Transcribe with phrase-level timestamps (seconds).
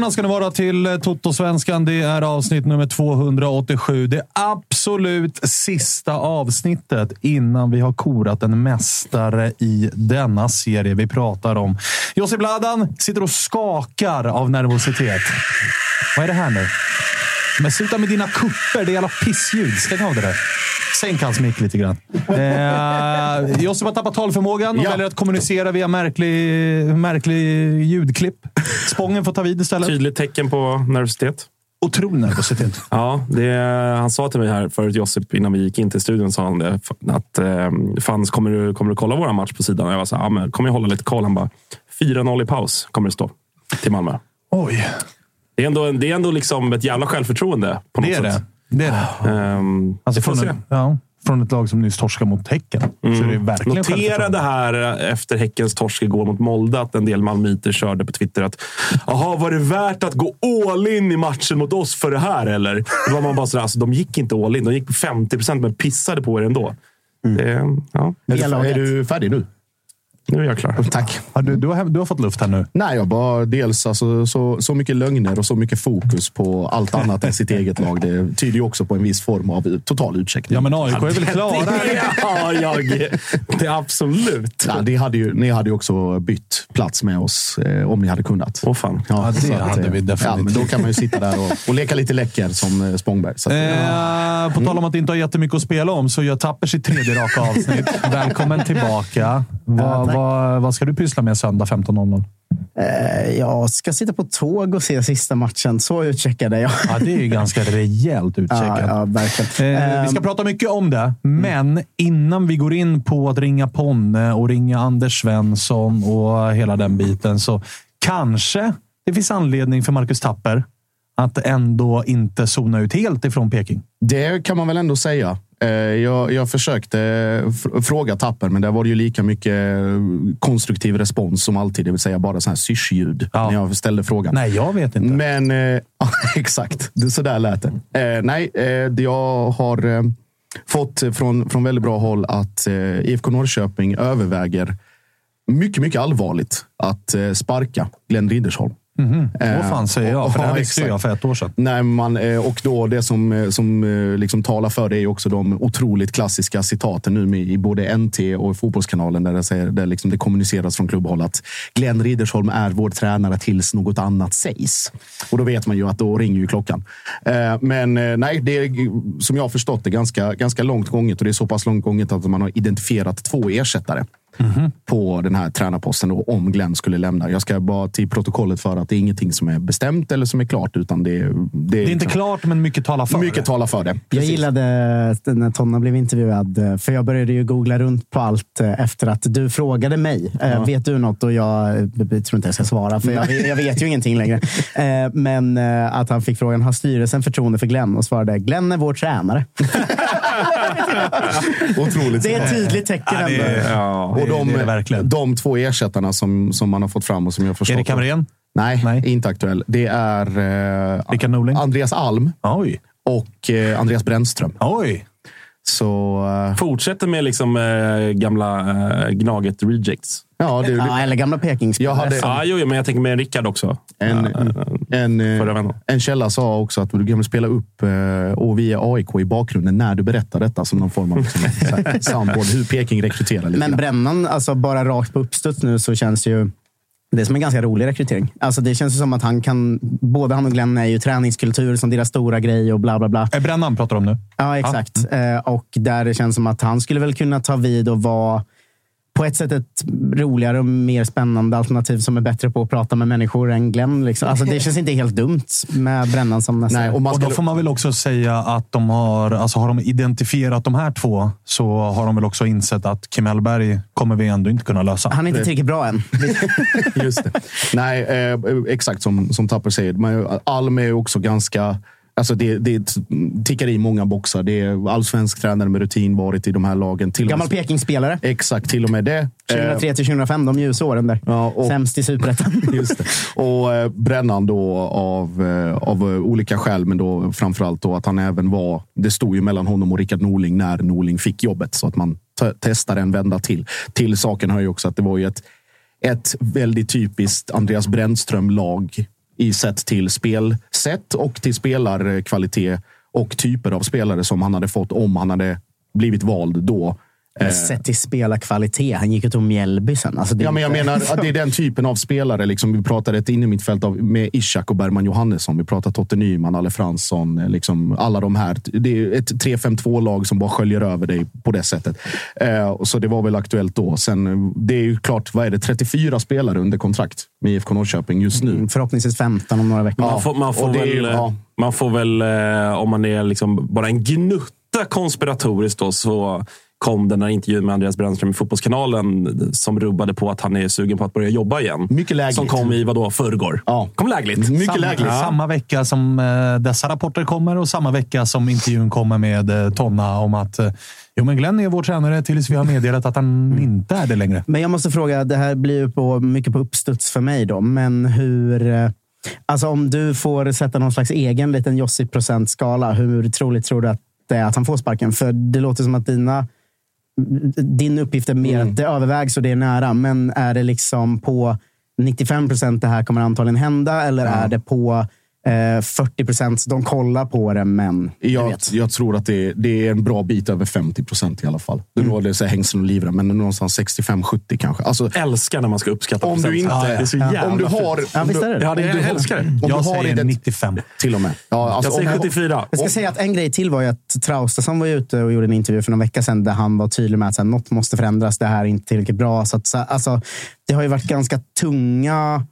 [0.00, 1.84] Välkomna ska ni vara till eh, Toto-svenskan.
[1.84, 4.06] Det är avsnitt nummer 287.
[4.06, 10.94] Det absolut sista avsnittet innan vi har korat en mästare i denna serie.
[10.94, 11.78] Vi pratar om
[12.14, 15.22] Jussi Bladan sitter och skakar av nervositet.
[16.16, 16.66] Vad är det här nu?
[17.62, 18.84] Men sluta med dina kupper.
[18.84, 19.72] Det är jävla pissljud.
[19.74, 20.36] Stäng av det där.
[21.00, 21.96] Sänk hans mick lite grann.
[22.28, 24.90] Eh, Josip har tappat talförmågan och Ja.
[24.90, 27.36] väljer att kommunicera via märklig, märklig
[27.84, 28.34] ljudklipp.
[28.90, 29.88] Spången får ta vid istället.
[29.88, 31.46] Tydligt tecken på nervositet.
[31.86, 32.80] Otrolig nervositet.
[32.90, 33.52] Ja, det,
[33.98, 36.58] han sa till mig här förut, Josip, innan vi gick in till studion, sa han
[36.58, 39.86] det, att eh, fans, kommer du, kommer du kolla våra match på sidan?
[39.86, 41.22] Och jag var så här, ja, men kommer jag hålla lite koll?
[41.24, 41.50] Han bara,
[42.00, 43.30] 4-0 i paus kommer det stå
[43.82, 44.18] till Malmö.
[44.50, 44.86] Oj,
[45.60, 48.42] Det är ändå, det är ändå liksom ett jävla självförtroende på något det är sätt.
[48.68, 48.76] det.
[48.76, 49.30] det, är det.
[49.30, 50.46] Ehm, Alltså från, se.
[50.46, 52.80] ett, ja, från ett lag som nyss torskade mot Häcken.
[53.02, 57.04] Så är det verkligen Notera det här efter Häckens torsk igår mot Molde, att en
[57.04, 58.62] del malmöiter körde på Twitter att
[59.06, 60.34] Jaha, var det värt att gå
[60.72, 62.84] all in i matchen mot oss för det här eller?
[63.08, 64.64] Då var man bara sådär, alltså, de gick inte all in.
[64.64, 66.74] De gick på 50 procent men pissade på er ändå.
[67.22, 69.46] Det, ja, Är du, är du färdig nu?
[70.30, 70.86] Nu är jag klar.
[70.90, 71.20] Tack.
[71.32, 72.66] Ja, du, du, har, du har fått luft här nu.
[72.72, 76.94] Nej, jag bara dels alltså, så, så mycket lögner och så mycket fokus på allt
[76.94, 78.00] annat än sitt eget lag.
[78.00, 80.54] Det tyder ju också på en viss form av total utcheckning.
[80.54, 81.66] Ja, men AIK är väl klara?
[82.22, 82.88] ja, jag,
[83.58, 84.66] det är absolut.
[84.68, 88.08] Nej, det hade ju, ni hade ju också bytt plats med oss eh, om ni
[88.08, 88.62] hade kunnat.
[88.66, 89.02] Åh fan.
[89.08, 90.24] Ja, det så hade eh, vi definitivt.
[90.24, 92.96] Ja, men då kan man ju sitta där och, och leka lite läcker som eh,
[92.96, 93.34] Spångberg.
[93.36, 96.36] Så att, Eh, på tal om att inte ha jättemycket att spela om så gör
[96.36, 97.86] Tapper sitt tredje raka avsnitt.
[98.12, 99.44] Välkommen tillbaka.
[99.66, 100.14] Tack.
[100.20, 102.24] Vad, vad ska du pyssla med söndag 15.00?
[102.78, 105.80] Eh, Jag ska sitta på tåg och se sista matchen.
[105.80, 106.70] Så utcheckade jag.
[106.88, 108.84] Ja, det är ju ganska rejält Ja, utcheckat.
[108.88, 109.74] ja, verkligen.
[109.76, 113.38] Eh, vi ska Ehm, prata mycket om det, men innan vi går in på att
[113.38, 117.62] ringa Ponne och ringa Anders Svensson och hela den biten så
[117.98, 118.72] kanske
[119.06, 120.64] det finns anledning för Marcus Tapper
[121.16, 123.82] att ändå inte zona ut helt ifrån Peking.
[124.00, 125.38] Det kan man väl ändå säga.
[125.62, 126.98] Eh, Jag, jag försökte
[127.46, 129.56] fr- fråga Tapper, men där var det ju lika mycket
[130.38, 131.84] konstruktiv respons som alltid.
[131.84, 133.46] Det vill säga bara så här syrsljud Ja.
[133.50, 134.34] när jag ställde frågan.
[134.34, 135.14] Nej, jag vet inte.
[135.14, 135.80] Men eh,
[136.36, 137.62] exakt, det, så där lät
[137.92, 138.08] det.
[138.16, 138.64] Eh, nej, eh,
[139.04, 140.02] jag har eh,
[140.68, 144.76] fått från, från väldigt bra håll att eh, IFK Norrköping överväger
[145.46, 148.74] mycket, mycket allvarligt att eh, sparka Glenn Riddersholm.
[149.40, 150.32] Vad fan säger jag?
[150.32, 151.52] För det här visste jag för ett år sedan.
[151.56, 153.84] Nej, man, eh, och då det som, eh, som
[154.18, 158.56] liksom talar för det är också de otroligt klassiska citaten nu i både NT och
[158.56, 161.42] Fotbollskanalen där det, säger, där liksom det kommuniceras från klubbhåll att
[161.74, 164.92] Glenn Riddersholm är vår tränare tills något annat sägs.
[165.30, 166.84] Och då vet man ju att då ringer ju klockan.
[167.60, 168.70] Men nej, det är
[169.22, 171.84] som jag har förstått det ganska, ganska långt gånget och det är så pass långt
[171.84, 174.04] gånget att man har identifierat två ersättare
[174.86, 177.30] på den här tränarposten och om Glenn skulle lämna.
[177.30, 180.40] Jag ska bara till protokollet för att det är ingenting som är bestämt eller som
[180.40, 183.42] är klart, utan det, det, Det är inte klart, men mycket talar för mycket det.
[183.42, 183.96] talar för det.
[184.10, 184.60] Jag gillade
[185.24, 189.06] när Tonna blev intervjuad, eh, för jag började ju googla runt på allt eh, efter
[189.06, 190.32] att du frågade mig.
[190.40, 191.22] Eh, Vet du något?
[191.22, 194.40] Och jag, jag tror inte jag ska svara, för jag, jag vet ju ingenting längre.
[195.12, 195.58] Men
[195.92, 197.96] att han fick frågan, har styrelsen förtroende för Glenn?
[197.96, 199.44] Och svarade, Glenn är vår tränare.
[201.78, 202.22] Otroligt.
[202.22, 204.18] Det är ett tydligt tecken Ja, det Ja.
[204.22, 205.08] Och de, det är det verkligen.
[205.08, 207.76] de två ersättarna som, som man har fått fram och som jag förstått.
[207.76, 208.26] Erik Hamrén?
[208.54, 209.12] Nej, Nej.
[209.12, 209.64] inte aktuell.
[209.66, 210.38] Det är
[210.98, 211.60] eh?
[211.60, 212.80] Andreas Alm Oj.
[213.04, 214.52] och eh, Andreas Brännström.
[214.60, 215.06] Oj.
[215.68, 216.18] Så
[216.50, 218.70] eh, Fortsätter med liksom eh, gamla
[219.04, 220.20] eh, Gnaget rejects.
[220.38, 221.96] ja, det, Ja, eller gamla Pekingspelare.
[221.96, 223.76] Jag hade- Ja, jo, jo, men jag tänker med Rickard också.
[223.98, 224.26] en,
[224.90, 225.18] en,
[225.54, 225.74] vändan.
[225.86, 227.82] en källa sa också att du kan spela upp
[228.36, 231.42] och vi är AIK i bakgrunden när du berättar detta som någon form av liksom,
[232.00, 232.46] soundboard.
[232.46, 233.76] Hur Peking rekryterar lite Men.
[233.76, 236.50] Brännan, alltså bara rakt på uppstuds nu så känns ju
[237.16, 238.32] det är som en ganska rolig rekrytering.
[238.40, 241.90] Alltså det känns som att han kan, både han och Glenn är ju träningskultur som
[241.90, 243.28] deras stora grej och bla bla bla.
[243.32, 244.16] Är Brännan pratar om nu?
[244.36, 245.06] Ja, exakt.
[245.10, 248.44] Eh, och där det känns som att han skulle väl kunna ta vid och vara
[249.20, 252.96] på ett sätt ett roligare och mer spännande alternativ som är bättre på att prata
[252.96, 254.04] med människor än Glenn.
[254.04, 254.28] Liksom.
[254.28, 256.78] Alltså det känns inte helt dumt med Brännan som nästa.
[256.78, 259.68] Nej, och man Och då får man väl också säga att de har, alltså har
[259.68, 264.16] de identifierat de här två så har de väl också insett att Kim Hellberg kommer
[264.16, 265.08] vi ändå inte kunna lösa.
[265.08, 266.02] Han är inte tillräckligt bra än.
[267.04, 267.32] Just det.
[267.74, 268.38] Nej, eh,
[268.68, 269.92] exakt som, som Tapper säger.
[269.92, 271.78] Men Alm är ju också ganska...
[272.14, 272.94] Alltså det, det
[273.44, 274.42] tickar i många boxar.
[274.42, 277.12] Det är allsvensk tränare med rutin, varit i de här lagen.
[277.12, 278.18] Till Gammal Pekingspelare.
[278.22, 279.18] exakt, till och med det.
[279.18, 281.20] Eh, 2003 till 2005, de ljusåren där.
[281.26, 282.62] Ja, och- Sämst i superettan.
[282.72, 283.04] Just det.
[283.42, 288.06] Och eh, Brännan då av, eh, av eh, olika skäl, men då framförallt då att
[288.06, 288.82] han även var...
[288.94, 292.18] Det stod ju mellan honom och Rickard Norling när Norling fick jobbet, så att man
[292.40, 293.66] te- testar en vända till.
[293.92, 295.42] Till saken hör ju också att det var ju ett,
[296.06, 299.04] ett väldigt typiskt Andreas Brännström-lag
[299.40, 302.80] i sett till spelsätt och till spelarkvalitet
[303.12, 305.60] och typer av spelare som han hade fått om han hade
[305.94, 306.96] blivit vald då.
[307.40, 308.96] Eh, Sett till spelarkvalitet.
[308.98, 310.18] Han gick ut om Mjällby sen.
[310.18, 312.46] Alltså Ja, men jag inte- menar att det är den typen av spelare.
[312.46, 315.56] Liksom, vi pratade ett innermittfält av, med Ishak och Bergman Johannesson.
[315.58, 317.38] Vi pratade Totte Nyman, Alle Fransson.
[317.38, 318.56] eh, Liksom, alla de här.
[318.64, 321.98] Det är ett 3-5-2-lag som bara sköljer över dig på det sättet.
[322.40, 323.96] Eh, och så det var väl aktuellt då.
[323.96, 325.58] Sen, det är ju klart, vad är det?
[325.58, 328.50] 34 spelare under kontrakt med IFK Norrköping just nu.
[328.50, 330.02] Mm, Förhoppningsvis 15 om några veckor.
[330.02, 331.34] Man får, man får det är väl, ju- ja.
[331.60, 332.22] man får väl
[332.76, 336.44] om man är liksom bara en gnutta konspiratoriskt då, så
[336.80, 340.68] kom den här intervjun med Andreas Brännström i Fotbollskanalen som rubbade på att han är
[340.68, 341.86] sugen på att börja jobba igen.
[341.90, 342.36] Mycket lägligt.
[342.36, 343.62] Som kom i vadå, förrgår.
[343.66, 343.88] Ja.
[343.94, 344.50] Kom lägligt.
[344.50, 345.08] Mycket samma, lägligt.
[345.08, 349.72] samma vecka som eh, dessa rapporter kommer och samma vecka som intervjun kommer med eh,
[349.72, 350.72] Tonna om att eh,
[351.16, 354.16] jo, men Glenn är vår tränare tills vi har meddelat att han inte är det
[354.16, 354.44] längre.
[354.46, 357.60] Men jag måste fråga, det här blir ju på, mycket på uppstuds för mig då,
[357.60, 358.92] men hur...
[359.46, 364.00] Alltså om du får sätta någon slags egen liten Josip-procentskala, hur troligt tror du att
[364.28, 365.12] det är att han får sparken?
[365.12, 366.46] För det låter som att dina,
[367.56, 371.20] din uppgift är mer att det övervägs och det är nära, men är det liksom
[371.20, 371.58] på
[371.98, 375.06] 95 procent det här kommer antagligen hända eller är det på
[375.46, 378.72] eh, 40 procent de kollar på det, men Jag, vet.
[378.72, 381.58] jag tror att det är, det är en bra bit över 50 procent i alla
[381.58, 381.82] fall.
[381.94, 382.12] Det Mm.
[382.12, 384.82] råder hängslen och livrem, men någonstans 65-70 kanske.
[384.84, 386.68] Alltså, Älskar när man ska uppskatta om du inte...
[386.70, 386.88] procent.
[386.88, 388.00] Det är så jävla om du har...
[388.14, 388.64] Ja, om visst är det.
[388.64, 389.42] Ja, det, om jag du har- älskar det.
[389.48, 390.78] Om Jag du har säger ident- 95.
[391.00, 391.30] Till och med.
[391.48, 392.64] Ja, alltså, Jag säger om, 74.
[392.70, 395.46] Jag ska säga att en grej till var ju att Traustason var ute och gjorde
[395.46, 397.70] en intervju för någon vecka sedan där han var tydlig med att så här, något
[397.70, 398.38] måste förändras.
[398.38, 399.44] Det här är inte tillräckligt bra.
[399.46, 400.20] Så att, så, alltså,
[400.68, 402.46] det har ju varit ganska tunga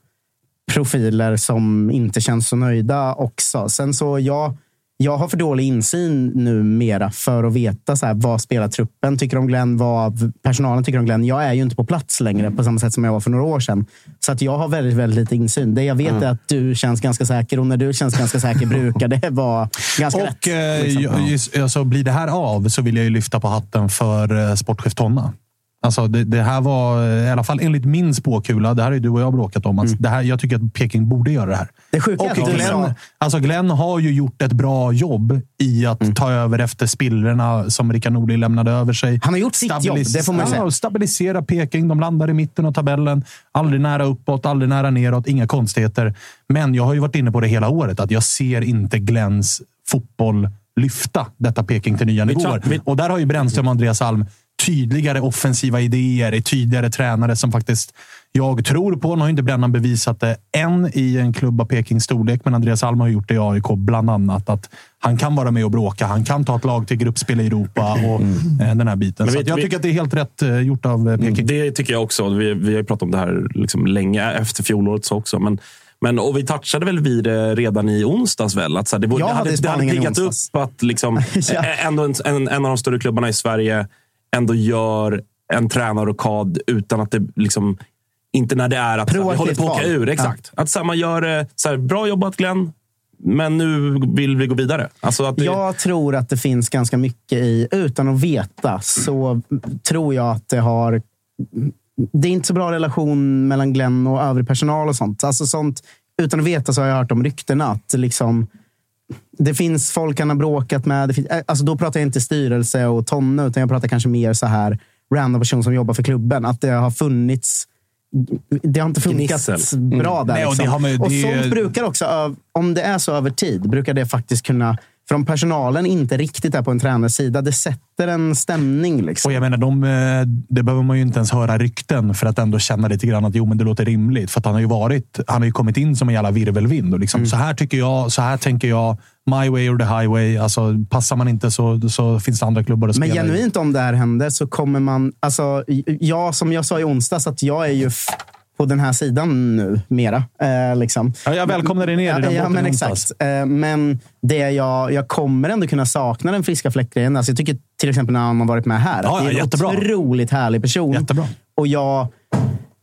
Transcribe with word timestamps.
profiler 0.68 1.36
som 1.36 1.90
inte 1.90 2.20
känns 2.20 2.48
så 2.48 2.56
nöjda 2.56 3.14
också. 3.14 3.68
Sen 3.68 3.94
så 3.94 4.18
jag, 4.18 4.56
jag 4.96 5.16
har 5.16 5.28
för 5.28 5.36
dålig 5.36 5.64
insyn 5.64 6.26
numera 6.26 7.10
för 7.10 7.44
att 7.44 7.52
veta 7.52 7.96
så 7.96 8.06
här, 8.06 8.14
vad 8.14 8.40
spelartruppen 8.40 9.18
tycker 9.18 9.38
om 9.38 9.46
Glenn, 9.46 9.76
vad 9.76 10.32
personalen 10.42 10.84
tycker 10.84 10.98
om 10.98 11.04
Glenn. 11.04 11.24
Jag 11.24 11.44
är 11.44 11.52
ju 11.52 11.62
inte 11.62 11.76
på 11.76 11.84
plats 11.84 12.20
längre 12.20 12.50
på 12.50 12.64
samma 12.64 12.78
sätt 12.78 12.92
som 12.92 13.04
jag 13.04 13.12
var 13.12 13.20
för 13.20 13.30
några 13.30 13.44
år 13.44 13.60
sedan. 13.60 13.86
Så 14.20 14.32
att 14.32 14.42
jag 14.42 14.58
har 14.58 14.68
väldigt, 14.68 14.94
väldigt 14.94 15.18
lite 15.18 15.36
insyn. 15.36 15.74
Det 15.74 15.82
jag 15.84 15.94
vet 15.94 16.22
är 16.22 16.26
att 16.26 16.48
du 16.48 16.74
känns 16.74 17.00
ganska 17.00 17.26
säker 17.26 17.60
och 17.60 17.66
när 17.66 17.76
du 17.76 17.92
känns 17.92 18.18
ganska 18.18 18.40
säker 18.40 18.66
brukar 18.76 19.08
det 19.08 19.30
vara 19.30 19.68
ganska 19.98 20.20
rätt. 20.26 20.36
Och 20.46 20.48
eh, 20.48 20.84
liksom. 20.84 21.02
jag- 21.02 21.28
just, 21.28 21.56
alltså, 21.58 21.84
blir 21.84 22.04
det 22.04 22.12
här 22.12 22.28
av 22.28 22.68
så 22.68 22.82
vill 22.82 22.96
jag 22.96 23.04
ju 23.04 23.10
lyfta 23.10 23.40
på 23.40 23.48
hatten 23.48 23.88
för 23.88 24.48
eh, 24.50 24.54
sportchef 24.54 24.94
Tonna. 24.94 25.32
Alltså 25.80 26.06
det, 26.06 26.24
det, 26.24 26.42
här 26.42 26.60
var, 26.60 27.06
i 27.06 27.30
alla 27.30 27.44
fall 27.44 27.60
enligt 27.62 27.84
min 27.84 28.14
spåkula, 28.14 28.74
det 28.74 28.82
här 28.82 28.92
är 28.92 29.00
du 29.00 29.08
och 29.08 29.20
jag 29.20 29.32
bråkat 29.32 29.66
om, 29.66 29.78
att 29.78 29.86
mm. 29.86 29.96
det 30.00 30.08
här, 30.08 30.22
jag 30.22 30.40
tycker 30.40 30.56
att 30.56 30.72
Peking 30.72 31.08
borde 31.08 31.32
göra 31.32 31.50
det 31.50 31.56
här. 31.56 31.68
Det 31.90 32.00
sjuka 32.00 32.24
och 32.24 32.36
Glenn, 32.36 32.94
alltså 33.18 33.38
Glenn 33.38 33.70
har 33.70 33.98
ju 33.98 34.12
gjort 34.12 34.42
ett 34.42 34.52
bra 34.52 34.92
jobb 34.92 35.40
i 35.58 35.86
att 35.86 36.02
mm. 36.02 36.14
ta 36.14 36.30
över 36.30 36.58
efter 36.58 36.86
spillrorna 36.86 37.70
som 37.70 37.92
Rickard 37.92 38.12
Norling 38.12 38.40
lämnade 38.40 38.70
över 38.70 38.92
sig. 38.92 39.20
Han 39.22 39.34
har 39.34 39.40
gjort 39.40 39.54
sitt 39.54 39.84
jobb, 39.84 39.98
det 40.14 40.24
får 40.24 40.32
man 40.32 40.46
säga. 40.46 40.62
Ja, 40.62 40.70
stabilisera 40.70 41.42
Peking. 41.42 41.88
De 41.88 42.00
landar 42.00 42.30
i 42.30 42.32
mitten 42.32 42.66
av 42.66 42.72
tabellen. 42.72 43.24
Aldrig 43.52 43.80
nära 43.80 44.04
uppåt, 44.04 44.46
aldrig 44.46 44.68
nära 44.68 44.90
neråt. 44.90 45.26
Inga 45.26 45.46
konstigheter. 45.46 46.14
Men 46.48 46.74
jag 46.74 46.84
har 46.84 46.94
ju 46.94 47.00
varit 47.00 47.14
inne 47.14 47.32
på 47.32 47.40
det 47.40 47.48
hela 47.48 47.68
året, 47.68 48.00
att 48.00 48.10
jag 48.10 48.22
ser 48.22 48.62
inte 48.62 48.98
Glenns 48.98 49.62
fotboll 49.90 50.48
lyfta 50.80 51.26
detta 51.36 51.64
Peking 51.64 51.98
till 51.98 52.06
nya 52.06 52.24
nivåer. 52.24 52.80
Och 52.84 52.96
där 52.96 53.10
har 53.10 53.18
ju 53.18 53.26
Brännström 53.26 53.66
och 53.66 53.70
Andreas 53.70 54.02
Alm 54.02 54.26
tydligare 54.66 55.20
offensiva 55.20 55.80
idéer, 55.80 56.40
tydligare 56.40 56.90
tränare 56.90 57.36
som 57.36 57.52
faktiskt 57.52 57.94
jag 58.32 58.64
tror 58.64 58.96
på. 58.96 59.16
Nu 59.16 59.22
har 59.22 59.28
inte 59.28 59.42
Brännan 59.42 59.72
bevisat 59.72 60.20
det 60.20 60.36
än 60.56 60.90
i 60.94 61.16
en 61.16 61.32
klubb 61.32 61.60
av 61.60 61.64
Pekings 61.64 62.04
storlek, 62.04 62.40
men 62.44 62.54
Andreas 62.54 62.82
Alm 62.82 63.00
har 63.00 63.08
gjort 63.08 63.28
det 63.28 63.34
i 63.34 63.38
AIK 63.38 63.64
bland 63.76 64.10
annat. 64.10 64.48
Att 64.48 64.70
han 64.98 65.16
kan 65.16 65.34
vara 65.34 65.50
med 65.50 65.64
och 65.64 65.70
bråka. 65.70 66.06
Han 66.06 66.24
kan 66.24 66.44
ta 66.44 66.56
ett 66.56 66.64
lag 66.64 66.88
till 66.88 66.96
gruppspel 66.96 67.40
i 67.40 67.46
Europa 67.46 67.92
och 67.92 68.20
mm. 68.20 68.60
Eh, 68.60 68.74
den 68.74 68.88
här 68.88 68.96
biten. 68.96 69.26
Men 69.26 69.34
vet, 69.34 69.48
jag 69.48 69.56
tycker 69.56 69.70
vi, 69.70 69.76
att 69.76 69.82
det 69.82 69.88
är 69.88 69.92
helt 69.92 70.14
rätt 70.14 70.42
eh, 70.42 70.58
gjort 70.58 70.86
av 70.86 71.10
eh, 71.10 71.16
Peking. 71.18 71.46
Det 71.46 71.70
tycker 71.70 71.92
jag 71.92 72.02
också. 72.02 72.28
Vi, 72.28 72.54
vi 72.54 72.76
har 72.76 72.82
pratat 72.82 73.02
om 73.02 73.10
det 73.10 73.18
här 73.18 73.46
liksom 73.54 73.86
länge 73.86 74.32
efter 74.32 74.62
fjolåret 74.62 75.12
också. 75.12 75.38
Men 75.38 75.58
men, 76.00 76.18
och 76.18 76.36
vi 76.36 76.46
touchade 76.46 76.86
väl 76.86 77.00
vid 77.00 77.24
det 77.24 77.54
redan 77.54 77.88
i 77.88 78.04
onsdags. 78.04 78.54
Väl, 78.54 78.76
att 78.76 78.88
så 78.88 78.96
här, 78.96 79.00
det, 79.00 79.06
det, 79.06 79.24
hade, 79.24 79.56
det 79.56 79.68
hade 79.68 79.90
piggat 79.90 80.18
upp 80.18 80.32
att 80.52 80.82
liksom, 80.82 81.22
ja. 81.52 81.64
en, 81.64 81.98
en, 82.24 82.48
en 82.48 82.64
av 82.64 82.70
de 82.70 82.78
större 82.78 82.98
klubbarna 82.98 83.28
i 83.28 83.32
Sverige 83.32 83.86
ändå 84.36 84.54
gör 84.54 85.22
en 85.52 85.68
tränarrokad 85.68 86.58
utan 86.66 87.00
att 87.00 87.10
det 87.10 87.26
liksom 87.36 87.78
inte 88.32 88.54
när 88.54 88.68
det 88.68 88.76
är 88.76 88.98
att 88.98 89.14
vi 89.14 89.18
håller 89.18 89.36
på 89.36 89.44
att 89.44 89.58
åka 89.60 89.84
ur. 89.84 90.08
Exakt. 90.08 90.52
Ja. 90.56 90.62
Att 90.62 90.70
så 90.70 90.78
här, 90.78 90.86
man 90.86 90.98
gör 90.98 91.46
så 91.56 91.68
här, 91.68 91.76
bra 91.76 92.08
jobbat 92.08 92.36
Glenn, 92.36 92.72
men 93.18 93.58
nu 93.58 93.98
vill 94.14 94.36
vi 94.36 94.46
gå 94.46 94.54
vidare. 94.54 94.88
Alltså 95.00 95.24
att 95.24 95.36
det... 95.36 95.44
Jag 95.44 95.76
tror 95.76 96.14
att 96.14 96.28
det 96.28 96.36
finns 96.36 96.68
ganska 96.68 96.96
mycket 96.96 97.38
i, 97.38 97.68
utan 97.70 98.08
att 98.08 98.20
veta, 98.20 98.80
så 98.80 99.42
tror 99.88 100.14
jag 100.14 100.30
att 100.30 100.48
det 100.48 100.58
har... 100.60 101.02
Det 102.12 102.28
är 102.28 102.32
inte 102.32 102.46
så 102.46 102.54
bra 102.54 102.72
relation 102.72 103.48
mellan 103.48 103.72
Glenn 103.72 104.06
och 104.06 104.22
övrig 104.22 104.48
personal 104.48 104.88
och 104.88 104.96
sånt. 104.96 105.24
Alltså 105.24 105.46
sånt 105.46 105.82
utan 106.22 106.40
att 106.40 106.46
veta 106.46 106.72
så 106.72 106.80
har 106.80 106.88
jag 106.88 106.96
hört 106.96 107.12
om 107.12 107.24
ryktena 107.24 107.66
att 107.66 107.94
liksom, 107.94 108.46
det 109.38 109.54
finns 109.54 109.90
folk 109.92 110.20
han 110.20 110.28
har 110.28 110.36
bråkat 110.36 110.86
med. 110.86 111.14
Finns, 111.14 111.26
eh, 111.26 111.42
alltså 111.46 111.64
då 111.64 111.76
pratar 111.76 112.00
jag 112.00 112.06
inte 112.06 112.20
styrelse 112.20 112.86
och 112.86 113.06
Tonne, 113.06 113.46
utan 113.46 113.60
jag 113.60 113.70
pratar 113.70 113.88
kanske 113.88 114.08
mer 114.08 114.32
så 114.32 114.46
här 114.46 114.78
random 115.14 115.40
person 115.40 115.62
som 115.62 115.74
jobbar 115.74 115.94
för 115.94 116.02
klubben. 116.02 116.44
Att 116.44 116.60
det 116.60 116.70
har 116.70 116.90
funnits 116.90 117.66
det 118.62 118.80
har 118.80 118.88
inte 118.88 119.00
funkat 119.00 119.72
mm. 119.72 119.98
bra 119.98 120.24
där. 120.24 120.34
Nej, 120.34 120.46
och, 120.46 120.56
liksom. 120.56 120.82
man, 120.82 121.00
och 121.00 121.12
sånt 121.12 121.50
brukar 121.50 121.82
också, 121.82 122.36
om 122.52 122.74
det 122.74 122.82
är 122.82 122.98
så 122.98 123.12
över 123.12 123.30
tid, 123.30 123.70
brukar 123.70 123.94
det 123.94 124.06
faktiskt 124.06 124.46
kunna 124.46 124.78
för 125.08 125.14
om 125.14 125.26
personalen 125.26 125.86
inte 125.86 126.16
riktigt 126.16 126.54
är 126.54 126.62
på 126.62 126.70
en 126.70 126.78
tränarens 126.78 127.14
sida, 127.14 127.42
det 127.42 127.52
sätter 127.52 128.08
en 128.08 128.34
stämning. 128.34 129.02
Liksom. 129.02 129.28
Och 129.28 129.32
jag 129.32 129.40
menar, 129.40 129.56
de, 129.56 129.84
eh, 129.84 130.26
det 130.48 130.62
behöver 130.62 130.82
man 130.82 130.96
ju 130.96 131.02
inte 131.02 131.18
ens 131.18 131.32
höra 131.32 131.58
rykten 131.58 132.14
för 132.14 132.26
att 132.26 132.38
ändå 132.38 132.58
känna 132.58 132.88
lite 132.88 133.06
grann 133.06 133.24
att 133.24 133.34
jo, 133.34 133.46
men 133.46 133.58
det 133.58 133.64
låter 133.64 133.84
rimligt. 133.84 134.30
För 134.30 134.42
han 134.44 134.52
har 134.52 134.60
ju 134.60 134.66
varit, 134.66 135.20
han 135.26 135.42
har 135.42 135.46
ju 135.46 135.52
kommit 135.52 135.76
in 135.76 135.96
som 135.96 136.08
en 136.08 136.14
jävla 136.14 136.30
virvelvind. 136.30 136.94
Och 136.94 137.00
liksom, 137.00 137.18
mm. 137.18 137.28
Så 137.28 137.36
här 137.36 137.54
tycker 137.54 137.78
jag, 137.78 138.12
så 138.12 138.22
här 138.22 138.36
tänker 138.36 138.68
jag. 138.68 138.96
My 139.28 139.48
way 139.48 139.68
or 139.68 139.78
the 139.78 139.84
highway. 139.84 140.36
Alltså, 140.36 140.74
passar 140.90 141.16
man 141.16 141.28
inte 141.28 141.50
så, 141.50 141.80
så 141.88 142.20
finns 142.20 142.40
det 142.40 142.46
andra 142.46 142.64
klubbar 142.64 142.88
att 142.88 142.96
spela 142.96 143.14
Men 143.14 143.26
genuint 143.26 143.56
i. 143.56 143.58
om 143.58 143.72
det 143.72 143.80
här 143.80 143.92
händer 143.92 144.30
så 144.30 144.46
kommer 144.46 144.80
man... 144.80 145.12
Alltså, 145.20 145.64
jag, 146.00 146.34
som 146.34 146.52
jag 146.52 146.64
sa 146.64 146.80
i 146.80 146.84
onsdags, 146.84 147.26
att 147.26 147.42
jag 147.42 147.66
är 147.68 147.72
ju 147.72 147.90
på 148.58 148.64
den 148.64 148.80
här 148.80 148.92
sidan 148.92 149.56
nu 149.56 149.80
mera. 149.88 150.24
Eh, 150.40 150.76
liksom. 150.76 151.12
ja, 151.24 151.34
jag 151.34 151.46
välkomnar 151.46 151.86
dig 151.86 151.96
ner 151.96 152.18
i 152.18 152.22
den 152.22 152.34
ja, 152.34 152.48
men 152.48 152.66
exakt. 152.66 153.12
Eh, 153.18 153.46
men 153.46 154.00
det 154.22 154.50
jag, 154.50 154.92
jag 154.92 155.08
kommer 155.08 155.48
ändå 155.48 155.66
kunna 155.66 155.86
sakna 155.86 156.32
den 156.32 156.44
friska 156.44 156.70
fläckgrejen. 156.70 157.16
Alltså, 157.16 157.30
jag 157.32 157.36
tycker 157.36 157.56
till 157.80 157.88
exempel 157.88 158.12
när 158.12 158.20
han 158.20 158.40
har 158.40 158.46
varit 158.46 158.66
med 158.66 158.80
här, 158.80 159.02
ja, 159.02 159.16
att 159.16 159.24
det 159.24 159.28
är 159.28 159.30
en 159.30 159.36
jättebra. 159.36 159.68
otroligt 159.68 160.30
härlig 160.30 160.62
person. 160.62 160.92
Jättebra. 160.92 161.24
Och 161.56 161.66
jag... 161.66 162.08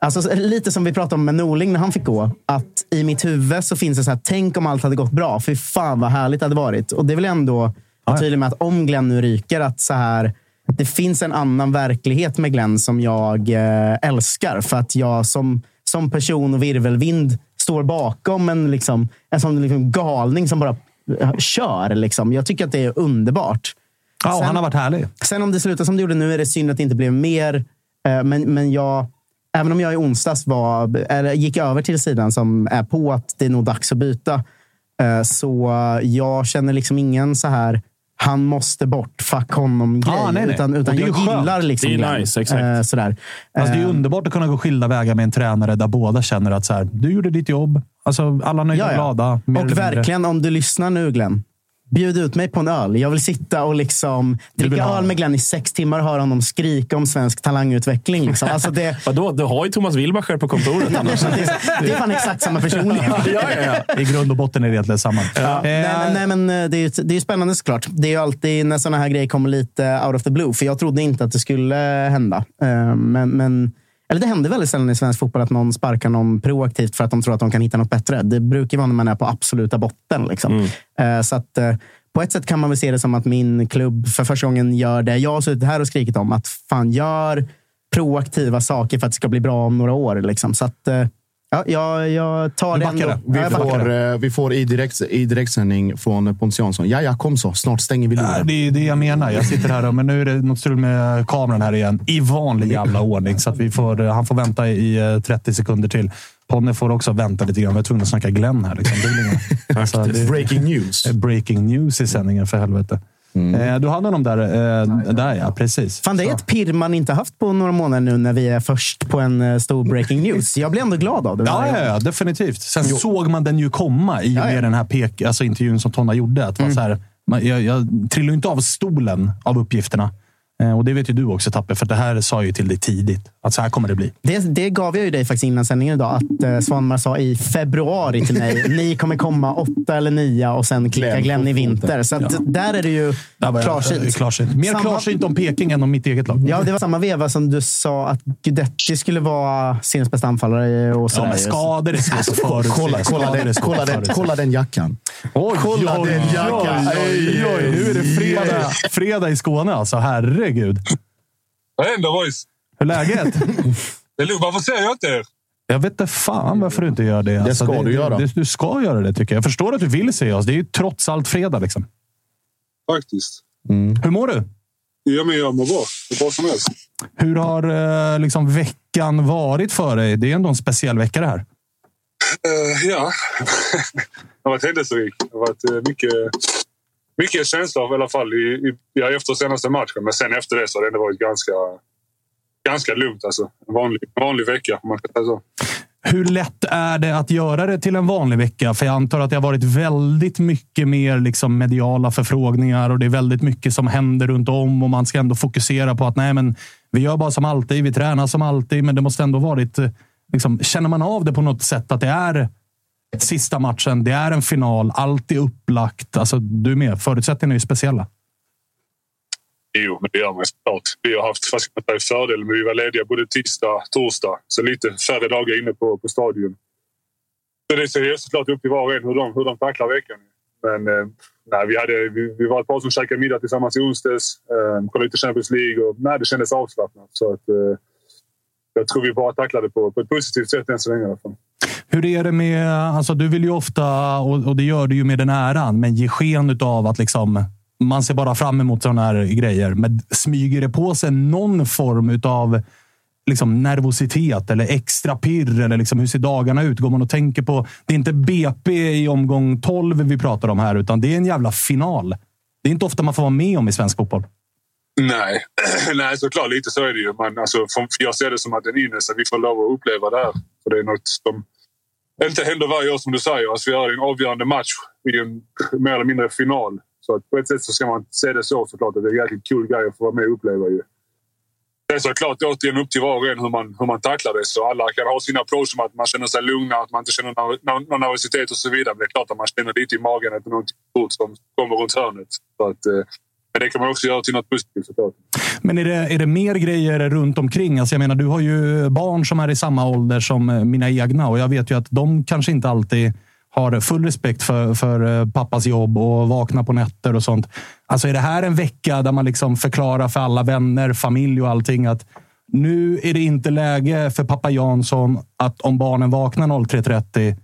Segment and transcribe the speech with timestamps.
[0.05, 2.31] Alltså, lite som vi pratade om med Norling när han fick gå.
[2.45, 5.39] Att I mitt huvud så finns det så här, tänk om allt hade gått bra.
[5.39, 6.91] Fy fan vad härligt det hade varit.
[6.91, 7.74] Och det är väl ändå
[8.05, 8.17] ja.
[8.17, 10.33] tydligt med att om Glenn nu ryker, att så här
[10.67, 14.62] det finns en annan verklighet med Glenn som jag eh, älskar.
[14.62, 19.91] För att jag som, som person och virvelvind står bakom en, liksom, en sån liksom
[19.91, 20.75] galning som bara
[21.19, 21.95] eh, kör.
[21.95, 22.33] Liksom.
[22.33, 23.74] Jag tycker att det är underbart.
[24.24, 25.07] Ja, sen, han har varit härlig.
[25.24, 27.13] Sen om det slutar som det gjorde nu är det synd att det inte blev
[27.13, 27.65] mer.
[28.07, 29.05] Eh, men, men jag,
[29.55, 33.35] även om jag i onsdags var, eller gick över till sidan som är på att
[33.38, 34.43] det är nog dags att byta.
[35.24, 35.71] Så
[36.03, 37.81] jag känner liksom ingen så här
[38.17, 40.13] han måste bort, fuck honom-grej.
[40.13, 40.55] Ah, nej, nej.
[40.55, 42.62] Utan, utan jag gillar liksom Det är nice, exakt.
[42.62, 43.15] Äh, sådär.
[43.59, 46.51] Alltså, det är underbart att kunna gå skilda vägar med en tränare där båda känner
[46.51, 47.81] att så här, du gjorde ditt jobb.
[48.03, 49.41] Alltså, alla nöjda och glada.
[49.47, 51.43] Och verkligen, om du lyssnar nu Glenn.
[51.92, 52.96] Bjud ut mig på en öl.
[52.98, 56.42] Jag vill sitta och liksom dricka öl med Glenn i sex timmar och höra honom
[56.42, 58.25] skrika om svensk talangutveckling.
[58.25, 58.50] Liksom.
[58.51, 58.98] Alltså det...
[59.06, 59.32] Vadå?
[59.32, 60.89] Du har ju Thomas Wilbacher på kontoret.
[60.89, 63.00] det, är, det är fan exakt samma person.
[63.10, 63.42] ja, ja,
[63.88, 64.01] ja.
[64.01, 65.22] I grund och botten är det egentligen samma.
[65.36, 65.58] Ja.
[65.58, 67.88] Eh, nej, nej, men eh, det är ju det är spännande såklart.
[67.89, 70.54] Det är ju alltid när sådana här grejer kommer lite out of the blue.
[70.54, 71.75] För jag trodde inte att det skulle
[72.12, 72.46] hända.
[72.62, 73.72] Eh, men, men
[74.09, 77.12] eller det händer väldigt sällan i svensk fotboll att någon sparkar någon proaktivt för att
[77.12, 78.21] de tror att de kan hitta något bättre.
[78.24, 80.25] Det brukar vara när man är på absoluta botten.
[80.25, 80.67] Liksom.
[80.97, 81.24] Mm.
[81.24, 81.57] Så att,
[82.13, 84.75] på ett sätt kan man väl se det som att min klubb för första gången
[84.75, 86.31] gör det jag har suttit här och skrikit om.
[86.31, 87.47] Att fan, gör
[87.95, 90.21] proaktiva saker för att det ska bli bra om några år.
[90.21, 90.53] Liksom.
[90.53, 90.88] Så att,
[91.52, 93.14] Ja, jag, jag tar det ändå.
[93.28, 96.90] Vi, ja, får, eh, vi får i, direkt, i direktsändning från Pontus Jansson.
[96.90, 97.54] Ja, ja, kom så.
[97.54, 98.48] Snart stänger vi luren.
[98.48, 99.32] det är det jag menar.
[99.32, 102.00] Jag sitter här och, men nu är det något strul med kameran här igen.
[102.08, 103.40] I vanlig jävla ordning.
[103.40, 106.12] Så att vi får, eh, han får vänta i 30 eh, sekunder till.
[106.48, 107.74] Ponne får också vänta lite grann.
[107.74, 108.75] Vi är tvungna att snacka Glenn här.
[108.75, 108.98] Liksom.
[109.68, 111.08] Det är, det breaking news.
[111.12, 113.00] Breaking news i sändningen, för helvete.
[113.36, 113.62] Mm.
[113.62, 114.38] Eh, du hade honom där.
[114.38, 116.00] Eh, där ja, precis.
[116.00, 118.60] Fan, det är ett pirr man inte haft på några månader nu när vi är
[118.60, 120.58] först på en eh, stor breaking news.
[120.58, 121.44] Jag blir ändå glad av det.
[121.44, 122.62] Ja, ja, ja, definitivt.
[122.62, 122.96] Sen jo.
[122.98, 124.62] såg man den ju komma i och med ja, ja.
[124.62, 126.48] den här pek, alltså intervjun som Tonna gjorde.
[126.48, 126.74] Att mm.
[126.74, 130.12] så här, man, jag, jag trillade inte av stolen av uppgifterna.
[130.63, 132.67] Eh, och det vet ju du också Tappe, för det här sa jag ju till
[132.67, 133.31] dig tidigt.
[133.43, 134.12] Att så här kommer det bli.
[134.21, 136.15] Det, det gav jag ju dig faktiskt innan sändningen idag.
[136.15, 140.65] Att eh, Svanmar sa i februari till mig, ni kommer komma åtta eller nio och
[140.65, 142.03] sen klicka Glenn i vinter.
[142.03, 142.39] Så att, ja.
[142.41, 144.15] där är det ju klarsynt.
[144.15, 144.55] klarsynt.
[144.55, 144.79] Mer samma...
[144.79, 146.45] klarsynt om Peking än om mitt eget lag.
[146.47, 150.93] Ja, det var samma veva som du sa att Guidetti skulle vara seriens bästa anfallare.
[150.93, 152.69] Och ja, men skador är svårt att förutse.
[152.69, 154.97] Kolla, kolla, den, kolla, den, kolla den jackan.
[155.33, 156.88] Oj, kolla oj, den jackan.
[156.88, 159.97] Oj, oj, nu är det fredag, fredag i Skåne alltså.
[160.46, 160.78] Herregud.
[161.75, 162.44] Vad händer boys?
[162.80, 163.34] Hur är läget?
[164.18, 164.42] Det är lugnt.
[164.42, 165.24] Varför säger jag inte er?
[165.68, 167.40] Jag vet inte fan varför du inte gör det.
[167.40, 168.18] Det ska du göra.
[168.18, 169.38] Det, du ska göra det tycker jag.
[169.38, 170.46] Jag förstår att du vill se oss.
[170.46, 171.60] Det är ju trots allt fredag.
[171.60, 171.86] Liksom.
[172.92, 173.42] Faktiskt.
[174.04, 174.44] Hur mår du?
[175.04, 175.84] Ja, men jag mår bra.
[176.10, 176.68] Det är bra som helst.
[177.18, 177.64] Hur har
[178.14, 180.18] eh, liksom, veckan varit för dig?
[180.18, 181.46] Det är ändå en speciell vecka det här.
[182.48, 185.14] Eh, ja, det har varit händelserik.
[185.20, 185.82] Det har varit eh,
[187.17, 190.03] mycket, känsla av i alla fall i, i, ja, efter senaste matchen.
[190.03, 191.51] Men sen efter det så har det ändå varit ganska,
[192.69, 193.25] ganska lugnt.
[193.25, 193.51] Alltså.
[193.67, 195.41] En vanlig, vanlig vecka, om man kan säga så.
[196.07, 198.74] Hur lätt är det att göra det till en vanlig vecka?
[198.74, 203.05] För jag antar att det har varit väldigt mycket mer liksom mediala förfrågningar och det
[203.05, 206.34] är väldigt mycket som händer runt om och man ska ändå fokusera på att nej,
[206.34, 206.55] men
[206.91, 207.84] vi gör bara som alltid.
[207.84, 209.77] Vi tränar som alltid, men det måste ändå varit...
[209.77, 209.89] Eh,
[210.34, 212.50] liksom, känner man av det på något sätt att det är
[213.22, 216.17] sista matchen, det är en final, allt är upplagt.
[216.17, 217.01] Alltså, du är med.
[217.01, 218.07] Förutsättningarna är ju speciella.
[219.77, 220.81] Jo, men det gör man såklart.
[221.01, 224.39] Vi har haft fast man fördel, men vi var lediga både tisdag och torsdag.
[224.48, 226.55] Så lite färre dagar inne på, på stadion.
[227.72, 230.19] Så det ser såklart upp till var och en hur de, hur de tacklar veckan.
[230.63, 231.05] Men eh,
[231.51, 234.39] nej, vi, hade, vi, vi var ett par som käkade middag tillsammans i onsdags.
[234.50, 237.10] Eh, kollade lite Champions League och nej, det kändes avslappnat.
[237.12, 237.77] Så att, eh,
[238.74, 241.17] jag tror vi bara tacklade på, på ett positivt sätt än så länge i alla
[241.17, 241.36] fall.
[241.88, 242.70] Hur är det med...
[242.70, 245.96] Alltså, du vill ju ofta, och, och det gör du ju med den äran, men
[245.96, 247.44] ge sken av att liksom,
[247.80, 249.74] man ser bara fram emot sådana här grejer.
[249.74, 252.62] Men smyger det på sig någon form av
[253.25, 255.62] liksom, nervositet eller extra pirr?
[255.62, 256.80] Eller liksom, hur ser dagarna ut?
[256.80, 257.68] Går man och tänker på...
[257.86, 261.25] Det är inte BP i omgång 12 vi pratar om här, utan det är en
[261.25, 262.15] jävla final.
[262.63, 264.24] Det är inte ofta man får vara med om i svensk fotboll.
[265.01, 265.46] Nej,
[265.96, 267.13] Nej såklart lite så är det ju.
[267.20, 267.58] Men alltså,
[268.00, 270.34] jag ser det som att en ynnest att vi får lov att uppleva det här.
[270.63, 271.44] För det är något som
[272.24, 273.51] inte händer varje år som du säger.
[273.51, 274.72] Alltså, vi har en avgörande match
[275.10, 275.41] i en
[275.79, 276.79] mer eller mindre final.
[277.00, 278.98] Så att på ett sätt så ska man se det så såklart.
[278.98, 280.81] Att det är en jäkligt kul grej att få vara med och uppleva ju.
[281.88, 284.45] Det är såklart återigen upp till var och en hur man, hur man tacklar det.
[284.45, 287.12] Så alla kan ha sin approach som att man känner sig lugna, att man inte
[287.12, 288.93] känner någon, nervositet och så vidare.
[288.95, 291.13] Men det är klart att man känner lite i magen att det är något stort
[291.13, 292.27] som kommer runt hörnet.
[292.57, 293.03] Så att, eh,
[293.55, 295.13] men det kan man också göra till något positivt såklart.
[295.62, 297.79] Men är det, är det mer grejer runt omkring?
[297.79, 300.89] Alltså jag menar, du har ju barn som är i samma ålder som eh, mina
[300.89, 303.13] egna och jag vet ju att de kanske inte alltid
[303.50, 307.50] har full respekt för, för eh, pappas jobb och vakna på nätter och sånt.
[307.88, 311.50] Alltså är det här en vecka där man liksom förklarar för alla vänner, familj och
[311.50, 312.05] allting att
[312.47, 317.35] nu är det inte läge för pappa Jansson att om barnen vaknar 03.30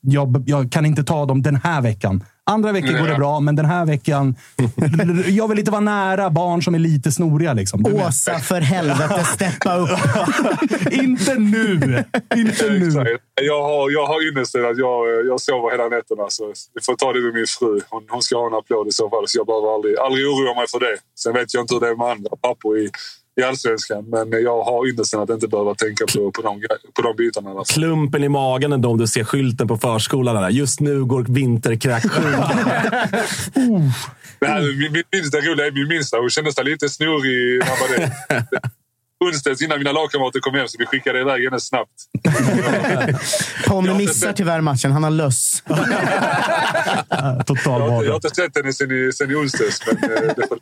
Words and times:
jag, 0.00 0.44
jag 0.46 0.72
kan 0.72 0.86
inte 0.86 1.04
ta 1.04 1.26
dem 1.26 1.42
den 1.42 1.56
här 1.56 1.82
veckan. 1.82 2.24
Andra 2.50 2.72
veckor 2.72 2.98
går 2.98 3.08
det 3.08 3.14
bra, 3.14 3.40
men 3.40 3.56
den 3.56 3.64
här 3.64 3.86
veckan... 3.86 4.34
Jag 5.28 5.48
vill 5.48 5.58
inte 5.58 5.70
vara 5.70 5.80
nära 5.80 6.30
barn 6.30 6.62
som 6.62 6.74
är 6.74 6.78
lite 6.78 7.12
snoriga. 7.12 7.52
Liksom. 7.52 7.86
Åsa, 7.86 8.38
för 8.38 8.60
helvete, 8.60 9.24
steppa 9.24 9.76
upp. 9.76 9.88
inte 10.90 11.34
nu! 11.34 12.04
Inte 12.36 12.70
nu. 12.70 13.18
Jag 13.42 13.62
har, 13.62 13.90
jag 13.90 14.06
har 14.06 14.28
ynnesten 14.28 14.64
att 14.64 14.78
jag, 14.78 15.26
jag 15.26 15.40
sover 15.40 15.70
hela 15.70 15.88
nätterna. 15.88 16.26
Så 16.28 16.52
vi 16.74 16.80
får 16.82 16.94
ta 16.94 17.12
det 17.12 17.20
med 17.20 17.34
min 17.34 17.46
fru. 17.46 17.80
Hon, 17.90 18.02
hon 18.08 18.22
ska 18.22 18.36
ha 18.38 18.46
en 18.46 18.54
applåd 18.54 18.88
i 18.88 18.92
så 18.92 19.10
fall. 19.10 19.28
Så 19.28 19.38
jag 19.38 19.46
behöver 19.46 19.74
aldrig, 19.74 19.96
aldrig 19.96 20.26
oroa 20.26 20.54
mig 20.54 20.66
för 20.68 20.80
det. 20.80 20.96
Sen 21.18 21.32
vet 21.32 21.54
jag 21.54 21.62
inte 21.62 21.74
hur 21.74 21.80
det 21.80 21.88
är 21.88 21.96
med 21.96 22.06
andra 22.06 22.36
pappor 22.36 22.78
i, 22.78 22.90
i 23.40 23.42
allsvenskan. 23.42 24.04
Men 24.08 24.42
jag 24.42 24.62
har 24.62 24.88
ynnesten 24.88 25.20
att 25.20 25.30
inte 25.30 25.48
behöva 25.48 25.74
tänka 25.74 26.06
på, 26.06 26.30
på, 26.30 26.42
de, 26.42 26.62
på 26.94 27.02
de 27.02 27.16
bitarna. 27.16 27.54
fall. 27.54 27.64
Klumpen 27.64 28.24
i 28.24 28.28
magen 28.28 28.72
ändå 28.72 28.88
om 28.90 28.98
du 28.98 29.06
ser 29.06 29.24
skylten 29.24 29.68
på 29.68 29.76
förskolan. 29.76 30.42
Där. 30.42 30.50
Just 30.50 30.80
nu 30.80 31.04
går 31.04 31.24
vinterkräksjukan. 31.28 32.32
Här, 34.46 34.78
min, 34.78 34.92
min 34.92 35.04
minsta 35.12 35.38
roliga 35.38 35.70
min 35.72 35.88
minsta. 35.88 36.16
Hon 36.16 36.30
kände 36.30 36.52
sig 36.52 36.64
lite 36.64 36.88
snorig 36.88 37.62
Onsdags 39.22 39.62
innan 39.62 39.78
mina 39.78 39.92
lagkamrater 39.92 40.40
kom 40.40 40.54
hem 40.54 40.68
så 40.68 40.76
vi 40.78 40.86
skickade 40.86 41.20
iväg 41.20 41.44
henne 41.44 41.60
snabbt. 41.60 41.90
Ponne 43.68 43.94
missar 43.94 44.32
tyvärr 44.32 44.60
matchen. 44.60 44.92
Han 44.92 45.04
har 45.04 45.10
löss. 45.10 45.62
Total 47.46 47.80
Jag, 47.80 47.90
har 47.90 48.04
jag 48.04 48.10
har 48.10 48.14
inte 48.14 48.28
sett 48.28 48.56
henne 48.56 48.72
sen 48.72 48.90
i, 48.90 49.12
sen 49.12 49.30
i 49.30 49.34
onsdags. 49.34 49.80
Men, 49.86 50.10
eh, 50.10 50.34
får, 50.48 50.58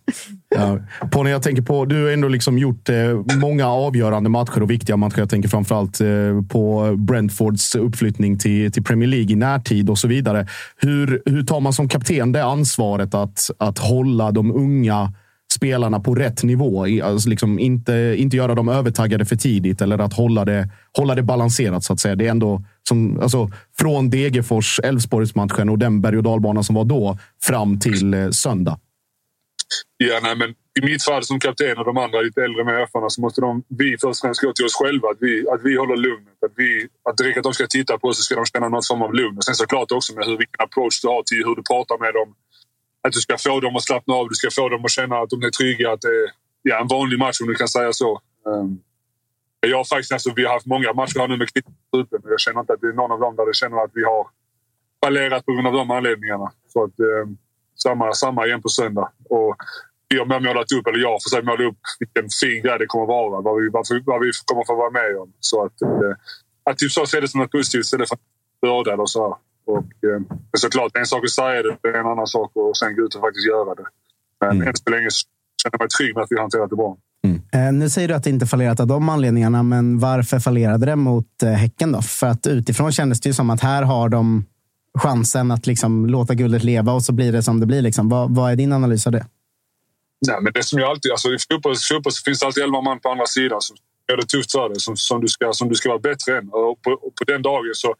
Ja. 0.49 1.29
Jag 1.29 1.43
tänker 1.43 1.63
på, 1.63 1.85
du 1.85 2.05
har 2.05 2.11
ändå 2.11 2.29
liksom 2.29 2.59
gjort 2.59 2.89
eh, 2.89 2.97
många 3.41 3.67
avgörande 3.67 4.31
matcher 4.31 4.63
och 4.63 4.71
viktiga 4.71 4.97
matcher. 4.97 5.19
Jag 5.19 5.31
tänker 5.31 5.49
framförallt 5.49 6.01
eh, 6.01 6.09
på 6.49 6.95
Brentfords 6.99 7.75
uppflyttning 7.75 8.39
till, 8.39 8.73
till 8.73 8.85
Premier 8.85 9.09
League 9.09 9.33
i 9.33 9.37
närtid 9.37 9.91
och 9.91 9.99
så 9.99 10.09
vidare. 10.09 10.47
Hur, 10.77 11.23
hur 11.25 11.43
tar 11.43 11.61
man 11.61 11.73
som 11.73 11.89
kapten 11.89 12.33
det 12.33 12.45
ansvaret 12.45 13.15
att, 13.15 13.51
att 13.59 13.79
hålla 13.79 14.31
de 14.31 14.55
unga 14.55 15.13
spelarna 15.53 16.01
på 16.01 16.15
rätt 16.15 16.43
nivå? 16.43 16.87
Alltså 17.03 17.29
liksom 17.29 17.59
inte, 17.59 18.15
inte 18.17 18.37
göra 18.37 18.55
dem 18.55 18.69
övertaggade 18.69 19.25
för 19.25 19.37
tidigt 19.37 19.83
eller 19.83 19.99
att 19.99 20.13
hålla 20.13 20.45
det, 20.45 20.71
hålla 20.97 21.15
det 21.15 21.23
balanserat 21.23 21.85
så 21.85 21.93
att 21.93 22.01
säga. 22.01 22.17
Det 22.17 22.27
är 22.27 22.31
ändå 22.31 22.63
som, 22.89 23.21
alltså, 23.21 23.51
från 23.79 24.11
Degerfors, 24.11 24.81
Elfsborgsmatchen 24.81 25.69
och 25.69 25.79
den 25.79 26.01
berg 26.01 26.17
och 26.17 26.23
dalbana 26.23 26.63
som 26.63 26.75
var 26.75 26.85
då 26.85 27.19
fram 27.43 27.79
till 27.81 28.15
eh, 28.15 28.31
söndag. 28.31 28.79
Ja, 29.97 30.21
nej, 30.23 30.37
men 30.37 30.51
I 30.51 30.81
mitt 30.91 31.05
fall 31.05 31.25
som 31.25 31.41
kapten 31.41 31.79
och 31.79 31.85
de 31.85 31.97
andra 31.97 32.21
lite 32.21 32.45
äldre 32.45 32.65
med 32.65 32.75
erfarna 32.83 33.11
så 33.11 33.21
måste 33.21 33.41
de, 33.41 33.63
vi 33.69 33.91
först 33.93 34.05
och 34.05 34.17
främst 34.17 34.41
gå 34.41 34.53
till 34.53 34.65
oss 34.65 34.75
själva. 34.75 35.09
Att 35.09 35.21
vi, 35.21 35.49
att 35.49 35.61
vi 35.65 35.77
håller 35.77 35.97
lugnet. 35.97 36.39
Att, 36.47 36.53
vi, 36.57 36.89
att 37.09 37.17
det 37.17 37.25
räcker 37.25 37.41
att 37.41 37.49
de 37.51 37.55
ska 37.55 37.67
titta 37.67 37.99
på 37.99 38.09
oss 38.09 38.17
så 38.17 38.23
ska 38.23 38.35
de 38.35 38.47
känna 38.47 38.69
någon 38.69 38.83
form 38.91 39.03
av 39.03 39.15
lugn. 39.15 39.37
Och 39.37 39.45
sen 39.45 39.55
såklart 39.55 39.93
också 39.93 40.15
med 40.15 40.25
hur, 40.27 40.37
vilken 40.43 40.61
approach 40.67 41.01
du 41.03 41.09
har 41.09 41.23
till 41.23 41.43
hur 41.47 41.55
du 41.57 41.63
pratar 41.63 41.97
med 42.05 42.13
dem. 42.15 42.29
Att 43.03 43.13
du 43.13 43.21
ska 43.21 43.39
få 43.39 43.61
dem 43.61 43.77
att 43.77 43.83
slappna 43.83 44.15
av. 44.15 44.29
Du 44.29 44.35
ska 44.35 44.49
få 44.51 44.69
dem 44.69 44.85
att 44.85 44.91
känna 44.91 45.19
att 45.19 45.31
de 45.31 45.43
är 45.43 45.51
trygga. 45.51 45.93
Att 45.93 46.01
det 46.01 46.09
är 46.09 46.31
ja, 46.63 46.81
en 46.81 46.87
vanlig 46.89 47.19
match 47.19 47.41
om 47.41 47.47
du 47.47 47.55
kan 47.55 47.69
säga 47.69 47.93
så. 47.93 48.21
Um, 48.45 48.81
jag 49.61 49.77
har 49.77 49.85
faktiskt, 49.85 50.13
alltså, 50.13 50.33
vi 50.37 50.45
har 50.45 50.53
haft 50.53 50.67
många 50.67 50.93
matcher 50.93 51.19
här 51.19 51.29
nu 51.29 51.37
med 51.37 51.49
Kristianstad 51.53 52.17
och 52.27 52.31
jag 52.33 52.41
känner 52.41 52.61
inte 52.61 52.73
att 52.73 52.81
det 52.81 52.87
är 52.89 52.93
någon 52.93 53.13
av 53.13 53.21
dem 53.21 53.37
där 53.37 53.47
jag 53.47 53.57
känner 53.57 53.85
att 53.85 53.91
vi 53.95 54.05
har 54.05 54.27
fallerat 55.05 55.47
på 55.47 55.53
grund 55.53 55.67
av 55.67 55.73
de 55.73 55.91
anledningarna. 55.91 56.53
Så 56.73 56.85
att, 56.85 57.01
um, 57.01 57.39
samma, 57.83 58.13
samma 58.13 58.47
igen 58.47 58.63
på 58.63 58.69
söndag. 58.69 59.13
Och 59.31 59.57
vi 60.09 60.19
har 60.19 60.27
målat 60.41 60.73
upp, 60.73 60.87
eller 60.87 60.99
jag 60.99 61.11
har 61.13 61.21
försökt 61.21 61.47
måla 61.47 61.65
upp 61.65 61.79
vilken 61.99 62.29
fin 62.41 62.63
grej 62.63 62.79
det 62.79 62.87
kommer 62.87 63.07
vara. 63.07 63.41
Vad 63.41 63.63
vi, 63.63 63.69
vad, 63.69 63.87
vi- 63.91 64.03
vad 64.07 64.21
vi 64.21 64.31
kommer 64.45 64.65
få 64.65 64.75
vara 64.77 64.91
med 64.91 65.17
om. 65.19 65.33
Så 65.41 65.65
att, 65.65 65.83
eh, 65.83 65.89
att 66.65 66.79
typ 66.79 66.93
så 66.93 67.07
se 67.07 67.21
det 67.21 67.29
som 67.29 67.41
något 67.41 67.51
positivt 67.53 67.85
istället 67.85 68.09
för 68.09 68.17
en 68.17 68.21
börda 68.69 68.93
eller 68.93 69.07
så. 69.07 69.39
Och, 69.77 69.93
eh, 70.09 70.21
såklart, 70.57 70.97
en 70.97 71.07
sak 71.07 71.25
att 71.25 71.31
säga 71.31 71.63
det, 71.63 71.77
det 71.83 71.89
är 71.89 72.01
en 72.05 72.07
annan 72.07 72.27
sak 72.27 72.51
att 72.57 72.77
sen 72.77 72.97
gå 72.97 73.03
ut 73.03 73.15
och 73.15 73.21
faktiskt 73.21 73.47
göra 73.47 73.75
det. 73.75 73.87
Men 74.41 74.63
än 74.69 74.77
så 74.77 74.91
länge 74.91 75.09
känner 75.63 75.73
jag 75.73 75.81
mig 75.81 75.89
trygg 75.89 76.15
med 76.15 76.23
att 76.25 76.33
vi 76.33 76.37
har 76.37 76.43
hanterat 76.43 76.71
det 76.71 76.77
bra. 76.77 76.97
Eh, 77.55 77.73
Nu 77.73 77.91
säger 77.91 78.09
du 78.09 78.15
att 78.15 78.25
det 78.25 78.31
inte 78.31 78.47
fallerat 78.47 78.81
av 78.81 78.87
de 78.87 79.09
anledningarna, 79.09 79.63
men 79.63 79.99
varför 79.99 80.39
fallerade 80.39 80.87
det 80.87 80.97
mot 80.97 81.43
eh, 81.43 81.51
Häcken 81.51 81.93
då? 81.93 82.03
För 82.03 82.27
att 82.27 82.47
utifrån 82.47 82.93
kändes 82.93 83.21
det 83.21 83.29
ju 83.29 83.33
som 83.33 83.51
att 83.51 83.61
här 83.61 83.83
har 83.83 84.09
de 84.09 84.45
chansen 84.99 85.51
att 85.51 85.67
liksom 85.67 86.07
låta 86.07 86.35
guldet 86.35 86.65
leva 86.65 86.93
och 86.93 87.03
så 87.03 87.13
blir 87.13 87.33
det 87.33 87.43
som 87.43 87.61
det 87.61 87.67
blir. 87.67 87.83
Liksom. 87.83 88.09
Vad, 88.09 88.35
vad 88.35 88.53
är 88.53 88.57
din 88.57 88.73
analys 88.73 89.07
av 89.07 89.13
det? 89.13 89.27
Nej, 90.29 90.37
men 90.43 90.53
det 90.53 90.63
som 90.63 90.79
jag 90.79 90.91
alltid... 90.91 91.11
Alltså, 91.11 91.29
I 91.29 91.37
fotboll, 91.51 91.75
fotboll 91.91 92.13
så 92.13 92.23
finns 92.25 92.41
det 92.41 92.47
alltid 92.47 92.63
elva 92.63 92.81
man 92.81 93.01
på 93.01 93.09
andra 93.09 93.27
sidan. 93.27 93.61
Så 93.61 93.75
gör 94.09 94.17
det 94.17 94.27
tufft 94.27 94.53
för 94.53 94.69
dig 94.69 94.81
som, 94.81 94.97
som, 94.97 95.21
du 95.21 95.29
ska, 95.29 95.53
som 95.53 95.69
du 95.69 95.75
ska 95.75 95.89
vara 95.89 95.99
bättre 95.99 96.39
än. 96.39 96.49
Och 96.49 96.83
på, 96.83 96.91
och 96.91 97.15
på 97.15 97.25
den 97.27 97.43
dagen 97.43 97.75
så... 97.75 97.95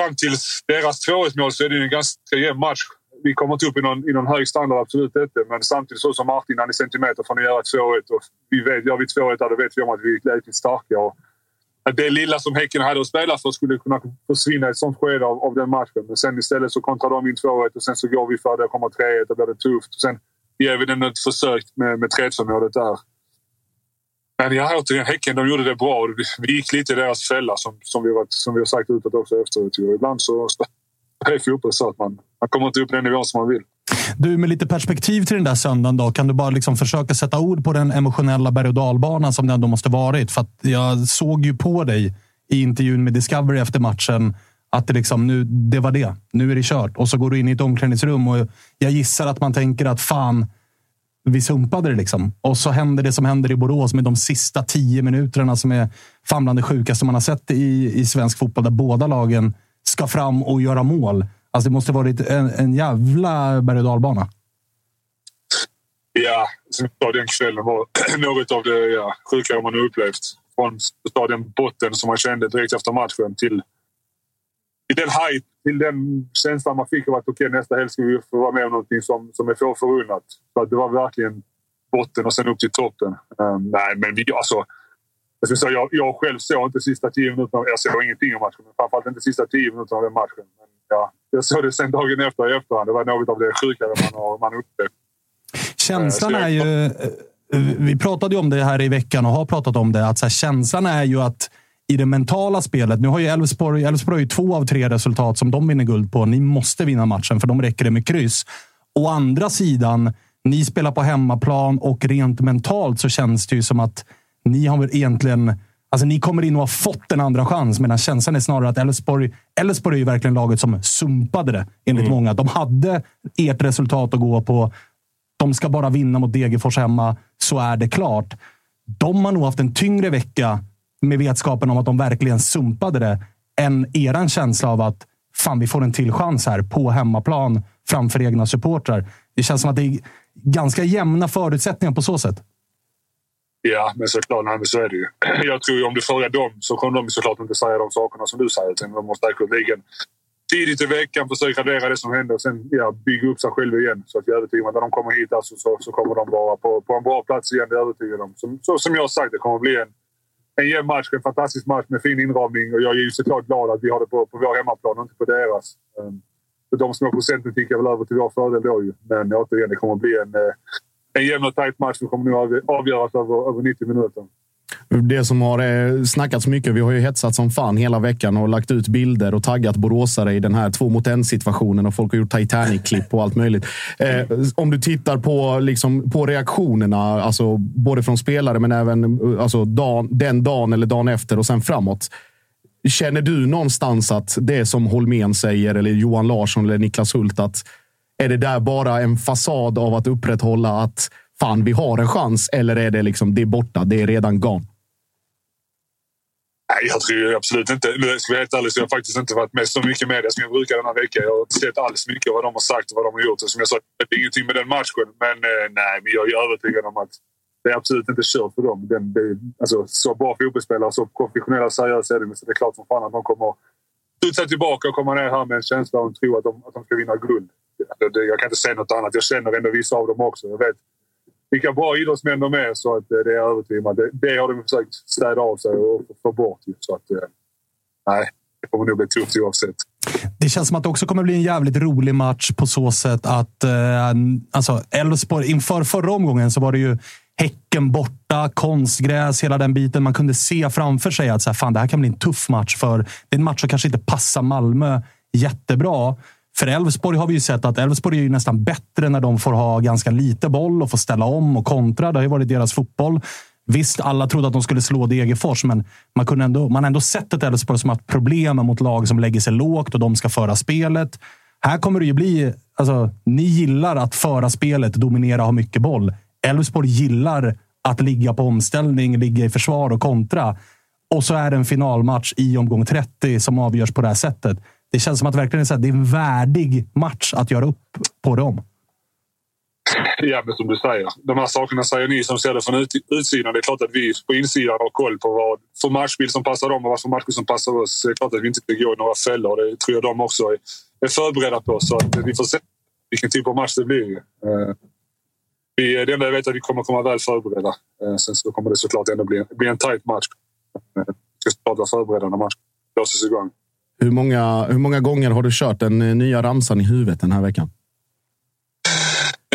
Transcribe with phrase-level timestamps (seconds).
[0.00, 0.34] Fram till
[0.66, 2.82] deras 2-1-mål så är det ju en ganska jämn match.
[3.24, 5.40] Vi kommer inte upp i någon, i någon hög standard, absolut inte.
[5.48, 8.10] Men samtidigt så som Martin, han är centimeter från att göra 2-1.
[8.10, 10.98] Och vi vet, gör vi 2-1 då vet vi om att vi är lägligt starka.
[10.98, 11.16] Och
[11.84, 14.98] att det lilla som Häcken hade att spela för skulle kunna försvinna i ett sånt
[15.00, 16.04] skede av, av den matchen.
[16.06, 18.64] Men sen istället så kontrar de in 2-1 och sen så går vi för det
[18.64, 19.94] och kommer 3-1 och blir det tufft.
[19.94, 20.18] Och sen
[20.58, 22.98] ger vi den ett försök med, med 3-2-målet där.
[24.38, 26.06] Men ja, återigen, Häcken de gjorde det bra.
[26.38, 29.14] Vi gick lite i deras fälla som, som, vi, varit, som vi har sagt utåt
[29.14, 29.78] också efteråt.
[29.96, 30.46] Ibland så
[31.26, 33.62] är fotboll så att man, man kommer inte upp den nivån som man vill.
[34.16, 37.38] Du, med lite perspektiv till den där söndagen, då, kan du bara liksom försöka sätta
[37.38, 40.30] ord på den emotionella berg och dalbanan som det ändå måste varit?
[40.30, 42.14] För jag såg ju på dig
[42.48, 44.36] i intervjun med Discovery efter matchen
[44.70, 46.16] att det, liksom, nu, det var det.
[46.32, 46.96] Nu är det kört.
[46.96, 50.00] Och så går du in i ett omklädningsrum och jag gissar att man tänker att
[50.00, 50.46] fan,
[51.24, 51.96] vi sumpade det.
[51.96, 52.34] liksom.
[52.40, 55.88] Och så händer det som händer i Borås med de sista tio minuterna som är
[56.26, 60.62] famlande sjukaste man har sett i, i svensk fotboll, där båda lagen ska fram och
[60.62, 61.26] göra mål.
[61.50, 64.28] Alltså det måste varit en, en jävla berg och dalbana.
[66.12, 67.86] Ja, alltså, den kvällen var
[68.18, 70.18] något av det ja, sjukare man har upplevt.
[70.54, 70.78] Från
[71.28, 73.62] den botten som man kände direkt efter matchen till,
[74.88, 78.02] till den hype, till den känslan man fick av att okej, okay, nästa helg ska
[78.02, 80.24] vi få vara med om någonting som, som är få förunnat.
[80.54, 81.42] Så det var verkligen
[81.92, 83.14] botten och sen upp till toppen.
[83.38, 84.64] Um, nej, men vi, alltså,
[85.40, 87.64] jag, säga, jag, jag själv såg inte sista tio minuterna.
[87.66, 90.44] Jag såg ingenting av matchen, men framförallt inte sista tio minuterna av den matchen.
[90.58, 92.88] Men, ja, jag såg det sen dagen efter i efterhand.
[92.88, 94.92] Det var något av det sjukare man har man upplevt.
[95.76, 96.84] Känslan är ju...
[96.84, 96.90] Eh,
[97.78, 100.08] vi pratade ju om det här i veckan och har pratat om det.
[100.08, 101.50] Att här, känslan är ju att
[101.92, 103.00] i det mentala spelet.
[103.00, 106.26] Nu har ju Elfsborg, Elfsborg två av tre resultat som de vinner guld på.
[106.26, 108.44] Ni måste vinna matchen, för de räcker det med kryss.
[108.94, 110.12] Å andra sidan,
[110.44, 114.04] ni spelar på hemmaplan och rent mentalt så känns det ju som att
[114.44, 115.60] ni har väl egentligen...
[115.90, 118.78] Alltså ni kommer in och har fått en andra chans, medan känslan är snarare att
[118.78, 119.34] Elfsborg...
[119.60, 122.14] Elfsborg är ju verkligen laget som sumpade det, enligt mm.
[122.14, 122.34] många.
[122.34, 123.02] De hade
[123.38, 124.72] ert resultat att gå på.
[125.38, 128.34] De ska bara vinna mot Degerfors hemma, så är det klart.
[128.86, 130.64] De har nog haft en tyngre vecka
[131.02, 133.18] med vetskapen om att de verkligen sumpade det,
[133.60, 138.22] än er känsla av att fan, vi får en till chans här på hemmaplan framför
[138.22, 139.04] egna supportrar.
[139.34, 139.98] Det känns som att det är
[140.34, 142.42] ganska jämna förutsättningar på så sätt.
[143.62, 144.44] Ja, men såklart.
[144.44, 145.06] Nej, men så är det ju.
[145.50, 148.26] Jag tror ju om du frågar dem så kommer de såklart inte säga de sakerna
[148.26, 148.70] som du säger.
[148.70, 149.82] Utan de måste säkerligen
[150.52, 153.76] tidigt i veckan försöka radera det som hände och sen ja, bygga upp sig själva
[153.78, 154.02] igen.
[154.06, 156.14] Så att jag är övertygad om att när de kommer hit alltså, så, så kommer
[156.14, 157.66] de vara på, på en bra plats igen.
[157.68, 158.32] Det är jag övertygad om.
[158.36, 159.88] Som, så, som jag har sagt, det kommer att bli en,
[160.56, 161.08] en jämn match.
[161.12, 162.74] En fantastisk match med fin inramning.
[162.74, 165.04] Och jag är ju såklart glad att vi har det på, på vår hemmaplan och
[165.04, 165.76] inte på deras.
[165.98, 166.22] Um,
[166.76, 168.92] de små procenten tickar väl över till vår fördel då ju.
[169.08, 170.52] Men återigen, det kommer att bli en, eh,
[171.12, 174.26] en jämn och tajt match som kommer nog avgöras över, över 90 minuter.
[174.88, 178.48] Det som har eh, snackats mycket, vi har ju hetsat som fan hela veckan och
[178.48, 182.12] lagt ut bilder och taggat boråsare i den här två mot en situationen och folk
[182.12, 183.66] har gjort Titanic-klipp och allt möjligt.
[183.98, 189.42] Eh, om du tittar på, liksom, på reaktionerna, alltså, både från spelare men även eh,
[189.42, 192.08] alltså, dan, den dagen eller dagen efter och sen framåt.
[192.88, 197.64] Känner du någonstans att det som Holmén säger, eller Johan Larsson eller Niklas Hult, att
[198.22, 201.10] är det där bara en fasad av att upprätthålla att
[201.42, 202.48] fan, vi har en chans?
[202.58, 204.66] Eller är det liksom, det är borta, det är redan gone?
[206.72, 207.88] Nej, jag tror absolut inte...
[207.88, 210.30] Jag ska vara helt ärlig så jag har faktiskt inte varit med så mycket media
[210.30, 211.20] som jag brukar den här veckan.
[211.26, 213.22] Jag har inte sett alls mycket av vad de har sagt och vad de har
[213.28, 213.42] gjort.
[213.42, 215.08] Och som jag sa, det är ingenting med den matchen.
[215.24, 217.12] Men eh, nej, men jag är övertygad om att
[217.62, 218.78] det är absolut inte kört för dem.
[218.92, 219.26] Den, det,
[219.62, 222.36] alltså, så bra fotbollsspelare, så professionella och seriösa är de.
[222.38, 223.50] Så det är klart som fan att de kommer
[224.18, 226.74] studsa tillbaka och komma ner här med en känsla och en tro att de, att
[226.76, 227.48] de ska vinna guld.
[227.90, 229.14] Alltså, jag kan inte säga något annat.
[229.18, 230.44] Jag känner ändå vissa av dem också.
[230.54, 230.76] Jag vet
[231.52, 232.74] vilka bra idrottsmän de är.
[232.74, 233.96] Så att eh, det är jag övertygad om.
[233.96, 236.60] Det, det har de försökt städa av sig och få bort.
[236.80, 237.28] Så att, eh,
[238.06, 239.76] nej, det kommer nog bli tufft oavsett.
[240.38, 243.26] Det känns som att det också kommer bli en jävligt rolig match på så sätt
[243.26, 244.12] att eh,
[244.50, 246.98] alltså Elfsborg, inför förra omgången så var det ju
[247.36, 250.02] Häcken borta, konstgräs, hela den biten.
[250.02, 252.48] Man kunde se framför sig att så här, fan, det här kan bli en tuff
[252.48, 252.76] match.
[252.76, 255.00] för Det är en match som kanske inte passar Malmö
[255.32, 256.16] jättebra.
[256.56, 259.52] För Elfsborg har vi ju sett att Elfsborg är ju nästan bättre när de får
[259.52, 262.12] ha ganska lite boll och får ställa om och kontra.
[262.12, 263.20] Det har ju varit deras fotboll.
[263.66, 265.84] Visst, alla trodde att de skulle slå Degerfors, men
[266.16, 269.08] man, kunde ändå, man har ändå sett ett Elfsborg som har haft problem mot lag
[269.08, 271.18] som lägger sig lågt och de ska föra spelet.
[271.60, 272.52] Här kommer det ju bli...
[272.74, 276.14] Alltså, ni gillar att föra spelet, dominera och ha mycket boll.
[276.46, 280.56] Elfsborg gillar att ligga på omställning, ligga i försvar och kontra.
[281.14, 284.58] Och så är det en finalmatch i omgång 30 som avgörs på det här sättet.
[284.92, 287.78] Det känns som att verkligen det är en värdig match att göra upp
[288.24, 288.62] på det om.
[290.18, 291.08] Ja, men som du säger.
[291.22, 293.52] De här sakerna säger ni som ser det från ut, utsidan.
[293.52, 296.68] Det är klart att vi på insidan har koll på vad för matchbild som passar
[296.68, 298.02] dem och vad för matchbild som passar oss.
[298.02, 299.56] Det är klart att vi inte ska gå i några fällor.
[299.56, 300.58] Det tror jag de också är,
[301.00, 301.80] är förberedda på.
[301.80, 302.58] Så att vi får se
[303.10, 304.16] vilken typ av match det blir.
[304.16, 304.74] Eh,
[305.76, 307.72] vi, det enda jag vet är att vi kommer komma väl förberedda.
[308.02, 310.26] Eh, sen så kommer det såklart ändå bli, bli en tight match.
[310.96, 312.60] Eh, vi ska såklart vara förberedda när matchen
[312.94, 313.50] blåses igång.
[314.02, 317.32] Hur många, hur många gånger har du kört den eh, nya ramsan i huvudet den
[317.32, 317.70] här veckan?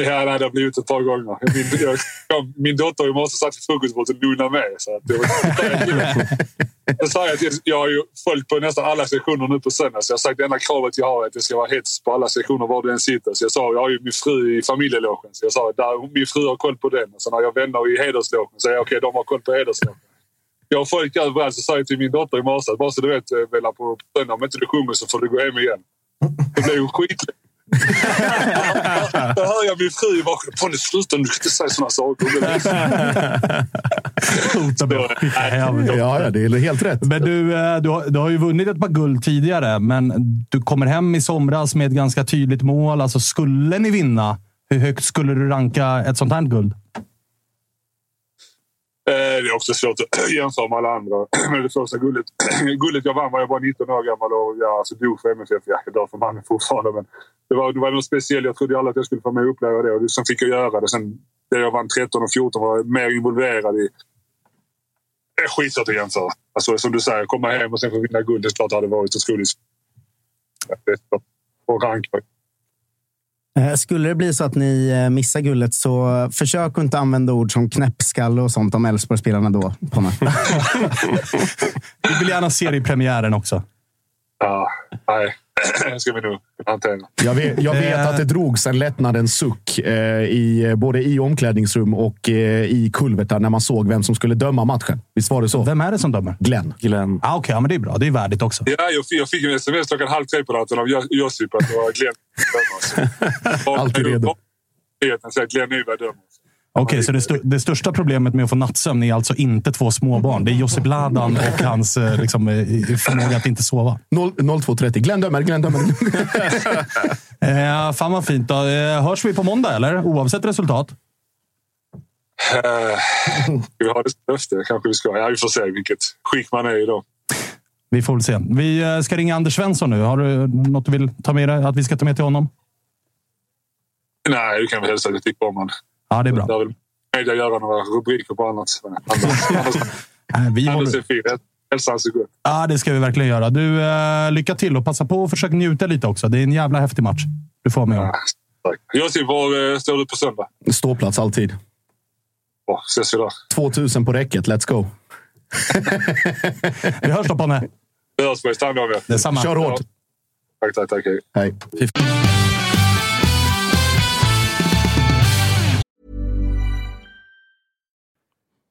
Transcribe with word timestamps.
Ja, 0.02 0.26
nej, 0.26 0.40
det 0.40 0.46
har 0.46 0.52
blivit 0.52 0.78
ett 0.78 0.88
par 0.88 1.02
gånger. 1.02 1.38
Min, 1.56 1.98
jag, 2.30 2.54
min 2.56 2.76
dotter 2.76 3.10
i 3.10 3.14
morse 3.14 3.38
satt 3.38 3.56
i 3.56 3.62
frukostbordet 3.68 4.16
och 4.16 4.24
lugnade 4.24 4.50
med. 4.50 4.70
Så 4.78 4.96
att 4.96 5.04
det 5.08 5.18
var, 5.18 5.26
jag, 7.00 7.10
säger 7.10 7.34
att 7.34 7.62
jag 7.64 7.80
har 7.80 7.90
ju 7.90 8.02
följt 8.26 8.48
på 8.48 8.56
nästan 8.60 8.86
alla 8.86 9.06
sektioner 9.06 9.48
nu 9.48 9.60
på 9.60 9.72
söndag. 9.72 10.02
Så 10.02 10.12
jag 10.12 10.18
har 10.18 10.26
sagt 10.26 10.38
det 10.38 10.44
enda 10.44 10.60
kravet 10.60 10.98
jag 10.98 11.08
har 11.14 11.24
är 11.24 11.28
att 11.28 11.34
det 11.34 11.42
ska 11.42 11.56
vara 11.58 11.72
hets 11.76 12.04
på 12.04 12.14
alla 12.14 12.28
sektioner 12.30 12.68
var 12.68 12.82
du 12.84 12.92
än 12.92 13.00
sitter. 13.00 13.32
Så 13.34 13.44
jag 13.46 13.52
sa, 13.52 13.74
jag 13.74 13.82
har 13.86 13.90
ju 13.90 14.00
min 14.00 14.18
fru 14.24 14.58
i 14.58 14.62
familjelogen. 14.72 15.30
Så 15.32 15.46
jag 15.46 15.54
sa 15.54 15.70
att 15.70 16.12
min 16.18 16.28
fru 16.34 16.48
har 16.52 16.58
koll 16.66 16.78
på 16.78 16.90
den. 16.90 17.08
Och 17.16 17.22
sen 17.22 17.34
har 17.34 17.42
jag 17.42 17.54
vänner 17.56 17.82
i 17.94 17.98
hederslogen. 18.06 18.58
Så 18.58 18.70
jag 18.70 18.82
okej, 18.82 18.98
okay, 18.98 19.00
de 19.06 19.16
har 19.18 19.24
koll 19.24 19.42
på 19.42 19.52
hederslogen. 19.54 20.07
Jag 20.70 20.78
har 20.78 20.86
folk 20.86 21.16
överallt. 21.16 21.56
Sa 21.56 21.78
jag 21.78 21.88
till 21.88 21.98
min 21.98 22.12
dotter 22.12 22.38
i 22.38 22.44
morse 22.44 22.72
att 22.72 22.78
bara 22.78 22.92
så 22.92 23.02
du 23.02 23.08
vet, 23.08 23.24
Bella, 23.52 23.72
på 23.72 23.98
söndag 24.18 24.34
om 24.34 24.44
inte 24.44 24.58
du 24.58 24.66
sjunger 24.66 24.94
så 24.94 25.08
får 25.08 25.22
du 25.22 25.30
gå 25.30 25.40
hem 25.40 25.58
igen. 25.58 25.80
Det 26.56 26.62
blev 26.62 26.76
ju 26.76 26.88
skitlätt. 26.88 27.36
Då 29.36 29.42
hör 29.42 29.66
jag 29.66 29.80
min 29.80 29.90
fru 29.90 30.20
i 30.20 30.24
bakgrunden. 30.24 30.80
Sluta 30.80 31.18
nu. 31.18 31.24
Du 31.24 31.30
kan 31.30 31.36
inte 31.36 31.50
säga 31.50 31.70
sådana 31.70 31.90
saker. 31.90 32.28
ja, 35.98 36.22
ja, 36.22 36.30
det 36.30 36.44
är 36.44 36.60
helt 36.60 36.82
rätt. 36.82 37.06
Men 37.06 37.22
du, 37.22 37.54
eh, 37.54 37.78
du, 37.78 37.90
har, 37.90 38.10
du 38.10 38.20
har 38.20 38.30
ju 38.30 38.38
vunnit 38.38 38.68
ett 38.68 38.80
par 38.80 38.88
guld 38.88 39.24
tidigare, 39.24 39.80
men 39.80 40.14
du 40.50 40.62
kommer 40.62 40.86
hem 40.86 41.16
i 41.16 41.22
somras 41.22 41.76
med 41.76 41.88
ett 41.88 41.94
ganska 41.94 42.24
tydligt 42.24 42.62
mål. 42.62 43.02
Alltså, 43.02 43.20
skulle 43.20 43.80
ni 43.80 43.92
vinna, 43.92 44.38
hur 44.70 44.80
högt 44.80 45.04
skulle 45.04 45.34
du 45.34 45.50
ranka 45.50 46.04
ett 46.08 46.18
sånt 46.18 46.34
här 46.34 46.42
guld? 46.42 46.74
Eh, 49.08 49.38
det 49.44 49.50
är 49.50 49.56
också 49.56 49.74
svårt 49.74 50.00
att 50.00 50.32
jämföra 50.40 50.68
med 50.68 50.78
alla 50.78 50.96
andra. 50.96 51.18
Men 51.52 51.64
det 51.64 51.70
första 51.70 51.98
guldet, 51.98 52.26
guldet 52.84 53.06
jag 53.06 53.14
vann 53.14 53.32
var 53.32 53.40
jag 53.40 53.50
bara 53.50 53.60
19 53.60 53.90
år 53.90 54.04
gammal 54.04 54.34
och 54.34 54.58
jag 54.64 54.72
alltså 54.80 54.96
dog 54.96 55.22
för 55.22 55.32
MFF. 55.32 55.64
Jag 55.66 55.94
dör 55.94 56.08
för 56.08 56.18
mannen 56.18 56.44
fortfarande. 56.44 56.92
Men 56.92 57.06
det 57.50 57.56
var, 57.56 57.74
det 57.74 57.80
var 57.80 57.92
något 57.92 58.06
speciellt. 58.06 58.46
Jag 58.46 58.56
trodde 58.56 58.78
aldrig 58.78 58.92
att 58.92 58.96
jag 58.96 59.06
skulle 59.06 59.22
få 59.22 59.32
med 59.32 59.44
och 59.44 59.50
uppleva 59.50 59.82
det. 59.82 59.92
Och 59.92 60.12
sen 60.12 60.26
fick 60.28 60.42
jag 60.42 60.50
göra 60.50 60.80
det. 60.82 60.88
Sen 60.88 61.20
det 61.50 61.60
jag 61.60 61.72
vann 61.72 61.88
13 61.88 62.24
och 62.24 62.32
14 62.34 62.62
var 62.62 62.78
jag 62.78 62.90
mer 62.90 63.10
involverad 63.18 63.76
i. 63.76 63.90
Det 65.36 65.44
är 65.44 65.48
skitsvårt 65.48 65.90
att 65.90 65.96
jämföra. 65.96 66.30
Alltså, 66.54 66.78
som 66.78 66.92
du 66.92 67.00
säger, 67.00 67.26
komma 67.26 67.52
hem 67.52 67.74
och 67.74 67.80
sen 67.80 67.92
få 67.92 68.00
vinna 68.00 68.22
guld. 68.22 68.42
Det 68.42 68.48
är 68.48 68.56
klart 68.56 68.70
det 68.70 68.76
hade 68.76 68.88
varit 68.88 69.16
otroligt. 69.16 69.50
Och 71.66 71.84
rank 71.84 72.06
skulle 73.78 74.10
det 74.10 74.16
bli 74.16 74.34
så 74.34 74.44
att 74.44 74.56
ni 74.56 74.90
eh, 74.90 75.10
missar 75.10 75.40
guldet 75.40 75.74
så 75.74 76.30
försök 76.34 76.78
att 76.78 76.84
inte 76.84 77.00
använda 77.00 77.34
ord 77.34 77.54
som 77.54 77.70
knäppskalle 77.70 78.42
och 78.42 78.52
sånt 78.52 78.76
om 78.76 78.86
Elfsborgsspelarna 78.86 79.50
då. 79.50 79.74
Vi 82.10 82.20
vill 82.20 82.30
gärna 82.30 82.50
se 82.50 82.72
det 82.72 82.78
i 82.78 82.82
premiären 82.82 83.34
också. 83.34 83.64
Ja, 84.40 84.68
nej. 85.08 85.36
Ska 85.98 86.14
vi 86.14 86.22
nog 86.22 86.40
hantera. 86.66 86.98
Jag 87.24 87.34
vet, 87.34 87.62
jag 87.62 87.74
vet 87.74 87.94
Eh. 87.96 88.08
att 88.10 88.18
det 88.18 88.24
drogs 88.24 88.68
en 88.68 88.80
lättnadens 88.80 89.34
suck 89.38 89.80
eh, 89.80 89.94
i, 90.24 90.74
både 90.78 91.04
i 91.04 91.20
omklädningsrum 91.20 91.94
och 91.94 92.30
eh, 92.30 92.64
i 92.66 92.90
kulvertar 92.94 93.40
när 93.40 93.50
man 93.50 93.62
såg 93.62 93.88
vem 93.88 94.04
som 94.04 94.16
skulle 94.16 94.36
döma 94.36 94.66
matchen. 94.66 95.02
Visst 95.16 95.30
var 95.32 95.42
det 95.42 95.50
så? 95.50 95.64
Vem 95.64 95.82
är 95.82 95.92
det 95.92 96.00
som 96.00 96.12
dömer? 96.12 96.36
Glenn. 96.40 96.74
Glenn. 96.80 97.20
Ah, 97.24 97.36
Okej, 97.38 97.54
ja, 97.54 97.60
men 97.60 97.70
det 97.70 97.76
är 97.76 97.80
bra. 97.80 97.98
Det 97.98 98.08
är 98.08 98.12
värdigt 98.12 98.42
också. 98.42 98.64
Ja, 98.68 98.90
jag, 98.92 99.06
fick, 99.08 99.20
jag 99.20 99.30
fick 99.30 99.44
en 99.44 99.52
sms 99.56 99.88
klockan 99.88 100.08
halv 100.08 100.26
tre 100.26 100.44
på 100.44 100.54
natten 100.54 100.80
av 100.80 100.86
Jo- 100.90 101.08
Josip 101.10 101.54
att 101.56 101.70
det 101.70 101.76
var 101.76 101.92
Glenn. 101.92 102.14
Alltid 103.80 104.06
redo. 104.06 104.36
Jag 105.00 105.34
säger 105.34 105.46
att 105.46 105.52
Glenn 105.52 105.70
Nyberg 105.70 105.98
dömer. 105.98 106.16
Okej, 106.80 107.04
så 107.04 107.12
det, 107.12 107.20
stu- 107.20 107.42
det 107.44 107.60
största 107.60 107.92
problemet 107.92 108.34
med 108.34 108.44
att 108.44 108.50
få 108.50 108.56
nattsömn 108.56 109.04
är 109.04 109.14
alltså 109.14 109.36
inte 109.36 109.72
två 109.72 109.92
småbarn. 109.92 110.46
Det 110.46 110.52
är 110.52 110.54
Josip 110.54 110.86
Ladan 110.86 111.38
och 111.38 111.62
hans 111.66 111.98
eh, 111.98 112.22
liksom, 112.22 112.48
eh, 112.48 112.56
förmåga 112.98 113.38
att 113.38 113.46
inte 113.46 113.64
sova. 113.64 114.00
0- 114.16 114.32
02.30. 114.38 115.00
Glenn 115.00 115.22
dömer, 115.22 115.42
Glenn 115.42 115.62
dömer. 115.62 115.80
Eh, 117.42 117.92
fan 117.94 118.12
vad 118.12 118.26
fint. 118.26 118.48
Då. 118.48 118.66
Eh, 118.66 119.04
hörs 119.04 119.26
vi 119.26 119.34
på 119.34 119.44
måndag, 119.44 119.76
eller? 119.76 120.06
Oavsett 120.06 120.46
resultat. 120.46 120.92
Eh, 122.54 123.00
vi 123.78 123.88
ha 123.90 124.04
det 124.04 124.10
som 124.10 124.20
löfte? 124.34 124.56
Kanske 124.68 124.90
vi 124.90 124.94
ska. 124.94 125.18
Ja, 125.18 125.28
vi 125.28 125.36
får 125.38 125.48
se 125.48 125.72
vilket 125.72 125.98
skick 126.24 126.52
man 126.52 126.66
är 126.66 126.84
i 126.84 126.86
då. 126.86 127.04
Vi 127.90 128.02
får 128.02 128.14
väl 128.14 128.24
se. 128.24 128.38
Vi 128.50 129.04
ska 129.04 129.18
ringa 129.18 129.36
Anders 129.36 129.56
Svensson 129.56 129.90
nu. 129.90 130.02
Har 130.02 130.18
du 130.18 130.48
något 130.48 130.86
du 130.86 130.92
vill 130.92 131.10
ta 131.24 131.34
med 131.34 131.50
dig? 131.50 131.64
Att 131.64 131.76
vi 131.76 131.84
ska 131.84 131.98
ta 131.98 132.06
med 132.06 132.16
till 132.16 132.24
honom? 132.24 132.50
Nej, 134.30 134.62
du 134.62 134.68
kan 134.68 134.82
väl 134.82 134.90
hälsa 134.90 135.10
att 135.10 135.16
jag 135.16 135.24
tycker 135.24 135.46
om 135.46 135.56
honom. 135.56 135.70
Ja, 136.10 136.24
det 136.24 136.30
är 136.30 136.34
bra. 136.34 136.46
Där 136.46 136.60
vill 136.60 136.76
media 137.18 137.36
göra 137.36 137.60
några 137.60 137.84
rubriker 137.84 138.36
på 138.36 138.48
annat. 138.48 138.68
Vi 140.56 140.68
håller... 140.68 140.98
är 140.98 141.02
fin. 141.02 141.24
Hälsa 141.72 142.00
så 142.00 142.12
gott. 142.12 142.30
Ja, 142.44 142.68
det 142.68 142.80
ska 142.80 142.94
vi 142.94 143.00
verkligen 143.00 143.30
göra. 143.30 143.50
Du, 143.50 143.82
eh, 143.82 144.32
lycka 144.32 144.56
till 144.56 144.78
och 144.78 144.86
passa 144.86 145.06
på 145.06 145.24
och 145.24 145.30
försök 145.30 145.52
njuta 145.52 145.88
lite 145.88 146.08
också. 146.08 146.28
Det 146.28 146.40
är 146.40 146.44
en 146.44 146.52
jävla 146.52 146.80
häftig 146.80 147.04
match. 147.04 147.22
Du 147.64 147.70
får 147.70 147.86
med 147.86 148.00
om. 148.00 148.12
Tack. 148.64 148.80
Josip, 148.94 149.28
var 149.28 149.74
eh, 149.74 149.80
står 149.80 149.98
du 149.98 150.06
på 150.06 150.16
söndag? 150.16 150.48
Ståplats 150.72 151.20
alltid. 151.20 151.56
Bra, 152.68 152.84
ses 152.88 153.14
vi 153.14 153.18
där. 153.18 153.30
2000 153.56 154.06
på 154.06 154.14
räcket. 154.14 154.48
Let's 154.48 154.68
go. 154.68 154.86
Vi 157.02 157.12
hörs 157.12 157.28
då, 157.28 157.38
Ponne. 157.38 157.68
Vi 158.18 158.24
hörs 158.24 158.44
boys. 158.44 158.58
Ta 158.58 158.66
hand 158.66 158.80
om 158.80 158.92
er. 158.92 159.02
Detsamma. 159.08 159.42
Kör 159.42 159.56
hårt. 159.56 159.82
Tack, 160.60 160.74
tack, 160.74 160.90
tack. 160.90 161.06
Hej. 161.36 161.56
Hej. 161.80 161.90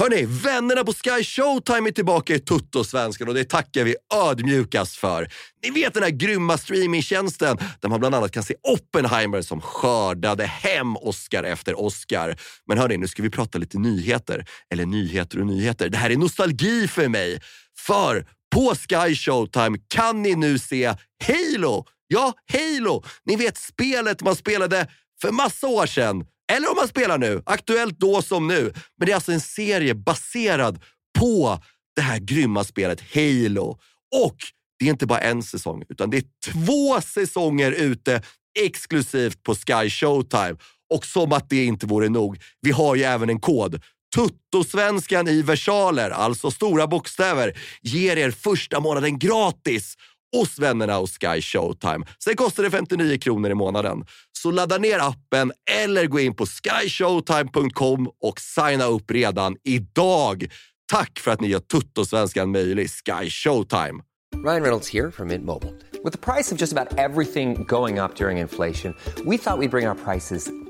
Hörni, 0.00 0.24
vännerna 0.24 0.84
på 0.84 0.92
Sky 0.92 1.24
Showtime 1.24 1.88
är 1.88 1.92
tillbaka 1.92 2.34
i 2.34 2.38
Tuttosvenskan 2.38 3.28
och 3.28 3.34
det 3.34 3.44
tackar 3.44 3.84
vi 3.84 3.96
ödmjukast 4.14 4.96
för. 4.96 5.28
Ni 5.62 5.70
vet 5.70 5.94
den 5.94 6.02
här 6.02 6.10
grymma 6.10 6.58
streamingtjänsten 6.58 7.56
där 7.80 7.88
man 7.88 8.00
bland 8.00 8.14
annat 8.14 8.32
kan 8.32 8.42
se 8.42 8.54
Oppenheimer 8.62 9.42
som 9.42 9.60
skördade 9.60 10.44
hem 10.44 10.96
Oscar 10.96 11.44
efter 11.44 11.80
Oscar. 11.80 12.36
Men 12.66 12.78
hörni, 12.78 12.96
nu 12.96 13.08
ska 13.08 13.22
vi 13.22 13.30
prata 13.30 13.58
lite 13.58 13.78
nyheter. 13.78 14.46
Eller 14.72 14.86
nyheter 14.86 15.40
och 15.40 15.46
nyheter. 15.46 15.88
Det 15.88 15.98
här 15.98 16.10
är 16.10 16.16
nostalgi 16.16 16.88
för 16.88 17.08
mig. 17.08 17.40
För 17.78 18.26
på 18.54 18.74
Sky 18.74 19.14
Showtime 19.14 19.78
kan 19.88 20.22
ni 20.22 20.34
nu 20.34 20.58
se 20.58 20.94
Halo. 21.24 21.86
Ja, 22.06 22.32
Halo! 22.52 23.04
Ni 23.24 23.36
vet 23.36 23.58
spelet 23.58 24.22
man 24.22 24.36
spelade 24.36 24.86
för 25.22 25.30
massa 25.32 25.66
år 25.66 25.86
sedan. 25.86 26.24
Eller 26.50 26.70
om 26.70 26.76
man 26.76 26.88
spelar 26.88 27.18
nu. 27.18 27.42
Aktuellt 27.46 27.98
då 27.98 28.22
som 28.22 28.46
nu. 28.46 28.72
Men 28.98 29.06
det 29.06 29.12
är 29.12 29.14
alltså 29.14 29.32
en 29.32 29.40
serie 29.40 29.94
baserad 29.94 30.82
på 31.18 31.58
det 31.96 32.02
här 32.02 32.18
grymma 32.18 32.64
spelet 32.64 33.00
Halo. 33.14 33.78
Och 34.24 34.36
det 34.78 34.84
är 34.84 34.90
inte 34.90 35.06
bara 35.06 35.20
en 35.20 35.42
säsong, 35.42 35.82
utan 35.88 36.10
det 36.10 36.16
är 36.16 36.24
två 36.52 37.00
säsonger 37.00 37.72
ute 37.72 38.22
exklusivt 38.58 39.42
på 39.42 39.54
Sky 39.54 39.90
Showtime. 39.90 40.56
Och 40.94 41.04
som 41.04 41.32
att 41.32 41.50
det 41.50 41.64
inte 41.64 41.86
vore 41.86 42.08
nog, 42.08 42.38
vi 42.60 42.70
har 42.70 42.94
ju 42.94 43.02
även 43.02 43.30
en 43.30 43.40
kod. 43.40 43.82
Tuttosvenskan 44.14 45.28
i 45.28 45.42
versaler, 45.42 46.10
alltså 46.10 46.50
stora 46.50 46.86
bokstäver, 46.86 47.58
ger 47.82 48.16
er 48.16 48.30
första 48.30 48.80
månaden 48.80 49.18
gratis 49.18 49.94
hos 50.36 50.58
vännerna 50.58 50.94
hos 50.94 51.18
Sky 51.18 51.40
Showtime. 51.40 52.06
Sen 52.24 52.36
kostar 52.36 52.62
det 52.62 52.70
59 52.70 53.18
kronor 53.18 53.50
i 53.50 53.54
månaden. 53.54 54.04
Så 54.32 54.50
ladda 54.50 54.78
ner 54.78 54.98
appen 54.98 55.52
eller 55.70 56.06
gå 56.06 56.20
in 56.20 56.36
på 56.36 56.46
skyshowtime.com 56.46 58.08
och 58.22 58.40
signa 58.40 58.84
upp 58.84 59.10
redan 59.10 59.56
idag. 59.64 60.50
Tack 60.92 61.18
för 61.18 61.30
att 61.30 61.40
ni 61.40 61.48
gör 61.48 61.60
Tuttosvenskan 61.60 62.50
möjlig, 62.50 62.90
Sky 62.90 63.30
Showtime. 63.30 64.02
Ryan 64.44 64.62
Reynolds 64.62 64.92
här 64.92 65.10
från 65.10 65.28
Mint 65.28 65.44
Mobile. 65.44 65.72
Med 66.04 66.20
priset 66.20 66.58
på 66.58 66.64
nästan 66.64 66.98
allt 66.98 67.32
som 67.32 67.54
går 67.64 68.04
upp 68.04 68.20
under 68.20 68.30
inflationen, 68.30 68.94
trodde 69.16 69.30
vi 69.30 69.36
att 69.36 69.36
vi 69.36 69.38
skulle 69.38 69.68
bring 69.68 69.88
våra 69.88 69.94
priser 69.94 70.69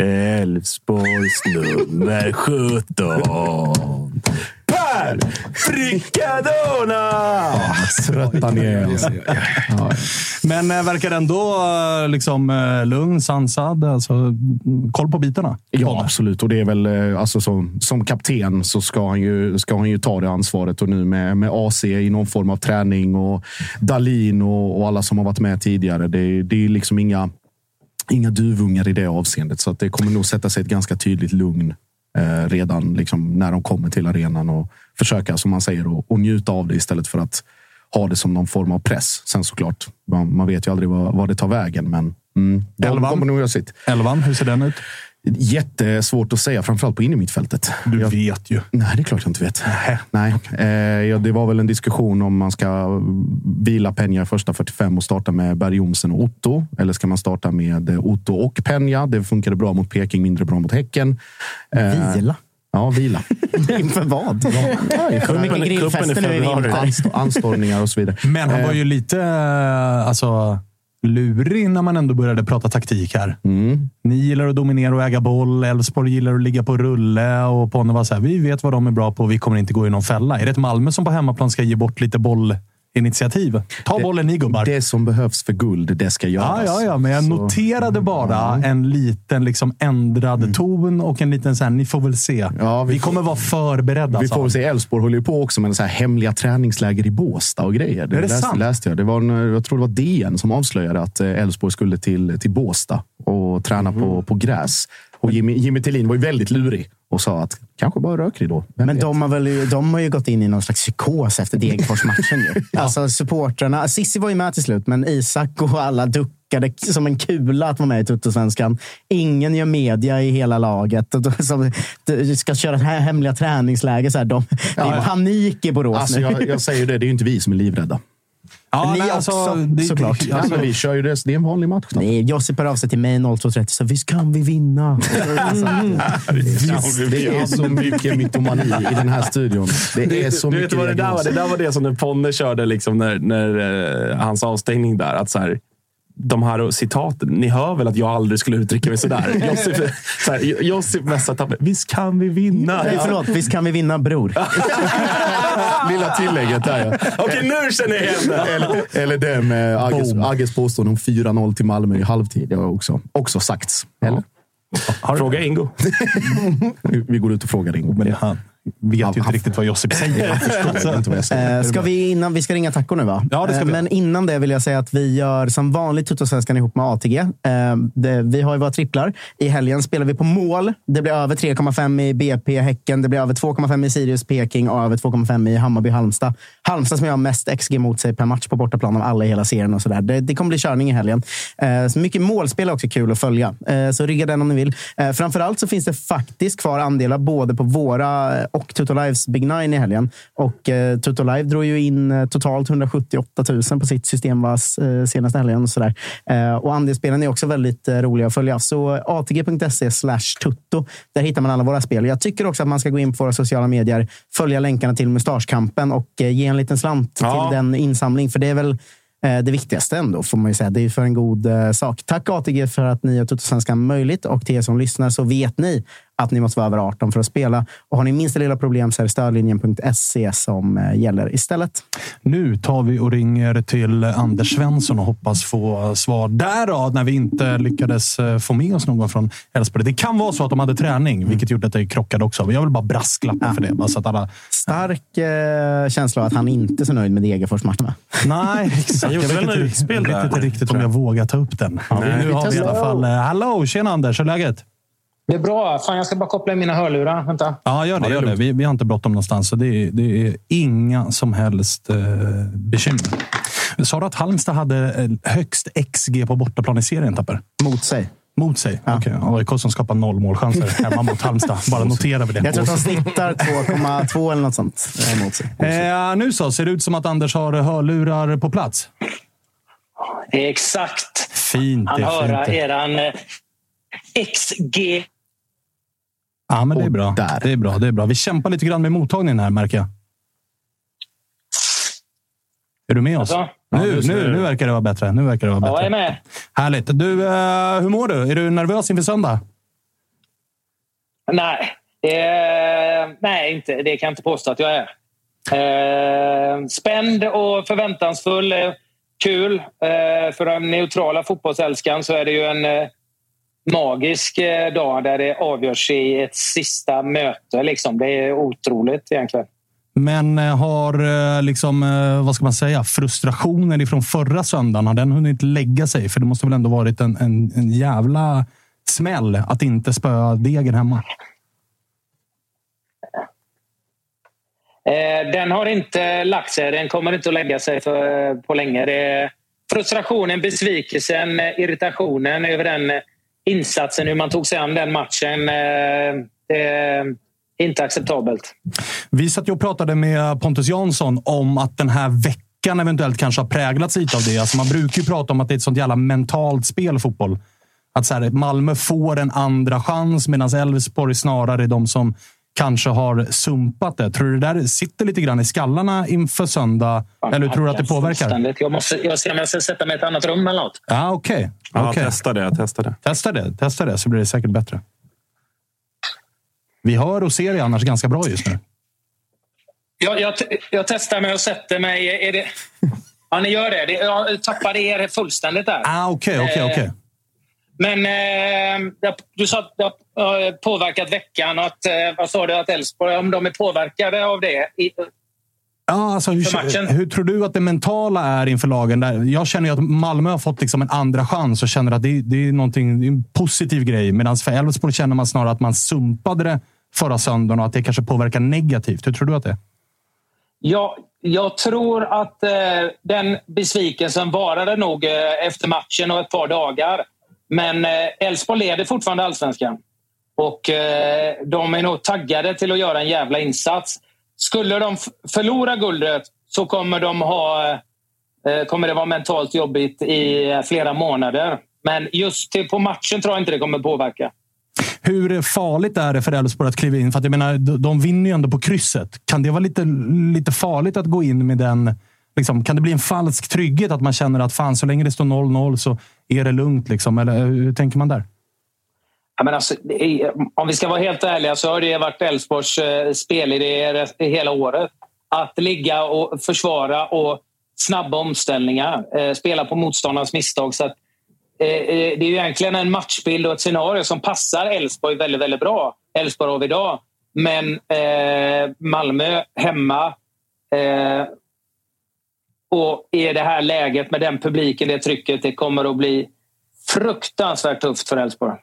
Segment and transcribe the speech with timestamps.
[0.00, 2.82] Elfsborgs nummer 17.
[4.66, 5.18] Per
[5.54, 7.12] Frickadona!
[8.06, 8.98] Tröttan igen.
[10.42, 11.56] Men eh, verkar ändå
[12.02, 13.84] eh, liksom, eh, lugn, sansad.
[13.84, 14.14] Alltså,
[14.92, 15.58] koll på bitarna.
[15.70, 16.42] Ja, absolut.
[16.42, 16.86] Och det är väl
[17.16, 20.82] alltså, som, som kapten så ska han, ju, ska han ju ta det ansvaret.
[20.82, 23.44] Och nu med, med AC i någon form av träning och
[23.80, 26.08] Dalin och, och alla som har varit med tidigare.
[26.08, 27.30] Det, det är liksom inga,
[28.10, 29.60] inga duvungar i det avseendet.
[29.60, 31.74] Så att det kommer nog sätta sig ett ganska tydligt lugn
[32.18, 34.68] eh, redan liksom, när de kommer till arenan och
[34.98, 37.44] försöka, som man säger, och, och njuta av det istället för att
[37.94, 39.22] ha det som någon form av press.
[39.24, 42.86] Sen såklart, man, man vet ju aldrig vad, vad det tar vägen, men mm, de
[42.86, 43.10] Elvan.
[43.10, 43.74] kommer nog göra sitt.
[43.86, 44.74] Elvan, hur ser den ut?
[45.24, 47.70] Jättesvårt att säga, framförallt på innermittfältet.
[47.84, 48.60] Du vet ju.
[48.70, 49.62] Nej, det är klart jag inte vet.
[50.10, 50.34] Nej.
[50.58, 50.66] Eh,
[51.08, 53.00] ja, det var väl en diskussion om man ska
[53.62, 56.66] vila Peña i första 45 och starta med Berg Jonsson och Otto.
[56.78, 59.06] Eller ska man starta med eh, Otto och Peña?
[59.06, 61.20] Det funkade bra mot Peking, mindre bra mot Häcken.
[61.76, 62.36] Eh, Vila?
[62.72, 63.22] Ja, vila.
[63.78, 64.44] Inför vad?
[64.44, 66.76] Hur mycket grillfester nu är vi inne på?
[66.76, 68.16] Anst- Anstormningar och så vidare.
[68.24, 70.58] Men han var Eh, ju lite eh, alltså,
[71.02, 73.36] lurig när man ändå började prata taktik här.
[73.44, 73.90] Mm.
[74.04, 75.64] Ni gillar att dominera och äga boll.
[75.64, 77.44] Elfsborg gillar att ligga på rulle.
[77.44, 79.56] Och Ponne var så här, vi vet vad de är bra på och vi kommer
[79.56, 80.38] inte gå i någon fälla.
[80.38, 82.18] Är det ett Malmö som på hemmaplan ska ge bort lite
[82.94, 83.62] bollinitiativ?
[83.84, 84.64] Ta bollen ni gubbar.
[84.64, 86.62] Det som behövs för guld, det ska göras.
[86.66, 91.30] Ja, ja, ja, men jag Så- noterade bara en liten liksom ändrad ton och en
[91.30, 92.40] liten så här, ni får väl se.
[92.40, 92.56] Mm.
[92.60, 94.20] Ja, vi vi får- kommer vara förberedda.
[94.20, 94.64] Vi sa får väl se.
[94.64, 98.02] Elfsborg håller ju på också med så här hemliga träningsläger i Båstad och grejer.
[98.02, 98.58] Är det läste, sant?
[98.58, 98.96] läste jag.
[98.96, 102.38] Det var en, jag tror det var DN som avslöjade att eh, Elfsborg skulle till,
[102.40, 104.00] till Båstad och träna Mhm.
[104.00, 104.84] på, på gräs.
[105.20, 108.64] Och Jimmy, Jimmy Tillin var ju väldigt lurig och sa att kanske bara rökridå.
[108.74, 109.00] Men vet?
[109.00, 112.38] de har, väl, de har ju gått in i någon slags psykos efter Degerfors-matchen.
[112.40, 112.62] ju.
[112.80, 113.88] Alltså supportrarna.
[113.88, 117.78] Sissi var ju med till slut, men Isak och alla duckade som en kula att
[117.78, 118.78] vara med i Tuttosvenskan.
[119.08, 121.14] Ingen gör media i hela laget.
[121.38, 121.72] Som
[122.36, 123.36] ska köra det här hemliga.
[123.36, 125.02] Så här, de, det är Ja, ja.
[125.02, 126.22] panik i Borås Alltså, nu.
[126.22, 128.00] jag, jag säger det, det är ju inte vi som är livrädda.
[128.72, 130.18] Ja, Ni nej, alltså, också, det- såklart.
[130.20, 131.86] det- Ja, alltså, men vi kör ju det, det är en vanlig match.
[131.92, 134.94] Nej, Josip hör av sig till mig 02.30 så visst kan vi vinna.
[136.32, 139.68] Visst, det är så mycket mytomani i den här studion.
[139.94, 141.82] Det är så du mycket vet vad det, där var, det där var det som
[141.82, 145.14] när Ponne körde liksom när, när eh, hans avstängning där.
[145.14, 145.58] Att så här,
[146.14, 147.28] de här citaten.
[147.28, 149.50] Ni hör väl att jag aldrig skulle uttrycka mig sådär?
[149.50, 149.76] Josip,
[150.24, 151.56] så här, Josip Tapper.
[151.60, 152.82] Visst kan vi vinna?
[152.82, 154.28] Nej, förlåt, visst kan vi vinna bror.
[155.90, 157.12] Lilla tillägget där ja.
[157.18, 158.54] Okej, nu känner jag igen det.
[158.54, 162.48] Eller, eller det med Agges, Agges påstående om 4-0 till Malmö i halvtid.
[162.48, 163.86] Det har också, också sagts.
[164.04, 164.22] Eller?
[165.16, 165.68] Fråga Ingo.
[167.08, 167.92] Vi går ut och frågar Ingo.
[167.92, 168.38] Men han,
[168.80, 170.30] vet ju inte riktigt vad Josip säger.
[171.58, 173.22] Eh, ska vi, innan, vi ska ringa taco nu va?
[173.30, 173.72] Ja, det ska Eh, vi.
[173.72, 177.18] Men innan det vill jag säga att vi gör som vanligt Tuttosvenskan ihop med ATG.
[177.18, 177.26] Eh,
[178.24, 179.12] vi har ju våra tripplar.
[179.38, 180.72] I helgen spelar vi på mål.
[180.86, 183.02] Det blir över 3,5 i BP Häcken.
[183.02, 186.34] Det blir över 2,5 i Sirius Peking och över 2,5 i Hammarby Halmstad.
[186.62, 189.44] Halmstad som har mest XG mot sig per match på bortaplan av alla i hela
[189.44, 189.74] serien.
[189.74, 190.02] och så där.
[190.02, 191.22] Det, det kommer bli körning i helgen.
[191.90, 193.54] Så mycket målspel är också kul att följa.
[193.92, 194.74] Så rigga den om ni vill.
[195.14, 199.74] Framförallt så finns det faktiskt kvar andelar både på våra och Tutto Lives Big Nine
[199.74, 200.10] i helgen.
[200.34, 204.54] Och eh, Tutto Live drog ju in eh, totalt 178 000 på sitt system eh,
[205.06, 205.62] senaste helgen.
[205.62, 206.32] Och.
[206.34, 208.58] Eh, och andelsspelen är också väldigt eh, roliga att följa.
[208.58, 210.86] Så atg.se slash tutto.
[211.14, 212.06] Där hittar man alla våra spel.
[212.06, 215.08] Jag tycker också att man ska gå in på våra sociala medier, följa länkarna till
[215.08, 217.48] Mustaschkampen och eh, ge en liten slant Ja.
[217.48, 218.30] till den insamling.
[218.30, 218.70] För det är väl
[219.24, 220.70] eh, det viktigaste ändå, får man ju säga.
[220.70, 222.02] Det är för en god eh, sak.
[222.04, 224.24] Tack ATG för att ni gör Tuttosvenskan möjligt.
[224.24, 225.84] Och till er som lyssnar så vet ni
[226.22, 227.66] att ni måste vara över 18 för att spela.
[227.88, 231.70] Och har ni minsta lilla problem så är det stödlinjen.se som eh, gäller istället.
[232.22, 237.04] Nu tar vi och ringer till Anders Svensson och hoppas få svar där då, när
[237.04, 239.84] vi inte lyckades eh, få med oss någon från Elfsborg.
[239.84, 242.44] Det kan vara så att de hade träning, vilket gjorde att det krockade också.
[242.46, 243.74] Men Jag vill bara brasklappa för det.
[243.74, 244.28] Bara så att alla...
[244.50, 247.86] Stark eh, känsla av att han inte är så nöjd med Degerfors-matchen.
[247.86, 247.94] va?
[248.26, 249.12] Nej, exakt.
[249.14, 251.80] Jag vet inte, jag vet riktigt om jag vågar ta upp den.
[251.90, 252.24] Nej.
[252.26, 253.04] Nu har vi i alla fall...
[253.04, 253.66] eh, Hallå!
[253.66, 254.20] Tjena Anders!
[254.20, 254.64] Hur är läget?
[255.30, 255.78] Det är bra.
[255.78, 257.22] Fan, jag ska bara koppla in mina hörlurar.
[257.22, 257.54] Vänta.
[257.64, 258.04] Ja, gör det.
[258.04, 258.36] Ja, det gör det.
[258.36, 261.96] Vi, vi har inte bråttom någonstans, så det är, det är inga som helst eh,
[262.54, 263.00] bekymmer.
[263.82, 267.40] Sa du att Halmstad hade eh, högst XG på bortaplan i serien, Tapper?
[267.62, 268.10] Mot sig.
[268.36, 268.80] Mot sig?
[268.86, 269.12] Okej.
[269.22, 271.58] AIK som skapar noll målchanser hemma mot Halmstad.
[271.70, 272.40] Bara noterar vi det.
[272.44, 274.88] Jag tror att de snittar 2,2 eller något sånt.
[275.24, 275.46] Mot sig.
[275.58, 278.88] Eh, nu så, ser det ut som att Anders har hörlurar på plats?
[280.32, 281.30] Exakt.
[281.32, 281.88] Fint.
[281.88, 282.56] Han höra fint.
[282.56, 283.12] eran eh,
[284.34, 285.04] XG.
[286.50, 287.14] Ja, men det är bra.
[287.16, 287.38] där.
[287.42, 287.78] Det är bra.
[287.78, 288.06] Det är bra.
[288.06, 289.86] Vi kämpar lite grann med mottagningen här, märker jag.
[292.90, 293.32] Är du med oss?
[293.32, 293.54] Alltså?
[293.76, 295.12] Nu, nu, nu verkar det vara bättre.
[295.12, 296.02] Nu verkar det vara Ja, jag är bättre.
[296.02, 296.16] med.
[296.54, 296.98] Härligt.
[296.98, 298.30] Du, eh, hur mår du?
[298.30, 299.40] Är du nervös inför söndag?
[301.32, 301.68] Nej,
[302.02, 303.82] det, nej inte.
[303.82, 304.90] det kan jag inte påstå att jag är.
[305.52, 308.52] Eh, spänd och förväntansfull.
[308.52, 308.72] Eh,
[309.24, 309.54] kul.
[309.58, 312.88] Eh, för den neutrala fotbollsälskan så är det ju en eh,
[313.72, 317.62] magisk eh, dag där det avgörs i ett sista möte.
[317.62, 317.98] Liksom.
[317.98, 319.46] Det är otroligt egentligen.
[319.94, 321.80] Men eh, har eh, liksom,
[322.24, 326.08] vad ska man säga, frustrationen ifrån förra söndagen, har den hunnit lägga sig?
[326.08, 328.46] För det måste väl ändå varit en, en, en jävla
[328.88, 331.02] smäll att inte spöa Degen hemma?
[335.32, 336.70] Den har inte lagt sig.
[336.70, 338.86] Den kommer inte att lägga sig för, på länge.
[339.72, 343.00] Frustrationen, besvikelsen, irritationen över den
[343.50, 345.48] insatsen, hur man tog sig an den matchen.
[345.48, 347.04] Eh, det
[347.60, 348.54] inte acceptabelt.
[349.10, 353.40] Vi satt ju och pratade med Pontus Jansson om att den här veckan eventuellt kanske
[353.40, 354.38] har präglats lite av det.
[354.38, 357.38] Alltså man brukar ju prata om att det är ett sånt jävla mentalt spel, fotboll.
[357.94, 362.14] Att så här, Malmö får en andra chans medan Elfsborg snarare är de som
[362.56, 364.10] kanske har sumpat det.
[364.10, 367.04] Tror du det där sitter lite grann i skallarna inför söndag?
[367.32, 368.14] Eller tror du att det påverkar?
[368.24, 368.60] Fullständigt.
[368.60, 370.82] Jag, måste, jag ser om jag ska sätta mig i ett annat rum eller något.
[370.86, 371.50] Ja, okej.
[371.72, 372.04] Ja, Okej.
[372.04, 372.56] testa det.
[372.56, 372.94] Testa det.
[373.02, 373.56] Testa det.
[373.58, 374.80] Testa det så blir det säkert bättre.
[376.82, 378.58] Vi hör och ser det annars ganska bra just nu.
[379.98, 380.34] Jag, jag,
[380.70, 382.28] jag testar mig och sätter mig...
[382.28, 382.44] Är det...
[383.30, 383.92] Ja, ni gör det.
[383.92, 385.82] jag tappade er fullständigt där.
[385.84, 386.90] Ah, Okej, okej, Eh, okej.
[387.82, 392.54] Men eh, du sa att det har eh, påverkat veckan att, eh, vad sa du,
[392.54, 394.68] att Elfsborg, om de är påverkade av det.
[394.76, 394.90] I,
[395.86, 399.00] Ja, alltså, hur, hur tror du att det mentala är inför lagen?
[399.00, 399.24] Där?
[399.24, 402.22] Jag känner ju att Malmö har fått liksom en andra chans och känner att det,
[402.22, 404.12] det, är, någonting, det är en positiv grej.
[404.12, 406.60] Medan för Elfsborg känner man snarare att man sumpade det
[406.94, 409.06] förra söndagen och att det kanske påverkar negativt.
[409.06, 409.56] Hur tror du att det är?
[410.58, 412.50] Ja, jag tror att eh,
[413.02, 417.04] den besvikelsen varade nog eh, efter matchen och ett par dagar.
[417.50, 417.90] Men eh,
[418.20, 419.78] Elfsborg leder fortfarande allsvenskan.
[420.34, 423.96] Och eh, de är nog taggade till att göra en jävla insats.
[424.36, 424.96] Skulle de
[425.34, 427.78] förlora guldet så kommer, de ha, eh,
[428.52, 431.58] eh kommer det vara mentalt jobbigt i eh, flera månader.
[431.84, 434.32] Men just till, på matchen tror jag inte det kommer påverka.
[435.02, 437.12] Hur farligt är det för Elfsborg att kliva in?
[437.12, 439.26] För att jag menar, de, de vinner ju ändå på krysset.
[439.26, 439.84] Kan det vara lite,
[440.34, 441.94] lite farligt att gå in med den...
[442.36, 445.10] Liksom, kan det bli en falsk trygghet att man känner att fan, så länge det
[445.10, 445.98] står 0-0 så
[446.30, 446.88] är det lugnt?
[446.88, 447.18] Liksom?
[447.18, 448.24] Eller hur tänker man där?
[449.36, 449.74] Ja, men alltså,
[450.54, 454.90] om vi ska vara helt ärliga så har det varit Elfsborgs eh, spelidé hela året.
[455.28, 457.40] Att ligga och försvara och
[457.74, 459.18] snabba omställningar.
[459.18, 460.74] Eh, spela på motståndarens misstag.
[460.74, 460.94] Så att,
[461.58, 465.60] eh, det är ju egentligen en matchbild och ett scenario som passar Elfsborg väldigt, väldigt
[465.60, 465.96] bra.
[466.14, 467.00] Elfsborg av idag.
[467.32, 470.06] Men eh, Malmö hemma.
[470.74, 471.24] Eh,
[472.70, 476.28] och i det här läget med den publiken, det trycket, det kommer att bli
[476.88, 478.56] fruktansvärt tufft för Elfsborg.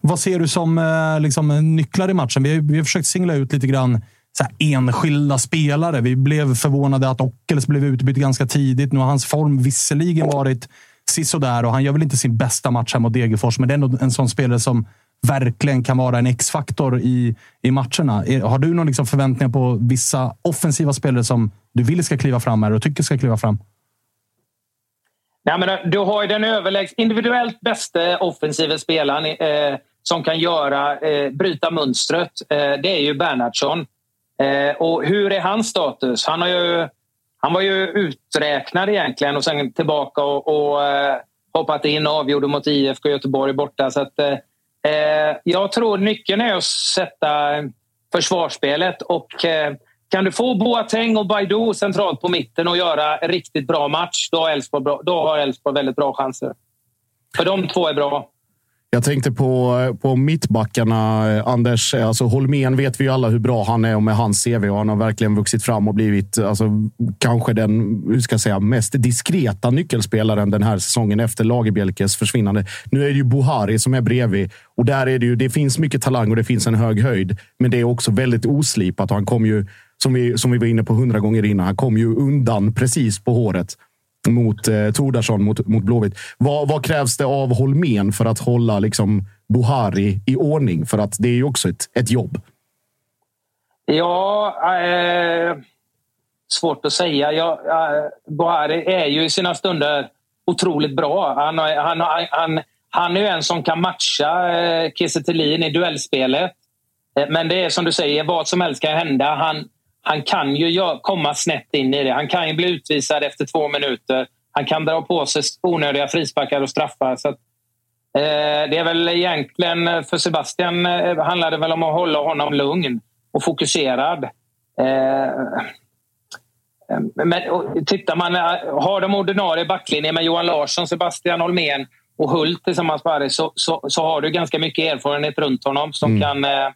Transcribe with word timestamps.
Vad 0.00 0.18
ser 0.18 0.38
du 0.38 0.48
som 0.48 0.78
eh, 0.78 1.20
liksom, 1.20 1.76
nycklar 1.76 2.10
i 2.10 2.14
matchen? 2.14 2.42
Vi 2.42 2.54
har, 2.54 2.62
vi 2.62 2.76
har 2.76 2.84
försökt 2.84 3.06
singla 3.06 3.34
ut 3.34 3.52
lite 3.52 3.66
grann 3.66 4.00
så 4.38 4.44
här, 4.44 4.52
enskilda 4.58 5.38
spelare. 5.38 6.00
Vi 6.00 6.16
blev 6.16 6.54
förvånade 6.54 7.10
att 7.10 7.20
Ockels 7.20 7.66
blev 7.66 7.84
utbytt 7.84 8.16
ganska 8.16 8.46
tidigt. 8.46 8.92
Nu 8.92 8.98
har 8.98 9.06
hans 9.06 9.24
form 9.24 9.62
visserligen 9.62 10.26
varit 10.26 10.68
sisådär 11.10 11.64
och 11.64 11.72
han 11.72 11.84
gör 11.84 11.92
väl 11.92 12.02
inte 12.02 12.16
sin 12.16 12.36
bästa 12.36 12.70
match 12.70 12.92
här 12.92 13.00
mot 13.00 13.12
Degerfors, 13.12 13.58
men 13.58 13.68
det 13.68 13.72
är 13.72 13.74
ändå 13.74 13.98
en 14.00 14.10
sån 14.10 14.28
spelare 14.28 14.60
som 14.60 14.86
verkligen 15.26 15.84
kan 15.84 15.96
vara 15.96 16.18
en 16.18 16.26
X-faktor 16.26 17.00
i, 17.00 17.36
i 17.62 17.70
matcherna. 17.70 18.24
Har 18.42 18.58
du 18.58 18.74
någon 18.74 18.86
liksom 18.86 19.06
förväntningar 19.06 19.52
på 19.52 19.78
vissa 19.80 20.34
offensiva 20.42 20.92
spelare 20.92 21.24
som 21.24 21.50
du 21.78 21.84
vill 21.84 22.04
ska 22.04 22.18
kliva 22.18 22.40
fram 22.40 22.62
här 22.62 22.72
och 22.72 22.82
tycker 22.82 23.02
ska 23.02 23.18
kliva 23.18 23.36
fram? 23.36 23.58
Nej, 25.44 25.58
men 25.58 25.90
du 25.90 25.98
har 25.98 26.22
ju 26.22 26.28
den 26.28 26.44
överlägs 26.44 26.92
individuellt 26.96 27.60
bästa 27.60 28.18
offensiva 28.18 28.78
spelaren 28.78 29.24
eh, 29.24 29.78
som 30.02 30.24
kan 30.24 30.38
göra, 30.38 30.98
eh, 30.98 31.30
bryta 31.30 31.70
mönstret. 31.70 32.32
Eh, 32.48 32.56
det 32.56 32.88
är 32.88 33.00
ju 33.00 33.14
Bernhardsson. 33.14 33.86
Eh, 34.42 34.76
och 34.76 35.04
hur 35.04 35.32
är 35.32 35.40
hans 35.40 35.68
status? 35.68 36.26
Han, 36.26 36.40
har 36.40 36.48
ju, 36.48 36.88
han 37.38 37.52
var 37.52 37.60
ju 37.60 37.88
uträknad 37.88 38.88
egentligen 38.88 39.36
och 39.36 39.44
sen 39.44 39.72
tillbaka 39.72 40.22
och, 40.22 40.48
och 40.48 40.84
eh, 40.84 41.16
hoppat 41.52 41.84
in 41.84 42.06
och 42.06 42.12
avgjorde 42.12 42.46
mot 42.46 42.66
IFK 42.66 43.08
Göteborg 43.08 43.52
borta. 43.52 43.90
Så 43.90 44.00
att, 44.00 44.18
eh, 44.18 44.32
eh, 44.92 45.36
jag 45.44 45.72
tror 45.72 45.98
nyckeln 45.98 46.40
är 46.40 46.54
att 46.54 46.64
sätta 46.64 47.28
försvarsspelet 48.12 49.02
och 49.02 49.44
eh, 49.44 49.74
kan 50.08 50.24
du 50.24 50.32
få 50.32 50.54
Boateng 50.54 51.16
och 51.16 51.26
Baidoo 51.26 51.74
centralt 51.74 52.20
på 52.20 52.28
mitten 52.28 52.68
och 52.68 52.76
göra 52.76 53.16
en 53.16 53.28
riktigt 53.28 53.66
bra 53.66 53.88
match, 53.88 54.28
då 54.32 54.38
har 54.38 54.50
Elfsborg, 54.50 54.84
bra, 54.84 55.00
då 55.04 55.12
har 55.12 55.38
Elfsborg 55.38 55.74
väldigt 55.74 55.96
bra 55.96 56.14
chanser. 56.14 56.52
För 57.36 57.44
de 57.44 57.68
två 57.68 57.88
är 57.88 57.94
bra. 57.94 58.30
Jag 58.90 59.04
tänkte 59.04 59.32
på, 59.32 59.96
på 60.02 60.16
mittbackarna, 60.16 61.22
Anders. 61.42 61.94
Alltså 61.94 62.24
Holmén 62.24 62.76
vet 62.76 63.00
vi 63.00 63.04
ju 63.04 63.10
alla 63.10 63.28
hur 63.28 63.38
bra 63.38 63.64
han 63.64 63.84
är 63.84 63.96
och 63.96 64.02
med 64.02 64.16
hans 64.16 64.44
CV. 64.44 64.64
Och 64.64 64.76
han 64.76 64.88
har 64.88 64.96
verkligen 64.96 65.36
vuxit 65.36 65.62
fram 65.64 65.88
och 65.88 65.94
blivit 65.94 66.38
alltså, 66.38 66.64
kanske 67.18 67.52
den 67.52 68.02
hur 68.06 68.20
ska 68.20 68.32
jag 68.32 68.40
säga, 68.40 68.60
mest 68.60 68.92
diskreta 68.96 69.70
nyckelspelaren 69.70 70.50
den 70.50 70.62
här 70.62 70.78
säsongen 70.78 71.20
efter 71.20 71.44
Lagerbjälkes 71.44 72.16
försvinnande. 72.16 72.66
Nu 72.84 73.02
är 73.02 73.08
det 73.08 73.16
ju 73.16 73.24
Buhari 73.24 73.78
som 73.78 73.94
är 73.94 74.00
bredvid 74.00 74.50
och 74.76 74.84
där 74.84 75.06
är 75.06 75.18
det 75.18 75.26
ju. 75.26 75.36
Det 75.36 75.50
finns 75.50 75.78
mycket 75.78 76.02
talang 76.02 76.30
och 76.30 76.36
det 76.36 76.44
finns 76.44 76.66
en 76.66 76.74
hög 76.74 77.02
höjd, 77.02 77.38
men 77.58 77.70
det 77.70 77.80
är 77.80 77.84
också 77.84 78.10
väldigt 78.10 78.46
oslipat 78.46 79.10
och 79.10 79.14
han 79.16 79.26
kom 79.26 79.46
ju 79.46 79.66
som 80.02 80.12
vi, 80.12 80.38
som 80.38 80.50
vi 80.50 80.58
var 80.58 80.66
inne 80.66 80.84
på 80.84 80.94
hundra 80.94 81.18
gånger 81.18 81.44
innan. 81.44 81.66
Han 81.66 81.76
kom 81.76 81.98
ju 81.98 82.14
undan 82.16 82.74
precis 82.74 83.24
på 83.24 83.32
håret 83.32 83.76
mot 84.28 84.68
eh, 84.68 84.90
Tordarsson, 84.90 85.42
mot, 85.42 85.66
mot 85.66 85.82
Blåvitt. 85.82 86.18
Vad, 86.38 86.68
vad, 86.68 86.84
krävs 86.84 87.16
det 87.16 87.24
av 87.24 87.54
Holmén 87.54 88.12
för 88.12 88.24
att 88.24 88.38
hålla 88.38 88.78
liksom, 88.78 89.22
Buhari 89.48 90.20
i 90.26 90.36
ordning? 90.36 90.86
För 90.86 90.98
att 90.98 91.16
det 91.18 91.28
är 91.28 91.34
ju 91.34 91.44
också 91.44 91.68
ett, 91.68 91.84
ett 91.94 92.10
jobb. 92.10 92.40
Ja, 93.84 94.54
eh, 94.80 95.56
svårt 96.48 96.84
att 96.84 96.92
säga. 96.92 97.32
Ja, 97.32 97.60
eh, 97.64 98.32
Buhari 98.32 98.94
är 98.94 99.06
ju 99.06 99.24
i 99.24 99.30
sina 99.30 99.54
stunder 99.54 100.08
otroligt 100.46 100.96
bra. 100.96 101.34
Han, 101.34 101.58
han, 101.58 102.00
han, 102.30 102.60
han 102.90 103.16
är 103.16 103.20
ju 103.20 103.26
en 103.26 103.42
som 103.42 103.62
kan 103.62 103.80
matcha 103.80 104.58
eh, 104.58 104.92
Kiese 104.92 105.32
i 105.32 105.70
duellspelet. 105.70 106.52
Eh, 107.16 107.28
men 107.28 107.48
det 107.48 107.64
är 107.64 107.70
som 107.70 107.84
du 107.84 107.92
säger, 107.92 108.24
vad 108.24 108.48
som 108.48 108.60
helst 108.60 108.82
kan 108.82 108.96
hända. 108.96 109.34
Han, 109.34 109.68
han 110.08 110.22
kan 110.22 110.56
ju 110.56 110.70
komma 111.02 111.34
snett 111.34 111.68
in 111.72 111.94
i 111.94 112.04
det. 112.04 112.12
Han 112.12 112.28
kan 112.28 112.48
ju 112.48 112.54
bli 112.54 112.70
utvisad 112.70 113.22
efter 113.22 113.46
två 113.46 113.68
minuter. 113.68 114.26
Han 114.52 114.64
kan 114.64 114.84
dra 114.84 115.02
på 115.02 115.26
sig 115.26 115.42
onödiga 115.62 116.08
frisparkar 116.08 116.60
och 116.60 116.70
straffar. 116.70 117.16
Så 117.16 117.28
att, 117.28 117.34
eh, 118.18 118.70
det 118.70 118.78
är 118.78 118.84
väl 118.84 119.08
egentligen 119.08 120.04
för 120.04 120.16
Sebastian 120.16 120.86
eh, 120.86 121.24
handlar 121.24 121.50
det 121.50 121.56
väl 121.56 121.72
om 121.72 121.82
att 121.82 121.92
hålla 121.92 122.18
honom 122.18 122.54
lugn 122.54 123.00
och 123.32 123.44
fokuserad. 123.44 124.24
Eh, 124.80 125.30
men 127.14 127.50
och, 127.50 127.86
tittar 127.86 128.16
man, 128.16 128.34
eh, 128.34 128.42
har 128.80 129.00
de 129.00 129.14
ordinarie 129.14 129.64
backlinjen 129.64 130.14
med 130.14 130.24
Johan 130.24 130.46
Larsson, 130.46 130.88
Sebastian 130.88 131.40
Holmén 131.40 131.86
och 132.18 132.30
Hult 132.30 132.64
tillsammans 132.64 133.04
med 133.04 133.12
Harry 133.12 133.30
så, 133.30 133.52
så, 133.54 133.80
så, 133.88 134.02
har 134.02 134.20
du 134.20 134.30
ganska 134.30 134.58
mycket 134.58 134.92
erfarenhet 134.92 135.38
runt 135.38 135.64
honom 135.64 135.92
som 135.92 136.10
mm. 136.10 136.22
kan 136.22 136.44
eh, 136.44 136.68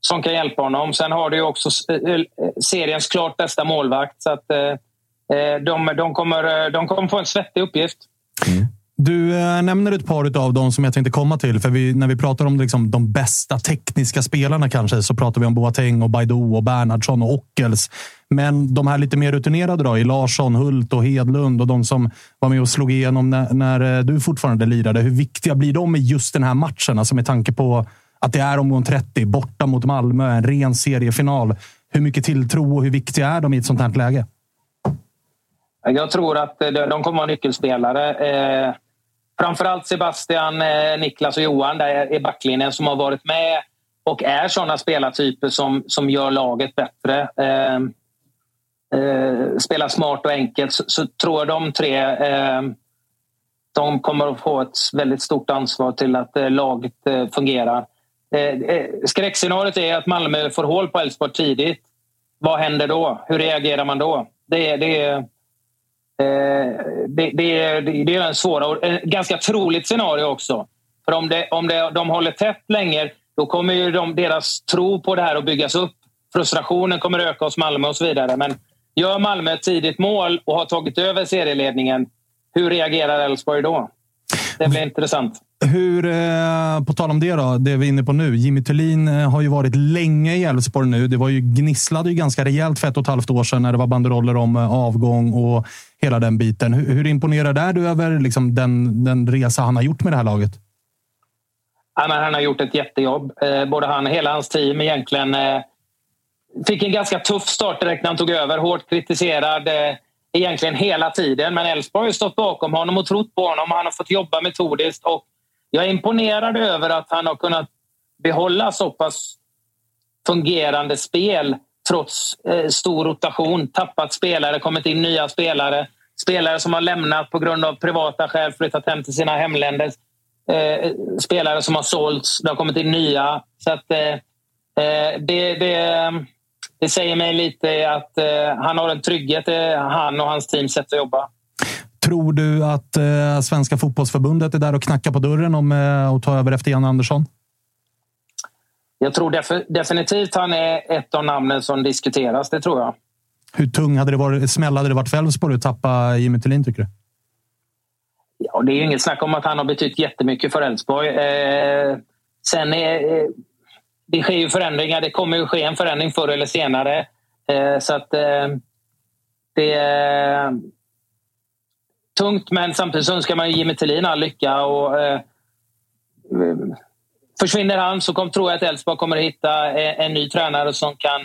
som 0.00 0.22
kan 0.22 0.32
hjälpa 0.32 0.62
honom. 0.62 0.92
Sen 0.92 1.12
har 1.12 1.30
du 1.30 1.40
också 1.42 1.92
eh, 1.92 2.14
eh, 2.14 2.20
seriens 2.64 3.06
klart 3.06 3.36
bästa 3.36 3.64
målvakt. 3.64 4.22
Så 4.22 4.30
att, 4.30 4.50
eh, 4.50 5.38
eh 5.38 5.60
de, 5.66 5.92
de, 5.96 6.14
kommer, 6.14 6.70
de 6.70 6.88
kommer 6.88 7.08
få 7.08 7.18
en 7.18 7.26
svettig 7.26 7.60
uppgift. 7.60 7.98
Mm. 8.46 8.66
Du 9.04 9.38
äh, 9.38 9.62
nämner 9.62 9.92
ett 9.92 10.06
par 10.06 10.36
av 10.36 10.54
dem 10.54 10.72
som 10.72 10.84
jag 10.84 10.94
tänkte 10.94 11.10
komma 11.10 11.38
till. 11.38 11.60
För 11.60 11.70
vi, 11.70 11.94
när 11.94 12.06
vi 12.06 12.16
pratar 12.16 12.46
om 12.46 12.60
liksom, 12.60 12.90
de 12.90 13.12
bästa 13.12 13.58
tekniska 13.58 14.22
spelarna 14.22 14.68
kanske 14.70 15.02
så 15.02 15.14
pratar 15.14 15.40
vi 15.40 15.46
om 15.46 15.54
Boateng, 15.54 16.02
och 16.02 16.10
Baidoo, 16.10 16.56
och 16.56 16.62
Bernhardsson 16.62 17.22
och 17.22 17.34
Ockels. 17.34 17.90
Men 18.30 18.74
de 18.74 18.86
här 18.86 18.98
lite 18.98 19.16
mer 19.16 19.32
rutinerade 19.32 19.84
då, 19.84 19.98
i 19.98 20.04
Larsson, 20.04 20.54
Hult 20.54 20.92
och 20.92 21.04
Hedlund 21.04 21.60
och 21.60 21.66
de 21.66 21.84
som 21.84 22.10
var 22.38 22.48
med 22.48 22.60
och 22.60 22.68
slog 22.68 22.92
igenom 22.92 23.30
när, 23.30 23.54
när 23.54 24.02
du 24.02 24.20
fortfarande 24.20 24.66
lirade. 24.66 25.00
Hur 25.00 25.10
viktiga 25.10 25.54
blir 25.54 25.72
de 25.72 25.96
i 25.96 25.98
just 25.98 26.32
den 26.32 26.42
här 26.42 26.54
matchen? 26.54 26.98
Alltså 26.98 27.14
med 27.14 27.26
tanke 27.26 27.52
på 27.52 27.86
att 28.20 28.32
det 28.32 28.40
är 28.40 28.58
omgång 28.58 28.84
30, 28.84 29.26
borta 29.26 29.66
mot 29.66 29.84
Malmö, 29.84 30.30
en 30.30 30.44
ren 30.44 30.74
seriefinal. 30.74 31.54
Hur 31.92 32.00
mycket 32.00 32.24
tilltro 32.24 32.76
och 32.76 32.84
hur 32.84 32.90
viktiga 32.90 33.28
är 33.28 33.40
de 33.40 33.54
i 33.54 33.58
ett 33.58 33.66
sånt 33.66 33.80
här 33.80 33.88
läge? 33.88 34.26
Jag 35.82 36.10
tror 36.10 36.38
att 36.38 36.62
eh, 36.62 36.70
de 36.70 37.02
kommer 37.02 37.18
att 37.18 37.20
vara 37.20 37.26
nyckelspelare. 37.26 38.14
Eh, 38.14 38.74
framförallt 39.40 39.86
Sebastian, 39.86 40.62
eh, 40.62 40.98
Niklas 40.98 41.36
och 41.36 41.42
Johan 41.42 41.78
där 41.78 42.14
i 42.14 42.20
backlinjen 42.20 42.72
som 42.72 42.86
har 42.86 42.96
varit 42.96 43.24
med 43.24 43.62
och 44.04 44.22
är 44.22 44.48
sådana 44.48 44.78
spelartyper 44.78 45.48
som, 45.48 45.84
som 45.86 46.10
gör 46.10 46.30
laget 46.30 46.74
bättre. 46.74 47.28
Ehm, 47.36 47.92
spelar 49.58 49.88
smart 49.88 50.20
och 50.24 50.30
enkelt 50.30 50.72
så, 50.72 50.84
så, 50.86 51.06
tror 51.06 51.38
jag 51.38 51.48
de 51.48 51.72
tre 51.72 51.96
ehm, 51.96 52.74
de 53.72 54.00
kommer 54.00 54.26
att 54.26 54.40
få 54.40 54.60
ett 54.60 54.76
väldigt 54.92 55.22
stort 55.22 55.50
ansvar 55.50 55.92
till 55.92 56.16
att 56.16 56.30
laget 56.34 56.92
fungerar. 57.34 57.86
Eh, 58.34 58.76
eh, 58.76 58.86
skräckscenariot 59.04 59.76
är 59.76 59.96
att 59.96 60.06
Malmö 60.06 60.50
får 60.50 60.64
hål 60.64 60.88
på 60.88 60.98
Elfsborg 60.98 61.32
tidigt. 61.32 61.80
Vad 62.38 62.58
händer 62.58 62.88
då? 62.88 63.24
Hur 63.28 63.38
reagerar 63.38 63.84
man 63.84 63.98
då? 63.98 64.26
Det, 64.46 64.76
det, 64.76 65.02
eh, 65.02 65.20
det, 67.08 67.30
det, 67.34 67.80
det 67.80 68.14
är 68.14 68.20
en 68.20 68.34
svår 68.34 68.60
och 68.60 68.84
eh, 68.84 69.00
ganska 69.02 69.38
troligt 69.38 69.86
scenario 69.86 70.24
också. 70.24 70.66
För 71.04 71.12
om, 71.12 71.28
det, 71.28 71.48
om 71.50 71.68
det, 71.68 71.90
de 71.90 72.08
håller 72.08 72.30
tätt 72.30 72.64
länge 72.68 73.10
då 73.36 73.46
kommer 73.46 73.74
ju 73.74 73.90
de, 73.90 74.14
deras 74.14 74.60
tro 74.60 75.02
på 75.02 75.14
det 75.14 75.22
här 75.22 75.36
att 75.36 75.44
byggas 75.44 75.74
upp. 75.74 75.94
Frustrationen 76.32 76.98
kommer 76.98 77.18
öka 77.18 77.44
hos 77.44 77.56
Malmö 77.56 77.88
och 77.88 77.96
så 77.96 78.04
vidare. 78.04 78.36
Men 78.36 78.54
gör 78.94 79.18
Malmö 79.18 79.52
ett 79.52 79.62
tidigt 79.62 79.98
mål 79.98 80.40
och 80.44 80.56
har 80.56 80.64
tagit 80.64 80.98
över 80.98 81.24
serieledningen, 81.24 82.06
hur 82.54 82.70
reagerar 82.70 83.20
Elfsborg 83.20 83.62
då? 83.62 83.90
Det 84.58 84.68
blir 84.68 84.82
intressant. 84.82 85.40
Hur, 85.64 86.04
eh, 86.06 86.84
på 86.86 86.92
tal 86.92 87.10
om 87.10 87.20
det 87.20 87.32
då, 87.32 87.58
det 87.58 87.76
vi 87.76 87.86
är 87.86 87.88
inne 87.88 88.04
på 88.04 88.12
nu. 88.12 88.36
Jimmy 88.36 88.62
Thulin 88.64 89.08
eh, 89.08 89.30
har 89.30 89.40
ju 89.40 89.48
varit 89.48 89.74
länge 89.74 90.34
i 90.34 90.44
Elfsborg 90.44 90.88
nu. 90.88 91.08
Det 91.08 91.16
var 91.16 91.28
ju, 91.28 91.40
gnisslade 91.40 92.08
ju 92.10 92.14
ganska 92.14 92.44
rejält 92.44 92.78
för 92.78 92.88
ett 92.88 92.96
och 92.96 93.00
ett 93.00 93.06
halvt 93.06 93.30
år 93.30 93.44
sedan 93.44 93.62
när 93.62 93.72
det 93.72 93.78
var 93.78 93.86
banderoller 93.86 94.36
om 94.36 94.56
eh, 94.56 94.72
avgång 94.72 95.32
och 95.32 95.66
hela 96.02 96.18
den 96.18 96.38
biten. 96.38 96.72
Hur, 96.74 96.94
hur 96.94 97.06
imponerad 97.06 97.58
är 97.58 97.72
du 97.72 97.88
över 97.88 98.20
liksom, 98.20 98.54
den, 98.54 99.04
den 99.04 99.26
resa 99.32 99.62
han 99.62 99.76
har 99.76 99.82
gjort 99.82 100.02
med 100.04 100.12
det 100.12 100.16
här 100.16 100.24
laget? 100.24 100.50
Ja, 101.94 102.08
men 102.08 102.22
han 102.22 102.34
har 102.34 102.40
gjort 102.40 102.60
ett 102.60 102.74
jättejobb. 102.74 103.32
Eh, 103.42 103.64
både 103.64 103.86
han 103.86 104.06
och 104.06 104.12
hela 104.12 104.32
hans 104.32 104.48
team 104.48 104.80
egentligen. 104.80 105.34
Eh, 105.34 105.60
fick 106.66 106.82
en 106.82 106.92
ganska 106.92 107.18
tuff 107.18 107.48
start 107.48 107.80
direkt 107.80 108.02
när 108.02 108.10
han 108.10 108.16
tog 108.16 108.30
över. 108.30 108.58
Hårt 108.58 108.88
kritiserad 108.88 109.68
eh, 109.68 109.96
egentligen 110.32 110.74
hela 110.74 111.10
tiden. 111.10 111.54
Men 111.54 111.66
Elfsborg 111.66 112.06
har 112.06 112.12
stått 112.12 112.36
bakom 112.36 112.74
honom 112.74 112.98
och 112.98 113.06
trott 113.06 113.34
på 113.34 113.48
honom. 113.48 113.70
Han 113.70 113.84
har 113.84 113.92
fått 113.92 114.10
jobba 114.10 114.40
metodiskt 114.40 115.04
och 115.04 115.24
jag 115.70 115.84
är 115.84 115.88
imponerad 115.88 116.56
över 116.56 116.90
att 116.90 117.06
han 117.08 117.26
har 117.26 117.36
kunnat 117.36 117.68
behålla 118.22 118.72
så 118.72 118.90
pass 118.90 119.36
fungerande 120.26 120.96
spel 120.96 121.56
trots 121.88 122.34
eh, 122.44 122.68
stor 122.68 123.04
rotation. 123.04 123.68
Tappat 123.68 124.12
spelare, 124.12 124.60
kommit 124.60 124.86
in 124.86 125.02
nya 125.02 125.28
spelare. 125.28 125.88
Spelare 126.22 126.60
som 126.60 126.74
har 126.74 126.80
lämnat 126.80 127.30
på 127.30 127.38
grund 127.38 127.64
av 127.64 127.74
privata 127.74 128.28
skäl, 128.28 128.52
flyttat 128.52 128.86
hem 128.86 129.02
till 129.02 129.14
sina 129.14 129.36
hemländer. 129.36 129.92
Eh, 130.52 130.92
spelare 131.20 131.62
som 131.62 131.74
har 131.74 131.82
sålts, 131.82 132.38
det 132.42 132.48
har 132.48 132.56
kommit 132.56 132.76
in 132.76 132.90
nya. 132.90 133.42
Så 133.58 133.72
att, 133.72 133.90
eh, 133.90 134.12
eh 134.84 135.20
det, 135.20 135.54
det, 135.54 136.12
det, 136.80 136.88
säger 136.88 137.16
mig 137.16 137.34
lite 137.34 137.90
att 137.90 138.18
eh, 138.18 138.56
han 138.56 138.78
har 138.78 138.88
en 138.88 139.02
trygghet, 139.02 139.48
eh, 139.48 139.78
han 139.78 140.20
och 140.20 140.26
hans 140.26 140.46
team 140.46 140.68
sätt 140.68 140.92
att 140.92 140.98
jobba. 140.98 141.28
Tror 142.10 142.32
du 142.32 142.64
att 142.64 142.96
eh, 142.96 143.40
Svenska 143.42 143.76
fotbollsförbundet 143.76 144.54
är 144.54 144.58
där 144.58 144.74
och 144.74 144.82
knackar 144.82 145.10
på 145.10 145.18
dörren 145.18 145.54
om 145.54 145.72
eh, 145.72 146.12
att 146.12 146.22
ta 146.22 146.38
över 146.38 146.52
efter 146.52 146.70
Jan 146.70 146.84
Andersson? 146.84 147.26
jag 148.98 149.14
tror 149.14 149.30
def- 149.30 149.64
definitivt 149.68 150.34
han 150.34 150.52
är 150.52 150.92
ett 150.98 151.14
av 151.14 151.24
namnen 151.24 151.62
som 151.62 151.82
diskuteras. 151.82 152.50
Det 152.50 152.60
tror 152.60 152.80
jag. 152.80 152.94
Hur 153.54 153.66
tung 153.66 153.96
hade 153.96 154.10
det 154.10 154.16
varit, 154.16 154.50
smäll 154.50 154.76
hade 154.76 154.88
det 154.88 154.94
varit 154.94 155.08
för 155.08 155.16
Elfsborg 155.16 155.54
att 155.54 155.62
tappa 155.62 156.16
Jimmy 156.16 156.40
Tillin, 156.40 156.64
tycker 156.64 156.82
du? 156.82 156.88
Ja, 158.38 158.62
det 158.62 158.72
är 158.72 158.74
ju 158.74 158.84
inget 158.84 159.02
snack 159.02 159.22
om 159.22 159.34
att 159.34 159.44
han 159.44 159.58
har 159.58 159.64
betytt 159.64 159.98
jättemycket 159.98 160.52
för 160.52 160.62
Elfsborg. 160.62 161.08
Eh, 161.08 161.96
sen 162.46 162.74
är, 162.74 163.16
eh, 163.16 163.24
det 164.06 164.22
sker 164.22 164.34
ju 164.36 164.48
förändringar. 164.48 165.00
Det 165.00 165.10
kommer 165.10 165.36
ju 165.36 165.46
ske 165.46 165.62
en 165.62 165.76
förändring 165.76 166.10
förr 166.10 166.28
eller 166.28 166.46
senare. 166.46 167.06
Eh, 167.52 167.78
så 167.78 167.94
att 167.94 168.14
eh, 168.14 168.48
det 169.54 169.72
tungt, 172.20 172.50
men 172.50 172.74
samtidigt 172.74 173.06
så 173.06 173.14
önskar 173.14 173.36
man 173.36 173.50
Jimmy 173.50 173.76
Tillin 173.76 174.04
all 174.04 174.20
lycka. 174.20 174.62
Och, 174.62 175.00
eh, 175.00 175.20
försvinner 177.40 177.78
han 177.78 178.00
så 178.00 178.12
kom, 178.12 178.30
tror 178.30 178.50
jag 178.50 178.56
att 178.56 178.62
Elfsborg 178.62 178.98
kommer 178.98 179.16
att 179.16 179.22
hitta 179.22 179.70
en, 179.70 180.04
en, 180.04 180.14
ny 180.14 180.28
tränare 180.28 180.72
som 180.72 180.96
kan 180.98 181.20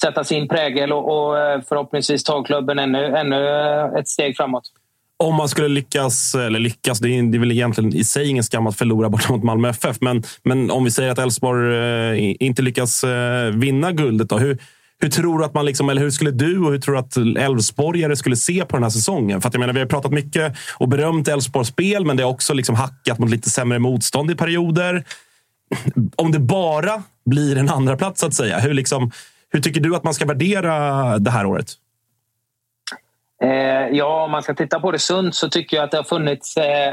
sätta 0.00 0.24
sin 0.24 0.48
prägel 0.48 0.92
och, 0.92 1.28
och 1.28 1.38
eh, 1.38 1.60
förhoppningsvis 1.68 2.24
ta 2.24 2.42
klubben 2.42 2.78
ännu, 2.78 3.16
ännu 3.16 3.48
eh, 3.48 3.84
ett 3.98 4.08
steg 4.08 4.36
framåt 4.36 4.64
om 5.16 5.34
man 5.34 5.48
skulle 5.48 5.68
lyckas, 5.68 6.34
eller 6.34 6.58
lyckas, 6.58 6.98
det 6.98 7.08
är, 7.08 7.22
det 7.22 7.36
är 7.36 7.40
väl 7.40 7.52
egentligen 7.52 7.94
i 7.94 8.04
sig 8.04 8.28
ingen 8.28 8.44
skam 8.44 8.66
att 8.66 8.76
förlora 8.76 9.08
bort 9.08 9.28
mot 9.28 9.42
Malmö 9.42 9.68
FF. 9.68 9.96
Men, 10.00 10.22
men 10.42 10.70
om 10.70 10.84
vi 10.84 10.90
säger 10.90 11.10
att 11.10 11.18
Elfsborg 11.18 12.36
inte 12.40 12.62
lyckas 12.62 13.04
vinna 13.52 13.92
guldet, 13.92 14.28
då, 14.28 14.38
hur, 14.38 14.58
hur 15.00 15.08
tror 15.08 15.38
du 15.38 15.44
att 15.44 15.54
man 15.54 15.64
liksom, 15.64 15.88
eller 15.88 16.02
hur 16.02 16.10
skulle 16.10 16.30
du 16.30 16.58
och 16.64 16.70
hur 16.70 16.78
tror 16.78 16.94
du 16.94 16.98
att 16.98 17.16
Elfsborgare 17.16 18.16
skulle 18.16 18.36
se 18.36 18.64
på 18.64 18.76
den 18.76 18.82
här 18.82 18.90
säsongen? 18.90 19.40
För 19.40 19.48
att 19.48 19.54
jag 19.54 19.60
menar, 19.60 19.72
vi 19.72 19.80
har 19.80 19.86
pratat 19.86 20.12
mycket 20.12 20.56
och 20.78 20.88
berömt 20.88 21.28
Elfsborgs 21.28 21.68
spel, 21.68 22.04
men 22.04 22.16
det 22.16 22.22
har 22.22 22.30
också 22.30 22.54
liksom 22.54 22.74
hackat 22.74 23.18
mot 23.18 23.30
lite 23.30 23.50
sämre 23.50 23.78
motstånd 23.78 24.30
i 24.30 24.34
perioder. 24.34 25.04
Om 26.16 26.32
det 26.32 26.38
bara 26.38 27.02
blir 27.24 27.58
en 27.58 27.68
andra 27.68 27.96
plats 27.96 28.20
så 28.20 28.26
att 28.26 28.34
säga, 28.34 28.58
hur, 28.58 28.74
liksom, 28.74 29.10
hur 29.50 29.60
tycker 29.60 29.80
du 29.80 29.96
att 29.96 30.04
man 30.04 30.14
ska 30.14 30.24
värdera 30.26 31.18
det 31.18 31.30
här 31.30 31.46
året? 31.46 31.66
Eh, 33.42 33.88
ja, 33.92 34.24
om 34.24 34.30
man 34.30 34.42
ska 34.42 34.54
titta 34.54 34.80
på 34.80 34.90
det 34.90 34.98
sunt 34.98 35.34
så 35.34 35.48
tycker 35.48 35.76
jag 35.76 35.84
att 35.84 35.90
det 35.90 35.96
har 35.96 36.04
funnits 36.04 36.56
eh, 36.56 36.88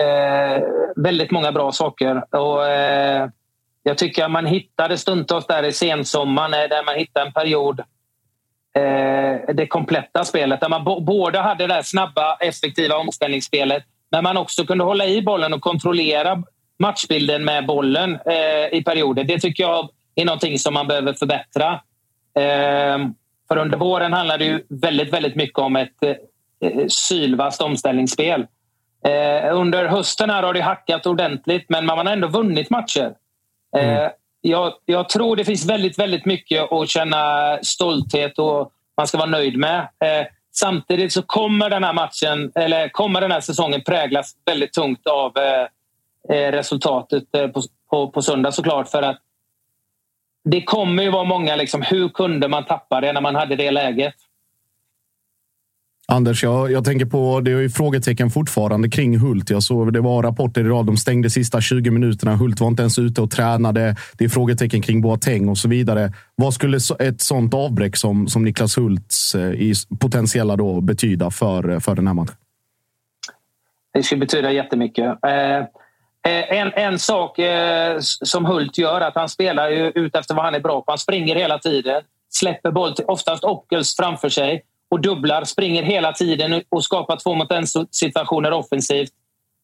eh, 0.00 0.62
väldigt 0.96 1.30
många 1.30 1.52
bra 1.52 1.72
saker. 1.72 2.34
Och, 2.36 2.66
eh, 2.66 3.28
jag 3.86 3.98
tycker 3.98 4.24
att 4.24 4.30
man 4.30 4.46
hittade 4.46 4.98
stundtals 4.98 5.46
där 5.46 5.62
i 5.62 5.72
sensommaren 5.72 6.50
där 6.50 6.84
man 6.84 6.94
hittade 6.94 7.26
en 7.26 7.32
period 7.32 7.80
eh, 8.76 9.54
det 9.54 9.66
kompletta 9.68 10.24
spelet 10.24 10.60
där 10.60 10.68
man 10.68 11.04
både 11.04 11.38
hade 11.38 11.66
det 11.66 11.84
snabba, 11.84 12.36
effektiva 12.36 12.96
omställningsspelet 12.96 13.84
men 14.10 14.24
man 14.24 14.36
också 14.36 14.64
kunde 14.64 14.84
hålla 14.84 15.06
i 15.06 15.22
bollen 15.22 15.52
och 15.52 15.60
kontrollera 15.60 16.42
matchbilden 16.78 17.44
med 17.44 17.66
bollen 17.66 18.18
eh, 18.26 18.78
i 18.78 18.82
perioder. 18.84 19.24
Det 19.24 19.38
tycker 19.38 19.62
jag 19.62 19.88
är 20.14 20.24
någonting 20.24 20.58
som 20.58 20.74
man 20.74 20.86
behöver 20.86 21.12
förbättra. 21.12 21.80
Ehm, 22.38 23.14
för 23.48 23.56
under 23.56 23.78
våren 23.78 24.12
handlar 24.12 24.38
det 24.38 24.44
ju 24.44 24.62
väldigt, 24.68 25.12
väldigt 25.12 25.36
mycket 25.36 25.58
om 25.58 25.76
ett 25.76 26.02
eh, 26.02 26.86
sylvast 26.88 27.62
omställningsspel. 27.62 28.46
Eh, 29.04 29.56
under 29.56 29.86
hösten 29.86 30.30
här 30.30 30.42
har 30.42 30.54
det 30.54 30.60
hackat 30.60 31.06
ordentligt, 31.06 31.64
men 31.68 31.86
man 31.86 32.06
har 32.06 32.12
ändå 32.12 32.28
vunnit 32.28 32.70
matcher. 32.70 33.14
Mm. 33.74 33.90
Eh, 33.90 33.98
mm. 33.98 34.12
jag, 34.40 34.72
jag, 34.84 35.08
tror 35.08 35.36
det 35.36 35.44
finns 35.44 35.66
väldigt, 35.66 35.98
väldigt 35.98 36.24
mycket 36.24 36.72
att 36.72 36.88
känna 36.88 37.58
stolthet 37.62 38.38
och 38.38 38.72
man 38.96 39.06
ska 39.06 39.18
vara 39.18 39.30
nöjd 39.30 39.56
med. 39.56 39.78
Eh, 39.80 40.26
samtidigt 40.52 41.12
så 41.12 41.22
kommer 41.22 41.70
den 41.70 41.84
här 41.84 41.92
matchen, 41.92 42.52
eller 42.54 42.88
kommer 42.88 43.20
den 43.20 43.32
här 43.32 43.40
säsongen 43.40 43.82
präglas 43.82 44.36
väldigt 44.46 44.72
tungt 44.72 45.06
av 45.06 45.32
eh, 45.36 45.66
eh 46.36 46.52
resultatet 46.52 47.34
eh, 47.34 47.48
på, 47.48 47.62
på, 47.90 48.10
på 48.10 48.22
söndag 48.22 48.52
såklart. 48.52 48.88
För 48.88 49.02
att 49.02 49.18
det 50.44 50.62
kommer 50.62 51.02
ju 51.02 51.10
vara 51.10 51.24
många, 51.24 51.56
liksom, 51.56 51.82
hur 51.82 52.08
kunde 52.08 52.48
man 52.48 52.64
tappa 52.64 53.00
det 53.00 53.12
när 53.12 53.20
man 53.20 53.34
hade 53.34 53.56
det 53.56 53.70
läget? 53.70 54.14
Anders, 56.06 56.42
jag, 56.42 56.72
jag 56.72 56.84
tänker 56.84 57.06
på, 57.06 57.40
det 57.40 57.50
är 57.52 57.60
ju 57.60 57.70
frågetecken 57.70 58.30
fortfarande 58.30 58.88
kring 58.88 59.18
Hult. 59.18 59.50
Jag 59.50 59.62
såg, 59.62 59.92
det 59.92 60.00
var 60.00 60.22
rapporter 60.22 60.64
idag, 60.64 60.86
de 60.86 60.96
stängde 60.96 61.30
sista 61.30 61.60
20 61.60 61.90
minuterna. 61.90 62.36
Hult 62.36 62.60
var 62.60 62.68
inte 62.68 62.82
ens 62.82 62.98
ute 62.98 63.20
och 63.20 63.30
tränade. 63.30 63.96
Det 64.18 64.24
är 64.24 64.28
frågetecken 64.28 64.82
kring 64.82 65.02
Boateng 65.02 65.48
och 65.48 65.58
så 65.58 65.68
vidare. 65.68 66.12
Vad 66.34 66.54
skulle 66.54 66.76
ett 66.98 67.20
sånt 67.20 67.54
avbräck 67.54 67.96
som, 67.96 68.28
som 68.28 68.44
Niklas 68.44 68.78
Hults 68.78 69.34
eh, 69.34 69.50
i 69.50 69.74
potentiella 70.00 70.56
då 70.56 70.80
betyda 70.80 71.30
för, 71.30 71.80
för 71.80 71.94
den 71.94 72.06
här 72.06 72.14
matchen? 72.14 72.36
Det 73.94 74.02
skulle 74.02 74.18
betyda 74.18 74.52
jättemycket. 74.52 75.04
Eh, 75.04 75.56
eh 75.58 75.64
en, 76.24 76.72
en 76.72 76.98
sak 76.98 77.38
eh, 77.38 77.98
som 78.00 78.44
Hult 78.44 78.78
gör 78.78 79.00
att 79.00 79.14
han 79.14 79.28
spelar 79.28 79.70
ju 79.70 79.92
ut 79.94 80.16
efter 80.16 80.34
vad 80.34 80.44
han 80.44 80.54
är 80.54 80.60
bra 80.60 80.80
på. 80.80 80.90
Han 80.90 80.98
springer 80.98 81.34
hela 81.34 81.58
tiden, 81.58 82.02
släpper 82.30 82.70
boll 82.70 82.94
till 82.94 83.04
oftast 83.04 83.44
Ockels 83.44 83.96
framför 83.96 84.28
sig 84.28 84.62
och 84.94 85.00
dubblar, 85.00 85.44
springer 85.44 85.82
hela 85.82 86.12
tiden 86.12 86.62
och 86.68 86.84
skapar 86.84 87.16
två 87.16 87.34
mot 87.34 87.52
en 87.52 87.66
situationer 87.90 88.52
offensivt. 88.52 89.10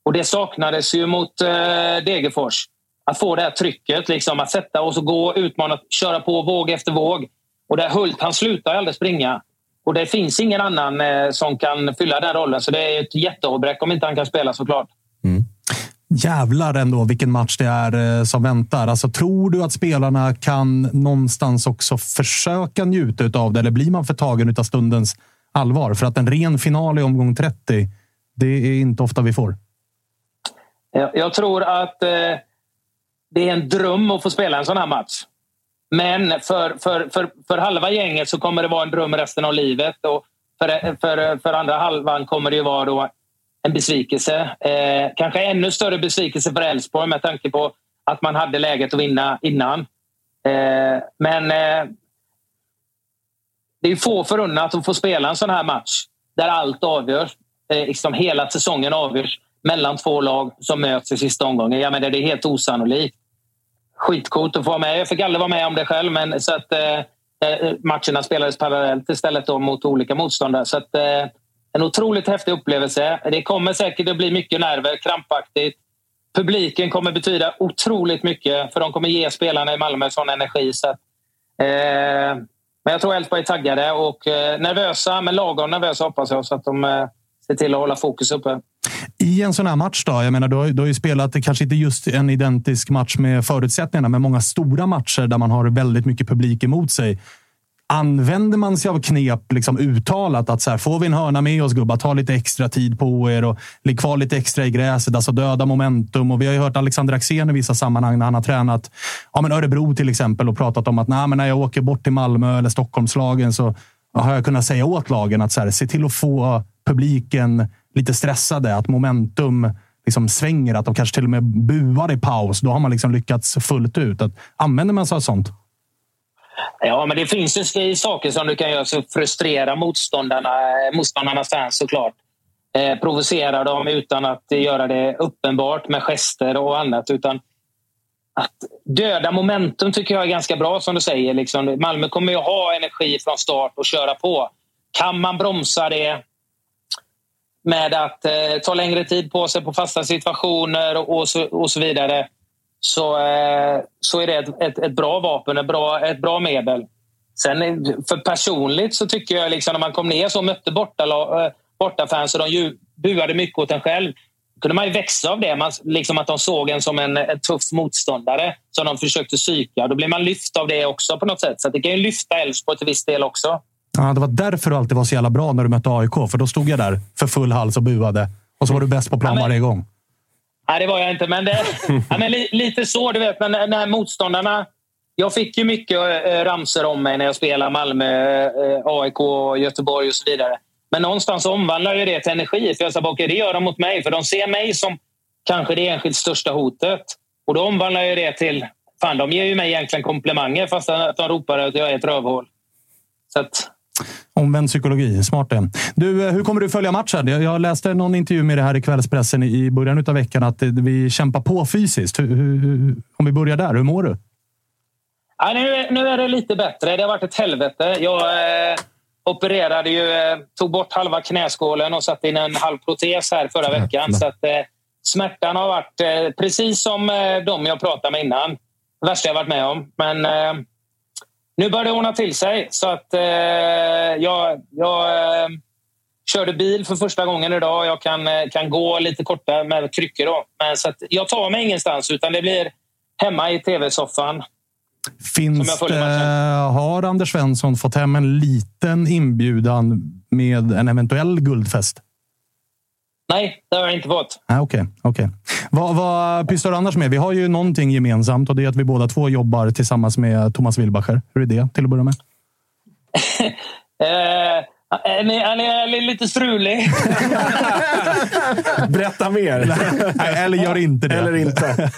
Och 0.02 0.12
det 0.12 0.24
saknades 0.24 0.94
ju 0.94 1.06
mot 1.06 1.40
eh, 1.40 2.04
Degerfors. 2.04 2.64
Att 3.04 3.18
få 3.18 3.36
det 3.36 3.42
här 3.42 3.50
trycket, 3.50 4.08
liksom, 4.08 4.40
att 4.40 4.50
sätta 4.50 4.82
och 4.82 4.94
så 4.94 5.00
gå, 5.00 5.34
utmana, 5.34 5.78
köra 5.90 6.20
på 6.20 6.42
våg 6.42 6.70
efter 6.70 6.92
våg. 6.92 7.28
Och 7.68 7.76
där 7.76 7.88
Hult, 7.88 8.20
han 8.20 8.32
slutar 8.32 8.74
aldrig 8.74 8.94
springa. 8.94 9.42
Och 9.84 9.94
det 9.94 10.06
finns 10.06 10.40
ingen 10.40 10.60
annan 10.60 11.00
eh, 11.00 11.30
som 11.30 11.58
kan 11.58 11.94
fylla 11.94 12.20
den 12.20 12.34
rollen. 12.34 12.60
Så 12.60 12.70
det 12.70 12.96
är 12.96 13.02
ett 13.02 13.14
jätteavbräck 13.14 13.82
om 13.82 13.92
inte 13.92 14.06
han 14.06 14.16
kan 14.16 14.26
spela 14.26 14.52
såklart. 14.52 14.88
Jävlar 16.14 16.74
ändå 16.74 17.04
vilken 17.04 17.30
match 17.30 17.56
det 17.56 17.64
är 17.64 18.18
eh, 18.18 18.24
som 18.24 18.42
väntar. 18.42 18.88
Alltså, 18.88 19.08
tror 19.08 19.50
du 19.50 19.62
att 19.62 19.72
spelarna 19.72 20.34
kan 20.34 20.82
någonstans 20.82 21.66
också 21.66 21.98
försöka 21.98 22.84
njuta 22.84 23.38
av 23.38 23.52
det? 23.52 23.60
Eller 23.60 23.70
blir 23.70 23.90
man 23.90 24.04
för 24.04 24.14
tagen 24.14 24.54
av 24.58 24.62
stundens 24.62 25.16
allvar? 25.52 25.94
För 25.94 26.06
att 26.06 26.18
en 26.18 26.26
ren 26.26 26.58
final 26.58 26.98
i 26.98 27.02
omgång 27.02 27.34
30, 27.34 27.88
det 28.36 28.46
är 28.46 28.80
inte 28.80 29.02
ofta 29.02 29.22
vi 29.22 29.32
får. 29.32 29.56
Jag 30.92 31.34
tror 31.34 31.62
att 31.62 32.02
eh, 32.02 32.08
det 33.30 33.48
är 33.48 33.52
en 33.52 33.68
dröm 33.68 34.10
att 34.10 34.22
få 34.22 34.30
spela 34.30 34.58
en 34.58 34.64
sån 34.64 34.76
här 34.76 34.86
match. 34.86 35.22
Men 35.90 36.40
för, 36.40 36.76
för, 36.78 37.08
för, 37.12 37.30
för 37.48 37.58
halva 37.58 37.90
gänget 37.90 38.28
så 38.28 38.38
kommer 38.38 38.62
det 38.62 38.68
vara 38.68 38.82
en 38.82 38.90
dröm 38.90 39.14
resten 39.14 39.44
av 39.44 39.54
livet. 39.54 39.96
Och 40.02 40.24
för, 40.58 40.96
för, 41.00 41.38
för 41.38 41.52
andra 41.52 41.78
halvan 41.78 42.26
kommer 42.26 42.50
det 42.50 42.56
ju 42.56 42.62
vara 42.62 42.84
då 42.84 43.10
en 43.62 43.72
besvikelse. 43.72 44.56
Eh, 44.60 45.10
kanske 45.16 45.44
ännu 45.44 45.70
större 45.70 45.98
besvikelse 45.98 46.52
för 46.52 46.60
Elfsborg 46.60 47.08
med 47.08 47.22
tanke 47.22 47.50
på 47.50 47.72
att 48.04 48.22
man 48.22 48.34
hade 48.34 48.58
läget 48.58 48.94
att 48.94 49.00
vinna 49.00 49.38
innan. 49.42 49.80
Eh, 50.48 51.02
men 51.18 51.50
eh, 51.50 51.92
det 53.82 53.90
är 53.90 53.96
få 53.96 54.24
förunnat 54.24 54.74
att 54.74 54.84
få 54.84 54.94
spela 54.94 55.28
en 55.28 55.36
sån 55.36 55.50
här 55.50 55.64
match 55.64 56.04
där 56.36 56.48
allt 56.48 56.84
avgörs. 56.84 57.36
Eh, 57.72 57.86
liksom 57.86 58.14
hela 58.14 58.50
säsongen 58.50 58.92
avgörs 58.92 59.40
mellan 59.62 59.96
två 59.96 60.20
lag 60.20 60.52
som 60.60 60.80
möts 60.80 61.12
i 61.12 61.16
sista 61.16 61.46
omgången. 61.46 61.80
Ja, 61.80 61.90
men 61.90 62.02
det 62.02 62.08
är 62.08 62.22
helt 62.22 62.44
osannolikt. 62.44 63.16
Skitcoolt 63.96 64.56
att 64.56 64.64
få 64.64 64.70
vara 64.70 64.78
med. 64.78 65.00
Jag 65.00 65.08
fick 65.08 65.20
aldrig 65.20 65.38
vara 65.38 65.48
med 65.48 65.66
om 65.66 65.74
det 65.74 65.86
själv, 65.86 66.12
men 66.12 66.40
så 66.40 66.54
att 66.54 66.72
eh, 66.72 66.98
eh 67.44 67.74
matcherna 67.84 68.22
spelades 68.22 68.58
parallellt 68.58 69.10
istället 69.10 69.46
då 69.46 69.58
mot 69.58 69.84
olika 69.84 70.14
motståndare. 70.14 70.64
Så 70.64 70.76
att, 70.76 70.94
eh, 70.94 71.26
en 71.72 71.82
otroligt 71.82 72.28
häftig 72.28 72.52
upplevelse. 72.52 73.20
Det 73.24 73.42
kommer 73.42 73.72
säkert 73.72 74.08
att 74.08 74.16
bli 74.16 74.30
mycket 74.30 74.60
nerver, 74.60 75.02
krampaktigt. 75.02 75.76
Publiken 76.34 76.90
kommer 76.90 77.12
betyda 77.12 77.54
otroligt 77.58 78.22
mycket 78.22 78.72
för 78.72 78.80
de 78.80 78.92
kommer 78.92 79.08
ge 79.08 79.30
spelarna 79.30 79.74
i 79.74 79.78
Malmö 79.78 80.10
sån 80.10 80.28
energi. 80.28 80.72
Så 80.72 80.88
att, 80.88 80.98
eh, 81.58 82.36
men 82.84 82.92
jag 82.92 83.00
tror 83.00 83.14
Elfsborg 83.14 83.40
är 83.40 83.44
taggade 83.44 83.92
och 83.92 84.26
eh, 84.26 84.60
nervösa, 84.60 85.20
men 85.20 85.34
lagom 85.34 85.70
nervösa 85.70 86.04
hoppas 86.04 86.30
jag 86.30 86.44
så 86.44 86.54
att 86.54 86.64
de 86.64 86.84
eh, 86.84 87.06
ser 87.46 87.54
till 87.54 87.74
att 87.74 87.80
hålla 87.80 87.96
fokus 87.96 88.30
uppe. 88.30 88.60
I 89.18 89.42
en 89.42 89.54
sån 89.54 89.66
här 89.66 89.76
match 89.76 90.04
då? 90.04 90.12
Jag 90.12 90.32
menar, 90.32 90.48
du 90.48 90.56
har, 90.56 90.68
du 90.68 90.82
har 90.82 90.86
ju 90.86 90.94
spelat, 90.94 91.44
kanske 91.44 91.64
inte 91.64 91.76
just 91.76 92.06
en 92.06 92.30
identisk 92.30 92.90
match 92.90 93.16
med 93.18 93.46
förutsättningarna, 93.46 94.08
men 94.08 94.22
många 94.22 94.40
stora 94.40 94.86
matcher 94.86 95.26
där 95.26 95.38
man 95.38 95.50
har 95.50 95.70
väldigt 95.70 96.06
mycket 96.06 96.28
publik 96.28 96.64
emot 96.64 96.90
sig. 96.90 97.20
Använder 97.92 98.58
man 98.58 98.76
sig 98.76 98.88
av 98.88 99.00
knep 99.00 99.52
liksom 99.52 99.78
uttalat 99.78 100.50
att 100.50 100.62
så 100.62 100.70
här, 100.70 100.78
får 100.78 100.98
vi 100.98 101.06
en 101.06 101.12
hörna 101.12 101.40
med 101.40 101.64
oss 101.64 101.72
gubbar, 101.72 101.96
ta 101.96 102.14
lite 102.14 102.34
extra 102.34 102.68
tid 102.68 102.98
på 102.98 103.30
er 103.30 103.44
och 103.44 103.58
ligg 103.84 104.00
kvar 104.00 104.16
lite 104.16 104.36
extra 104.36 104.66
i 104.66 104.70
gräset, 104.70 105.14
alltså 105.14 105.32
döda 105.32 105.66
momentum. 105.66 106.30
Och 106.30 106.42
vi 106.42 106.46
har 106.46 106.52
ju 106.52 106.58
hört 106.58 106.76
Alexander 106.76 107.14
Axén 107.14 107.50
i 107.50 107.52
vissa 107.52 107.74
sammanhang 107.74 108.18
när 108.18 108.24
han 108.24 108.34
har 108.34 108.42
tränat 108.42 108.90
ja, 109.32 109.40
men 109.40 109.52
Örebro 109.52 109.94
till 109.94 110.08
exempel 110.08 110.48
och 110.48 110.56
pratat 110.56 110.88
om 110.88 110.98
att 110.98 111.08
Nej, 111.08 111.26
men 111.26 111.38
när 111.38 111.46
jag 111.46 111.58
åker 111.58 111.80
bort 111.80 112.02
till 112.02 112.12
Malmö 112.12 112.58
eller 112.58 112.68
Stockholmslagen 112.68 113.52
så 113.52 113.74
har 114.14 114.34
jag 114.34 114.44
kunnat 114.44 114.64
säga 114.64 114.84
åt 114.84 115.10
lagen 115.10 115.42
att 115.42 115.52
så 115.52 115.60
här, 115.60 115.70
se 115.70 115.86
till 115.86 116.04
att 116.04 116.12
få 116.12 116.62
publiken 116.86 117.68
lite 117.94 118.14
stressade, 118.14 118.76
att 118.76 118.88
momentum 118.88 119.72
liksom 120.06 120.28
svänger, 120.28 120.74
att 120.74 120.84
de 120.84 120.94
kanske 120.94 121.14
till 121.14 121.24
och 121.24 121.30
med 121.30 121.42
buar 121.44 122.12
i 122.12 122.16
paus. 122.16 122.60
Då 122.60 122.70
har 122.70 122.78
man 122.78 122.90
liksom 122.90 123.12
lyckats 123.12 123.54
fullt 123.60 123.98
ut. 123.98 124.22
Att, 124.22 124.32
använder 124.56 124.94
man 124.94 125.06
sig 125.06 125.16
av 125.16 125.20
sånt? 125.20 125.52
Ja, 126.80 127.06
men 127.06 127.16
det 127.16 127.26
finns 127.26 127.76
ju 127.76 127.96
saker 127.96 128.30
som 128.30 128.46
du 128.46 128.56
kan 128.56 128.70
göra 128.70 128.84
som 128.84 129.02
frustrerar 129.02 129.20
frustrera 129.20 129.76
motståndarna, 129.76 130.48
eh, 130.48 130.96
motståndarnas 130.96 131.50
fans 131.50 131.78
såklart. 131.78 132.14
Eh, 132.78 132.98
provocera 132.98 133.64
dem 133.64 133.88
utan 133.88 134.24
att 134.24 134.44
göra 134.50 134.86
det 134.86 135.16
uppenbart 135.18 135.88
med 135.88 136.02
gester 136.02 136.56
och 136.56 136.78
annat. 136.78 137.10
Utan 137.10 137.40
att 138.34 138.56
döda 138.84 139.30
momentum 139.30 139.92
tycker 139.92 140.14
jag 140.14 140.24
är 140.24 140.28
ganska 140.28 140.56
bra 140.56 140.80
som 140.80 140.94
du 140.94 141.00
säger. 141.00 141.34
Liksom, 141.34 141.76
Malmö 141.80 142.08
kommer 142.08 142.32
ju 142.32 142.38
ha 142.38 142.74
energi 142.74 143.18
från 143.24 143.38
start 143.38 143.72
och 143.76 143.84
köra 143.84 144.14
på. 144.14 144.50
Kan 144.90 145.20
man 145.20 145.38
bromsa 145.38 145.88
det 145.88 146.22
med 147.62 147.94
att 147.94 148.24
eh, 148.24 148.58
ta 148.64 148.74
längre 148.74 149.04
tid 149.04 149.32
på 149.32 149.48
sig 149.48 149.62
på 149.62 149.72
fasta 149.72 150.04
situationer 150.04 150.96
och, 150.96 151.18
och, 151.18 151.28
så, 151.28 151.44
och 151.44 151.70
så 151.70 151.80
vidare 151.80 152.28
så, 152.80 153.18
eh, 153.18 153.80
så 154.00 154.20
är 154.20 154.26
det 154.26 154.36
ett, 154.36 154.62
ett, 154.62 154.78
ett, 154.78 154.96
bra 154.96 155.20
vapen, 155.20 155.58
ett 155.58 155.66
bra, 155.66 156.00
ett 156.00 156.20
bra 156.20 156.40
medel. 156.40 156.86
Sen 157.42 157.58
för 158.08 158.16
personligt 158.16 158.94
så 158.94 159.06
tycker 159.06 159.34
jag 159.36 159.50
liksom 159.50 159.72
när 159.72 159.80
man 159.80 159.92
kom 159.92 160.08
ner 160.08 160.28
så 160.28 160.38
och 160.38 160.44
mötte 160.44 160.72
borta, 160.72 161.04
eh, 161.04 161.52
bortafans 161.78 162.34
och 162.34 162.40
de 162.40 162.48
ju 162.48 162.76
buade 162.96 163.34
mycket 163.34 163.58
åt 163.58 163.70
en 163.70 163.80
själv 163.80 164.12
kunde 164.60 164.74
man 164.74 164.86
ju 164.86 164.92
växa 164.92 165.30
av 165.30 165.40
det. 165.40 165.56
Man, 165.56 165.70
liksom 165.84 166.18
att 166.18 166.26
de 166.26 166.38
såg 166.38 166.70
en 166.70 166.82
som 166.82 166.98
en, 166.98 167.16
en 167.16 167.40
tuff 167.40 167.72
motståndare 167.72 168.54
som 168.70 168.86
de 168.86 168.98
försökte 168.98 169.36
psyka. 169.36 169.88
Då 169.88 169.94
blir 169.94 170.08
man 170.08 170.24
lyft 170.24 170.56
av 170.56 170.68
det 170.68 170.86
också 170.86 171.18
på 171.18 171.26
något 171.26 171.40
sätt. 171.40 171.60
Så 171.60 171.68
det 171.68 171.80
kan 171.80 171.90
ju 171.90 171.96
lyfta 171.96 172.34
Elfsborg 172.36 172.78
till 172.78 172.86
viss 172.86 173.04
del 173.04 173.22
också. 173.22 173.60
Ja, 173.98 174.12
det 174.12 174.20
var 174.20 174.28
därför 174.28 174.70
du 174.70 174.76
alltid 174.76 174.96
var 174.96 175.04
så 175.04 175.14
jävla 175.14 175.30
bra 175.30 175.52
när 175.52 175.62
du 175.62 175.68
mötte 175.68 175.90
AIK. 175.90 176.30
För 176.30 176.38
då 176.38 176.46
stod 176.46 176.68
jag 176.68 176.78
där 176.78 177.00
för 177.18 177.26
full 177.26 177.52
hals 177.52 177.76
och 177.76 177.82
buade. 177.82 178.28
Och 178.60 178.68
så 178.68 178.74
var 178.74 178.80
du 178.80 178.86
bäst 178.86 179.10
på 179.10 179.20
plan 179.20 179.30
ja, 179.30 179.34
men, 179.34 179.42
varje 179.42 179.60
gång. 179.60 179.86
Nej, 180.70 180.80
det 180.80 180.86
var 180.86 180.98
jag 180.98 181.10
inte. 181.10 181.26
Men, 181.26 181.44
det, 181.44 181.64
ja, 182.10 182.18
men 182.18 182.30
li, 182.30 182.48
lite 182.52 182.86
så, 182.86 183.12
du 183.12 183.20
vet. 183.20 183.40
Men 183.40 183.70
när 183.70 183.86
motståndarna... 183.86 184.66
Jag 185.14 185.34
fick 185.34 185.58
ju 185.58 185.64
mycket 185.64 185.98
äh, 185.98 186.44
ramser 186.44 186.84
om 186.84 187.02
mig 187.02 187.18
när 187.18 187.24
jag 187.24 187.36
spelade 187.36 187.70
Malmö, 187.70 188.44
äh, 188.44 188.82
AIK, 188.84 189.18
Göteborg 189.62 190.08
och 190.08 190.14
så 190.14 190.30
vidare. 190.30 190.58
Men 190.90 191.02
någonstans 191.02 191.46
omvandlar 191.46 191.94
ju 191.94 192.04
det 192.04 192.20
till 192.20 192.32
energi. 192.32 192.74
För 192.74 192.84
jag 192.84 192.92
sa, 192.92 193.10
okay, 193.10 193.26
det 193.26 193.34
gör 193.34 193.54
de 193.54 193.64
mot 193.64 193.78
mig. 193.78 194.02
För 194.02 194.10
de 194.10 194.24
ser 194.24 194.46
mig 194.46 194.74
som 194.74 194.98
kanske 195.44 195.74
det 195.74 195.88
enskilt 195.88 196.16
största 196.16 196.52
hotet. 196.52 197.02
Och 197.46 197.54
då 197.54 197.62
omvandlar 197.62 198.02
jag 198.02 198.18
det 198.18 198.32
till... 198.32 198.66
Fan, 199.00 199.18
de 199.18 199.30
ger 199.30 199.44
ju 199.44 199.54
mig 199.54 199.68
egentligen 199.68 200.02
komplimanger 200.02 200.66
fast 200.66 200.88
de 201.16 201.28
ropar 201.28 201.58
att 201.58 201.74
jag 201.74 201.90
är 201.90 201.94
ett 201.94 202.04
rövhål. 202.04 202.46
Så 203.28 203.40
att, 203.40 203.70
Omvänd 204.34 204.68
psykologi. 204.68 205.22
Smart 205.22 205.50
det. 205.50 205.70
Du, 205.94 206.26
eh, 206.26 206.32
hur 206.32 206.44
kommer 206.44 206.60
du 206.60 206.68
följa 206.68 206.92
matchen? 206.92 207.42
Jag 207.42 207.60
läste 207.60 207.94
någon 207.94 208.14
intervju 208.14 208.42
med 208.42 208.58
det 208.58 208.62
här 208.62 208.76
i 208.76 208.82
kvällspressen 208.82 209.42
i 209.42 209.70
början 209.70 210.04
av 210.08 210.14
veckan 210.14 210.42
att 210.42 210.62
vi 210.62 211.10
kämpar 211.10 211.40
på 211.40 211.66
fysiskt. 211.66 212.18
Hur, 212.18 212.36
hur, 212.36 212.96
om 213.16 213.26
vi 213.26 213.32
börjar 213.32 213.56
där, 213.56 213.74
hur 213.74 213.82
mår 213.82 214.02
du? 214.02 214.16
Ja, 215.38 215.52
nu, 215.54 215.86
nu 215.90 216.08
är 216.08 216.18
det 216.18 216.28
lite 216.28 216.56
bättre. 216.56 216.96
Det 216.96 217.02
har 217.02 217.08
varit 217.08 217.22
ett 217.22 217.34
helvete. 217.34 217.96
Jag 218.00 218.20
eh, 218.20 218.78
opererade 219.24 219.90
ju, 219.90 220.10
eh, 220.10 220.38
tog 220.58 220.70
bort 220.70 220.92
halva 220.92 221.20
knäskålen 221.20 221.94
och 221.94 222.04
satte 222.04 222.28
in 222.28 222.36
en 222.36 222.56
halv 222.56 222.78
protes 222.78 223.32
här 223.32 223.48
förra 223.48 223.70
veckan. 223.80 224.14
Så 224.14 224.26
att, 224.26 224.44
eh, 224.44 224.50
smärtan 225.02 225.56
har 225.56 225.68
varit 225.68 226.00
eh, 226.00 226.32
precis 226.38 226.82
som 226.82 227.10
eh, 227.10 227.44
de 227.46 227.66
jag 227.66 227.80
pratade 227.80 228.12
med 228.12 228.24
innan. 228.24 228.50
Det 229.00 229.06
värsta 229.06 229.28
jag 229.28 229.34
varit 229.34 229.48
med 229.48 229.66
om. 229.66 229.92
Men 229.96 230.26
nu 231.60 231.70
börjar 231.70 231.84
det 231.84 231.92
ordna 231.92 232.12
till 232.12 232.34
sig. 232.34 232.68
Så 232.70 232.88
att 232.88 233.14
eh, 233.14 233.20
jag, 234.18 234.60
jag 234.70 235.08
eh, 235.08 235.48
körde 236.32 236.52
bil 236.52 236.86
för 236.86 236.96
första 236.96 237.26
gången 237.26 237.52
idag. 237.52 237.86
Jag 237.86 238.02
kan, 238.02 238.26
eh, 238.26 238.32
kan 238.50 238.70
gå 238.70 238.98
lite 238.98 239.24
kortare 239.24 239.64
med 239.64 239.94
kryckor. 239.94 240.26
Då. 240.26 240.44
Men, 240.64 240.76
så 240.76 240.88
att 240.88 240.96
jag 241.10 241.28
tar 241.28 241.50
mig 241.50 241.64
ingenstans 241.64 242.10
utan 242.10 242.32
det 242.32 242.42
blir 242.42 242.70
hemma 243.22 243.50
i 243.50 243.58
tv-soffan. 243.58 244.42
Finns 245.34 245.78
det, 245.80 245.94
har 246.74 247.02
Anders 247.02 247.32
Svensson 247.32 247.76
fått 247.76 247.94
hem 247.94 248.16
en 248.16 248.38
liten 248.38 249.06
inbjudan 249.06 250.02
med 250.30 250.72
en 250.72 250.88
eventuell 250.88 251.40
guldfest? 251.40 252.02
Nej, 253.30 253.62
det 253.70 253.76
har 253.76 253.82
jag 253.82 253.94
inte 253.94 254.08
fått. 254.08 254.40
Okej. 254.48 254.60
Okay, 254.60 254.86
okay. 255.02 255.28
Vad, 255.70 255.96
vad 255.96 256.48
pysslar 256.48 256.70
du 256.70 256.76
annars 256.76 256.96
med? 256.96 257.10
Vi 257.10 257.16
har 257.16 257.32
ju 257.32 257.48
någonting 257.48 257.90
gemensamt 257.90 258.48
och 258.50 258.56
det 258.56 258.64
är 258.64 258.68
att 258.68 258.76
vi 258.76 258.84
båda 258.84 259.08
två 259.08 259.28
jobbar 259.28 259.70
tillsammans 259.70 260.18
med 260.18 260.54
Thomas 260.54 260.78
Wilbacher. 260.78 261.22
Hur 261.34 261.42
är 261.42 261.46
det 261.46 261.68
till 261.74 261.84
att 261.84 261.90
börja 261.90 262.04
med? 262.04 262.14
eh, 264.02 264.64
han 264.92 265.60
är 265.60 266.00
lite 266.00 266.28
strulig. 266.28 266.78
Berätta 268.88 269.30
mer. 269.30 269.74
Nej, 270.14 270.44
eller 270.44 270.58
gör 270.58 270.76
inte 270.76 271.08
det. 271.08 271.14
Eller 271.14 271.36
inte. 271.36 271.76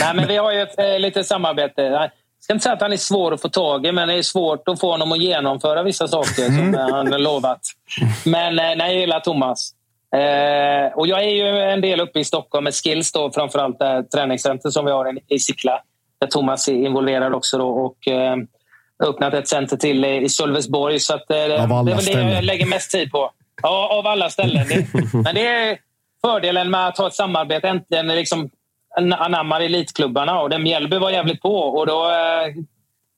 Nej, 0.00 0.14
men 0.14 0.28
vi 0.28 0.36
har 0.36 0.52
ju 0.52 0.62
ett 0.62 0.78
eh, 0.78 0.98
lite 0.98 1.24
samarbete. 1.24 1.82
Jag 1.82 2.10
ska 2.40 2.52
inte 2.52 2.62
säga 2.62 2.74
att 2.74 2.82
han 2.82 2.92
är 2.92 2.96
svår 2.96 3.34
att 3.34 3.42
få 3.42 3.48
tag 3.48 3.86
i, 3.86 3.92
men 3.92 4.08
det 4.08 4.14
är 4.14 4.22
svårt 4.22 4.68
att 4.68 4.80
få 4.80 4.90
honom 4.90 5.12
att 5.12 5.22
genomföra 5.22 5.82
vissa 5.82 6.08
saker 6.08 6.46
mm. 6.46 6.72
som 6.72 6.92
han 6.92 7.12
har 7.12 7.18
lovat. 7.18 7.60
Men 8.24 8.58
eh, 8.58 8.64
nej, 8.76 8.92
jag 8.92 8.94
gillar 8.94 9.20
Thomas. 9.20 9.74
Eh, 10.16 10.92
och 10.98 11.06
jag 11.06 11.24
är 11.24 11.30
ju 11.30 11.58
en 11.58 11.80
del 11.80 12.00
uppe 12.00 12.18
i 12.18 12.24
Stockholm 12.24 12.64
med 12.64 12.74
Skills, 12.74 13.12
då, 13.12 13.30
framförallt 13.30 13.78
det 13.78 14.02
träningscenter 14.02 14.70
som 14.70 14.84
vi 14.84 14.90
har 14.90 15.18
i 15.28 15.38
Sickla. 15.38 15.82
Där 16.20 16.28
Thomas 16.28 16.68
är 16.68 16.72
involverad 16.72 17.34
också. 17.34 17.58
Då, 17.58 17.68
och 17.68 18.08
eh, 18.08 18.36
öppnat 19.04 19.34
ett 19.34 19.48
center 19.48 19.76
till 19.76 20.04
i 20.04 20.28
Sölvesborg. 20.28 21.00
Så 21.00 21.14
att, 21.14 21.30
eh, 21.30 21.36
det 21.36 21.42
är 21.42 21.84
väl 21.84 22.04
det 22.04 22.34
jag 22.34 22.44
lägger 22.44 22.66
mest 22.66 22.90
tid 22.90 23.10
på. 23.10 23.30
Ja, 23.62 23.98
av 23.98 24.06
alla 24.06 24.30
ställen. 24.30 24.66
men 25.12 25.34
det 25.34 25.46
är 25.46 25.78
fördelen 26.24 26.70
med 26.70 26.86
att 26.88 26.98
ha 26.98 27.06
ett 27.06 27.14
samarbete. 27.14 27.68
Äntligen 27.68 28.06
liksom 28.06 28.50
anammar 29.18 29.60
elitklubbarna. 29.60 30.40
Och 30.40 30.60
Mjällby 30.60 30.98
var 30.98 31.10
jävligt 31.10 31.42
på. 31.42 31.58
Och 31.58 31.86
då, 31.86 32.04
eh, 32.10 32.54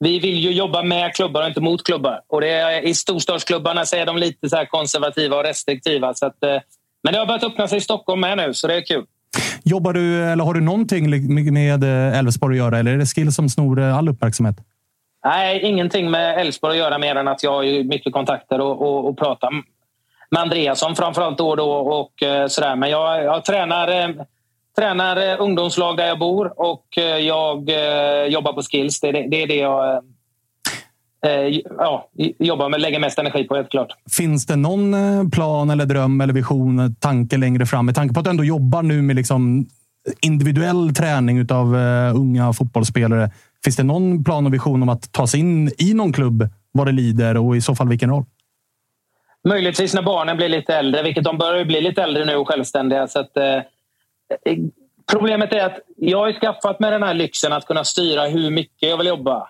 vi 0.01 0.19
vill 0.19 0.39
ju 0.39 0.53
jobba 0.53 0.83
med 0.83 1.15
klubbar 1.15 1.43
och 1.43 1.49
inte 1.49 1.61
mot 1.61 1.87
klubbar. 1.87 2.21
Och 2.27 2.41
det 2.41 2.49
är, 2.49 2.81
I 2.83 2.95
storstadsklubbarna 2.95 3.87
så 3.87 3.97
är 3.97 4.07
de 4.07 4.17
lite 4.17 4.49
så 4.49 4.67
konservativa 4.71 5.37
och 5.37 5.43
restriktiva. 5.43 6.15
Så 6.15 6.27
att, 6.27 6.43
eh, 6.43 6.59
men 7.03 7.13
det 7.13 7.19
har 7.19 7.27
börjat 7.27 7.45
öppna 7.45 7.69
sig 7.69 7.79
i 7.79 7.81
Stockholm 7.81 8.21
med 8.21 8.37
nu, 8.37 8.55
så 8.55 8.67
det 8.67 8.75
är 8.75 8.87
kul. 8.87 9.05
Jobbar 9.65 9.93
du, 9.93 10.25
eller 10.25 10.45
har 10.45 10.55
du 10.55 10.61
någonting 10.61 11.11
med 11.53 11.85
eh, 11.85 12.19
Elfsborg 12.19 12.61
att 12.61 12.67
göra, 12.67 12.79
eller 12.79 12.93
är 12.93 12.99
det 12.99 13.07
Skill 13.07 13.33
som 13.33 13.49
snor 13.49 13.81
eh, 13.81 13.99
all 13.99 14.09
uppmärksamhet? 14.09 14.57
Nej, 15.25 15.61
ingenting 15.61 16.11
med 16.11 16.41
Elfsborg 16.41 16.73
att 16.73 16.79
göra 16.79 16.99
mer 16.99 17.17
än 17.17 17.29
att 17.29 17.43
jag 17.43 17.53
har 17.53 17.85
mycket 17.85 18.13
kontakter 18.13 18.61
och, 18.61 18.83
och, 18.83 19.09
och 19.09 19.19
pratar 19.19 19.51
med 20.31 20.43
Andreasson 20.43 20.97
framförallt 20.97 21.39
då 21.39 21.49
och 21.49 21.57
då. 21.57 21.71
Och, 21.71 22.23
eh, 22.23 22.47
sådär. 22.47 22.77
Men 22.77 22.91
jag, 22.91 23.25
jag 23.25 23.45
tränar, 23.45 24.15
tränar 24.77 25.41
ungdomslag 25.41 25.97
där 25.97 26.07
jag 26.07 26.19
bor 26.19 26.61
och 26.61 26.87
jag 27.21 27.71
jobbar 28.31 28.53
på 28.53 28.63
Skills. 28.63 29.01
Det, 29.01 29.13
det 29.13 29.43
är 29.43 29.47
det 29.47 29.57
jag 29.57 30.05
ja, 31.79 32.09
jobbar 32.39 32.69
med, 32.69 32.81
lägger 32.81 32.99
mest 32.99 33.19
energi 33.19 33.45
på 33.45 33.57
helt 33.57 33.71
klart. 33.71 33.93
Finns 34.11 34.47
det 34.47 34.57
någon 34.57 34.95
eh, 34.95 35.29
plan 35.29 35.71
eller 35.71 35.87
dröm 35.87 36.21
eller 36.21 36.33
vision, 36.33 36.95
tanke 36.95 37.37
längre 37.37 37.67
fram? 37.67 37.87
Med 37.87 37.95
tanke 37.95 38.15
på 38.15 38.21
att 38.21 38.25
du 38.25 38.31
ändå 38.31 38.45
jobbar 38.45 38.83
nu 38.83 39.03
med 39.03 39.17
liksom 39.17 39.67
individuell 40.21 40.95
träning 40.95 41.47
av 41.51 41.75
unga 42.15 42.53
fotbollsspelare. 42.53 43.31
Finns 43.65 43.77
det 43.77 43.83
någon 43.83 44.25
plan 44.25 44.47
och 44.47 44.55
vision 44.55 44.83
om 44.83 44.89
att 44.89 45.13
ta 45.13 45.27
sig 45.27 45.41
in 45.41 45.73
i 45.79 45.95
någon 45.95 46.13
klubb 46.13 46.49
vad 46.73 46.87
det 46.87 46.93
lider 46.93 47.37
och 47.37 47.57
i 47.57 47.61
så 47.61 47.75
fall 47.75 47.89
vilken 47.89 48.11
roll? 48.11 48.25
Möjligtvis 49.49 49.95
när 49.95 50.03
barnen 50.03 50.37
blir 50.37 50.49
lite 50.49 50.75
äldre, 50.75 51.03
vilket 51.03 51.25
de 51.25 51.39
börjar 51.39 51.65
bli 51.65 51.81
lite 51.81 52.03
äldre 52.03 52.25
nu 52.25 52.37
och 52.37 52.49
självständiga. 52.49 53.09
Så 53.09 53.19
att, 53.19 53.37
eh, 53.37 53.59
problemet 55.13 55.53
är 55.53 55.67
att 55.67 55.79
jag 55.97 56.19
har 56.19 56.33
skaffat 56.33 56.81
mig 56.81 56.91
den 56.91 57.03
här 57.03 57.15
lyxen 57.15 57.53
att 57.53 57.67
kunna 57.67 57.85
styra 57.85 58.27
hur 58.27 58.51
mycket 58.51 58.89
jag 58.89 58.97
vill 58.97 59.07
jobba. 59.07 59.49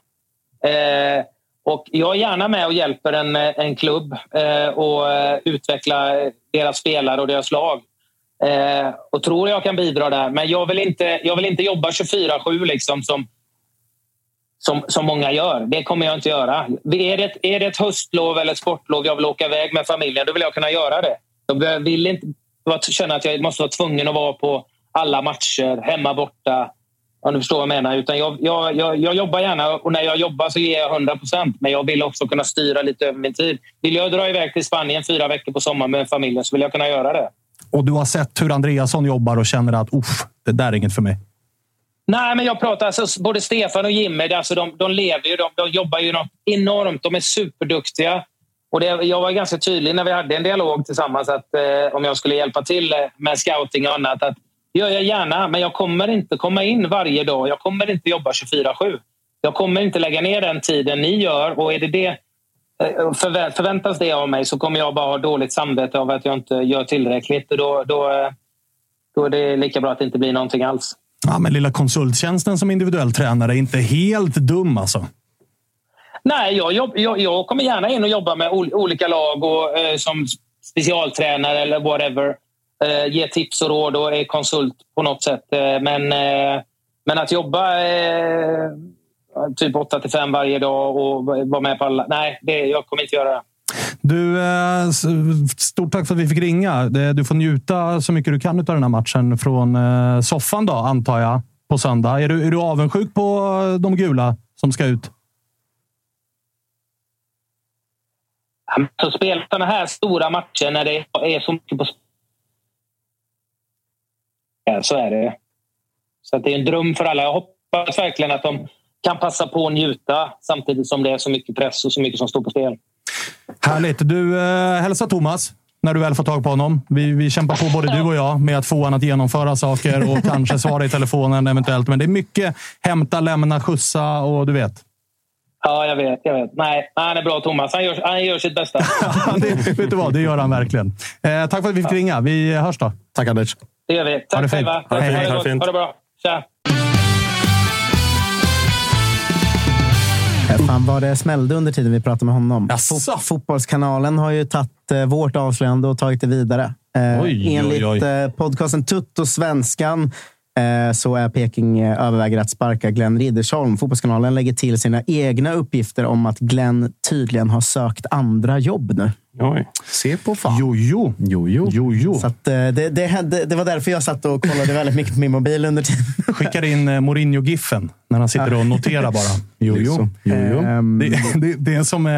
Eh, 0.65 1.25
och 1.65 1.85
jag 1.91 2.15
är 2.15 2.21
gärna 2.21 2.49
med 2.49 2.67
och 2.67 2.73
hjälper 2.73 3.13
en, 3.13 3.37
eh, 3.37 3.53
en 3.57 3.77
klubb 3.77 4.17
eh, 4.35 4.69
och 4.69 5.13
eh, 5.13 5.39
utveckla 5.45 6.31
deras 6.53 6.79
spelare 6.79 7.21
och 7.21 7.27
deras 7.27 7.51
lag. 7.51 7.83
Eh, 8.45 8.95
och 9.13 9.23
tror 9.23 9.49
jag 9.49 9.63
kan 9.63 9.77
bidra 9.77 10.11
där. 10.11 10.31
Men 10.31 10.49
jag 10.49 10.67
vill 10.67 10.79
inte, 10.79 11.21
jag 11.25 11.37
vill 11.37 11.47
inte 11.47 11.63
jobba 11.63 11.91
24-7 11.91 12.65
liksom 12.65 13.03
som, 13.03 13.29
som, 14.59 14.85
som 14.89 15.07
många 15.07 15.33
gör. 15.33 15.61
Det 15.61 15.83
kommer 15.83 16.07
jag 16.07 16.15
inte 16.15 16.29
göra. 16.29 16.67
Är 16.93 17.17
det, 17.17 17.25
ett, 17.25 17.37
är 17.43 17.61
det 17.61 17.67
ett 17.67 17.77
höstlov 17.77 18.39
eller 18.39 18.53
ett 18.53 18.59
sportlov 18.59 19.07
jag 19.07 19.17
vill 19.17 19.25
åka 19.25 19.47
iväg 19.47 19.75
med 19.75 19.87
familjen, 19.87 20.27
då 20.27 20.33
vill 20.33 20.43
jag 20.43 20.55
kunna 20.55 20.71
göra 20.71 21.01
det. 21.01 21.17
Jag 21.47 21.81
vill 21.81 22.07
inte 22.07 22.27
känna 22.91 23.15
att 23.15 23.25
jag 23.25 23.41
måste 23.41 23.63
vara 23.63 23.71
tvungen 23.71 24.09
att 24.09 24.15
vara 24.15 24.33
på 24.33 24.67
alla 24.93 25.23
matcher, 25.23 25.83
hemma 25.83 26.15
borta. 26.15 26.71
Om 27.23 27.35
du 27.35 27.41
förstår 27.41 27.57
vad 27.57 27.63
jag 27.63 27.69
menar. 27.69 27.97
Utan 27.97 28.19
jag, 28.19 28.37
jag, 28.41 28.77
jag, 28.77 28.97
jag 28.97 29.15
jobbar 29.15 29.41
gärna 29.41 29.69
och 29.75 29.93
när 29.93 30.03
jag 30.03 30.17
jobbar 30.17 30.49
så 30.49 30.59
ger 30.59 30.79
jag 30.79 30.93
100 30.95 31.17
procent. 31.17 31.57
Men 31.61 31.73
jag 31.73 31.87
vill 31.87 32.03
också 32.03 32.29
kunna 32.29 32.45
styra 32.45 32.83
lite 32.83 33.07
över 33.07 33.19
min 33.19 33.35
tid. 33.35 33.59
Vill 33.83 33.95
jag 33.95 34.13
dra 34.13 34.29
iväg 34.29 34.53
till 34.53 34.65
Spanien 34.65 35.05
fyra 35.05 35.29
veckor 35.29 35.53
på 35.53 35.61
sommaren 35.61 35.91
med 35.91 36.09
familjen 36.09 36.45
så 36.45 36.57
vill 36.57 36.63
jag 36.63 36.73
kunna 36.73 36.89
göra 36.89 37.13
det. 37.13 37.29
Och 37.73 37.85
du 37.85 37.93
har 37.93 38.05
sett 38.05 38.43
hur 38.43 38.53
Andreasson 38.53 39.05
jobbar 39.05 39.37
och 39.37 39.47
känner 39.47 39.73
att 39.73 39.89
det 40.47 40.53
där 40.53 40.67
är 40.69 40.73
inget 40.73 40.95
för 40.95 41.03
mig? 41.03 41.17
Nej, 42.07 42.37
men 42.37 42.47
jag 42.47 42.61
pratar 42.61 42.87
alltså, 42.87 43.23
både 43.23 43.41
Stefan 43.41 43.85
och 43.85 43.91
Jimmy. 43.91 44.33
Alltså, 44.33 44.55
de, 44.55 44.77
de 44.77 44.91
lever 44.91 45.29
ju, 45.29 45.37
de, 45.37 45.51
de 45.55 45.71
jobbar 45.71 45.99
ju 45.99 46.15
enormt. 46.45 47.03
De 47.03 47.15
är 47.15 47.21
superduktiga. 47.21 48.25
Och 48.73 48.81
det, 48.81 48.87
jag 48.87 49.21
var 49.21 49.31
ganska 49.31 49.59
tydlig 49.59 49.95
när 49.95 50.05
vi 50.05 50.13
hade 50.13 50.37
en 50.37 50.43
dialog 50.43 50.87
tillsammans 50.87 51.29
att 51.29 51.55
eh, 51.55 51.97
om 51.97 52.05
jag 52.05 52.17
skulle 52.17 52.35
hjälpa 52.35 52.63
till 52.63 52.95
med 53.17 53.39
scouting 53.39 53.87
och 53.87 53.95
annat. 53.95 54.23
Att 54.23 54.35
gör 54.73 54.89
jag 54.89 55.03
gärna, 55.03 55.49
men 55.49 55.61
jag 55.61 55.73
kommer 55.73 56.09
inte 56.09 56.37
komma 56.37 56.65
in 56.65 56.89
varje 56.89 57.25
dag. 57.25 57.49
Jag 57.49 57.59
kommer 57.59 57.91
inte 57.91 58.11
jobba 58.11 58.31
24-7. 58.31 58.99
Jag 59.41 59.55
kommer 59.55 59.81
inte 59.81 59.99
lägga 59.99 60.21
ner 60.21 60.41
den 60.41 60.61
tiden 60.61 61.01
ni 61.01 61.23
gör. 61.23 61.59
Och 61.59 61.73
är 61.73 61.79
det 61.79 61.87
det 61.87 62.07
eh, 62.07 63.13
förväntas 63.57 63.99
det 63.99 64.13
av 64.13 64.29
mig 64.29 64.45
så 64.45 64.59
kommer 64.59 64.79
jag 64.79 64.95
bara 64.95 65.07
ha 65.07 65.19
dåligt 65.19 65.53
samvete 65.53 65.99
av 65.99 66.11
att 66.11 66.25
jag 66.25 66.35
inte 66.35 66.55
gör 66.55 66.85
tillräckligt. 66.85 67.49
Då, 67.49 67.85
då, 67.87 68.31
då 69.15 69.25
är 69.25 69.31
det 69.31 69.57
lika 69.57 69.81
bra 69.81 69.93
att 69.93 69.99
det 69.99 70.05
inte 70.05 70.19
blir 70.19 70.33
någonting 70.33 70.63
alls. 70.63 70.97
Ja, 71.27 71.39
men 71.39 71.53
lilla 71.53 71.73
konsulttjänsten 71.73 72.59
som 72.59 72.71
individuell 72.71 73.13
tränare 73.13 73.53
är 73.53 73.57
inte 73.57 73.79
helt 73.79 74.35
dum 74.35 74.79
alltså. 74.79 75.07
Nej, 76.23 76.57
jag, 76.57 76.73
jobb, 76.73 76.93
jag, 76.95 77.21
jag 77.21 77.47
kommer 77.47 77.65
gärna 77.65 77.89
in 77.89 78.03
och 78.03 78.09
jobba 78.09 78.35
med 78.35 78.51
ol, 78.53 78.75
olika 78.75 79.09
lag 79.09 79.45
och, 79.45 79.79
eh, 79.79 79.97
som 79.97 80.27
specialtränare 80.63 81.59
eller 81.59 81.81
whatever. 81.81 82.37
Eh, 82.85 83.13
ge 83.13 83.29
tips 83.29 83.63
och 83.63 83.69
råd 83.69 83.97
och 83.97 84.17
är 84.17 84.25
konsult 84.25 84.75
på 84.95 85.03
något 85.03 85.23
sätt. 85.23 85.45
Eh, 85.53 85.83
men, 85.83 86.13
eh, 86.13 86.63
men 87.07 87.19
att 87.19 87.33
jobba 87.33 87.85
eh, 87.85 88.71
typ 89.57 89.77
8 89.77 90.01
till 90.01 90.11
5 90.11 90.33
varje 90.33 90.59
dag 90.59 90.97
och 90.97 91.25
vara 91.25 91.61
med 91.61 91.79
på 91.79 91.85
alla... 91.85 92.07
Nej, 92.09 92.39
det, 92.43 92.67
jag 92.67 92.87
kommer 92.87 93.03
inte 93.03 93.17
göra 93.17 93.31
det. 93.31 93.43
Du, 94.03 94.37
stort 95.59 95.93
tack 95.93 96.07
för 96.07 96.15
att 96.15 96.21
vi 96.21 96.29
fick 96.29 96.39
ringa. 96.39 96.85
Du 96.89 97.25
får 97.25 97.35
njuta 97.35 98.01
så 98.01 98.13
mycket 98.13 98.33
du 98.33 98.41
kan 98.41 98.59
av 98.59 98.65
den 98.65 98.83
här 98.83 98.89
matchen 98.89 99.39
från 99.39 99.77
soffan 100.23 100.67
då, 100.67 100.73
antar 100.73 101.19
jag, 101.19 101.41
på 101.69 101.79
söndag. 101.79 102.21
Är 102.21 102.29
du, 102.29 102.47
är 102.47 102.51
du 102.51 102.61
avundsjuk 102.61 103.15
på 103.15 103.51
de 103.81 103.97
gula 103.97 104.37
som 104.57 104.73
ska 104.73 104.85
ut? 104.85 105.11
Så 109.03 109.11
spela 109.11 109.43
sådana 109.51 109.67
här 109.67 109.87
stora 109.87 110.31
matcher 110.31 110.71
när 110.71 110.85
det 110.85 110.97
är 111.13 111.41
så 111.41 111.53
mycket 111.53 111.79
på 111.79 111.85
spel. 111.85 112.10
Så 114.83 114.97
är 114.97 115.11
det. 115.11 115.35
Så 116.23 116.37
att 116.37 116.45
det 116.45 116.53
är 116.53 116.59
en 116.59 116.65
dröm 116.65 116.95
för 116.95 117.05
alla. 117.05 117.23
Jag 117.23 117.33
hoppas 117.33 117.99
verkligen 117.99 118.31
att 118.31 118.43
de 118.43 118.69
kan 119.03 119.19
passa 119.19 119.47
på 119.47 119.67
att 119.67 119.73
njuta 119.73 120.33
samtidigt 120.41 120.87
som 120.87 121.03
det 121.03 121.11
är 121.11 121.19
så 121.19 121.31
mycket 121.31 121.57
press 121.57 121.85
och 121.85 121.93
så 121.93 122.01
mycket 122.01 122.19
som 122.19 122.29
står 122.29 122.43
på 122.43 122.51
spel. 122.51 122.77
Härligt. 123.61 123.99
Du, 124.09 124.41
eh, 124.41 124.83
hälsa 124.83 125.07
Thomas 125.07 125.53
när 125.83 125.95
du 125.95 126.01
väl 126.01 126.15
får 126.15 126.25
tag 126.25 126.43
på 126.43 126.49
honom. 126.49 126.83
Vi, 126.89 127.13
vi 127.13 127.31
kämpar 127.31 127.57
på, 127.57 127.71
både 127.73 127.93
du 127.93 128.03
och 128.03 128.15
jag, 128.15 128.41
med 128.41 128.59
att 128.59 128.67
få 128.67 128.77
honom 128.77 128.95
att 128.95 129.03
genomföra 129.03 129.57
saker 129.57 130.11
och 130.11 130.25
kanske 130.25 130.59
svara 130.59 130.85
i 130.85 130.89
telefonen 130.89 131.47
eventuellt. 131.47 131.89
Men 131.89 131.99
det 131.99 132.05
är 132.05 132.09
mycket 132.09 132.57
hämta, 132.81 133.21
lämna, 133.21 133.61
skjutsa 133.61 134.21
och 134.21 134.47
du 134.47 134.53
vet. 134.53 134.73
Ja, 135.65 135.87
jag 135.87 135.97
vet. 135.97 136.21
Jag 136.25 136.35
vet. 136.35 136.51
Nej, 136.55 136.93
han 136.95 137.17
är 137.17 137.23
bra, 137.23 137.41
Thomas. 137.41 137.73
Han 137.73 137.85
gör, 137.85 138.01
han 138.05 138.25
gör 138.25 138.39
sitt 138.39 138.55
bästa. 138.55 138.79
det, 139.37 139.79
vet 139.79 139.91
du 139.91 139.97
vad? 139.97 140.13
Det 140.13 140.21
gör 140.21 140.39
han 140.39 140.51
verkligen. 140.51 140.87
Eh, 141.23 141.47
tack 141.47 141.63
för 141.63 141.69
att 141.69 141.75
vi 141.75 141.83
fick 141.83 141.93
ringa. 141.93 142.21
Vi 142.21 142.55
hörs 142.55 142.79
då. 142.79 142.93
Tack 143.13 143.29
Anders. 143.29 143.57
Det 143.91 143.95
gör 143.97 144.05
vi. 144.05 144.11
Ha 144.13 144.19
det 144.19 144.27
Tack 144.29 144.41
fint. 144.41 144.51
själva. 144.51 144.73
Ha 144.91 144.97
det 144.97 145.03
fint. 145.03 145.17
Ha 145.17 145.23
det 145.23 145.27
Ha 145.27 145.29
det 145.29 145.35
gott. 145.37 145.45
fint. 145.45 145.63
Ha 145.63 145.67
det 145.67 145.73
bra. 145.73 145.95
Tja! 146.23 146.43
Fan 150.67 150.87
vad 150.87 151.03
det 151.03 151.17
smällde 151.17 151.55
under 151.55 151.73
tiden 151.73 151.93
vi 151.93 152.01
pratade 152.01 152.25
med 152.25 152.35
honom. 152.35 152.69
Fo- 152.71 153.19
Fotbollskanalen 153.19 154.19
har 154.19 154.31
ju 154.31 154.45
tagit 154.45 154.91
eh, 154.93 155.07
vårt 155.07 155.37
avslöjande 155.37 155.89
och 155.89 155.99
tagit 155.99 156.21
det 156.21 156.27
vidare. 156.27 156.63
Eh, 156.97 157.23
Oj, 157.23 157.31
oj, 157.49 157.57
enligt 157.57 157.85
oj. 157.85 157.99
Eh, 158.05 158.31
podcasten 158.31 158.85
Tutto 158.85 159.27
Svenskan 159.27 160.03
eh, 160.05 160.11
så 160.95 161.17
är 161.17 161.29
Peking 161.29 161.79
eh, 161.81 162.03
överväger 162.07 162.39
att 162.39 162.51
sparka 162.51 162.91
Glenn 162.91 163.19
Riddersholm. 163.19 163.77
Fotbollskanalen 163.77 164.35
lägger 164.35 164.53
till 164.53 164.81
sina 164.81 165.03
egna 165.07 165.53
uppgifter 165.53 166.05
om 166.05 166.27
att 166.27 166.39
Glenn 166.39 166.93
tydligen 167.11 167.51
har 167.51 167.61
sökt 167.61 168.07
andra 168.11 168.59
jobb 168.59 168.93
nu. 168.97 169.11
Se 169.87 170.17
på 170.17 170.35
fan. 170.35 170.57
Jo, 170.61 170.77
jo. 170.77 171.15
jo, 171.19 171.49
jo. 171.49 171.69
jo, 171.73 171.95
jo. 171.95 172.15
Så 172.15 172.27
att, 172.27 172.49
eh, 172.49 172.53
det, 172.55 172.89
det, 172.91 173.45
det 173.47 173.57
var 173.57 173.65
därför 173.65 173.91
jag 173.91 174.03
satt 174.03 174.25
och 174.25 174.43
kollade 174.43 174.73
väldigt 174.73 174.95
mycket 174.95 175.15
på 175.15 175.21
min 175.21 175.31
mobil 175.31 175.65
under 175.65 175.83
tiden. 175.83 176.05
Skickar 176.35 176.65
in 176.65 176.89
eh, 176.89 177.01
Mourinho-giffen 177.01 177.91
när 178.11 178.19
han 178.19 178.29
sitter 178.29 178.55
och 178.55 178.67
noterar 178.67 179.13
bara. 179.13 179.23
Jo, 179.59 179.75
Det 179.75 179.81
är 179.81 179.85
jo. 179.85 179.97
så. 179.97 180.09
Jo, 180.25 180.35
jo. 180.53 180.59
Ehm, 180.61 180.99
Det, 180.99 181.41
det, 181.47 181.55
det 181.59 181.75
är 181.75 181.83
som 181.83 182.07
eh, 182.07 182.13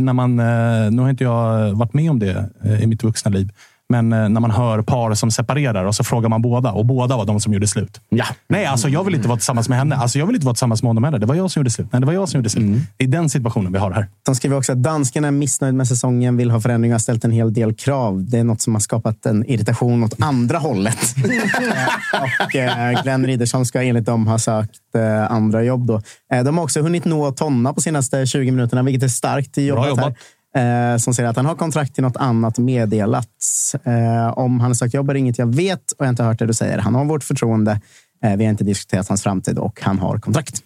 när 0.00 0.12
man... 0.12 0.38
eh, 0.38 0.90
Nu 0.90 1.02
har 1.02 1.10
inte 1.10 1.24
jag 1.24 1.72
varit 1.74 1.94
med 1.94 2.10
om 2.10 2.18
det 2.18 2.50
eh, 2.64 2.82
i 2.82 2.86
mitt 2.86 3.02
vuxna 3.02 3.30
liv. 3.30 3.50
Men 3.88 4.12
eh, 4.12 4.28
när 4.28 4.40
man 4.40 4.50
hör 4.50 4.82
par 4.82 5.14
som 5.14 5.30
separerar 5.30 5.84
och 5.84 5.94
så 5.94 6.04
frågar 6.04 6.28
man 6.28 6.42
båda. 6.42 6.72
Och 6.72 6.86
båda 6.86 7.16
var 7.16 7.24
de 7.24 7.40
som 7.40 7.52
gjorde 7.52 7.66
slut. 7.66 8.00
Ja. 8.08 8.24
Nej, 8.48 8.66
alltså 8.66 8.88
jag 8.88 9.04
vill 9.04 9.14
inte 9.14 9.28
vara 9.28 9.36
tillsammans 9.38 9.68
med 9.68 9.78
henne. 9.78 9.96
Alltså 9.96 10.18
jag 10.18 10.26
vill 10.26 10.34
inte 10.34 10.46
vara 10.46 10.54
tillsammans 10.54 10.82
med 10.82 10.88
honom 10.90 11.04
heller. 11.04 11.18
Det 11.18 11.26
var 11.26 11.34
jag 11.34 11.50
som 11.50 11.60
gjorde 11.60 11.70
slut. 11.70 11.88
Nej, 11.92 12.00
det 12.00 12.06
var 12.06 12.12
jag 12.12 12.28
som 12.28 12.38
gjorde 12.38 12.50
slut. 12.50 12.80
Det 12.96 13.04
är 13.04 13.08
den 13.08 13.28
situationen 13.28 13.72
vi 13.72 13.78
har 13.78 13.90
här. 13.90 14.06
De 14.26 14.34
skriver 14.34 14.56
också 14.56 14.72
att 14.72 14.82
danskarna 14.82 15.26
är 15.28 15.32
missnöjd 15.32 15.74
med 15.74 15.88
säsongen, 15.88 16.36
vill 16.36 16.50
ha 16.50 16.60
förändring 16.60 16.92
och 16.92 16.94
har 16.94 16.98
ställt 17.00 17.24
en 17.24 17.30
hel 17.30 17.52
del 17.52 17.74
krav. 17.74 18.24
Det 18.28 18.38
är 18.38 18.44
något 18.44 18.60
som 18.60 18.74
har 18.74 18.80
skapat 18.80 19.26
en 19.26 19.44
irritation 19.50 20.04
åt 20.04 20.22
andra 20.22 20.58
hållet. 20.58 20.98
Och 22.46 22.56
eh, 22.56 23.02
Glenn 23.02 23.26
Riddersholm 23.26 23.64
ska 23.64 23.82
enligt 23.82 24.04
dem 24.06 24.26
ha 24.26 24.38
sökt 24.38 24.80
eh, 24.94 25.32
andra 25.32 25.62
jobb. 25.62 25.86
Då. 25.86 26.00
Eh, 26.32 26.44
De 26.44 26.56
har 26.58 26.64
också 26.64 26.82
hunnit 26.82 27.04
nå 27.04 27.30
tonna 27.32 27.72
på 27.74 27.80
senaste 27.80 28.26
20 28.26 28.50
minuterna, 28.50 28.82
vilket 28.82 29.02
är 29.02 29.08
starkt 29.08 29.58
jobbat. 29.58 29.88
jobbat. 29.88 30.04
Här. 30.04 30.14
Eh, 30.58 30.96
Som 30.96 31.14
säger 31.14 31.28
att 31.28 31.36
han 31.36 31.46
har 31.46 31.54
kontrakt 31.54 31.94
till 31.94 32.02
något 32.04 32.16
annat 32.16 32.58
meddelats. 32.58 33.74
Eh, 33.74 34.38
Om 34.38 34.60
han 34.60 34.70
har 34.70 34.74
sökt 34.74 34.94
jobb 34.94 35.10
är 35.10 35.14
det 35.14 35.20
inget 35.20 35.38
jag 35.38 35.54
vet 35.54 35.90
och 35.92 35.96
jag 35.98 36.04
har 36.06 36.10
inte 36.10 36.22
hört 36.22 36.38
det 36.38 36.46
du 36.46 36.54
säger. 36.54 36.78
Han 36.78 36.94
har 36.94 37.04
vårt 37.04 37.24
förtroende. 37.24 37.80
Eh, 38.24 38.36
Vi 38.36 38.44
har 38.44 38.50
inte 38.50 38.64
diskuterat 38.64 39.08
hans 39.08 39.22
framtid 39.22 39.58
och 39.58 39.80
han 39.82 39.98
har 39.98 40.18
kontrakt. 40.18 40.62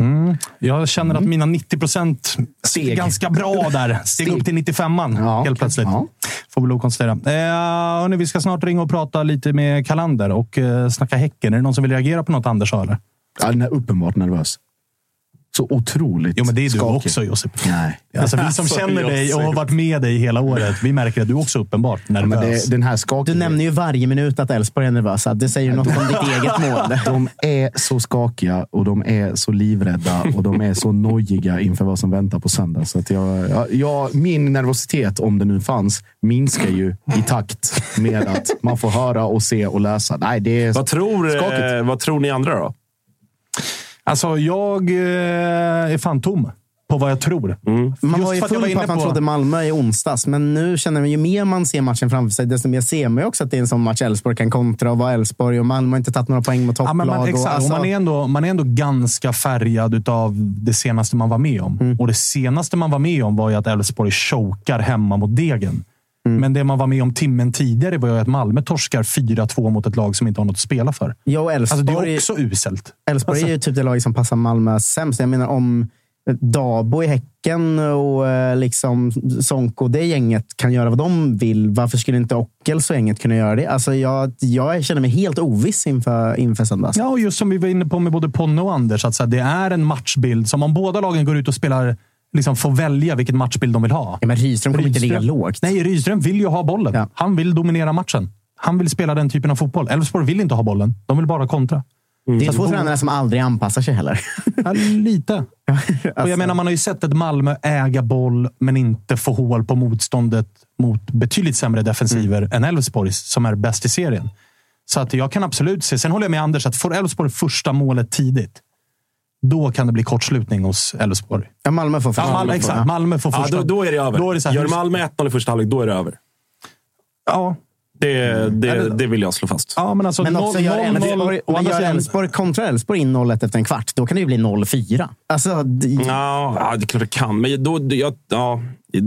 Mm. 0.00 0.36
Jag 0.58 0.88
känner 0.88 1.14
att 1.14 1.24
mina 1.24 1.46
90 1.46 1.78
procent 1.78 2.36
är 2.78 2.96
ganska 2.96 3.30
bra 3.30 3.68
där. 3.72 3.98
Steg 4.04 4.28
upp 4.28 4.44
till 4.44 4.54
95an 4.54 5.44
helt 5.44 5.58
plötsligt. 5.58 5.88
Får 6.50 6.60
vi 6.60 6.66
lov 6.68 6.76
att 6.76 6.82
konstatera. 6.82 7.10
Eh, 7.12 8.00
hörni, 8.02 8.16
vi 8.16 8.26
ska 8.26 8.40
snart 8.40 8.64
ringa 8.64 8.82
och 8.82 8.90
prata 8.90 9.22
lite 9.22 9.52
med 9.52 9.86
Kalander 9.86 10.30
och 10.30 10.58
eh, 10.58 10.88
snacka 10.88 11.16
Häcken. 11.16 11.52
Är 11.54 11.58
det 11.58 11.62
någon 11.62 11.74
som 11.74 11.82
vill 11.82 11.92
reagera 11.92 12.22
på 12.24 12.32
något 12.32 12.46
Anders 12.46 12.70
sa? 12.70 12.82
Eller? 12.82 12.98
Ja, 13.42 13.48
den 13.48 13.62
är 13.62 13.68
uppenbart 13.74 14.16
nervös. 14.16 14.56
Så 15.56 15.66
otroligt 15.70 16.34
Jo, 16.38 16.44
men 16.44 16.54
det 16.54 16.60
är 16.60 16.64
du 16.64 16.70
skakig. 16.70 16.96
också, 16.96 17.24
Josip. 17.24 17.52
Nej. 17.66 18.00
Alltså, 18.18 18.36
vi 18.46 18.52
som 18.52 18.68
känner 18.68 19.02
dig 19.04 19.34
och 19.34 19.42
har 19.42 19.54
varit 19.54 19.70
med 19.70 20.02
dig 20.02 20.18
hela 20.18 20.40
året, 20.40 20.76
vi 20.82 20.92
märker 20.92 21.22
att 21.22 21.28
du 21.28 21.34
också 21.34 21.58
är 21.58 21.62
uppenbart 21.62 22.00
Ja, 22.06 22.12
nervös. 22.12 22.28
men 22.40 22.40
det, 22.50 22.70
den 22.70 22.82
här 22.82 22.96
skakig... 22.96 23.34
Du 23.34 23.38
nämner 23.38 23.64
ju 23.64 23.70
varje 23.70 24.06
minut 24.06 24.40
att 24.40 24.50
Elfsborg 24.50 24.86
är 24.86 24.90
nervösa. 24.90 25.34
Det 25.34 25.48
säger 25.48 25.70
ju 25.70 25.76
något 25.76 25.86
om 25.86 26.06
ditt 26.08 26.38
eget 26.38 26.58
mående. 26.60 27.02
De 27.06 27.28
är 27.42 27.70
så 27.74 28.00
skakiga 28.00 28.66
och 28.70 28.84
de 28.84 29.02
är 29.06 29.34
så 29.34 29.52
livrädda 29.52 30.22
och 30.36 30.42
de 30.42 30.60
är 30.60 30.74
så 30.74 30.92
nojiga 30.92 31.60
inför 31.60 31.84
vad 31.84 31.98
som 31.98 32.10
väntar 32.10 32.38
på 32.38 32.48
söndag. 32.48 32.84
Så 32.84 32.98
att 32.98 33.10
jag, 33.10 33.50
jag, 33.50 33.74
jag, 33.74 34.14
min 34.14 34.52
nervositet, 34.52 35.20
om 35.20 35.38
det 35.38 35.44
nu 35.44 35.60
fanns, 35.60 36.04
minskar 36.22 36.68
ju 36.68 36.94
i 37.18 37.22
takt 37.22 37.82
med 37.98 38.22
att 38.28 38.50
man 38.62 38.78
får 38.78 38.90
höra 38.90 39.24
och 39.24 39.42
se 39.42 39.66
och 39.66 39.80
läsa. 39.80 40.16
Nej, 40.16 40.40
det 40.40 40.64
är 40.64 40.72
Vad 40.72 40.86
tror, 40.86 41.28
skakigt. 41.38 41.60
eh, 41.80 41.82
vad 41.86 41.98
tror 41.98 42.20
ni 42.20 42.30
andra 42.30 42.58
då? 42.58 42.74
Alltså, 44.10 44.38
jag 44.38 44.90
eh, 44.90 45.92
är 45.94 45.98
fan 45.98 46.20
tom 46.20 46.50
på 46.90 46.98
vad 46.98 47.10
jag 47.10 47.20
tror. 47.20 47.56
Man 47.62 48.20
Just 48.20 48.24
var 48.26 48.34
ju 48.34 48.40
full 48.40 48.74
på 48.74 48.80
att 48.80 48.88
man 48.88 49.00
trodde 49.00 49.20
Malmö 49.20 49.62
i 49.62 49.72
onsdags, 49.72 50.26
men 50.26 50.54
nu 50.54 50.78
känner 50.78 51.00
man 51.00 51.10
ju 51.10 51.16
mer 51.16 51.44
man 51.44 51.66
ser 51.66 51.80
matchen 51.80 52.10
framför 52.10 52.34
sig, 52.34 52.46
desto 52.46 52.68
mer 52.68 52.80
ser 52.80 53.08
man 53.08 53.22
ju 53.22 53.28
också 53.28 53.44
att 53.44 53.50
det 53.50 53.56
är 53.56 53.60
en 53.60 53.68
sån 53.68 53.80
match 53.80 54.02
Elfsborg 54.02 54.36
kan 54.36 54.50
kontra 54.50 54.90
och 54.90 54.98
vara 54.98 55.12
Elfsborg 55.12 55.60
och 55.60 55.66
Malmö 55.66 55.90
har 55.90 55.96
inte 55.98 56.12
tagit 56.12 56.28
några 56.28 56.42
poäng 56.42 56.66
mot 56.66 56.78
Ja, 56.78 56.84
topplag. 56.84 56.96
men 56.96 57.06
man, 57.06 57.18
och, 57.18 57.28
exakt. 57.28 57.54
alltså, 57.54 57.72
och 57.72 57.78
man, 57.78 57.86
är 57.88 57.96
ändå, 57.96 58.26
man 58.26 58.44
är 58.44 58.48
ändå 58.48 58.64
ganska 58.66 59.32
färgad 59.32 60.08
av 60.08 60.34
det 60.38 60.72
senaste 60.74 61.16
man 61.16 61.28
var 61.28 61.38
med 61.38 61.60
om. 61.60 61.78
Mm. 61.80 62.00
Och 62.00 62.06
Det 62.06 62.14
senaste 62.14 62.76
man 62.76 62.90
var 62.90 62.98
med 62.98 63.24
om 63.24 63.36
var 63.36 63.50
ju 63.50 63.56
att 63.56 63.66
Elfsborg 63.66 64.10
chokar 64.10 64.78
hemma 64.78 65.16
mot 65.16 65.36
Degen. 65.36 65.84
Mm. 66.26 66.40
Men 66.40 66.52
det 66.52 66.64
man 66.64 66.78
var 66.78 66.86
med 66.86 67.02
om 67.02 67.14
timmen 67.14 67.52
tidigare 67.52 67.98
var 67.98 68.08
ju 68.08 68.18
att 68.18 68.26
Malmö 68.26 68.62
torskar 68.62 69.02
4-2 69.02 69.70
mot 69.70 69.86
ett 69.86 69.96
lag 69.96 70.16
som 70.16 70.28
inte 70.28 70.40
har 70.40 70.44
något 70.44 70.54
att 70.54 70.60
spela 70.60 70.92
för. 70.92 71.14
Ja, 71.24 71.40
och 71.40 71.52
Alltså, 71.52 71.76
det 71.76 71.92
är 71.92 72.16
också 72.16 72.38
uselt. 72.38 72.92
Elfsborg 73.10 73.34
Alltså- 73.36 73.46
är 73.46 73.52
ju 73.52 73.58
typ 73.58 73.74
det 73.74 73.82
lag 73.82 74.02
som 74.02 74.14
passar 74.14 74.36
Malmö 74.36 74.80
sämst. 74.80 75.20
Jag 75.20 75.28
menar 75.28 75.46
om 75.46 75.88
Dabo 76.40 77.02
i 77.02 77.06
Häcken 77.06 77.78
och 77.78 78.28
eh, 78.28 78.56
liksom 78.56 79.12
Sonko, 79.40 79.88
det 79.88 80.04
gänget, 80.04 80.44
kan 80.56 80.72
göra 80.72 80.88
vad 80.90 80.98
de 80.98 81.36
vill. 81.36 81.70
Varför 81.70 81.98
skulle 81.98 82.16
inte 82.16 82.34
Ockels 82.34 82.90
och 82.90 82.96
gänget 82.96 83.20
kunna 83.20 83.36
göra 83.36 83.56
det? 83.56 83.66
Alltså 83.66 83.94
jag, 83.94 84.32
jag 84.38 84.84
känner 84.84 85.00
mig 85.00 85.10
helt 85.10 85.38
oviss 85.38 85.86
inför, 85.86 86.40
inför 86.40 86.64
söndags. 86.64 86.96
Ja, 86.96 87.08
och 87.08 87.20
just 87.20 87.38
som 87.38 87.50
vi 87.50 87.58
var 87.58 87.68
inne 87.68 87.86
på 87.86 87.98
med 87.98 88.12
både 88.12 88.28
Ponne 88.28 88.62
och 88.62 88.74
Anders, 88.74 89.04
att 89.04 89.30
det 89.30 89.38
är 89.38 89.70
en 89.70 89.84
matchbild 89.84 90.48
som 90.48 90.62
om 90.62 90.74
båda 90.74 91.00
lagen 91.00 91.24
går 91.24 91.36
ut 91.36 91.48
och 91.48 91.54
spelar, 91.54 91.96
liksom 92.32 92.56
får 92.56 92.70
välja 92.70 93.14
vilken 93.14 93.36
matchbild 93.36 93.72
de 93.72 93.82
vill 93.82 93.92
ha. 93.92 94.18
Ja, 94.20 94.26
men 94.26 94.36
Rydström 94.36 94.74
kommer 94.74 94.88
inte 94.88 95.00
ligga 95.00 95.20
lågt. 95.20 95.58
Nej, 95.62 95.82
Rydström 95.82 96.20
vill 96.20 96.36
ju 96.36 96.46
ha 96.46 96.62
bollen. 96.62 97.08
Han 97.14 97.36
vill 97.36 97.54
dominera 97.54 97.92
matchen. 97.92 98.30
Han 98.56 98.78
vill 98.78 98.90
spela 98.90 99.14
den 99.14 99.28
typen 99.30 99.50
av 99.50 99.56
fotboll. 99.56 99.88
Elfsborg 99.88 100.26
vill 100.26 100.40
inte 100.40 100.54
ha 100.54 100.62
bollen. 100.62 100.94
De 101.06 101.16
vill 101.16 101.26
bara 101.26 101.48
kontra. 101.48 101.84
Det 102.26 102.46
är 102.46 102.52
två 102.52 102.68
tränare 102.68 102.98
som 102.98 103.08
aldrig 103.08 103.42
anpassar 103.42 103.82
sig 103.82 103.94
heller. 103.94 104.20
Ja, 104.64 104.72
lite. 104.72 105.34
Och 106.16 106.28
jag 106.28 106.38
menar, 106.38 106.54
man 106.54 106.66
har 106.66 106.70
ju 106.70 106.76
sett 106.76 107.04
ett 107.04 107.12
Malmö 107.12 107.56
äga 107.62 108.02
boll, 108.02 108.48
men 108.58 108.76
inte 108.76 109.16
få 109.16 109.32
hål 109.32 109.64
på 109.64 109.74
motståndet 109.74 110.48
mot 110.78 111.10
betydligt 111.10 111.56
sämre 111.56 111.82
defensiver 111.82 112.48
än 112.52 112.64
Elfsborg, 112.64 113.12
som 113.12 113.46
är 113.46 113.54
bäst 113.54 113.84
i 113.84 113.88
serien. 113.88 114.28
Så 114.84 115.00
att 115.00 115.14
jag 115.14 115.32
kan 115.32 115.44
absolut 115.44 115.84
se. 115.84 115.98
Sen 115.98 116.10
håller 116.10 116.24
jag 116.24 116.30
med 116.30 116.42
Anders, 116.42 116.66
att 116.66 116.76
får 116.76 116.94
Elfsborg 116.94 117.30
första 117.30 117.72
målet 117.72 118.10
tidigt, 118.10 118.60
då 119.42 119.72
kan 119.72 119.86
det 119.86 119.92
bli 119.92 120.02
kortslutning 120.02 120.64
hos 120.64 120.94
Elfsborg. 120.94 121.48
Ja, 121.62 121.70
Malmö 121.70 122.00
får 122.00 122.14
Ja, 122.16 122.32
Malmö, 122.32 122.54
exakt. 122.54 122.86
Malmö 122.86 123.18
får 123.18 123.32
Ja, 123.32 123.42
första. 123.42 123.56
då, 123.56 123.62
då 123.62 123.82
är 123.82 123.92
det 123.92 123.98
över. 123.98 124.18
Då 124.18 124.30
är 124.30 124.34
det 124.34 124.40
så 124.40 124.48
här, 124.48 124.56
Gör 124.56 124.68
Malmö 124.68 124.98
1-0 124.98 125.26
i 125.26 125.30
första 125.30 125.52
halvlek, 125.52 125.68
då 125.70 125.80
är 125.80 125.86
det 125.86 125.92
över. 125.94 126.18
Ja, 127.26 127.56
Det, 127.98 128.48
det, 128.50 128.88
det 128.96 129.06
vill 129.06 129.22
jag 129.22 129.34
slå 129.34 129.48
fast. 129.48 129.72
Ja, 129.76 129.94
men 129.94 130.06
alltså 130.06 130.22
Men 130.22 130.36
också 130.36 130.58
gör 130.60 130.76
0-0, 130.78 130.96
Elfsborg, 130.96 131.40
men 131.46 131.64
gör 131.64 131.80
Elfsborg 131.80 132.28
kontra 132.28 132.66
Elfsborg 132.68 133.00
in 133.00 133.16
0-1 133.16 133.44
efter 133.44 133.58
en 133.58 133.64
kvart, 133.64 133.92
då 133.94 134.06
kan 134.06 134.14
det 134.14 134.20
ju 134.20 134.26
bli 134.26 134.36
0-4. 134.36 135.08
Alltså, 135.28 135.62
det, 135.62 135.88
Ja, 135.88 136.56
ja, 136.60 136.76
det 136.76 136.84
är 136.84 136.86
klart 136.86 137.00
det 137.00 137.06
kan. 137.18 137.40
Men 137.40 137.62
då, 137.62 137.78
jag, 137.90 138.14
ja, 138.28 138.60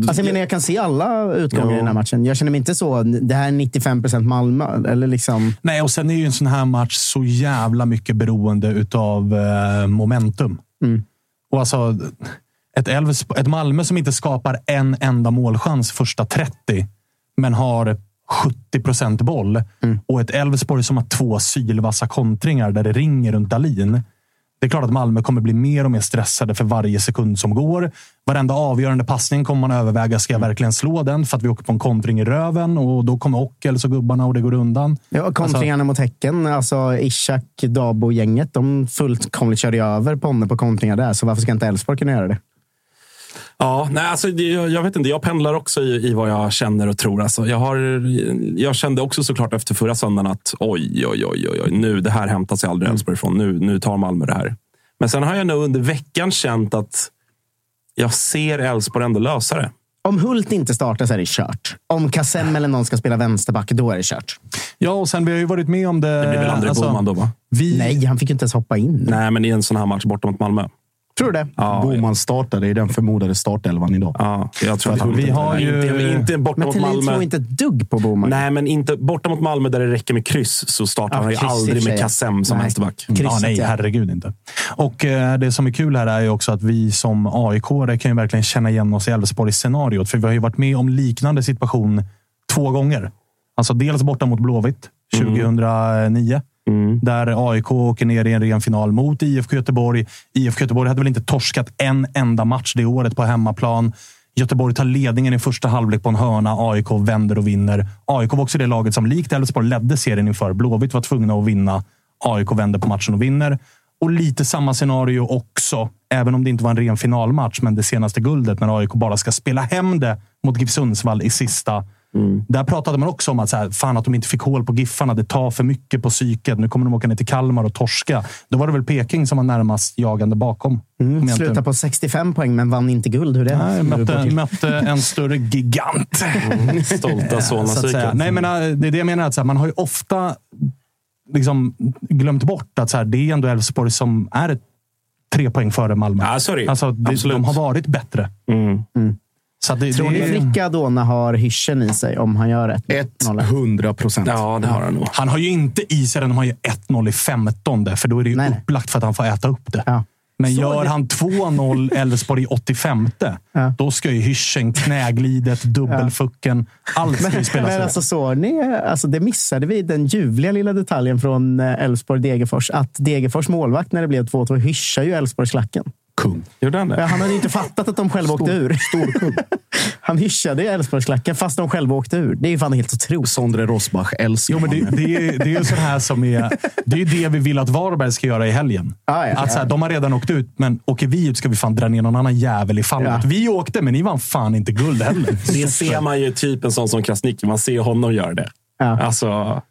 alltså, 0.08 0.22
jag 0.22 0.26
menar, 0.26 0.40
jag 0.40 0.50
kan 0.50 0.62
se 0.62 0.78
alla 0.78 1.34
utgångar 1.34 1.68
Ja. 1.68 1.74
i 1.74 1.78
den 1.78 1.88
här 1.88 1.94
matchen. 1.94 2.26
Jag 2.26 2.38
känner 2.38 2.52
mig 2.52 2.58
inte 2.58 2.76
så, 2.76 3.04
det 3.04 3.36
här 3.36 3.48
är 3.48 3.52
95 3.52 4.02
procent 4.02 4.28
Malmö. 4.28 4.90
Eller 4.92 5.08
liksom, 5.08 5.54
Nej, 5.62 5.82
och 5.82 5.92
sen 5.92 6.10
är 6.10 6.14
ju 6.14 6.26
en 6.26 6.32
sån 6.32 6.48
här 6.48 6.66
match 6.66 6.96
så 6.96 7.24
jävla 7.24 7.86
mycket 7.86 8.16
beroende 8.16 8.68
utav 8.68 9.34
eh, 9.36 9.88
momentum. 9.88 10.62
Mm. 10.86 11.04
Och 11.52 11.60
alltså, 11.60 11.98
ett, 12.78 12.88
Elfsborg- 12.88 13.40
ett 13.40 13.48
Malmö 13.48 13.84
som 13.84 13.98
inte 13.98 14.12
skapar 14.12 14.58
en 14.66 14.98
enda 15.00 15.32
målchans 15.32 15.92
första 15.92 16.26
30, 16.26 16.54
men 17.38 17.54
har 17.54 17.98
70 18.30 18.80
procent 18.80 19.22
boll. 19.22 19.64
Mm. 19.84 20.00
Och 20.06 20.22
ett 20.22 20.30
Elfsborg 20.30 20.84
som 20.84 20.98
har 20.98 21.06
två 21.06 21.40
sylvassa 21.40 22.08
kontringar 22.08 22.72
där 22.72 22.84
det 22.84 22.92
ringer 22.92 23.32
runt 23.32 23.50
Dalin. 23.50 24.02
Det 24.60 24.68
är 24.68 24.70
klart 24.70 24.84
att 24.84 24.92
Malmö 24.92 25.22
kommer 25.22 25.42
bli 25.42 25.54
mer 25.54 25.86
och 25.86 25.92
mer 25.92 26.00
stressade 26.00 26.56
för 26.56 26.64
varje 26.64 27.00
sekund 27.00 27.40
som 27.40 27.54
går. 27.54 27.92
Varenda 28.26 28.54
avgörande 28.54 29.04
passning 29.04 29.44
kommer 29.44 29.68
man 29.68 29.72
överväga. 29.72 30.20
Ska 30.20 30.34
jag 30.34 30.40
verkligen 30.40 30.74
slå 30.74 31.04
den 31.04 31.26
för 31.26 31.38
att 31.38 31.44
vi 31.44 31.48
åker 31.48 31.64
på 31.64 31.72
en 31.72 31.80
kontring 31.80 32.20
i 32.20 32.26
röven? 32.26 32.78
Och 32.78 33.06
då 33.06 33.18
kommer 33.18 33.42
Ockels 33.42 33.86
och 33.86 33.92
gubbarna 33.92 34.26
och 34.26 34.34
det 34.34 34.42
går 34.42 34.54
undan. 34.54 34.98
ja, 35.10 35.34
kontringarna 35.34 35.84
mot 35.84 35.98
Häcken, 35.98 36.48
alltså 36.48 36.98
Ishak, 36.98 37.44
Dabo-gänget, 37.62 38.54
de 38.54 38.88
fullkomligt 38.88 39.60
körde 39.60 39.84
över 39.84 40.16
Ponne 40.16 40.48
på 40.48 40.58
kontringar 40.58 40.96
där. 40.96 41.14
Så 41.14 41.26
varför 41.26 41.42
ska 41.42 41.52
inte 41.52 41.68
Elfsborg 41.68 41.98
kunna 41.98 42.12
göra 42.12 42.28
det? 42.28 42.38
Ja, 43.60 43.90
nej, 43.92 44.06
alltså, 44.06 44.30
jag, 44.30 44.70
jag 44.70 44.84
vet 44.84 44.96
inte. 44.96 45.10
Jag 45.10 45.22
pendlar 45.22 45.54
också 45.54 45.82
i, 45.82 46.08
i 46.08 46.14
vad 46.14 46.30
jag 46.30 46.54
känner 46.54 46.88
och 46.88 46.98
tror. 46.98 47.22
Alltså, 47.22 47.48
jag, 47.48 47.58
har, 47.58 47.78
jag 48.58 48.76
kände 48.76 49.02
också 49.02 49.24
såklart 49.24 49.54
efter 49.54 49.76
förra 49.76 49.96
söndagen 49.96 50.32
att 50.32 50.54
oj, 50.60 51.08
oj, 51.08 51.26
oj, 51.26 51.48
oj, 51.50 51.62
oj 51.66 51.72
nu, 51.72 52.02
det 52.02 52.12
här 52.12 52.28
hämtar 52.28 52.56
sig 52.56 52.70
aldrig 52.70 52.92
Elfsborg 52.92 53.14
ifrån. 53.14 53.38
Nu, 53.38 53.60
nu 53.60 53.80
tar 53.80 53.98
Malmö 53.98 54.26
det 54.26 54.34
här. 54.34 54.56
Men 55.00 55.10
sen 55.10 55.24
har 55.24 55.36
jag 55.36 55.48
nog 55.48 55.64
under 55.64 55.80
veckan 55.80 56.32
känt 56.32 56.74
att 56.74 57.10
jag 57.96 58.14
ser 58.14 58.60
Elfsborg 58.60 59.06
ändå 59.06 59.20
lösa 59.20 59.56
det. 59.56 59.72
Om 60.02 60.20
Hult 60.20 60.52
inte 60.52 60.74
startar 60.74 61.06
så 61.06 61.14
är 61.14 61.18
det 61.18 61.28
kört. 61.28 61.76
Om 61.88 62.12
Kassem 62.12 62.56
eller 62.56 62.68
någon 62.68 62.86
ska 62.86 62.98
spela 62.98 63.18
vänsterback, 63.18 63.72
då 63.72 63.92
är 63.92 63.98
det 63.98 64.06
kört. 64.06 64.40
Ja, 64.78 64.92
och 64.92 65.10
sen 65.10 65.26
vi 65.26 65.32
har 65.32 65.40
ju 65.40 65.46
varit 65.46 65.68
med 65.68 65.90
om 65.90 66.02
det. 66.02 66.22
Det 66.22 66.30
blir 66.30 66.40
väl 66.40 66.50
André 66.50 66.70
alltså, 66.70 66.88
Boman 66.88 67.06
då, 67.06 67.14
va? 67.14 67.30
Vi, 67.50 67.78
Nej, 67.78 68.06
han 68.06 68.18
fick 68.18 68.30
ju 68.30 68.34
inte 68.34 68.44
ens 68.44 68.54
hoppa 68.54 68.78
in. 68.78 69.06
Nej, 69.10 69.32
men 69.32 69.46
i 69.46 69.50
en 69.50 69.64
sån 69.64 69.78
här 69.78 69.86
match 69.86 70.06
borta 70.06 70.28
mot 70.28 70.40
Malmö. 70.40 70.68
Tror 71.20 71.32
du 71.32 71.40
det? 71.40 71.48
Ja, 71.56 71.80
Boman 71.84 72.16
startade 72.16 72.68
i 72.68 72.74
den 72.74 72.90
förmodade 72.90 73.36
startelvan 73.36 73.96
idag. 73.96 74.16
ja 74.20 74.50
jag 74.64 74.80
tror 74.80 74.94
att 74.94 75.00
han, 75.00 75.16
Vi 75.16 75.30
har 75.30 75.60
ju- 75.60 75.84
inte, 75.92 76.20
inte 76.20 76.38
borta 76.38 76.60
Men 76.60 76.68
mot 76.68 76.76
Malmö. 76.82 77.12
tror 77.12 77.24
inte 77.24 77.38
dugg 77.40 77.90
på 77.90 78.00
Boman. 78.00 78.30
Nej, 78.30 78.52
men 78.52 78.68
inte 78.68 78.98
borta 78.98 79.30
mot 79.30 79.42
Malmö 79.42 79.70
där 79.70 79.80
det 79.80 79.88
räcker 79.92 80.14
med 80.14 80.26
kryss 80.26 80.70
så 80.70 80.88
startar 80.88 81.18
Ja, 81.18 81.24
han 81.24 81.32
ju 81.32 81.38
aldrig 81.38 81.84
med. 81.86 82.00
Kassem 82.00 82.44
som 82.46 82.58
Nej. 82.58 82.64
vänsterback. 82.64 82.96
Krysset, 83.08 83.24
ja, 83.24 83.40
nej, 83.42 83.62
herregud 83.62 84.12
inte. 84.12 84.34
Och 84.76 85.06
eh, 85.06 85.38
det 85.38 85.52
som 85.52 85.68
är 85.68 85.72
kul 85.72 85.96
här 85.96 86.08
är 86.08 86.22
ju 86.22 86.30
också 86.30 86.52
att 86.52 86.64
vi 86.64 86.92
som 86.92 87.28
aik 87.28 87.64
kan 88.02 88.12
ju 88.12 88.14
verkligen 88.16 88.44
känna 88.44 88.70
igen 88.70 88.94
oss 88.94 89.08
i 89.08 89.12
Elfsborg-scenariot. 89.12 90.10
För 90.10 90.18
vi 90.18 90.26
har 90.26 90.34
ju 90.34 90.40
varit 90.40 90.58
med 90.58 90.78
om 90.78 90.90
liknande 90.90 91.44
situation 91.44 92.04
två 92.54 92.72
gånger. 92.72 93.12
Alltså 93.58 93.74
dels 93.74 94.04
borta 94.04 94.26
mot 94.26 94.40
Blåvitt 94.40 94.90
2009. 95.18 96.42
Mm. 96.70 97.00
Där 97.02 97.52
AIK 97.52 97.72
åker 97.72 98.06
ner 98.06 98.26
i 98.26 98.34
en 98.34 98.42
ren 98.42 98.62
final 98.62 98.92
mot 98.92 99.24
IFK 99.24 99.56
Göteborg. 99.56 100.06
IFK 100.34 100.62
Göteborg 100.62 100.88
hade 100.88 101.00
väl 101.00 101.08
inte 101.08 101.22
torskat 101.22 101.74
en 101.78 102.08
enda 102.14 102.46
match 102.46 102.74
det 102.76 102.86
året 102.86 103.16
på 103.16 103.24
hemmaplan. 103.24 103.94
Göteborg 104.36 104.76
tar 104.76 104.86
ledningen 104.86 105.34
i 105.34 105.40
första 105.40 105.68
halvlek 105.68 106.04
på 106.04 106.10
en 106.10 106.16
hörna. 106.16 106.56
AIK 106.58 106.88
vänder 106.92 107.38
och 107.38 107.48
vinner. 107.48 107.88
AIK 108.06 108.34
var 108.34 108.42
också 108.42 108.58
det 108.58 108.68
laget 108.68 108.94
som 108.94 109.06
likt 109.06 109.34
Elfsborg 109.34 109.68
ledde 109.68 109.98
serien 109.98 110.28
inför. 110.28 110.54
Blåvitt 110.54 110.94
var 110.94 111.02
tvungna 111.02 111.34
att 111.34 111.46
vinna. 111.46 111.84
AIK 112.26 112.52
vänder 112.52 112.80
på 112.80 112.88
matchen 112.88 113.14
och 113.14 113.22
vinner. 113.22 113.60
Och 114.02 114.12
lite 114.12 114.46
samma 114.46 114.74
scenario 114.74 115.20
också, 115.20 115.90
även 116.10 116.36
om 116.36 116.44
det 116.44 116.50
inte 116.50 116.64
var 116.64 116.72
en 116.72 116.78
ren 116.78 116.98
finalmatch, 116.98 117.62
men 117.62 117.76
det 117.76 117.84
senaste 117.84 118.22
guldet 118.22 118.60
när 118.60 118.80
AIK 118.80 118.94
bara 118.94 119.18
ska 119.18 119.32
spela 119.32 119.62
hem 119.62 120.00
det 120.00 120.22
mot 120.44 120.60
GIF 120.60 120.70
Sundsvall 120.70 121.22
i 121.22 121.30
sista. 121.30 121.84
Där 122.48 122.64
pratade 122.64 122.98
man 122.98 123.10
också 123.10 123.32
om 123.32 123.40
att, 123.40 123.50
så 123.50 123.58
här, 123.58 123.70
fan 123.70 123.98
att 123.98 124.06
de 124.06 124.16
inte 124.16 124.28
fick 124.28 124.42
hål 124.42 124.66
på 124.66 124.74
Giffarna. 124.76 125.14
Det 125.14 125.24
tar 125.24 125.52
för 125.52 125.64
mycket 125.64 126.04
på 126.04 126.10
psyket. 126.10 126.60
Nu 126.60 126.70
kommer 126.70 126.86
de 126.86 126.94
åka 126.94 127.08
ner 127.08 127.16
till 127.16 127.26
Kalmar 127.28 127.64
och 127.64 127.74
torska. 127.74 128.24
Då 128.50 128.58
var 128.58 128.68
det 128.68 128.74
väl 128.74 128.84
Peking 128.84 129.28
som 129.28 129.38
var 129.38 129.44
närmast 129.44 130.00
jagande 130.00 130.36
bakom. 130.36 130.82
Mm, 131.02 131.18
inte- 131.22 131.34
Sluta 131.34 131.64
på 131.64 131.74
65 131.74 132.34
poäng, 132.34 132.56
men 132.56 132.70
vann 132.70 132.90
inte 132.90 133.10
guld. 133.10 133.38
Hur 133.38 133.46
är 133.48 133.50
det? 133.50 133.58
Nej, 133.58 133.84
mötte, 133.84 134.24
till? 134.24 134.36
mötte 134.36 134.78
en 134.80 135.02
större 135.02 135.38
gigant. 135.38 136.16
Stolta 136.86 137.30
Så 137.30 137.36
att 137.36 137.44
Solna-psyket. 137.44 138.14
Nej, 138.14 138.32
men, 138.32 138.46
äh, 138.46 138.78
det 138.78 138.88
är 138.88 138.92
det 138.92 138.98
jag 138.98 139.06
menar. 139.06 139.24
Att, 139.28 139.34
så 139.34 139.42
här, 139.42 139.46
man 139.46 139.58
har 139.58 139.66
ju 139.66 139.74
ofta 139.76 140.36
liksom, 141.34 141.76
glömt 142.02 142.44
bort 142.44 142.80
att 142.80 142.90
så 142.90 142.98
här, 142.98 143.06
det 143.06 143.18
är 143.18 143.34
ändå 143.34 143.48
Elfsborg 143.48 143.92
som 143.92 144.30
är 144.32 144.50
ett, 144.50 144.62
tre 145.36 145.52
poäng 145.52 145.72
före 145.72 145.96
Malmö. 145.96 146.24
Ja, 146.24 146.40
sorry. 146.40 146.68
Alltså, 146.68 146.92
det, 146.92 147.24
de 147.30 147.44
har 147.44 147.54
varit 147.54 147.88
bättre. 147.88 148.30
Mm. 148.52 148.84
Så 149.66 149.76
det, 149.76 149.94
Tror 149.94 150.10
ni 150.12 150.22
Fricka 150.22 150.66
Adona 150.66 151.04
har 151.04 151.34
hyschen 151.34 151.82
i 151.82 151.94
sig 151.94 152.18
om 152.18 152.36
han 152.36 152.50
gör 152.50 152.70
ett? 152.70 152.84
100 153.42 153.94
procent. 153.94 154.28
Ja, 154.28 154.60
det 154.62 154.68
har 154.68 154.82
han 154.82 154.94
nog. 154.94 155.08
Han 155.12 155.30
har 155.30 155.38
ju 155.38 155.50
inte 155.50 155.94
i 155.94 156.08
sig 156.08 156.20
den. 156.22 156.30
De 156.30 156.38
har 156.38 156.44
ju 156.44 156.54
1-0 156.90 157.10
i 157.10 157.12
15 157.12 157.86
för 157.98 158.08
då 158.08 158.20
är 158.20 158.24
det 158.24 158.30
ju 158.30 158.36
Nej, 158.36 158.50
nej. 158.50 158.60
upplagt 158.62 158.90
för 158.90 158.98
att 158.98 159.04
han 159.04 159.14
får 159.14 159.26
äta 159.26 159.48
upp 159.48 159.62
det. 159.74 159.84
Ja. 159.86 160.04
Men 160.42 160.56
Så 160.56 160.62
gör 160.62 160.84
det- 160.84 160.90
han 160.90 161.08
2-0 161.08 161.94
Elfsborg 161.96 162.44
i 162.44 162.46
85 162.46 163.10
Ja. 163.54 163.74
då 163.78 163.92
ska 163.92 164.12
ju 164.12 164.22
hyschen, 164.22 164.74
knäglidet, 164.74 165.64
dubbelfucken, 165.64 166.66
allt 166.96 167.22
ska 167.22 167.38
ju 167.38 167.44
spelas 167.44 167.70
men 167.70 167.82
alltså, 167.82 168.02
såg 168.02 168.38
ni, 168.38 168.62
alltså, 168.86 169.08
det 169.08 169.20
missade 169.20 169.66
vi, 169.68 169.82
den 169.82 170.06
ljuvliga 170.06 170.52
lilla 170.52 170.74
detaljen 170.74 171.20
från 171.20 171.60
eh, 171.60 171.84
Elfsborg-Degerfors. 171.84 172.72
Att 172.74 172.96
Degerfors 172.98 173.50
målvakt, 173.50 173.92
när 173.92 174.02
det 174.02 174.08
blev 174.08 174.26
2-2, 174.26 174.56
hyschar 174.56 175.04
ju 175.04 175.14
Elfsborgsklacken. 175.14 175.84
Kung. 176.20 176.44
Gjorde 176.62 176.78
han 176.78 176.88
det? 176.88 177.02
han 177.02 177.22
hade 177.22 177.30
ju 177.30 177.36
inte 177.36 177.50
fattat 177.50 177.88
att 177.88 177.96
de 177.96 178.10
själva 178.10 178.34
åkte 178.34 178.52
ur. 178.52 178.74
Stor 178.74 179.20
kung. 179.20 179.36
Han 180.02 180.18
hyschade 180.18 180.64
Elfsborgsklacken 180.64 181.36
fast 181.36 181.58
de 181.58 181.70
själva 181.70 181.96
åkte 181.96 182.18
ur. 182.18 182.36
Det 182.36 182.54
är 182.54 182.58
fan 182.58 182.74
helt 182.74 182.94
otroligt. 182.94 183.30
Sondre 183.30 183.66
Rosbach 183.66 184.14
älskar 184.20 184.54
Jo, 184.54 184.60
men 184.60 184.70
det, 184.70 184.96
det, 184.98 185.16
är, 185.16 185.38
det 185.38 185.44
är 185.44 185.60
ju 185.60 185.64
sånt 185.64 185.80
här 185.80 186.00
som 186.00 186.24
är... 186.24 186.58
Det 186.86 187.02
är 187.02 187.06
det 187.06 187.28
vi 187.30 187.40
vill 187.40 187.60
att 187.60 187.70
Varberg 187.70 188.12
ska 188.12 188.28
göra 188.28 188.48
i 188.48 188.52
helgen. 188.52 188.96
Ja, 189.06 189.28
ja, 189.28 189.38
att 189.38 189.52
så 189.52 189.58
här, 189.58 189.66
ja. 189.66 189.70
De 189.70 189.82
har 189.82 189.90
redan 189.90 190.14
åkt 190.14 190.30
ut, 190.30 190.54
men 190.58 190.80
åker 190.86 191.08
vi 191.08 191.28
ut 191.28 191.38
ska 191.38 191.50
vi 191.50 191.56
fan 191.56 191.76
dra 191.76 191.88
ner 191.88 192.02
någon 192.02 192.16
annan 192.16 192.36
jävel 192.36 192.80
i 192.80 192.84
fallet. 192.84 193.20
Ja. 193.24 193.30
Vi 193.30 193.50
åkte, 193.50 193.82
men 193.82 193.94
ni 193.94 194.02
vann 194.02 194.20
fan 194.20 194.56
inte 194.56 194.72
guld 194.72 195.02
heller. 195.02 195.32
Det 195.32 195.68
ser 195.68 196.02
man 196.02 196.22
ju 196.22 196.32
typ 196.32 196.64
en 196.64 196.72
sån 196.72 196.90
som 196.90 197.04
Krasniqi. 197.04 197.46
Man 197.46 197.58
ser 197.58 197.80
honom 197.80 198.14
göra 198.14 198.34
det. 198.34 198.50
Ja. 198.80 199.00
Alltså, 199.02 199.62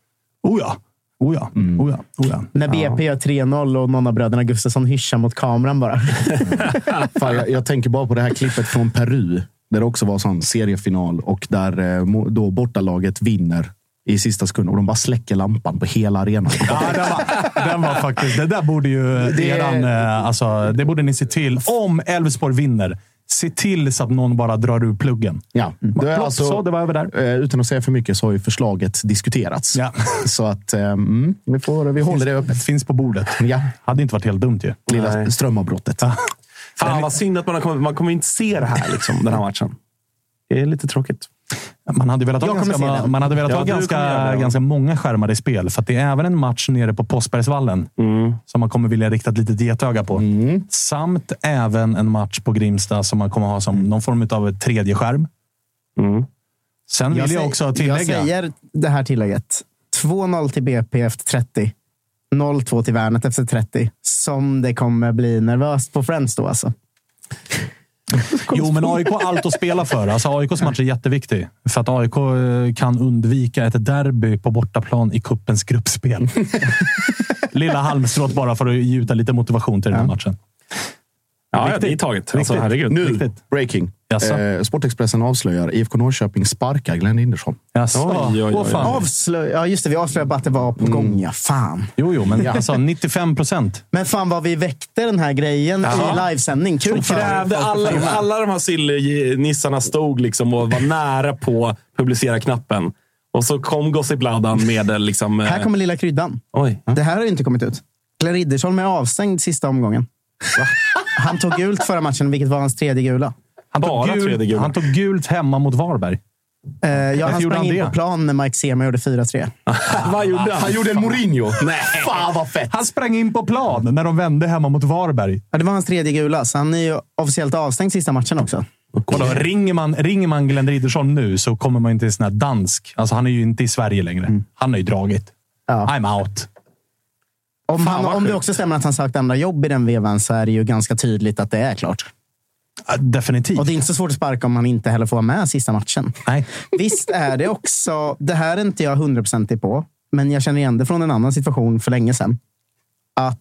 Oh 0.43 0.61
ja. 0.61 0.77
Oh 1.21 1.35
ja. 1.35 1.51
Oh 1.79 1.91
ja. 1.91 1.99
Oh 2.19 2.27
ja. 2.31 2.45
När 2.53 2.69
BP 2.69 3.05
gör 3.05 3.17
3-0 3.17 3.77
och 3.77 3.91
någon 3.91 4.07
av 4.07 4.13
bröderna 4.13 4.45
Gustafsson 4.45 4.87
hyschar 4.87 5.19
mot 5.19 5.35
kameran 5.35 5.81
bara. 5.81 6.01
Fan, 7.21 7.35
jag, 7.35 7.51
jag 7.51 7.67
tänker 7.67 7.91
bara 7.91 8.07
på 8.07 8.15
det 8.15 8.21
här 8.23 8.31
klippet 8.31 8.69
från 8.69 8.91
Peru. 8.91 9.43
Där 9.71 9.81
det 9.81 9.87
också 9.87 10.07
var 10.07 10.19
sån 10.19 10.43
seriefinal 10.43 11.21
och 11.21 11.47
där 11.51 11.99
eh, 11.99 12.05
då 12.31 12.51
bortalaget 12.51 13.23
vinner 13.23 13.71
i 14.09 14.19
sista 14.19 14.47
sekund 14.47 14.69
och 14.69 14.77
de 14.77 14.87
bara 14.87 14.97
släcker 14.97 15.35
lampan 15.37 15.79
på 15.79 15.87
hela 15.87 16.19
arenan. 16.19 16.53
Ja, 16.69 16.81
den, 16.95 17.07
var, 17.11 17.69
den 17.71 17.83
var 17.83 17.95
faktiskt... 17.95 18.37
Det 18.37 18.47
där 18.47 18.63
borde 18.63 18.89
ju 18.89 19.03
Det- 19.37 19.49
eran... 19.49 19.85
eh, 19.85 20.25
Alltså, 20.27 20.73
det 20.73 20.85
borde 20.85 21.03
ni 21.03 21.15
se 21.15 21.27
till. 21.27 21.59
Om 21.85 22.01
Elfsborg 22.07 22.55
vinner, 22.55 22.99
se 23.31 23.51
till 23.51 23.93
så 23.93 24.05
att 24.05 24.11
någon 24.11 24.37
bara 24.37 24.57
drar 24.57 24.85
ur 24.85 24.95
pluggen. 24.97 25.41
Ja, 25.53 25.73
det 25.81 25.89
är 25.89 25.93
Plopp, 25.93 26.19
alltså, 26.25 26.45
så, 26.45 26.63
det 26.63 26.71
var 26.71 26.81
över 26.81 26.95
där. 26.95 27.19
eh, 27.19 27.35
utan 27.37 27.61
att 27.61 27.67
säga 27.67 27.83
för 27.83 27.93
mycket 27.93 28.17
så 28.17 28.27
har 28.27 28.33
ju 28.33 28.39
förslaget 28.41 29.01
diskuterats. 29.05 29.77
Ja. 29.77 29.93
Så 30.27 30.47
att 30.47 30.73
eh, 30.73 30.81
mm, 30.81 31.35
vi, 31.45 31.61
får, 31.61 31.85
vi 31.85 32.01
håller 32.01 32.27
det 32.27 32.33
öppet. 32.33 32.63
Finns 32.65 32.85
på 32.85 32.93
bordet. 32.93 33.29
Ja, 33.41 33.61
Hade 33.85 34.03
inte 34.03 34.15
varit 34.15 34.25
helt 34.25 34.41
dumt 34.41 34.61
ju. 34.63 34.75
lilla 34.93 35.15
Nej. 35.15 35.33
strömavbrottet. 35.33 36.03
fan 36.77 37.03
vad 37.03 37.13
synd 37.13 37.39
att 37.39 37.47
man, 37.47 37.55
har 37.55 37.63
kommit, 37.63 37.83
man 37.83 37.95
kommer 37.95 38.11
inte 38.13 38.27
se 38.27 38.61
det 38.61 38.67
här, 38.67 38.93
liksom, 38.93 39.17
den 39.25 39.33
här 39.35 39.41
matchen. 39.41 39.75
Det 40.49 40.61
är 40.61 40.67
lite 40.67 40.87
tråkigt. 40.87 41.27
Man 41.93 42.09
hade 42.09 42.25
velat 42.25 42.43
ha 42.43 42.49
Jag 42.49 42.57
ganska, 42.57 42.87
man, 42.87 43.11
man 43.11 43.23
hade 43.23 43.35
velat 43.35 43.51
Ja, 43.51 43.57
ha 43.57 43.65
ganska, 43.65 44.37
ganska 44.37 44.61
många 44.61 44.97
skärmar 44.97 45.31
i 45.31 45.37
spel. 45.37 45.71
För 45.71 45.83
att 45.83 45.87
det 45.87 45.97
är 45.97 46.13
även 46.13 46.27
en 46.27 46.39
match 46.39 46.69
nere 46.69 46.95
på 46.95 47.05
Påsbergsvallen 47.05 47.89
som 48.47 48.61
man 48.61 48.71
kommer 48.71 48.89
vilja 48.89 49.11
rikta 49.11 49.31
ett 49.31 49.39
litet 49.39 49.61
getöga 49.61 50.05
på. 50.05 50.21
Samt 50.69 51.33
även 51.43 51.97
en 51.97 52.11
match 52.11 52.41
på 52.41 52.53
Grimsta 52.53 53.03
som 53.03 53.19
man 53.19 53.31
kommer 53.31 53.47
ha 53.47 53.61
som 53.61 53.83
någon 53.83 54.03
form 54.03 54.29
av 54.31 54.59
tredje 54.59 54.95
skärm. 54.95 55.29
Mm. 56.01 56.25
Sen 56.91 57.11
vill 57.13 57.19
jag, 57.21 57.29
säger- 57.29 57.47
också 57.47 57.73
tillägga... 57.73 57.97
Jag 57.99 58.07
säger 58.07 58.53
det 58.73 58.89
här 58.89 59.05
tillägget. 59.05 59.63
2-0 60.03 60.49
till 60.49 60.63
BP 60.63 61.01
efter 61.01 61.25
30. 61.25 61.73
0-2 62.35 62.83
till 62.83 62.95
Värnet 62.95 63.25
efter 63.25 63.45
30. 63.45 63.91
Som 64.03 64.63
det 64.63 64.75
kommer 64.75 65.13
bli 65.13 65.41
nervöst 65.41 65.93
på 65.93 66.03
Friends 66.03 66.37
då 66.37 66.47
alltså. 66.47 66.73
Jo, 68.55 68.73
men 68.73 68.85
AIK 68.85 69.09
har 69.09 69.29
allt 69.29 69.47
att 69.47 69.53
spela 69.53 69.85
för. 69.85 70.09
Alltså, 70.09 70.39
AIKs 70.39 70.63
match 70.63 70.81
är 70.81 70.85
jätteviktig. 70.85 71.49
För 71.69 71.81
att 71.81 71.89
AIK 71.89 72.17
eh, 72.17 72.75
kan 72.75 72.99
undvika 72.99 73.65
ett 73.65 73.85
derby 73.85 74.39
på 74.39 74.51
bortaplan 74.51 75.13
i 75.13 75.21
kuppens 75.21 75.65
gruppspel. 75.65 76.29
Lilla 77.53 77.83
halmstrået 77.83 78.35
bara 78.35 78.57
för 78.57 78.67
att 78.67 78.75
gjuta 78.75 79.15
lite 79.15 79.33
motivation 79.33 79.83
till 79.83 79.91
den 79.91 80.01
här 80.01 80.07
matchen. 80.07 80.37
Ja, 81.51 81.71
ja, 81.71 81.79
det 81.79 81.93
är 81.93 81.97
taget. 81.97 82.35
Alltså, 82.35 82.55
herregud. 82.55 82.93
Nu, 82.93 83.31
breaking. 83.51 83.91
Jaså? 84.11 84.35
Eh, 84.39 84.63
Sportexpressen 84.63 85.23
avslöjar 85.23 85.75
IFK 85.75 85.99
Norrköping 85.99 86.45
sparkar 86.45 86.97
Glenn 86.97 87.19
Rindersson. 87.19 87.57
Jaså? 87.75 88.29
Oj, 88.33 88.43
oj, 88.43 88.45
oj. 88.45 88.55
Åh, 88.57 88.65
fan. 88.67 89.03
Avslö- 89.03 89.51
ja, 89.53 89.67
just 89.67 89.85
det. 89.85 89.91
Vi 89.91 89.97
avslöjade 89.97 90.29
bara 90.29 90.37
att 90.37 90.45
det 90.45 90.51
var 90.51 90.73
på 90.73 90.85
gång. 90.87 91.21
Ja, 91.21 91.33
fan. 91.33 91.85
Jo, 91.97 92.15
jo, 92.15 92.25
men 92.25 92.47
alltså 92.47 92.75
95 92.77 93.37
procent. 93.37 93.85
Men 93.91 94.05
fan 94.05 94.29
vad 94.29 94.43
vi 94.43 94.57
väckte 94.57 95.05
den 95.05 95.19
här 95.19 95.33
grejen 95.33 95.83
Ja. 95.83 96.29
i 96.29 96.31
livesändning. 96.31 96.79
Kul 96.79 97.03
krävde, 97.03 97.59
alla, 97.59 97.91
alla 98.11 98.41
de 98.41 98.51
här 98.51 98.59
sillenissarna 98.59 99.81
stod 99.81 100.21
liksom 100.21 100.55
och 100.55 100.71
var 100.73 100.81
nära 100.81 101.37
på 101.37 101.77
publicera-knappen. 101.99 102.93
Och 103.33 103.45
så 103.45 103.59
kom 103.59 103.93
Gossip 103.93 104.23
Ladan 104.23 104.67
med 104.67 104.91
eh, 104.91 104.99
liksom... 104.99 105.41
eh, 105.41 105.47
Här 105.47 105.63
kommer 105.63 105.79
lilla 105.79 105.97
kryddan. 105.97 106.41
Oj. 106.53 106.83
Det 106.87 107.03
här 107.03 107.17
har 107.17 107.23
ju 107.23 107.29
inte 107.29 107.45
kommit 107.45 107.63
ut. 107.63 107.83
Glenn 108.21 108.35
Riddersholm 108.35 108.79
är 108.79 108.85
avstängd 108.85 109.41
sista 109.41 109.69
omgången. 109.69 110.07
Han 111.19 111.39
tog 111.39 111.53
gult 111.53 111.85
förra 111.85 112.01
matchen, 112.01 112.31
vilket 112.31 112.49
var 112.49 112.61
hans 112.61 112.77
tredje 112.77 113.03
gula. 113.03 113.35
Han 113.71 113.83
tog, 113.83 113.91
Bara 113.91 114.07
tredje 114.13 114.29
gult, 114.37 114.49
gula. 114.49 114.61
han 114.61 114.73
tog 114.73 114.83
gult 114.85 115.27
hemma 115.27 115.59
mot 115.59 115.75
Varberg. 115.75 116.19
Eh, 116.83 116.91
ja, 116.91 117.29
han 117.29 117.41
gjorde 117.41 117.55
sprang 117.55 117.67
han 117.67 117.77
in 117.77 117.81
det? 117.81 117.85
på 117.85 117.91
plan 117.91 118.27
när 118.27 118.35
Mike 118.35 118.57
Sema 118.57 118.85
gjorde 118.85 118.99
4-3. 118.99 119.51
Vad 120.13 120.27
gjorde 120.27 120.53
han? 120.53 120.63
Han 120.63 120.73
gjorde 120.73 120.91
en 120.91 121.01
Mourinho. 121.01 121.51
Nej. 121.63 121.81
Fan 122.07 122.35
vad 122.35 122.49
fett! 122.49 122.69
Han 122.73 122.85
sprang 122.85 123.17
in 123.17 123.33
på 123.33 123.47
plan 123.47 123.95
när 123.95 124.05
de 124.05 124.17
vände 124.17 124.47
hemma 124.47 124.69
mot 124.69 124.85
Varberg. 124.85 125.43
Ja, 125.51 125.59
det 125.59 125.65
var 125.65 125.73
hans 125.73 125.85
tredje 125.85 126.13
gula, 126.13 126.45
så 126.45 126.59
han 126.59 126.75
är 126.75 126.79
ju 126.79 126.99
officiellt 127.23 127.55
avstängd 127.55 127.93
sista 127.93 128.13
matchen 128.13 128.39
också. 128.39 128.65
Vadå, 128.93 129.25
ringer, 129.35 129.75
man, 129.75 129.95
ringer 129.95 130.29
man 130.29 130.49
Glenn 130.49 130.69
Riddersholm 130.69 131.15
nu 131.15 131.39
så 131.39 131.57
kommer 131.57 131.81
man 131.81 131.93
inte 131.93 132.07
till 132.07 132.13
sån 132.13 132.25
här 132.25 132.31
dansk. 132.31 132.93
Alltså, 132.97 133.15
han 133.15 133.27
är 133.27 133.31
ju 133.31 133.43
inte 133.43 133.65
i 133.65 133.69
Sverige 133.69 134.03
längre. 134.03 134.43
Han 134.55 134.71
har 134.73 134.79
ju 134.79 134.83
dragit. 134.85 135.33
Ja. 135.67 135.87
I'm 135.87 136.21
out. 136.21 136.49
Om, 137.73 137.87
han, 137.87 138.05
om 138.05 138.25
det 138.25 138.35
också 138.35 138.55
stämmer 138.55 138.77
att 138.77 138.85
han 138.85 138.93
sökt 138.93 139.17
andra 139.17 139.37
jobb 139.37 139.65
i 139.65 139.69
den 139.69 139.87
vevan 139.87 140.21
så 140.21 140.35
är 140.35 140.47
det 140.47 140.53
ju 140.53 140.65
ganska 140.65 140.97
tydligt 140.97 141.41
att 141.41 141.51
det 141.51 141.59
är 141.59 141.75
klart. 141.75 142.05
Ja, 142.87 142.97
Definitivt. 142.97 143.59
Och 143.59 143.67
det 143.67 143.73
är 143.73 143.75
inte 143.75 143.87
så 143.87 143.95
svårt 143.95 144.11
att 144.11 144.17
sparka 144.17 144.47
om 144.47 144.57
han 144.57 144.67
inte 144.67 144.91
heller 144.91 145.07
får 145.07 145.17
vara 145.17 145.23
med 145.23 145.49
sista 145.49 145.73
matchen. 145.73 146.13
Nej. 146.27 146.47
Visst 146.79 147.11
är 147.11 147.37
det 147.37 147.49
också, 147.49 148.17
det 148.19 148.35
här 148.35 148.57
är 148.57 148.61
inte 148.61 148.83
jag 148.83 148.97
hundraprocentig 148.97 149.61
på, 149.61 149.85
men 150.13 150.31
jag 150.31 150.43
känner 150.43 150.59
igen 150.59 150.79
det 150.79 150.87
från 150.87 151.03
en 151.03 151.11
annan 151.11 151.33
situation 151.33 151.81
för 151.81 151.91
länge 151.91 152.15
sedan. 152.15 152.39
Att 153.17 153.39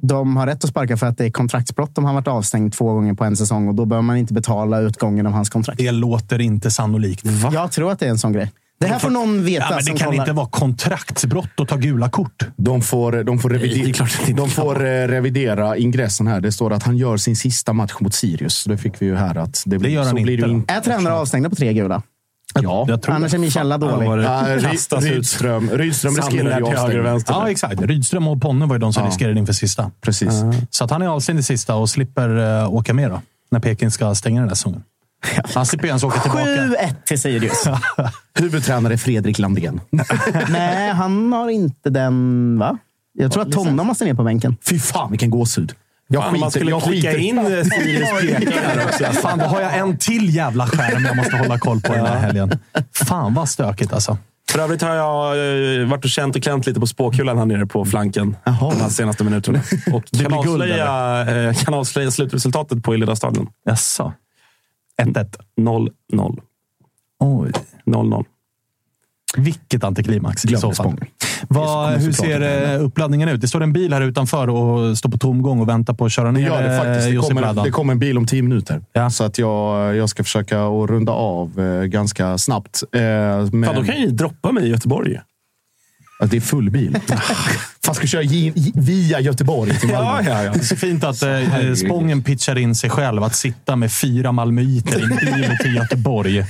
de 0.00 0.36
har 0.36 0.46
rätt 0.46 0.64
att 0.64 0.70
sparka 0.70 0.96
för 0.96 1.06
att 1.06 1.18
det 1.18 1.24
är 1.24 1.30
kontraktsbrott 1.30 1.98
om 1.98 2.04
han 2.04 2.14
varit 2.14 2.28
avstängd 2.28 2.72
två 2.72 2.92
gånger 2.92 3.14
på 3.14 3.24
en 3.24 3.36
säsong 3.36 3.68
och 3.68 3.74
då 3.74 3.84
behöver 3.84 4.02
man 4.02 4.16
inte 4.16 4.34
betala 4.34 4.80
utgången 4.80 5.26
av 5.26 5.32
hans 5.32 5.50
kontrakt. 5.50 5.78
Det 5.78 5.90
låter 5.90 6.40
inte 6.40 6.70
sannolikt. 6.70 7.26
Jag 7.52 7.72
tror 7.72 7.92
att 7.92 7.98
det 7.98 8.06
är 8.06 8.10
en 8.10 8.18
sån 8.18 8.32
grej. 8.32 8.50
Det 8.82 8.92
här 8.92 8.98
får 8.98 9.10
någon 9.10 9.44
veta 9.44 9.66
Ja, 9.70 9.74
men 9.76 9.84
det 9.84 9.98
kan 10.00 10.08
kollar. 10.10 10.22
inte 10.22 10.32
vara 10.32 10.46
kontraktsbrott 10.46 11.60
att 11.60 11.68
ta 11.68 11.76
gula 11.76 12.08
kort. 12.10 12.42
De 12.56 12.82
får, 12.82 13.24
de 13.24 13.38
får, 13.38 13.50
revidera, 13.50 14.06
de 14.36 14.48
får 14.50 14.84
eh, 14.86 14.88
revidera 15.08 15.76
ingressen 15.76 16.26
här. 16.26 16.40
Det 16.40 16.52
står 16.52 16.72
att 16.72 16.82
han 16.82 16.96
gör 16.96 17.16
sin 17.16 17.36
sista 17.36 17.72
match 17.72 17.92
mot 18.00 18.14
Sirius. 18.14 18.64
Det 18.64 18.78
fick 18.78 19.02
vi 19.02 19.06
ju 19.06 19.16
här 19.16 19.36
att 19.38 19.62
det, 19.66 19.78
Det 19.78 19.90
gör 19.90 20.02
så 20.02 20.08
han 20.08 20.22
blir 20.22 20.34
inte, 20.38 20.48
inte. 20.50 20.72
Är 20.74 20.80
tränare 20.80 21.14
avstängda 21.14 21.50
på 21.50 21.56
tre 21.56 21.72
gula? 21.72 22.02
Ja. 22.54 22.84
Jag 22.88 23.02
tror 23.02 23.14
Annars 23.14 23.34
är 23.34 23.38
min 23.38 23.50
källa 23.50 23.78
dålig. 23.78 24.06
Ja, 24.06 24.44
Ry- 24.56 24.60
kastas 24.70 25.04
ut. 25.04 25.10
Rydström, 25.12 25.70
Rydström 25.70 26.16
riskerar 26.16 26.32
ju 26.32 26.38
till 26.38 26.48
höger 26.54 26.62
och 26.62 26.68
avstängning. 26.78 27.02
vänster. 27.04 27.32
Ja, 27.34 27.50
exakt. 27.50 27.80
Rydström 27.82 28.28
och 28.28 28.42
Ponne 28.42 28.66
var 28.66 28.74
ju 28.74 28.78
de 28.78 28.92
som 28.92 29.02
Ja. 29.04 29.08
riskerade 29.10 29.38
inför 29.38 29.52
sista. 29.52 29.90
Precis. 30.00 30.32
Så 30.70 30.84
att 30.84 30.90
han 30.90 31.02
är 31.02 31.06
avstängd 31.06 31.40
i 31.40 31.42
sista 31.42 31.74
och 31.74 31.90
slipper 31.90 32.28
uh, 32.38 32.74
åka 32.74 32.94
med 32.94 33.10
då, 33.10 33.20
när 33.50 33.60
Peking 33.60 33.90
ska 33.90 34.14
stänga 34.14 34.40
den 34.40 34.48
där 34.48 34.54
säsongen. 34.54 34.82
Han 35.54 35.66
slipper 35.66 35.84
ju 35.84 35.88
ens 35.88 36.04
åka 36.04 36.20
tillbaka. 36.20 36.44
7-1 36.44 36.94
till 37.04 37.20
Sirius. 37.20 37.64
Huvudtränare 38.38 38.98
Fredrik 38.98 39.38
Landén. 39.38 39.80
Nej, 40.48 40.90
han 40.90 41.32
har 41.32 41.48
inte 41.48 41.90
den, 41.90 42.58
va? 42.58 42.78
Jag 43.14 43.32
tror 43.32 43.42
att 43.42 43.52
Tonna 43.52 43.84
måste 43.84 44.04
ner 44.04 44.14
på 44.14 44.22
bänken. 44.24 44.56
Fy 44.68 44.78
fan 44.78 45.10
vilken 45.10 45.30
gåshud. 45.30 45.72
Jag 46.08 46.22
Fan, 46.22 46.40
man 46.40 46.50
skulle 46.50 46.70
jag 46.70 46.82
klicka 46.82 47.16
in 47.16 47.38
eh, 47.38 47.44
Sirius 47.64 48.10
pekare 48.20 48.84
också. 48.84 49.04
Fan, 49.04 49.38
då 49.38 49.44
har 49.44 49.60
jag 49.60 49.78
en 49.78 49.98
till 49.98 50.34
jävla 50.34 50.66
skärm 50.66 51.04
jag 51.04 51.16
måste 51.16 51.36
hålla 51.36 51.58
koll 51.58 51.80
på 51.80 51.92
den 51.92 52.06
här 52.06 52.18
helgen. 52.18 52.58
Fan 52.92 53.34
vad 53.34 53.48
stökigt 53.48 53.92
alltså. 53.92 54.18
För 54.50 54.58
övrigt 54.58 54.82
har 54.82 54.94
jag 54.94 55.26
eh, 55.80 55.86
varit 55.88 56.04
och 56.04 56.10
känt 56.10 56.36
och 56.36 56.42
klämt 56.42 56.66
lite 56.66 56.80
på 56.80 56.86
spåkulan 56.86 57.38
här 57.38 57.46
nere 57.46 57.66
på 57.66 57.84
flanken 57.84 58.36
de 58.44 58.80
här 58.80 58.88
senaste 58.88 59.24
minuterna. 59.24 59.60
Och 59.92 60.04
kan 60.22 60.32
avslöja, 60.32 61.48
eh, 61.48 61.54
kan 61.54 61.74
avslöja 61.74 62.10
slutresultatet 62.10 62.82
på 62.82 62.94
Illeda 62.94 63.16
stadion. 63.16 63.46
Jaså? 63.64 64.12
1-1. 65.02 65.36
0-0. 65.56 66.40
Oj. 67.20 67.52
0-0. 67.86 68.24
Vilket 69.36 69.84
antiklimax 69.84 70.44
i 70.44 70.56
så 70.56 70.72
fall. 70.72 70.96
Vad, 71.48 71.66
kommer 71.86 71.98
hur 71.98 72.12
ser 72.12 72.72
eh, 72.74 72.84
uppladdningen 72.84 73.28
ut? 73.28 73.40
Det 73.40 73.48
står 73.48 73.62
en 73.62 73.72
bil 73.72 73.92
här 73.92 74.00
utanför 74.00 74.48
och 74.50 74.98
står 74.98 75.10
på 75.10 75.18
tomgång 75.18 75.60
och 75.60 75.68
väntar 75.68 75.94
på 75.94 76.04
att 76.04 76.12
köra 76.12 76.26
Det 76.26 76.32
ner 76.32 76.46
gör 76.46 76.62
det 76.62 76.78
faktiskt. 76.78 76.98
eh, 77.00 77.04
Det 77.04 77.10
Josip 77.14 77.28
kommer, 77.28 77.42
Ladan. 77.42 77.64
det 77.64 77.70
kommer 77.70 77.92
en 77.92 77.98
bil 77.98 78.18
om 78.18 78.26
tio 78.26 78.42
minuter. 78.42 78.84
Ja. 78.92 79.10
Så 79.10 79.24
att 79.24 79.38
jag, 79.38 79.96
jag 79.96 80.08
ska 80.08 80.24
försöka 80.24 80.62
att 80.66 80.90
runda 80.90 81.12
av 81.12 81.60
eh, 81.60 81.82
ganska 81.84 82.38
snabbt. 82.38 82.82
Men, 82.92 83.50
Fan, 83.64 83.74
då 83.74 83.84
kan 83.84 83.86
jag 83.94 83.98
ju 84.00 84.06
droppa 84.10 84.52
mig 84.52 84.64
i 84.64 84.68
Göteborg. 84.68 85.20
att 86.20 86.30
det 86.30 86.36
är 86.36 86.40
full 86.40 86.70
bil. 86.70 86.98
Fan, 87.86 87.94
ska 87.94 88.06
köra 88.06 88.22
via 88.74 89.20
Göteborg 89.20 89.78
till 89.78 89.88
Malmö. 89.88 90.30
Ja, 90.30 90.34
ja, 90.34 90.44
ja. 90.44 90.52
Det 90.52 90.58
är 90.58 90.64
så 90.64 90.76
fint 90.76 91.04
att 91.04 91.22
eh, 91.22 91.74
Spången 91.74 92.22
pitchar 92.22 92.58
in 92.58 92.74
sig 92.74 92.90
själv 92.90 93.22
att 93.22 93.36
sitta 93.36 93.76
med 93.76 93.92
fyra 93.92 94.32
malmöiter 94.32 95.00
i 95.00 95.02
en 95.02 95.40
bil 95.40 95.56
till 95.62 95.74
Göteborg. 95.74 96.44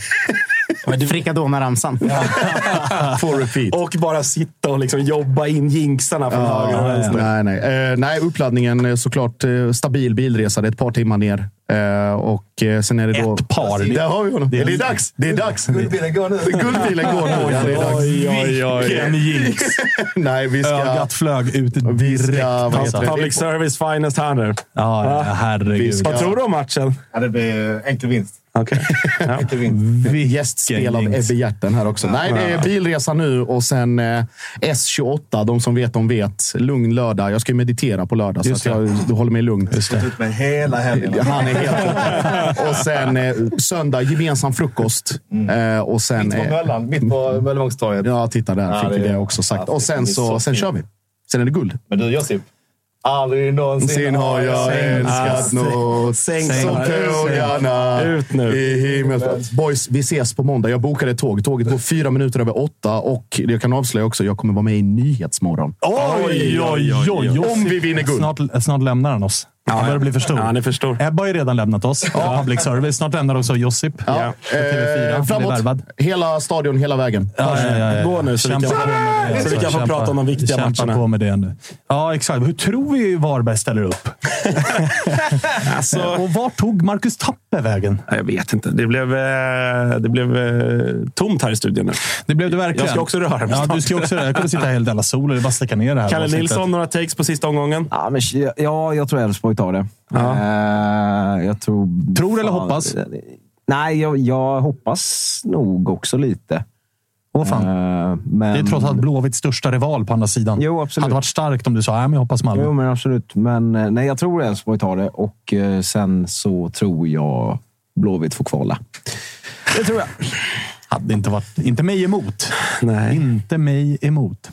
Frikadona-ramsan. 1.09 1.99
For 3.21 3.39
repeat. 3.41 3.75
Och 3.75 3.95
bara 4.01 4.23
sitta 4.23 4.69
och 4.69 4.79
liksom 4.79 5.01
jobba 5.01 5.47
in 5.47 5.69
jinxarna 5.69 6.31
från 6.31 6.47
höger 6.47 6.81
och 6.85 6.91
vänster. 6.91 7.43
Nej, 7.43 7.45
nej. 7.61 7.91
Eh, 7.93 7.97
nej, 7.97 8.21
uppladdningen 8.21 8.97
såklart 8.99 9.45
eh, 9.45 9.71
stabil 9.73 10.15
bilresa. 10.15 10.61
Det 10.61 10.69
är 10.69 10.73
ett 10.73 10.79
par 10.79 10.91
timmar 10.91 11.19
ner. 11.19 11.49
Eh, 11.73 12.13
och 12.15 12.63
eh, 12.63 12.81
sen 12.81 13.01
är 13.01 13.07
det 13.09 13.23
då... 13.23 13.35
Ett 13.35 13.49
par. 13.49 13.95
Där 13.95 14.07
har 14.07 14.25
vi 14.25 14.33
honom. 14.33 14.51
Det 14.51 14.65
Det 14.65 14.73
är- 14.73 14.75
är, 14.75 14.79
dags. 14.79 15.13
Det 15.17 15.29
är 15.29 15.37
dags. 15.37 15.67
Guldbilen 15.67 16.15
går 16.15 16.29
nu. 16.31 16.39
Guldbilen 16.45 17.17
går 17.17 17.27
nu. 17.27 17.55
Ja, 17.55 17.63
det 17.65 17.73
är 17.73 17.77
dags. 17.77 17.95
Oj, 17.97 18.29
oj, 18.29 18.65
oj. 18.65 18.89
Vilken 18.89 19.15
jinx! 19.15 19.63
Nej, 20.17 20.49
vi 20.49 20.63
ska... 20.65 20.73
Ögat 20.75 21.13
flög 21.13 21.57
ut 21.57 21.77
Vi 21.77 22.19
ska- 22.19 22.27
direkt. 22.33 22.45
alltså. 22.47 23.01
Public 23.01 23.35
service 23.35 23.79
finest 23.79 24.19
här 24.19 24.35
nu. 24.35 24.55
Ja, 24.75 25.05
ja, 25.05 25.19
Vi 25.23 25.29
herregud. 25.37 25.95
ska- 25.95 26.11
Vad 26.11 26.19
tror 26.19 26.37
du 26.37 26.43
om 26.43 26.51
matchen? 26.51 26.95
Ja, 27.13 27.21
det 27.21 27.29
blir 27.29 27.83
enkel 27.87 28.09
vinst. 28.09 28.35
Okej. 28.55 28.79
Ja. 29.21 29.41
Gästspel 30.15 30.97
av. 30.97 31.03
Ebbe 31.03 31.35
Hjerten 31.35 31.75
här 31.75 31.87
också. 31.87 32.09
Nej, 32.09 32.33
det 32.33 32.41
är 32.41 32.63
bilresa 32.63 33.15
nu 33.15 33.41
och 33.41 33.65
sen 33.65 33.99
eh, 33.99 34.25
S28. 34.61 35.45
De 35.45 35.61
som 35.61 35.75
vet, 35.75 35.93
de 35.93 36.09
vet. 36.09 36.53
Lugn 36.55 36.95
lördag. 36.95 37.33
Jag 37.33 37.41
ska 37.41 37.53
ju 37.53 37.57
meditera 37.57 38.07
på 38.07 38.15
lördag, 38.15 38.47
Just 38.47 38.63
så 38.63 38.71
att 38.71 38.77
jag 38.77 38.99
du 39.09 39.15
håller 39.15 39.31
mig 39.31 39.43
lugn. 39.43 39.69
Just 39.73 39.91
det. 39.91 40.19
Med 40.19 40.35
hela 40.35 40.77
helgen. 40.77 41.27
Han 41.27 41.49
är 41.49 41.55
helt 41.55 42.69
Och 42.69 42.77
sen 42.77 43.17
eh, 43.17 43.35
söndag, 43.59 44.03
gemensam 44.03 44.53
frukost. 44.53 45.21
Eh, 45.51 45.81
och 45.81 46.03
sen... 46.03 46.29
Mitt 46.29 46.37
på 46.37 46.51
Möllan, 46.51 46.89
mitt 46.89 47.09
på 47.09 47.41
Möllevångstorget. 47.43 48.07
Ja, 48.07 48.27
titta 48.27 48.55
där. 48.55 48.63
Ja, 48.63 48.81
fick 48.81 48.91
det 48.91 48.99
vi 48.99 49.09
det 49.09 49.17
också 49.17 49.43
sagt. 49.43 49.65
ja, 49.67 49.75
och 49.75 49.83
sen 49.83 50.07
så, 50.07 50.15
så 50.15 50.41
sen 50.41 50.55
kör 50.55 50.73
vi. 50.73 50.83
Sen 51.33 51.41
är 51.41 51.45
det 51.45 51.51
guld. 51.51 51.79
Men 51.89 51.99
du 51.99 52.11
Josip, 52.11 52.43
aldrig 53.03 53.55
någonsin 53.55 54.15
har 54.15 54.41
jag 54.41 54.79
älskat 54.79 55.53
något 55.53 56.17
Sänk 56.17 56.53
som 56.53 56.77
pågarna 56.77 58.03
Ut 58.03 58.33
nu. 58.33 58.57
i 58.57 58.97
himmelsblått. 58.97 59.51
Boys, 59.51 59.89
vi 59.91 60.01
ses 60.01 60.35
på 60.35 60.43
måndag. 60.43 60.71
Jag 60.71 60.81
bokade 60.81 61.13
ett 61.13 61.19
tåg. 61.19 61.45
Tåget 61.45 61.71
går 61.71 61.79
fyra 61.79 62.11
minuter 62.11 62.41
över 62.41 62.59
åtta 62.59 62.99
och 62.99 63.41
jag 63.49 63.63
kan 63.63 63.73
avslöja 63.73 64.07
också, 64.07 64.25
jag 64.25 64.37
kommer 64.39 64.55
vara 64.55 64.63
med 64.63 64.79
i 64.79 64.83
Nyhetsmorgon. 64.83 65.75
Oj, 65.81 66.61
oj, 66.61 66.95
oj. 67.11 67.39
Om 67.39 67.65
vi 67.65 67.79
vinner 67.79 68.03
guld. 68.03 68.19
Snart, 68.19 68.63
snart 68.63 68.83
lämnar 68.83 69.13
han 69.13 69.23
oss. 69.23 69.47
Han 69.71 69.85
börjar 69.85 69.99
bli 69.99 70.13
för 70.13 70.21
stor. 70.21 70.37
Ja, 70.39 70.43
han 70.45 70.57
är 70.57 70.63
för 70.63 70.73
stor. 70.73 70.97
Ebba 71.03 71.23
har 71.23 71.27
ju 71.29 71.33
redan 71.33 71.57
lämnat 71.57 71.85
oss. 71.85 72.05
Ja. 72.15 72.37
Public 72.39 72.61
service. 72.63 72.97
Snart 72.97 73.15
lämnar 73.15 73.35
också 73.35 73.57
Josip. 73.57 73.95
Ja. 74.07 74.33
På 74.51 74.57
TV4. 74.57 75.17
Eh, 75.19 75.25
framåt. 75.25 75.79
Hela 75.97 76.41
stadion, 76.41 76.79
hela 76.79 76.97
vägen. 76.97 77.31
Ja, 77.37 77.59
ja, 77.61 77.79
ja, 77.79 77.95
ja. 77.97 78.05
Gå 78.05 78.23
nu 78.23 78.39
så 78.39 78.49
vi 78.49 78.53
kan- 78.55 78.63
det. 78.63 79.43
så 79.43 79.49
vi 79.49 79.57
kan 79.57 79.73
få 79.73 79.79
Kämpa- 79.79 79.87
prata 79.87 80.11
om 80.11 80.17
de 80.17 80.27
viktiga 80.27 80.57
kämpa 80.57 80.69
matcherna. 80.87 80.95
på 80.95 81.07
med 81.07 81.21
det 81.21 81.37
nu. 81.37 81.57
Ja, 81.89 82.15
exakt. 82.15 82.47
Hur 82.47 82.53
tror 82.53 82.93
vi 82.93 83.17
Varberg 83.17 83.57
ställer 83.59 83.83
upp? 83.83 84.09
Alltså, 85.77 86.01
Och 86.01 86.31
vart 86.31 86.57
tog 86.57 86.83
Marcus 86.83 87.17
Tapper 87.17 87.61
vägen? 87.63 88.03
jag 88.11 88.25
vet 88.25 88.53
inte. 88.53 88.71
Det 88.71 88.87
blev, 88.87 89.15
eh, 89.17 89.97
det 89.99 90.09
blev 90.09 90.37
eh, 90.37 90.95
tomt 91.15 91.43
här 91.43 91.51
i 91.51 91.57
studion 91.57 91.87
nu. 91.87 91.93
Det 92.27 92.35
blev 92.35 92.51
det 92.51 92.57
verkligen. 92.57 92.81
Jag 92.87 92.91
ska 92.91 93.01
också 93.01 93.21
röra 93.21 93.47
mig 93.47 93.57
Ja, 93.69 93.75
du 93.75 93.81
ska 93.81 93.97
också 93.97 94.15
röra 94.15 94.25
Jag 94.27 94.35
kommer 94.37 94.49
sitta 94.49 94.65
här 94.67 94.73
helt 94.73 94.87
jävla 94.87 95.03
sol. 95.03 95.31
Det 95.31 95.37
är 95.37 95.41
bara 95.41 95.53
släcka 95.53 95.77
ner 95.77 95.95
det 95.95 96.01
här. 96.03 96.09
Kalle. 96.09 96.37
Nilsson, 96.37 96.71
några 96.71 96.87
takes 96.87 97.15
på 97.15 97.25
sista 97.25 97.49
omgången? 97.49 97.89
Ja, 97.91 98.09
men, 98.11 98.21
ja, 98.57 98.95
jag 98.95 99.09
tror 99.09 99.21
Elfsborg 99.21 99.57
tar 99.63 99.73
det. 99.73 99.87
Eh, 100.15 101.47
jag 101.47 101.61
tror... 101.61 102.15
Tror 102.15 102.41
eller 102.41 102.51
fan- 102.51 102.61
hoppas? 102.61 102.95
Nej, 103.67 104.01
jag, 104.01 104.19
jag 104.19 104.61
hoppas 104.61 105.43
nog 105.45 105.89
också 105.89 106.17
lite. 106.17 106.65
Åh, 107.35 107.45
fan. 107.45 107.63
Eh, 107.63 108.19
men... 108.25 108.55
Det 108.55 108.59
är 108.59 108.65
trots 108.65 108.85
allt 108.85 109.01
Blåvitts 109.01 109.39
största 109.39 109.73
rival 109.73 110.05
på 110.05 110.13
andra 110.13 110.27
sidan. 110.27 110.59
Jo, 110.61 110.81
absolut. 110.81 111.05
hade 111.05 111.15
varit 111.15 111.25
starkt 111.25 111.67
om 111.67 111.75
du 111.75 111.83
sa, 111.83 111.93
nej 111.93 112.03
men 112.03 112.13
jag 112.13 112.21
hoppas 112.21 112.43
Malmö. 112.43 112.65
Jo, 112.65 112.73
men 112.73 112.89
absolut. 112.89 113.35
Men 113.35 113.75
eh, 113.75 113.91
nej, 113.91 114.07
jag 114.07 114.19
tror 114.19 114.43
Elfsborg 114.43 114.79
tar 114.79 114.97
det 114.97 115.09
och 115.09 115.53
eh, 115.53 115.81
sen 115.81 116.29
så 116.29 116.71
tror 116.71 117.09
jag 117.09 117.59
Blåvitt 117.95 118.35
får 118.35 118.45
kvala. 118.45 118.79
Det 119.77 119.85
tror 119.85 119.99
jag. 119.99 120.09
Hade 120.89 121.15
inte 121.15 121.31
varit... 121.31 121.59
Inte 121.59 121.83
mig 121.83 122.05
emot. 122.05 122.53
Nej. 122.83 123.17
Inte 123.17 123.59
mig 123.59 123.99
emot. 124.01 124.51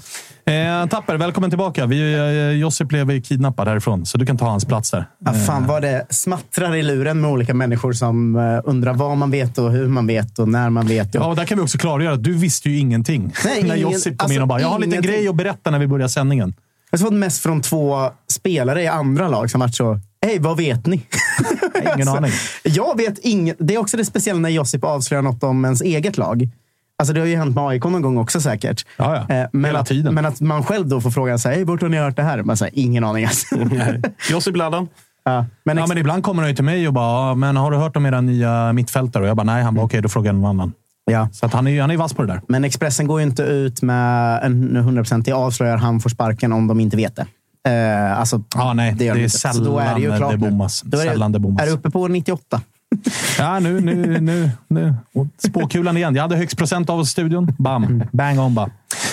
Eh, 0.50 0.88
Tapper, 0.88 1.18
välkommen 1.18 1.50
tillbaka. 1.52 1.86
Vi, 1.86 2.14
eh, 2.14 2.60
Josip 2.62 2.88
blev 2.88 3.22
kidnappad 3.22 3.68
härifrån, 3.68 4.06
så 4.06 4.18
du 4.18 4.26
kan 4.26 4.38
ta 4.38 4.46
hans 4.46 4.66
plats 4.66 4.92
där. 4.92 5.06
Ja, 5.26 5.34
fan 5.34 5.68
vad 5.68 5.82
det 5.82 6.06
smattrar 6.10 6.76
i 6.76 6.84
luren 6.84 7.22
med 7.22 7.32
olika 7.32 7.54
människor 7.54 7.94
som 7.94 8.36
eh, 8.36 8.60
undrar 8.64 8.94
vad 8.94 9.18
man 9.18 9.32
vet 9.32 9.58
och 9.58 9.72
hur 9.72 9.88
man 9.88 10.08
vet 10.08 10.40
och 10.40 10.50
när 10.50 10.70
man 10.70 10.88
vet. 10.88 11.16
Och... 11.16 11.22
Ja, 11.22 11.28
och 11.28 11.36
där 11.36 11.46
kan 11.46 11.58
vi 11.58 11.64
också 11.64 11.78
klargöra 11.78 12.14
att 12.14 12.24
du 12.24 12.34
visste 12.34 12.70
ju 12.70 12.78
ingenting. 12.78 13.34
Nej, 13.46 13.64
när 13.64 13.76
ingen- 13.76 13.92
Josip 13.92 14.18
kom 14.18 14.26
alltså, 14.26 14.36
in 14.36 14.42
och 14.42 14.48
bara, 14.48 14.62
jag 14.62 14.68
har 14.68 14.80
liten 14.80 14.94
ingenting. 14.94 15.12
grej 15.12 15.28
att 15.28 15.36
berätta 15.36 15.72
när 15.72 15.80
vi 15.80 15.88
börjar 15.88 16.08
sändningen. 16.08 16.54
Jag 16.92 17.00
har 17.00 17.06
fått 17.06 17.14
mest 17.14 17.44
från 17.44 17.62
två 17.62 18.10
spelare 18.32 18.84
i 18.84 18.88
andra 18.88 19.28
lag 19.28 19.52
som 19.52 19.60
varit 19.60 19.76
så, 19.76 20.00
hej, 20.26 20.40
vad 20.40 20.58
vet 20.58 20.86
ni? 20.86 21.02
Ingen 21.96 22.08
aning. 22.18 22.32
Jag 22.64 22.98
vet 22.98 23.18
inget. 23.20 23.56
Det 23.60 23.74
är 23.76 23.78
också 23.78 23.98
det 23.98 24.06
speciella 24.06 24.40
när 24.40 24.50
Josip 24.50 24.84
avslöjar 24.84 25.22
något 25.22 25.44
om 25.44 25.66
ens 25.66 25.82
eget 25.82 26.18
lag. 26.18 26.50
Alltså 27.00 27.14
det 27.14 27.20
har 27.20 27.28
ju 27.28 27.36
hänt 27.36 27.56
med 27.56 27.64
AIK 27.68 27.84
någon 27.84 28.02
gång 28.02 28.18
också 28.18 28.42
säkert. 28.42 28.86
Ja, 28.98 29.26
ja. 29.30 29.36
Eh, 29.36 29.48
Men, 29.52 29.66
Hela 29.66 29.80
att, 29.80 29.88
tiden. 29.88 30.14
men 30.14 30.26
att 30.26 30.42
man 30.42 30.64
själv 30.64 30.88
då 30.88 31.02
får 31.02 31.12
frågan, 31.12 31.40
så 31.40 31.50
här, 31.50 31.66
vart 31.66 31.82
har 31.82 31.90
ni 31.90 31.98
hört 31.98 32.16
det 32.16 32.24
här? 32.24 32.44
Man 32.44 32.58
säger, 32.58 32.80
ingen 32.80 33.04
aning. 33.04 33.26
Alltså. 33.26 33.56
Josip 34.32 34.56
Laddan. 34.56 34.88
Ja, 35.24 35.46
men 35.64 35.78
ja, 35.78 35.88
men 35.88 35.98
ibland 35.98 36.24
kommer 36.24 36.42
han 36.42 36.50
ju 36.50 36.56
till 36.56 36.64
mig 36.66 36.88
och 36.88 36.94
bara, 36.94 37.30
"Ja, 37.30 37.36
men 37.36 37.58
har 37.58 37.72
du 37.72 37.78
hört 37.78 37.96
om 37.96 38.06
era 38.06 38.22
nya 38.22 38.74
mittfältare? 38.74 39.24
Och 39.24 39.30
jag 39.30 39.38
bara, 39.38 39.44
nej. 39.44 39.64
Han 39.64 39.76
bara, 39.76 39.86
okej, 39.86 40.02
då 40.02 40.10
frågar 40.10 40.28
jag 40.28 40.36
någon 40.36 40.50
annan. 40.50 40.74
Ja. 41.12 41.30
Så 41.32 41.46
att 41.46 41.54
han 41.54 41.68
är 41.68 41.72
ju 41.72 41.82
han 41.82 41.92
är 41.92 41.98
vass 41.98 42.14
på 42.14 42.22
det 42.22 42.28
där. 42.28 42.42
Men 42.48 42.64
Expressen 42.64 43.08
går 43.08 43.20
ju 43.20 43.26
inte 43.28 43.44
ut 43.44 43.82
med 43.82 44.40
en 44.44 44.78
100% 44.78 45.32
avslöjar 45.32 45.78
han 45.78 46.00
får 46.00 46.10
sparken 46.10 46.54
om 46.54 46.68
de 46.68 46.80
inte 46.80 46.98
vet 46.98 47.16
det. 47.16 47.26
Eh, 47.72 48.20
alltså, 48.20 48.44
Ja, 48.56 48.74
nej, 48.74 48.92
det, 48.92 48.98
det 48.98 49.08
är 49.08 49.14
det 49.16 49.22
ju 49.22 49.30
sällan 49.30 50.18
klart 50.18 50.32
det 50.32 50.38
bommas. 50.38 50.84
Är, 50.94 50.98
Sällan 50.98 51.32
det 51.32 51.40
bommas. 51.40 51.62
är 51.62 51.66
du 51.66 51.72
uppe 51.72 51.90
på 51.90 52.08
98? 52.08 52.62
Ja, 53.38 53.60
nu, 53.60 53.82
nu, 53.82 54.20
nu, 54.20 54.52
nu. 54.68 54.96
Spåkulan 55.38 55.98
igen. 55.98 56.16
Jag 56.16 56.22
hade 56.22 56.36
högst 56.36 56.58
procent 56.58 56.90
av 56.90 57.00
oss 57.00 57.08
i 57.08 57.12
studion. 57.12 57.56
Bam! 57.58 58.04
Bang 58.12 58.40
on 58.40 58.56
bara. 58.56 58.70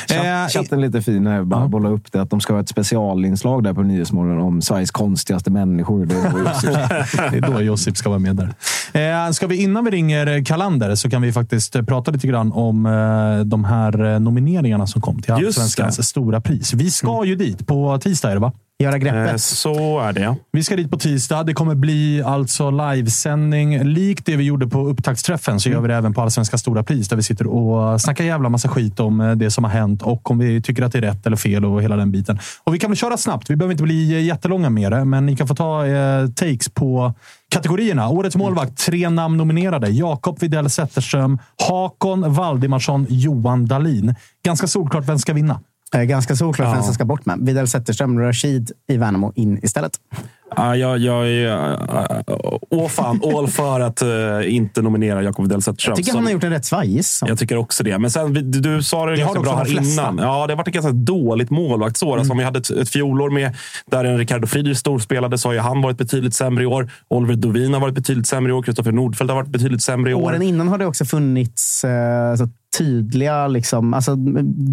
Chatt, 0.08 0.52
chatten 0.52 0.78
är 0.78 0.82
lite 0.82 1.02
fin 1.02 1.26
här. 1.26 1.44
Bara 1.44 1.68
bolla 1.68 1.88
upp 1.88 2.12
det. 2.12 2.22
Att 2.22 2.30
de 2.30 2.40
ska 2.40 2.52
ha 2.52 2.60
ett 2.60 2.68
specialinslag 2.68 3.64
där 3.64 3.74
på 3.74 3.82
Nyhetsmorgon 3.82 4.38
om 4.38 4.62
Sveriges 4.62 4.90
konstigaste 4.90 5.50
människor. 5.50 6.06
Det 6.06 6.14
är 6.14 6.30
då 6.30 6.38
Josip. 6.38 6.70
Det 7.30 7.36
är 7.36 7.52
då 7.52 7.60
Josip 7.60 7.96
ska 7.96 8.08
vara 8.08 8.18
med 8.18 8.36
där. 8.36 9.26
Eh, 9.26 9.30
ska 9.30 9.46
vi 9.46 9.56
innan 9.62 9.84
vi 9.84 9.90
ringer 9.90 10.44
Kalander 10.44 10.94
så 10.94 11.10
kan 11.10 11.22
vi 11.22 11.32
faktiskt 11.32 11.76
eh, 11.76 11.82
prata 11.82 12.10
lite 12.10 12.26
grann 12.26 12.52
om 12.52 12.86
eh, 12.86 13.44
de 13.44 13.64
här 13.64 14.04
eh, 14.04 14.20
nomineringarna 14.20 14.86
som 14.86 15.02
kom 15.02 15.22
till 15.22 15.32
Allsvenskans 15.32 16.08
stora 16.08 16.40
pris. 16.40 16.74
Vi 16.74 16.90
ska 16.90 17.24
ju 17.24 17.36
dit 17.36 17.66
på 17.66 17.98
tisdag, 17.98 18.30
är 18.30 18.34
det 18.34 18.40
va? 18.40 18.52
Göra 18.78 18.98
greppet. 18.98 19.30
Eh, 19.30 19.36
Så 19.36 20.00
är 20.00 20.12
det, 20.12 20.20
ja. 20.20 20.36
Vi 20.52 20.64
ska 20.64 20.76
dit 20.76 20.90
på 20.90 20.98
tisdag. 20.98 21.42
Det 21.42 21.54
kommer 21.54 21.74
bli 21.74 22.22
alltså 22.22 22.70
livesändning. 22.70 23.84
Likt 23.84 24.26
det 24.26 24.36
vi 24.36 24.44
gjorde 24.44 24.66
på 24.66 24.88
upptaktsträffen 24.88 25.60
så 25.60 25.68
gör 25.68 25.80
vi 25.80 25.88
det 25.88 25.94
även 25.94 26.14
på 26.14 26.22
Allsvenska 26.22 26.58
stora 26.58 26.82
pris 26.82 27.08
där 27.08 27.16
vi 27.16 27.22
sitter 27.22 27.46
och 27.46 28.00
snackar 28.00 28.24
jävla 28.24 28.48
massa 28.48 28.68
skit 28.68 29.00
om 29.00 29.20
eh, 29.20 29.32
det 29.32 29.50
som 29.50 29.64
har 29.64 29.70
hänt 29.70 30.02
och 30.02 30.30
om 30.30 30.38
vi 30.38 30.62
tycker 30.62 30.82
att 30.82 30.92
det 30.92 30.98
är 30.98 31.02
rätt 31.02 31.26
eller 31.26 31.36
fel 31.36 31.64
och 31.64 31.82
hela 31.82 31.96
den 31.96 32.12
biten. 32.12 32.38
Och 32.64 32.74
vi 32.74 32.78
kan 32.78 32.90
väl 32.90 32.96
köra 32.96 33.16
snabbt. 33.16 33.50
Vi 33.50 33.56
behöver 33.56 33.72
inte 33.72 33.84
bli 33.84 34.12
eh, 34.12 34.24
jättelånga 34.24 34.70
med 34.70 34.92
det, 34.92 35.04
men 35.04 35.26
ni 35.26 35.36
kan 35.36 35.48
få 35.48 35.54
ta 35.54 35.86
eh, 35.86 36.26
takes 36.28 36.68
på 36.68 37.14
kategorierna. 37.48 38.08
Årets 38.08 38.36
målvakt, 38.36 38.78
tre 38.78 39.08
namn 39.08 39.36
nominerade. 39.36 39.88
Jakob 39.88 40.40
Widell 40.40 40.70
Zetterström, 40.70 41.38
Hakon 41.68 42.32
Valdimarsson, 42.32 43.06
Johan 43.08 43.66
Dahlin. 43.66 44.14
Ganska 44.44 44.66
solklart 44.66 45.08
vem 45.08 45.18
ska 45.18 45.32
vinna. 45.32 45.60
Eh, 45.96 46.02
Ganska 46.02 46.36
solklart 46.36 46.68
Ja. 46.68 46.74
vem 46.74 46.82
som 46.82 46.94
ska 46.94 47.04
bort 47.04 47.26
med. 47.26 47.38
Vidal 47.42 47.68
Zetterström, 47.68 48.18
Rashid 48.20 48.70
i 48.88 48.96
Värnamo 48.96 49.32
in 49.36 49.58
istället. 49.62 49.92
Ja, 50.56 50.76
jag, 50.76 50.98
jag 50.98 51.28
är 51.28 51.46
uh, 51.56 52.82
all, 52.82 52.88
fan, 52.88 53.20
all 53.36 53.48
för 53.48 53.80
att 53.80 54.02
eh, 54.02 54.08
inte 54.54 54.82
nominera 54.82 55.22
Jakob 55.22 55.44
Widell 55.44 55.62
Zetterström. 55.62 55.90
Jag 55.90 55.96
tycker 55.96 56.10
som- 56.10 56.18
han 56.18 56.24
har 56.26 56.32
gjort 56.32 56.44
en 56.44 56.50
rätt 56.50 56.64
svajig. 56.64 57.02
Jag 57.26 57.38
tycker 57.38 57.56
också 57.56 57.84
det. 57.84 57.98
Men 57.98 58.10
sen, 58.10 58.32
du, 58.32 58.40
du 58.42 58.82
sa 58.82 59.06
det, 59.06 59.16
Det 59.16 59.22
har 59.22 59.34
ganska 59.34 59.40
bra 59.52 59.56
här 59.56 59.92
innan. 59.92 60.18
Ja, 60.18 60.46
det 60.46 60.52
har 60.52 60.56
varit 60.56 60.68
ett 60.68 60.74
ganska 60.74 60.92
dåligt 60.92 61.50
målvaktsår. 61.50 62.18
Alltså, 62.18 62.32
om 62.32 62.38
vi 62.38 62.44
hade 62.44 62.58
ett, 62.58 62.70
ett 62.70 62.88
fjolår 62.88 63.30
med 63.30 63.54
där 63.90 64.04
en 64.04 64.18
Ricardo 64.18 64.46
Friedrich 64.46 64.78
storspelade 64.78 65.38
så 65.38 65.48
har 65.48 65.52
ju 65.54 65.58
han 65.60 65.82
varit 65.82 65.98
betydligt 65.98 66.34
sämre 66.34 66.62
i 66.64 66.66
år. 66.66 66.90
Oliver 67.08 67.34
Dovin 67.34 67.72
har 67.74 67.80
varit 67.80 67.94
betydligt 67.94 68.26
sämre 68.26 68.50
i 68.50 68.52
år. 68.52 68.62
Kristoffer 68.62 68.92
Nordfeldt 68.92 69.30
har 69.30 69.36
varit 69.36 69.50
betydligt 69.50 69.82
sämre 69.82 70.10
i 70.10 70.14
år. 70.14 70.22
Åren 70.22 70.42
innan 70.42 70.68
har 70.68 70.78
det 70.78 70.86
också 70.86 71.04
funnits 71.04 71.84
eh, 71.84 72.34
så 72.36 72.48
tydliga... 72.78 73.46
Liksom, 73.48 73.94
alltså, 73.94 74.16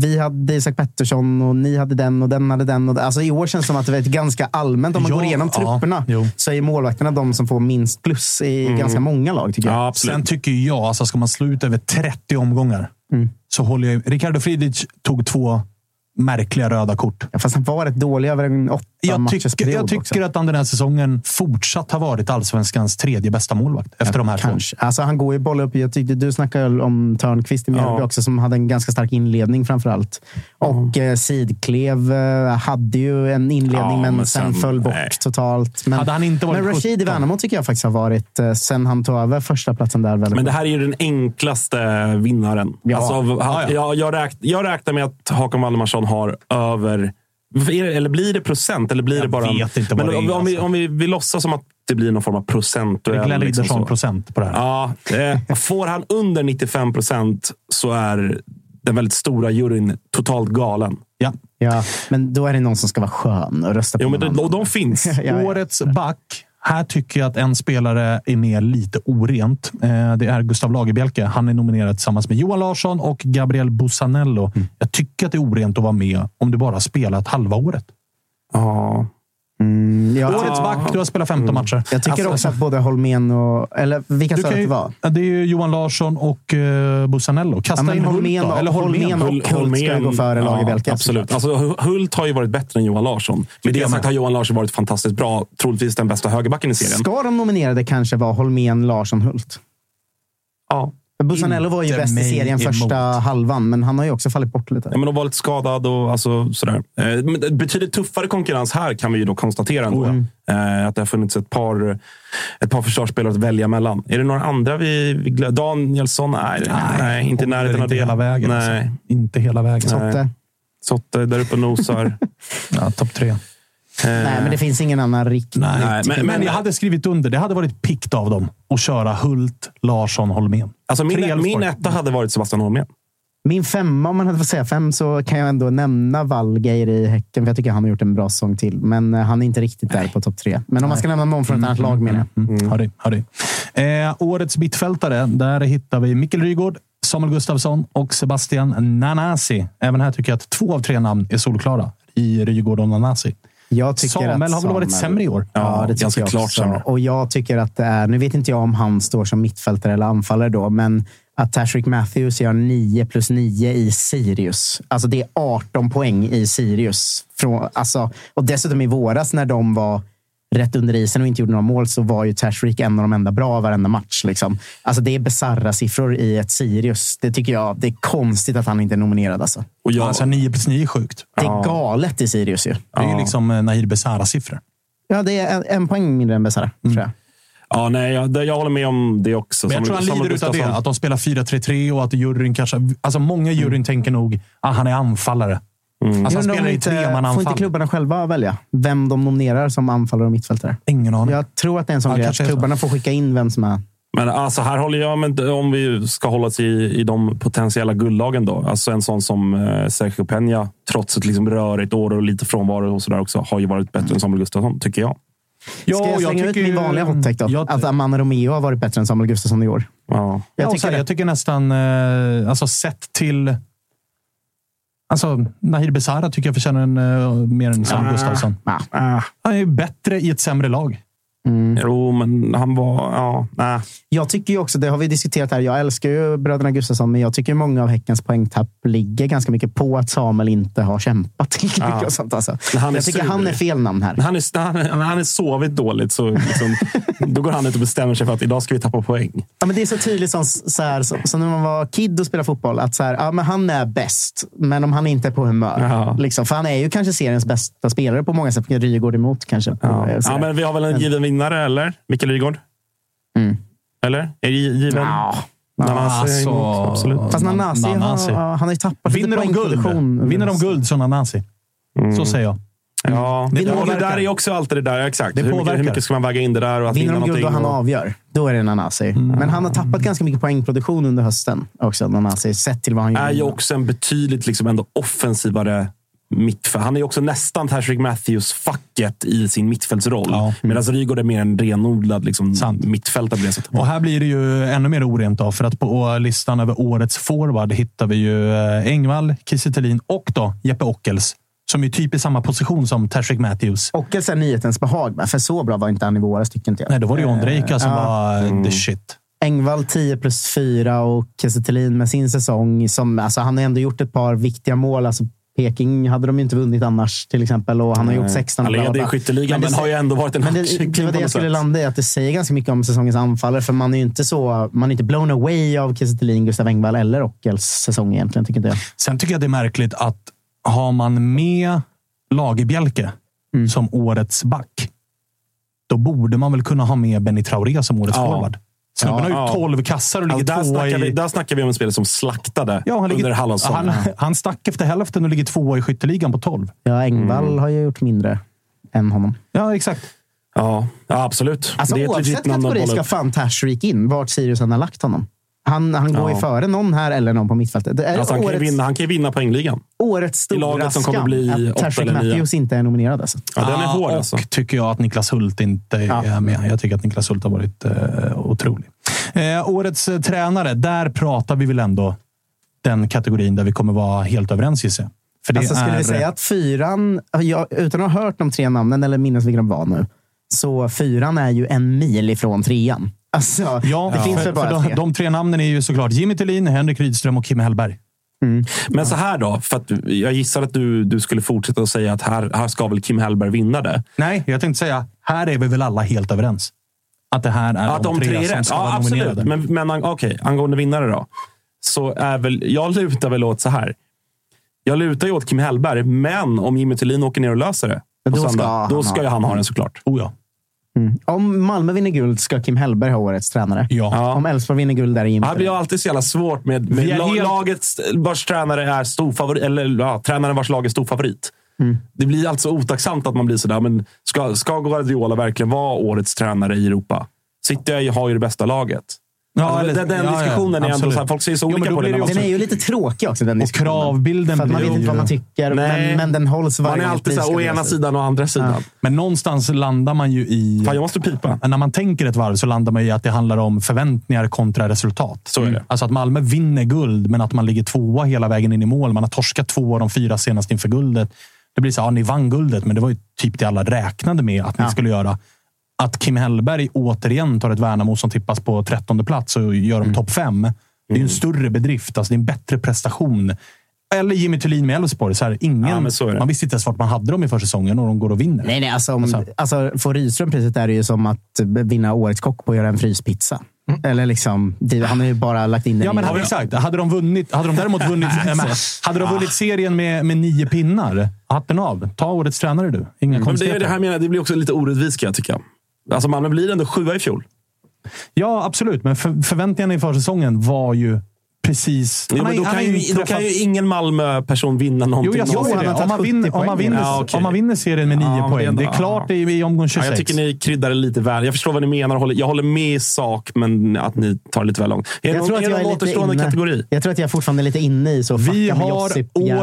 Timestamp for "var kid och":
251.63-252.25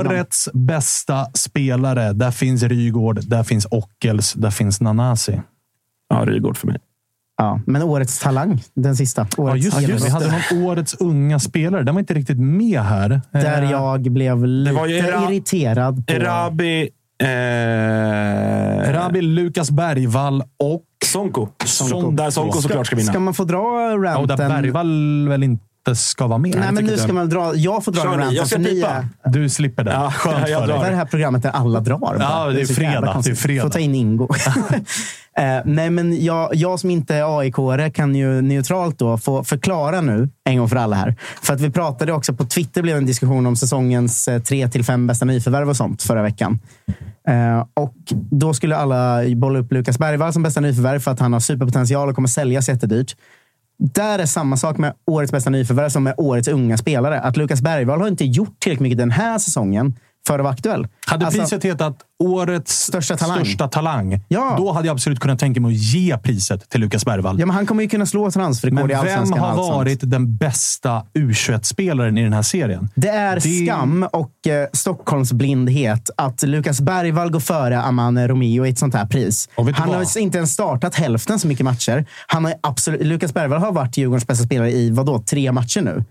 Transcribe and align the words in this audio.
årets 0.06 0.48
bästa 0.52 1.26
spelare. 1.34 2.12
Där 2.12 2.30
finns 2.30 2.62
Rygård, 2.62 3.20
där 3.26 3.42
finns 3.42 3.66
Ockels, 3.70 4.32
där 4.32 4.50
finns 4.50 4.80
Nanasi. 4.80 5.40
Ja, 6.10 6.24
Rygård 6.26 6.56
för 6.56 6.66
mig. 6.66 6.76
Ja, 7.36 7.60
men 7.66 7.82
årets 7.82 8.18
talang, 8.18 8.62
den 8.74 8.96
sista. 8.96 9.26
Ja, 9.36 9.42
Årets 9.42 9.64
just 9.64 9.80
det. 9.86 9.92
Vi 10.04 10.08
hade 10.08 10.26
någon 10.50 10.64
årets 10.66 10.94
unga 10.94 11.38
spelare. 11.38 11.82
Den 11.82 11.94
var 11.94 12.00
inte 12.00 12.14
riktigt 12.14 12.38
med 12.40 12.80
här. 12.80 13.20
Där 13.32 13.62
Eh, 13.62 13.70
jag 13.70 14.00
blev 14.02 14.44
lite 14.46 14.74
Era- 14.74 15.30
irriterad. 15.32 16.06
På... 16.06 16.12
Erabi... 16.12 16.88
Eh, 17.22 18.92
Rabi, 18.92 19.22
Lukas 19.22 19.70
Bergvall 19.70 20.42
och 20.58 20.84
Sonko. 21.04 21.48
Sonko. 21.64 22.10
Där 22.10 22.30
Sonko 22.30 22.58
såklart 22.62 22.86
ska 22.86 22.96
vinna. 22.96 23.12
Ska 23.12 23.18
man 23.20 23.34
få 23.34 23.44
dra 23.44 23.56
Ja, 23.58 23.92
och 23.96 24.02
ranten? 24.02 24.36
där 24.38 24.48
Bergvall 24.62 25.28
väl 25.28 25.42
inte 25.42 25.64
ska 25.94 26.26
vara 26.26 26.38
med. 26.38 26.56
Nej, 26.58 26.72
men 26.72 26.84
nu 26.84 26.96
ska 26.96 27.12
man 27.12 27.28
dra. 27.28 27.54
Jag 27.54 27.84
får 27.84 27.92
dra 27.92 28.02
Kör 28.02 28.18
den. 28.18 28.34
Jag 28.34 28.46
ska 28.46 28.58
ni 28.58 28.80
är- 28.80 29.08
Du 29.24 29.48
slipper 29.48 29.84
det. 29.84 29.92
Ja, 29.92 30.10
Skönt 30.10 30.48
jag 30.48 30.60
för 30.60 30.66
drar. 30.66 30.76
Vad 30.76 30.76
är 30.76 30.82
dig. 30.82 30.90
det 30.90 30.96
här 30.96 31.04
programmet 31.04 31.42
där 31.42 31.50
alla 31.50 31.80
drar? 31.80 32.16
Ja, 32.20 32.46
det 32.46 32.60
är 32.60 32.66
fredag. 32.66 33.20
Det 33.24 33.30
är 33.30 33.34
fredag. 33.34 33.62
Får 33.62 33.70
ta 33.70 33.78
in 33.78 33.94
Ingo. 33.94 34.28
Eh, 35.38 35.60
nej, 35.64 35.90
men 35.90 36.24
jag, 36.24 36.54
jag 36.54 36.80
som 36.80 36.90
inte 36.90 37.14
är 37.14 37.40
aik 37.40 37.54
kan 37.94 38.14
ju 38.14 38.42
neutralt 38.42 38.98
då 38.98 39.18
få 39.18 39.44
förklara 39.44 40.00
nu, 40.00 40.28
en 40.44 40.58
gång 40.58 40.68
för 40.68 40.76
alla 40.76 40.96
här. 40.96 41.14
För 41.42 41.54
att 41.54 41.60
vi 41.60 41.70
pratade 41.70 42.12
också 42.12 42.34
på 42.34 42.44
Twitter, 42.44 42.82
blev 42.82 42.96
en 42.96 43.06
diskussion 43.06 43.46
om 43.46 43.56
säsongens 43.56 44.28
eh, 44.28 44.42
tre 44.42 44.68
till 44.68 44.84
fem 44.84 45.06
bästa 45.06 45.24
nyförvärv 45.24 45.68
och 45.68 45.76
sånt 45.76 46.02
förra 46.02 46.22
veckan. 46.22 46.58
Eh, 47.28 47.66
och 47.84 47.94
då 48.30 48.54
skulle 48.54 48.76
alla 48.76 49.20
bolla 49.36 49.58
upp 49.58 49.72
Lukas 49.72 49.98
Bergvall 49.98 50.32
som 50.32 50.42
bästa 50.42 50.60
nyförvärv 50.60 50.98
för 51.00 51.10
att 51.10 51.20
han 51.20 51.32
har 51.32 51.40
superpotential 51.40 52.08
och 52.08 52.14
kommer 52.14 52.28
säljas 52.28 52.68
jättedyrt. 52.68 53.16
Där 53.82 54.18
är 54.18 54.26
samma 54.26 54.56
sak 54.56 54.78
med 54.78 54.94
årets 55.06 55.32
bästa 55.32 55.50
nyförvärv 55.50 55.88
som 55.88 56.04
med 56.04 56.14
årets 56.16 56.48
unga 56.48 56.76
spelare. 56.76 57.20
Att 57.20 57.36
Lukas 57.36 57.62
Bergvall 57.62 58.00
har 58.00 58.08
inte 58.08 58.24
gjort 58.24 58.60
tillräckligt 58.60 58.82
mycket 58.82 58.98
den 58.98 59.10
här 59.10 59.38
säsongen 59.38 59.94
för 60.26 60.38
att 60.38 60.42
vara 60.42 60.52
aktuell. 60.52 60.86
Hade 61.06 61.26
Alltså- 61.26 61.40
priset 61.40 61.64
hetat 61.64 61.96
Årets 62.22 62.80
Största 62.82 63.16
talang. 63.16 63.36
största 63.44 63.68
talang 63.68 64.20
Ja. 64.28 64.54
då 64.58 64.72
hade 64.72 64.86
jag 64.86 64.94
absolut 64.94 65.20
kunnat 65.20 65.38
tänka 65.38 65.60
mig 65.60 65.70
att 65.72 65.78
ge 65.78 66.18
priset 66.18 66.68
till 66.70 66.80
Lukas 66.80 67.04
Bergvall. 67.04 67.40
Ja, 67.40 67.46
men 67.46 67.56
han 67.56 67.66
kommer 67.66 67.82
ju 67.82 67.88
kunna 67.88 68.06
slå 68.06 68.30
transferrekord 68.30 68.90
i 68.90 68.94
vem 68.94 69.00
Allsvenskan. 69.00 69.40
och 69.40 69.46
har 69.64 69.72
varit 69.74 69.98
den 70.02 70.36
bästa 70.36 71.02
U21-spelaren 71.14 72.18
i 72.18 72.22
den 72.22 72.32
här 72.32 72.42
serien? 72.42 72.88
Det 72.94 73.08
är 73.08 73.34
Det- 73.34 73.66
skam 73.66 74.06
och 74.12 74.46
eh, 74.46 74.68
Stockholmsblindhet 74.72 76.10
att 76.16 76.42
Lukas 76.42 76.80
Bergvall 76.80 77.30
går 77.30 77.40
före 77.40 77.82
Amane 77.82 78.28
Romeo 78.28 78.66
i 78.66 78.70
ett 78.70 78.78
sånt 78.78 78.94
här 78.94 79.06
pris. 79.06 79.48
Han 79.56 79.66
vad? 79.88 79.96
har 79.96 80.18
inte 80.18 80.38
ens 80.38 80.52
startat 80.52 80.94
hälften 80.94 81.38
så 81.38 81.48
mycket 81.48 81.64
matcher. 81.64 82.06
Han 82.26 82.44
har 82.44 82.54
absolut, 82.60 83.06
Lukas 83.06 83.34
Bergvall 83.34 83.60
har 83.60 83.72
varit 83.72 83.96
Djurgårdens 83.96 84.26
bästa 84.26 84.44
spelare 84.44 84.72
i 84.72 84.90
vadå, 84.90 85.18
tre 85.18 85.52
matcher 85.52 85.80
nu. 85.80 86.04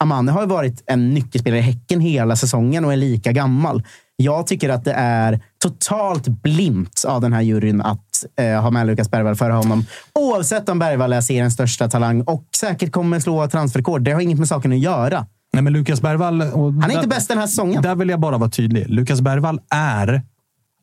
Amane 0.00 0.32
har 0.32 0.40
ju 0.40 0.46
varit 0.46 0.82
en 0.86 1.14
nyckelspelare 1.14 1.58
i 1.58 1.62
Häcken 1.62 2.00
hela 2.00 2.36
säsongen 2.36 2.84
och 2.84 2.92
är 2.92 2.96
lika 2.96 3.32
gammal. 3.32 3.82
Jag 4.16 4.46
tycker 4.46 4.68
att 4.68 4.84
det 4.84 4.92
är 4.92 5.40
totalt 5.62 6.28
blint 6.28 7.04
av 7.08 7.20
den 7.20 7.32
här 7.32 7.40
juryn 7.42 7.80
att 7.80 8.24
eh, 8.40 8.62
ha 8.62 8.70
med 8.70 8.86
Lukas 8.86 9.10
Bergvall 9.10 9.36
före 9.36 9.52
honom. 9.52 9.84
Oavsett 10.14 10.68
om 10.68 10.78
Bergvall 10.78 11.12
är 11.12 11.20
seriens 11.20 11.54
största 11.54 11.88
talang 11.88 12.20
och 12.22 12.44
säkert 12.56 12.92
kommer 12.92 13.20
slå 13.20 13.46
transferrekord. 13.48 14.02
Det 14.02 14.12
har 14.12 14.20
inget 14.20 14.38
med 14.38 14.48
saken 14.48 14.72
att 14.72 14.78
göra. 14.78 15.26
Nej, 15.52 15.62
men 15.62 15.72
Lukas 15.72 16.00
Bergvall... 16.00 16.40
Han 16.42 16.82
är 16.90 16.94
inte 16.96 17.08
bäst 17.08 17.28
den 17.28 17.38
här 17.38 17.46
säsongen. 17.46 17.82
Där 17.82 17.94
vill 17.94 18.08
jag 18.08 18.20
bara 18.20 18.38
vara 18.38 18.50
tydlig. 18.50 18.84
Lukas 18.88 19.20
Bergvall 19.20 19.60
är 19.70 20.22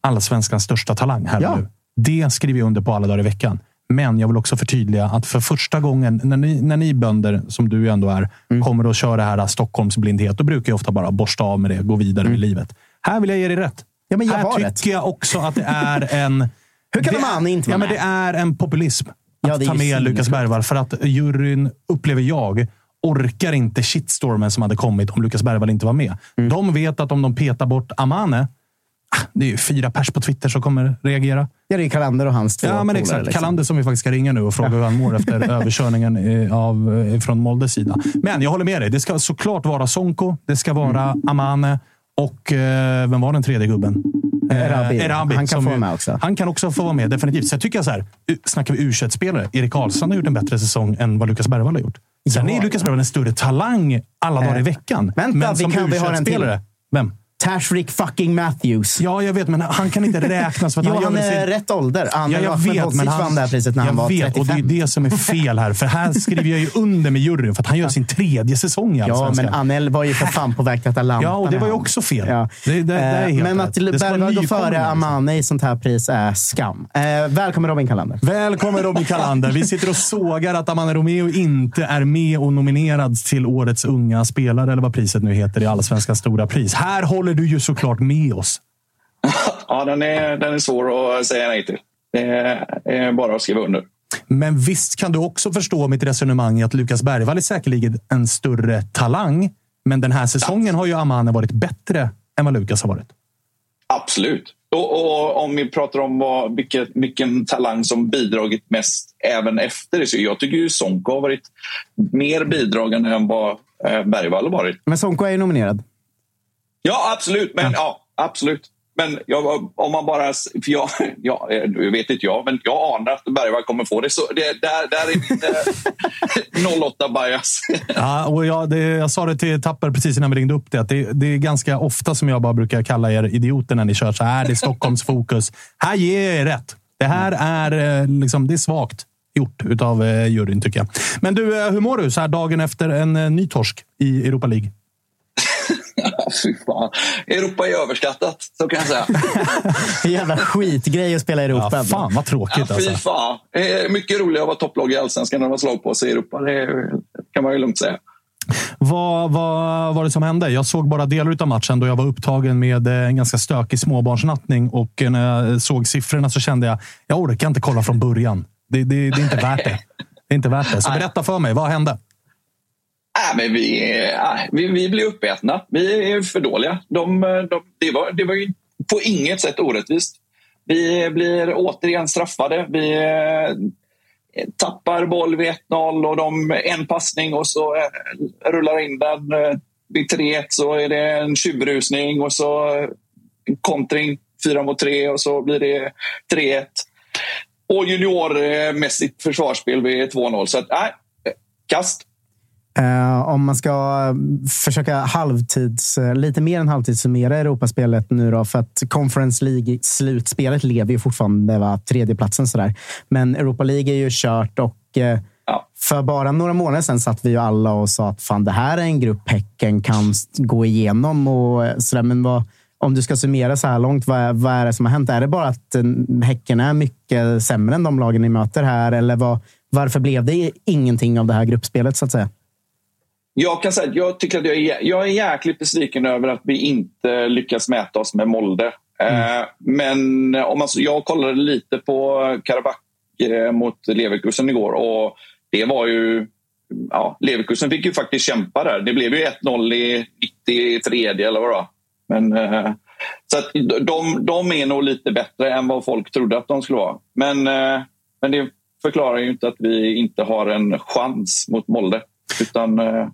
allsvenskans 0.02 0.64
största 0.64 0.96
talang 0.96 1.26
här 1.26 1.42
Ja. 1.42 1.56
nu. 1.56 1.68
Det 1.96 2.30
skriver 2.34 2.60
jag 2.60 2.66
under 2.68 2.82
på 2.82 2.94
alla 2.94 3.08
dagar 3.08 3.20
i 3.20 3.24
veckan. 3.24 3.60
Men 3.90 4.20
jag 4.20 4.28
vill 4.28 4.38
också 4.38 4.57
förtydliga 4.57 5.06
att 5.06 5.26
för 5.26 5.40
första 5.40 5.80
gången, 5.80 6.22
när 6.24 6.38
ni, 6.38 6.62
när 6.62 6.78
ni 6.78 6.94
bönder, 6.94 7.41
som 7.48 7.70
du 7.70 7.90
ändå 7.90 8.10
är, 8.10 8.30
Mm. 8.49 8.64
kommer 8.64 8.90
att 8.90 8.95
köra 8.95 9.16
det 9.16 9.24
här 9.24 9.48
Stockholmsblindhet, 9.48 10.38
då 10.38 10.44
brukar 10.44 10.72
jag 10.72 10.76
ofta 10.76 10.91
bara 10.91 11.12
borsta 11.12 11.44
av 11.44 11.60
med 11.60 11.72
det, 11.72 11.84
gå 11.84 11.95
vidare 11.95 12.30
med 12.30 12.40
livet. 12.40 12.76
Här 13.02 13.20
vill 13.20 13.30
jag 13.30 13.40
ge 13.40 13.48
dig 13.48 13.57
rätt. 13.57 13.74
Mm. 13.82 13.86
Ja, 14.07 14.18
men 14.18 14.28
jag 14.28 14.34
här 14.34 14.44
tycker 14.52 14.66
rätt. 14.66 14.86
jag 14.86 15.07
också 15.07 15.40
att 15.40 15.56
det 15.56 15.64
är 15.64 16.14
en... 16.14 16.41
Hur 16.95 17.03
kan 17.03 17.14
det 17.14 17.20
Amane 17.28 17.49
inte 17.49 17.72
ja, 17.72 17.78
vara 17.78 17.88
men 17.90 17.98
Det 17.98 18.02
är 18.03 18.34
en 18.34 18.57
populism 18.57 19.07
Ja, 19.41 19.53
att 19.53 19.62
är 19.62 19.66
ta 19.66 19.74
med 19.74 20.02
Lukas. 20.03 20.30
Bergvall. 20.30 20.64
För 20.64 20.76
att 20.76 20.94
juryn, 21.03 21.72
upplever 21.94 22.22
jag, 22.22 22.68
orkar 23.03 23.53
inte 23.53 23.84
shitstormen 23.84 24.52
som 24.52 24.62
hade 24.62 24.76
kommit 24.76 25.10
om 25.10 25.22
Lukas 25.24 25.44
Bergvall 25.44 25.70
inte 25.70 25.86
var 25.86 25.94
med. 25.94 26.18
Mm. 26.38 26.49
De 26.49 26.74
vet 26.74 26.99
att 26.99 27.12
om 27.12 27.22
de 27.22 27.36
petar 27.36 27.66
bort 27.66 27.91
Amane, 27.98 28.48
det 29.34 29.46
är 29.46 29.50
ju 29.50 29.58
fyra 29.58 29.92
pers 29.92 30.12
på 30.12 30.22
Twitter 30.22 30.50
som 30.50 30.62
kommer 30.62 30.96
reagera. 31.04 31.48
Ja, 31.68 31.78
det 31.78 31.86
är 31.86 31.90
Kalander 31.90 32.26
och 32.26 32.34
hans 32.34 32.58
två 32.58 32.68
Ja, 32.68 32.84
men 32.84 32.96
exakt. 32.96 33.26
liksom. 33.26 33.34
Kalander 33.42 33.64
som 33.64 33.78
vi 33.78 33.84
faktiskt 33.84 34.00
ska 34.00 34.12
ringa 34.12 34.32
nu 34.34 34.42
och 34.42 34.54
fråga 34.54 34.70
hur 34.70 34.84
han 34.84 34.96
mår 34.96 35.16
efter 35.16 35.34
överkörningen 35.52 36.52
av, 36.52 37.06
eh, 37.14 37.20
från 37.20 37.40
Moldes 37.40 37.74
sida. 37.74 37.96
Men 38.24 38.42
jag 38.42 38.50
håller 38.52 38.66
med 38.66 38.82
dig. 38.82 38.90
Det 38.90 39.00
ska 39.00 39.20
såklart 39.20 39.66
vara 39.66 39.88
Sonko, 39.88 40.38
det 40.48 40.56
ska 40.56 40.74
vara 40.74 41.02
Mm. 41.12 41.22
Amane 41.28 41.80
och 42.22 42.54
eh, 42.54 43.10
vem 43.10 43.22
var 43.22 43.34
den 43.34 43.44
tredje 43.44 43.68
gubben? 43.68 44.04
Eh, 44.52 44.58
Erabi. 44.62 45.36
Han 45.36 45.48
kan 45.48 45.64
få 45.64 45.70
vara 45.70 45.80
med 45.80 45.94
också. 45.94 46.20
Han 46.22 46.36
kan 46.36 46.48
också 46.48 46.72
få 46.72 46.84
vara 46.84 46.94
med, 46.94 47.10
definitivt. 47.10 47.48
Så 47.48 47.54
jag 47.56 47.62
tycker 47.62 47.82
så 47.82 47.92
här, 47.92 48.06
snackar 48.46 48.74
vi 48.74 48.84
u 48.84 48.94
spelare 48.94 49.50
Erik 49.54 49.72
Karlsson 49.74 50.10
har 50.12 50.18
gjort 50.18 50.28
en 50.28 50.34
bättre 50.34 50.60
säsong 50.60 50.96
än 51.00 51.20
vad 51.20 51.30
Lukas 51.30 51.48
Bergvall 51.48 51.76
har 51.76 51.82
gjort. 51.82 51.98
Sen 52.30 52.50
Ja. 52.50 52.58
är 52.58 52.62
Lukas 52.62 52.84
Bergvall 52.84 53.00
en 53.00 53.06
större 53.06 53.32
talang 53.32 54.02
alla 54.20 54.42
dagar 54.42 54.60
i 54.60 54.62
veckan. 54.62 55.14
vänta, 55.16 55.38
men 55.38 55.54
vi 55.56 55.64
som 55.64 55.72
kan- 55.72 55.90
vi 55.92 55.98
har 55.98 56.14
en 56.14 56.26
till. 56.26 56.34
U21-spelare, 56.34 56.62
Vem? 56.92 57.14
Tashrik 57.46 57.92
fucking 57.92 58.36
Matthews. 58.36 59.02
Ja, 59.02 59.22
jag 59.22 59.34
vet, 59.34 59.48
men 59.48 59.62
han 59.62 59.90
kan 59.90 60.06
inte 60.06 60.20
räknas. 60.30 60.74
För 60.74 60.82
att 60.82 60.88
Jo, 60.88 60.94
han, 60.94 61.04
han 61.04 61.18
är 61.18 61.32
sin- 61.32 61.48
rätt 61.50 61.72
ålder. 61.72 62.10
Han 62.12 62.32
Ja, 62.32 62.38
ja, 62.40 62.44
jag 62.44 62.74
vet, 62.74 62.94
men 62.94 63.08
han, 63.08 63.20
vann 63.20 63.36
det 63.36 63.42
här 63.42 63.48
priset 63.48 63.76
när 63.76 63.84
han 63.84 63.96
jag 63.96 64.02
var 64.04 64.10
vet, 64.10 64.20
35. 64.36 64.42
och 64.42 64.48
det 64.68 64.76
är 64.76 64.82
det 64.82 64.88
som 64.88 65.06
är 65.06 65.10
fel 65.10 65.60
här. 65.60 65.74
För 65.74 65.86
här 65.86 66.14
skriver 66.14 66.44
jag 66.50 66.60
ju 66.60 66.70
under 66.76 67.12
med 67.12 67.22
juryn, 67.22 67.56
för 67.56 67.64
att 67.64 67.68
han 67.68 67.78
gör 67.78 67.90
sin 67.90 68.08
tredje 68.08 68.58
säsong 68.58 68.96
i 68.96 69.00
Ja, 69.00 69.06
Allsvenskan. 69.06 69.46
men 69.46 69.54
Anel 69.54 69.90
var 69.90 70.04
ju 70.04 70.14
för 70.14 70.26
fan 70.26 70.56
på 70.56 70.64
väg 70.64 70.82
till 70.82 70.92
Atalanta. 70.92 71.28
Ja, 71.28 71.36
och 71.36 71.52
det 71.52 71.58
var 71.58 71.68
ju 71.68 71.74
han. 71.74 71.82
också 71.82 72.02
fel. 72.02 72.28
Ja. 72.30 72.50
Det, 72.66 72.72
det, 72.72 72.84
det 72.84 73.00
är 73.00 73.28
Eh, 73.28 73.30
helt 73.34 73.44
men 73.44 73.60
att 73.62 73.74
Bergvall 73.76 74.36
går 74.36 74.44
före 74.44 74.70
liksom. 74.70 74.86
Amane 75.04 75.38
i 75.38 75.44
sånt 75.44 75.62
här 75.62 75.76
pris 75.76 76.10
är 76.10 76.34
skam. 76.34 76.88
Eh, 76.94 77.02
välkommen 77.30 77.70
Robin 77.70 77.88
Kalander. 77.88 78.20
Välkommen 78.22 78.84
Robin 78.84 79.06
Kalander. 79.06 79.52
Vi 79.52 79.64
sitter 79.64 79.90
och 79.90 79.96
sågar 79.96 80.54
att 80.54 80.70
Amanda 80.70 80.94
Romeo 80.94 81.30
inte 81.30 81.84
är 81.84 82.04
med 82.06 82.40
och 82.40 82.54
nominerad 82.54 83.16
till 83.16 83.46
Årets 83.46 83.86
unga 83.86 84.26
spelare, 84.26 84.72
eller 84.72 84.82
vad 84.82 84.94
priset 84.94 85.24
nu 85.24 85.34
heter, 85.34 85.62
i 85.64 85.66
Allsvenskans 85.66 86.20
stora 86.20 86.48
pris. 86.48 86.74
Här 86.74 87.04
håller 87.04 87.35
du 87.36 87.48
ju 87.48 87.60
såklart 87.60 87.99
med 87.99 88.34
oss. 88.34 88.62
Ja, 89.68 89.86
den 89.86 90.02
är, 90.02 90.38
den 90.38 90.53
är 90.53 90.60
svår 90.60 91.20
att 91.20 91.26
säga 91.26 91.48
nej 91.48 91.66
till. 91.66 91.78
Det 92.14 92.20
är 92.86 93.12
bara 93.12 93.36
att 93.36 93.41
skriva 93.41 93.62
under. 93.62 93.84
Men 94.28 94.57
visst 94.57 94.95
kan 94.95 95.12
du 95.12 95.20
också 95.20 95.53
förstå 95.53 95.88
mitt 95.88 96.03
resonemang 96.03 96.60
i 96.60 96.64
att 96.64 96.74
Lukas 96.74 97.03
Bergvall 97.03 97.38
är 97.38 97.41
säkerligen 97.41 97.99
en 98.12 98.28
större 98.28 98.82
talang. 98.82 99.53
Men 99.86 100.02
den 100.02 100.12
här 100.12 100.26
säsongen 100.26 100.76
har 100.76 100.86
ju 100.86 100.94
Amane 100.94 101.32
varit 101.32 101.52
bättre 101.52 102.10
än 102.40 102.45
vad 102.45 102.53
Lukas 102.53 102.82
har 102.82 102.90
varit. 102.90 103.07
Absolut. 103.88 104.53
Och, 104.72 105.06
och 105.06 105.44
om 105.44 105.56
vi 105.56 105.70
pratar 105.70 105.99
om 105.99 106.20
vad, 106.20 106.56
vilket, 106.56 106.90
vilken 106.94 107.45
talang 107.45 107.84
som 107.84 108.10
bidragit 108.10 108.64
mest 108.68 109.10
även 109.20 109.60
efter 109.60 109.99
det. 109.99 110.07
Så 110.07 110.18
jag 110.18 110.40
tycker 110.40 110.57
ju 110.57 110.70
Sonko 110.70 111.12
har 111.12 111.22
varit 111.22 111.48
mer 112.12 112.45
bidragande 112.45 113.16
än 113.16 113.28
vad 113.28 113.52
eh, 113.86 114.03
Bergvall 114.03 114.44
har 114.44 114.52
varit. 114.52 114.82
Men 114.86 114.98
Sonko 114.98 115.26
är 115.26 115.30
ju 115.30 115.38
nominerad. 115.38 115.84
Ja, 116.88 117.14
absolut. 117.14 117.52
Men, 117.56 117.72
ja. 117.72 118.02
absolut. 118.16 118.62
Men 118.98 119.20
jag, 119.28 119.72
om 119.76 119.91
man 119.91 120.06
bara... 120.06 120.34
För 120.34 120.72
jag, 120.72 120.90
ja, 121.22 121.48
nu 121.68 121.91
vet 121.91 122.10
inte 122.10 122.26
jag, 122.26 122.45
men 122.45 122.60
jag 122.64 122.99
anar 122.99 123.12
att 123.12 123.24
Bergvall 123.24 123.64
kommer 123.64 123.86
få 123.86 124.02
det. 124.02 124.10
Så 124.10 124.22
det, 124.36 124.62
där, 124.62 124.90
där 124.90 125.12
är 125.12 125.16
min 126.60 126.74
eh, 126.78 126.84
08 126.84 127.10
bias. 127.10 127.60
Ja, 127.95 128.28
och 128.28 128.45
jag, 128.45 128.70
det, 128.70 128.78
jag 128.78 129.12
sa 129.12 129.26
det 129.26 129.38
till 129.38 129.62
Tapper 129.62 129.91
precis 129.91 130.18
innan 130.18 130.32
vi 130.32 130.38
ringde 130.38 130.53
upp 130.53 130.72
det, 130.72 130.78
att 130.78 130.90
det, 130.90 131.14
det 131.14 131.28
är 131.28 131.38
ganska 131.38 131.80
ofta 131.80 132.16
som 132.16 132.30
jag 132.30 132.41
bara 132.41 132.53
brukar 132.53 132.84
kalla 132.84 133.12
er 133.12 133.24
idioter 133.24 133.76
när 133.76 133.86
ni 133.86 133.95
kör 133.95 134.12
så 134.12 134.24
här. 134.24 134.45
Det 134.45 134.52
är 134.52 134.56
Stockholms 134.56 135.03
fokus. 135.06 135.52
Här 135.78 135.95
ger 135.95 136.30
jag 136.30 136.36
er 136.36 136.45
rätt. 136.45 136.76
Det 136.99 137.06
här 137.06 137.32
är, 137.40 138.02
eh, 138.02 138.07
liksom, 138.07 138.48
det 138.48 138.53
är 138.53 138.57
svagt 138.57 139.06
gjort 139.36 139.66
utav 139.66 140.03
eh, 140.03 140.28
juryn, 140.28 140.62
tycker 140.62 140.80
jag. 140.80 140.88
Men 141.22 141.36
du, 141.36 141.62
eh, 141.62 141.72
hur 141.72 141.80
mår 141.80 141.98
du 141.98 142.12
så 142.12 142.22
här 142.22 142.28
dagen 142.28 142.60
efter 142.60 142.90
en 142.90 143.16
eh, 143.16 143.30
ny 143.30 143.48
torsk 143.48 143.84
i 143.99 144.28
Europa 144.28 144.48
League? 144.48 144.72
Fy 146.43 146.56
fan. 146.65 146.89
Europa 147.27 147.68
är 147.68 147.84
överskattat, 147.84 148.38
så 148.57 148.68
kan 148.68 148.80
jag 148.80 148.88
säga. 148.88 149.06
Jävla 150.18 150.38
skitgrej 150.38 151.15
att 151.15 151.22
spela 151.22 151.41
i 151.41 151.45
Europa. 151.45 151.69
Ja, 151.72 151.84
fan 151.84 152.14
vad 152.15 152.26
tråkigt 152.26 152.65
Ja, 152.69 152.76
fy 152.80 152.88
alltså. 152.88 153.10
fan. 153.10 153.38
Mycket 153.89 154.19
roligare 154.19 154.43
att 154.43 154.47
vara 154.47 154.57
topplag 154.57 154.91
i 154.91 154.97
Allsvenskan 154.97 155.43
än 155.43 155.53
att 155.53 155.60
slag 155.60 155.84
på 155.84 155.93
sig 155.95 156.10
i 156.10 156.11
Europa. 156.11 156.39
Det 156.39 156.89
kan 157.34 157.43
man 157.43 157.53
ju 157.53 157.60
lugnt 157.60 157.77
säga. 157.77 157.97
Vad, 158.77 159.31
vad 159.31 159.95
var 159.95 160.03
det 160.03 160.11
som 160.11 160.23
hände? 160.23 160.49
Jag 160.49 160.65
såg 160.65 160.88
bara 160.88 161.06
delar 161.06 161.38
av 161.39 161.47
matchen 161.47 161.80
då 161.80 161.88
jag 161.88 161.95
var 161.95 162.06
upptagen 162.06 162.60
med 162.60 162.88
eh, 162.88 162.93
en 162.93 163.15
ganska 163.15 163.38
stökig 163.38 163.80
småbarnsnattning 163.80 164.69
och 164.69 165.02
eh, 165.02 165.10
när 165.10 165.49
jag 165.52 165.61
såg 165.61 165.88
siffrorna 165.88 166.30
så 166.30 166.39
kände 166.39 166.68
jag 166.68 166.80
jag 167.07 167.19
orkar 167.19 167.47
inte 167.47 167.61
kolla 167.61 167.84
från 167.84 167.99
början. 167.99 168.45
Det, 168.69 168.84
det, 168.84 169.10
det 169.10 169.22
är 169.22 169.23
inte 169.23 169.35
värt 169.35 169.64
det. 169.64 169.80
Det 170.27 170.34
är 170.34 170.35
inte 170.35 170.49
värt 170.49 170.72
det. 170.76 170.81
Så 170.81 170.91
berätta 170.91 171.23
för 171.23 171.39
mig, 171.39 171.53
vad 171.53 171.69
hände? 171.69 171.97
Äh, 173.16 173.38
men 173.38 173.54
vi, 173.54 173.94
äh, 174.12 174.50
vi, 174.52 174.68
vi 174.68 174.90
blir 174.90 175.06
uppätna. 175.06 175.66
Vi 175.70 176.12
är 176.12 176.22
för 176.22 176.40
dåliga. 176.40 176.80
De, 176.88 177.24
eh, 177.24 177.44
de, 177.44 177.64
det, 177.80 177.92
var, 177.92 178.12
det 178.12 178.24
var 178.24 178.36
ju 178.36 178.48
på 178.92 179.02
inget 179.02 179.42
sätt 179.42 179.60
orättvist. 179.60 180.16
Vi 180.66 181.10
blir 181.10 181.54
återigen 181.56 182.08
straffade. 182.08 182.66
Vi 182.70 182.94
eh, 182.94 184.48
tappar 184.58 185.06
boll 185.06 185.36
vid 185.36 185.54
1-0 185.70 186.06
och 186.06 186.18
de 186.18 186.52
en 186.52 186.88
passning 186.88 187.34
och 187.34 187.48
så 187.48 187.76
eh, 187.76 188.52
rullar 188.52 188.80
in 188.80 189.00
den. 189.00 189.34
Eh, 189.34 189.58
vid 189.88 190.12
3-1 190.12 190.46
så 190.50 190.74
är 190.74 190.90
det 190.90 191.12
en 191.12 191.36
tjuvrusning 191.36 192.22
och 192.22 192.34
så 192.34 192.70
en 193.46 193.58
kontring 193.62 194.20
4 194.48 194.64
mot 194.64 194.80
3 194.80 195.10
och 195.10 195.22
så 195.22 195.42
blir 195.42 195.60
det 195.60 195.92
3-1. 196.34 196.66
Och 197.68 197.86
juniormässigt 197.86 199.24
försvarsspel 199.24 199.82
vid 199.82 200.14
2-0. 200.14 200.46
Så 200.46 200.58
att, 200.58 200.70
nej, 200.70 200.94
kast. 201.68 202.08
Eh, 202.77 203.27
om 203.27 203.45
man 203.45 203.56
ska 203.56 204.15
försöka 204.49 204.97
halvtids, 204.99 205.97
eh, 205.97 206.15
lite 206.15 206.41
mer 206.41 206.60
än 206.60 206.68
halvtidssummera 206.68 207.38
Europaspelet 207.38 208.11
nu 208.11 208.31
då, 208.31 208.45
för 208.45 208.60
att 208.60 208.84
Conference 208.89 209.45
League-slutspelet 209.45 210.64
lever 210.64 210.91
ju 210.93 210.99
fortfarande, 210.99 211.57
va? 211.60 211.80
tredjeplatsen 211.89 212.47
sådär. 212.47 212.76
Men 213.10 213.35
Europa 213.35 213.64
League 213.64 213.93
är 213.93 213.97
ju 213.97 214.07
kört 214.11 214.60
och 214.60 214.97
eh, 214.97 215.19
för 215.80 216.02
bara 216.03 216.31
några 216.31 216.53
månader 216.53 216.81
sedan 216.81 216.99
satt 216.99 217.26
vi 217.26 217.30
ju 217.30 217.38
alla 217.38 217.72
och 217.73 217.89
sa 217.89 218.10
att 218.10 218.22
fan, 218.22 218.43
det 218.43 218.52
här 218.52 218.77
är 218.77 218.81
en 218.81 218.99
grupp 218.99 219.30
Häcken 219.30 219.81
kan 219.81 220.14
gå 220.38 220.65
igenom. 220.65 221.27
och 221.27 221.65
eh, 221.65 221.77
sådär. 221.77 222.03
Men 222.03 222.23
vad, 222.23 222.43
om 222.77 222.93
du 222.93 223.02
ska 223.02 223.15
summera 223.15 223.57
så 223.57 223.68
här 223.68 223.80
långt, 223.80 224.07
vad, 224.07 224.18
är- 224.19 224.34
vad 224.34 224.53
är 224.53 224.65
det 224.65 224.73
som 224.73 224.85
har 224.85 224.93
hänt? 224.93 225.10
Är 225.10 225.22
det 225.22 225.27
bara 225.27 225.47
att 225.47 225.76
eh, 225.76 225.84
Häcken 226.23 226.60
är 226.60 226.73
mycket 226.73 227.43
sämre 227.43 227.76
än 227.76 227.84
de 227.84 227.99
lagen 227.99 228.22
ni 228.22 228.30
möter 228.30 228.64
här? 228.64 228.91
Eller 228.91 229.15
vad, 229.15 229.39
varför 229.69 229.99
blev 229.99 230.26
det 230.26 230.52
ingenting 230.65 231.19
av 231.19 231.26
det 231.26 231.34
här 231.34 231.45
gruppspelet 231.45 231.97
så 231.97 232.06
att 232.06 232.11
säga? 232.11 232.30
Jag 233.38 233.64
kan 233.64 233.72
säga 233.72 233.90
att 233.90 233.95
jag 233.95 234.20
tycker 234.20 234.40
att 234.40 234.45
jag 234.45 234.57
är, 234.57 234.78
jag 234.82 235.03
är 235.03 235.12
jäkligt 235.12 235.60
besviken 235.60 236.06
över 236.06 236.28
att 236.28 236.41
vi 236.44 236.57
inte 236.57 237.28
lyckas 237.28 237.70
mäta 237.70 237.99
oss 237.99 238.14
med 238.14 238.28
Molde. 238.28 238.66
Eh, 238.99 239.45
men 239.60 240.36
om 240.36 240.60
man, 240.60 240.68
jag 240.76 241.06
kollade 241.06 241.34
lite 241.34 241.78
på 241.78 242.20
Karabach 242.44 242.76
eh, 243.20 243.52
mot 243.52 243.88
Leverkusen 243.88 244.49
igår 244.49 244.72
och 244.72 245.16
det 245.49 245.66
var 245.66 245.88
ju... 245.88 246.28
Ja, 246.90 247.18
Leverkusen 247.20 247.70
fick 247.70 247.86
ju 247.86 247.94
faktiskt 247.94 248.26
kämpa 248.26 248.64
där. 248.64 248.82
Det 248.82 248.94
blev 248.94 249.14
ju 249.14 249.26
1-0 249.44 249.74
i 249.74 250.07
93 250.48 251.06
eller 251.06 251.40
vad 251.40 251.49
det 251.49 251.56
var. 251.56 251.68
Men, 252.07 252.38
eh, 252.38 252.72
så 253.28 253.38
att 253.38 253.52
de, 253.82 254.26
de 254.26 254.52
är 254.52 254.66
nog 254.66 254.84
lite 254.84 255.12
bättre 255.12 255.53
än 255.53 255.68
vad 255.68 255.86
folk 255.86 256.12
trodde 256.12 256.38
att 256.38 256.48
de 256.48 256.62
skulle 256.62 256.78
vara. 256.78 256.98
Men, 257.14 257.48
eh, 257.48 257.82
men 258.22 258.32
det 258.32 258.49
förklarar 258.82 259.18
ju 259.18 259.30
inte 259.30 259.48
att 259.48 259.56
vi 259.60 259.95
inte 259.95 260.24
har 260.24 260.48
en 260.48 260.80
chans 260.80 261.45
mot 261.49 261.68
Molde. 261.68 262.02
Utan, 262.41 262.80
eh. 262.80 263.07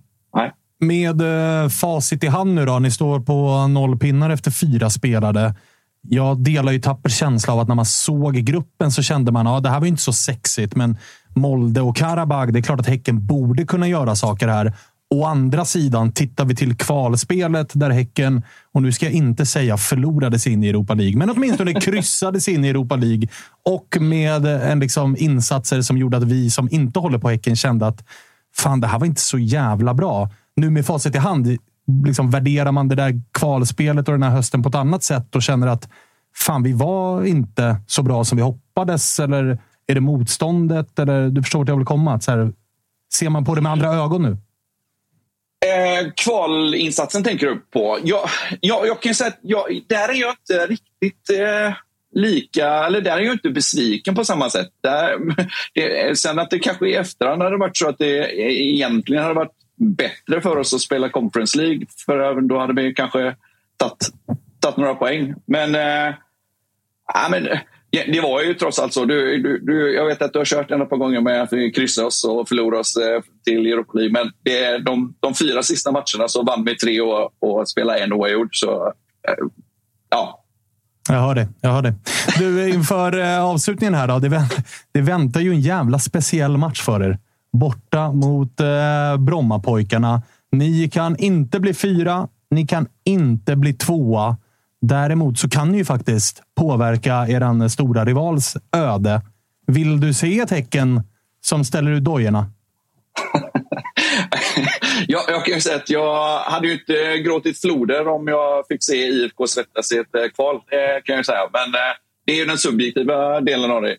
Med 0.81 1.21
eh, 1.21 1.69
facit 1.69 2.23
i 2.23 2.27
hand 2.27 2.55
nu 2.55 2.65
då. 2.65 2.79
Ni 2.79 2.91
står 2.91 3.19
på 3.19 3.67
noll 3.67 3.99
pinnar 3.99 4.29
efter 4.29 4.51
fyra 4.51 4.89
spelade. 4.89 5.55
Jag 6.01 6.43
delar 6.43 6.71
ju 6.71 6.79
Tappers 6.79 7.17
känsla 7.17 7.53
av 7.53 7.59
att 7.59 7.67
när 7.67 7.75
man 7.75 7.85
såg 7.85 8.35
gruppen 8.35 8.91
så 8.91 9.01
kände 9.01 9.31
man 9.31 9.47
att 9.47 9.53
ja, 9.53 9.59
det 9.59 9.69
här 9.69 9.79
var 9.79 9.87
inte 9.87 10.01
så 10.01 10.13
sexigt, 10.13 10.75
men 10.75 10.97
Molde 11.35 11.81
och 11.81 11.95
Karabag, 11.95 12.53
det 12.53 12.59
är 12.59 12.63
klart 12.63 12.79
att 12.79 12.87
Häcken 12.87 13.25
borde 13.25 13.65
kunna 13.65 13.87
göra 13.87 14.15
saker 14.15 14.47
här. 14.47 14.73
Å 15.15 15.25
andra 15.25 15.65
sidan, 15.65 16.11
tittar 16.11 16.45
vi 16.45 16.55
till 16.55 16.75
kvalspelet 16.77 17.71
där 17.73 17.89
Häcken, 17.89 18.43
och 18.73 18.81
nu 18.81 18.91
ska 18.91 19.05
jag 19.05 19.13
inte 19.13 19.45
säga 19.45 19.77
förlorade 19.77 20.39
sig 20.39 20.53
in 20.53 20.63
i 20.63 20.69
Europa 20.69 20.93
League, 20.93 21.17
men 21.17 21.29
åtminstone 21.29 21.73
kryssade 21.81 22.41
sig 22.41 22.53
in 22.53 22.65
i 22.65 22.69
Europa 22.69 22.95
League 22.95 23.27
och 23.65 23.97
med 24.01 24.45
en 24.45 24.79
liksom 24.79 25.17
insatser 25.19 25.81
som 25.81 25.97
gjorde 25.97 26.17
att 26.17 26.23
vi 26.23 26.49
som 26.49 26.69
inte 26.71 26.99
håller 26.99 27.17
på 27.17 27.29
Häcken 27.29 27.55
kände 27.55 27.87
att 27.87 28.03
fan, 28.55 28.81
det 28.81 28.87
här 28.87 28.99
var 28.99 29.05
inte 29.07 29.21
så 29.21 29.39
jävla 29.39 29.93
bra. 29.93 30.29
Nu 30.55 30.69
med 30.69 30.85
facit 30.85 31.15
i 31.15 31.17
hand, 31.17 31.57
liksom 32.05 32.31
värderar 32.31 32.71
man 32.71 32.87
det 32.87 32.95
där 32.95 33.21
kvalspelet 33.31 34.07
och 34.07 34.13
den 34.13 34.23
här 34.23 34.29
hösten 34.29 34.63
på 34.63 34.69
ett 34.69 34.75
annat 34.75 35.03
sätt 35.03 35.35
och 35.35 35.41
känner 35.41 35.67
att 35.67 35.89
fan, 36.35 36.63
vi 36.63 36.73
var 36.73 37.25
inte 37.25 37.75
så 37.87 38.03
bra 38.03 38.23
som 38.23 38.35
vi 38.35 38.41
hoppades? 38.41 39.19
Eller 39.19 39.59
är 39.87 39.95
det 39.95 40.01
motståndet? 40.01 40.99
Eller 40.99 41.29
du 41.29 41.43
förstår 41.43 41.59
vart 41.59 41.67
jag 41.67 41.77
vill 41.77 41.85
komma? 41.85 42.13
Att 42.13 42.23
så 42.23 42.31
här, 42.31 42.51
ser 43.13 43.29
man 43.29 43.45
på 43.45 43.55
det 43.55 43.61
med 43.61 43.71
andra 43.71 43.93
ögon 43.93 44.23
nu? 44.23 44.37
Eh, 45.65 46.11
kvalinsatsen 46.15 47.23
tänker 47.23 47.47
du 47.47 47.55
på. 47.73 47.99
Jag, 48.03 48.29
jag, 48.61 48.87
jag 48.87 49.01
kan 49.01 49.09
ju 49.09 49.13
säga 49.13 49.27
att 49.27 49.39
jag, 49.41 49.81
där 49.87 50.09
är 50.09 50.13
jag 50.13 50.31
inte 50.31 50.65
riktigt 50.67 51.29
eh, 51.29 51.73
lika... 52.13 52.67
Eller 52.67 53.01
där 53.01 53.17
är 53.17 53.21
jag 53.21 53.33
inte 53.33 53.49
besviken 53.49 54.15
på 54.15 54.25
samma 54.25 54.49
sätt. 54.49 54.69
Där, 54.83 55.17
det, 55.73 56.19
sen 56.19 56.39
att 56.39 56.49
det 56.49 56.59
kanske 56.59 56.87
i 56.89 56.95
efterhand 56.95 57.41
hade 57.41 57.57
varit 57.57 57.77
så 57.77 57.89
att 57.89 57.97
det 57.97 58.19
eh, 58.19 58.51
egentligen 58.51 59.23
hade 59.23 59.35
varit 59.35 59.60
bättre 59.81 60.41
för 60.41 60.57
oss 60.57 60.73
att 60.73 60.81
spela 60.81 61.09
Conference 61.09 61.57
League. 61.57 61.85
För 62.05 62.41
då 62.41 62.59
hade 62.59 62.81
vi 62.81 62.93
kanske 62.93 63.35
tagit, 63.77 64.13
tagit 64.59 64.77
några 64.77 64.95
poäng. 64.95 65.33
Men, 65.45 65.75
äh, 65.75 66.13
ja, 67.13 67.27
men 67.29 67.47
det 67.91 68.21
var 68.21 68.41
ju 68.41 68.53
trots 68.53 68.79
allt 68.79 68.93
så. 68.93 69.05
Du, 69.05 69.37
du, 69.37 69.59
du, 69.59 69.93
jag 69.93 70.05
vet 70.05 70.21
att 70.21 70.33
du 70.33 70.39
har 70.39 70.45
kört 70.45 70.71
en 70.71 70.81
ett 70.81 70.89
par 70.89 70.97
gånger 70.97 71.21
med 71.21 71.41
att 71.41 71.53
vi 71.53 71.71
kryssade 71.71 72.07
oss 72.07 72.25
och 72.25 72.47
förlorade 72.47 72.79
oss 72.79 72.97
eh, 72.97 73.21
till 73.45 73.67
Europa 73.67 73.91
League. 73.93 74.11
Men 74.11 74.31
det, 74.43 74.77
de, 74.77 75.15
de 75.19 75.35
fyra 75.35 75.63
sista 75.63 75.91
matcherna 75.91 76.27
så 76.27 76.43
vann 76.43 76.63
vi 76.65 76.75
tre 76.75 77.01
och, 77.01 77.33
och 77.39 77.69
spelade 77.69 77.99
en 77.99 78.13
oavgjord. 78.13 78.49
Så 78.51 78.93
eh, 79.27 79.45
ja, 80.09 80.43
Jag 81.09 81.21
hör 81.21 81.35
det. 81.35 81.47
Jag 81.61 81.69
har 81.69 81.81
det. 81.81 81.93
Du, 82.39 82.69
inför 82.69 83.39
avslutningen 83.39 83.93
här 83.93 84.07
då. 84.07 84.19
Det, 84.19 84.41
det 84.91 85.01
väntar 85.01 85.39
ju 85.39 85.51
en 85.51 85.61
jävla 85.61 85.99
speciell 85.99 86.57
match 86.57 86.81
för 86.81 87.03
er. 87.03 87.17
Borta 87.53 88.11
mot 88.11 88.59
eh, 88.59 89.17
Brommapojkarna. 89.17 90.21
Ni 90.51 90.89
kan 90.89 91.17
inte 91.17 91.59
bli 91.59 91.73
fyra. 91.73 92.27
Ni 92.49 92.67
kan 92.67 92.87
inte 93.03 93.55
bli 93.55 93.73
tvåa. 93.73 94.37
Däremot 94.81 95.39
så 95.39 95.49
kan 95.49 95.71
ni 95.71 95.77
ju 95.77 95.85
faktiskt 95.85 96.41
påverka 96.55 97.27
er 97.27 97.41
eh, 97.41 97.67
stora 97.67 98.05
rivals 98.05 98.57
öde. 98.75 99.21
Vill 99.67 99.99
du 99.99 100.13
se 100.13 100.39
ett 100.39 100.51
Häcken 100.51 101.01
som 101.41 101.63
ställer 101.63 101.91
ut 101.91 102.03
dojorna? 102.03 102.51
jag, 105.07 105.23
jag 105.27 105.45
kan 105.45 105.55
ju 105.55 105.61
säga 105.61 105.75
att 105.75 105.89
jag 105.89 106.39
hade 106.39 106.67
ju 106.67 106.73
inte 106.73 107.17
gråtit 107.17 107.61
floder 107.61 108.07
om 108.07 108.27
jag 108.27 108.67
fick 108.67 108.83
se 108.83 109.07
IFK 109.07 109.47
svettas 109.47 109.91
i 109.91 109.97
ett 109.97 110.15
eh, 110.15 110.29
kval. 110.35 110.61
Det 110.69 111.01
kan 111.05 111.15
jag 111.15 111.25
säga. 111.25 111.49
Men 111.53 111.71
det 112.25 112.31
är 112.31 112.35
ju 112.35 112.45
den 112.45 112.57
subjektiva 112.57 113.41
delen 113.41 113.71
av 113.71 113.81
det. 113.81 113.97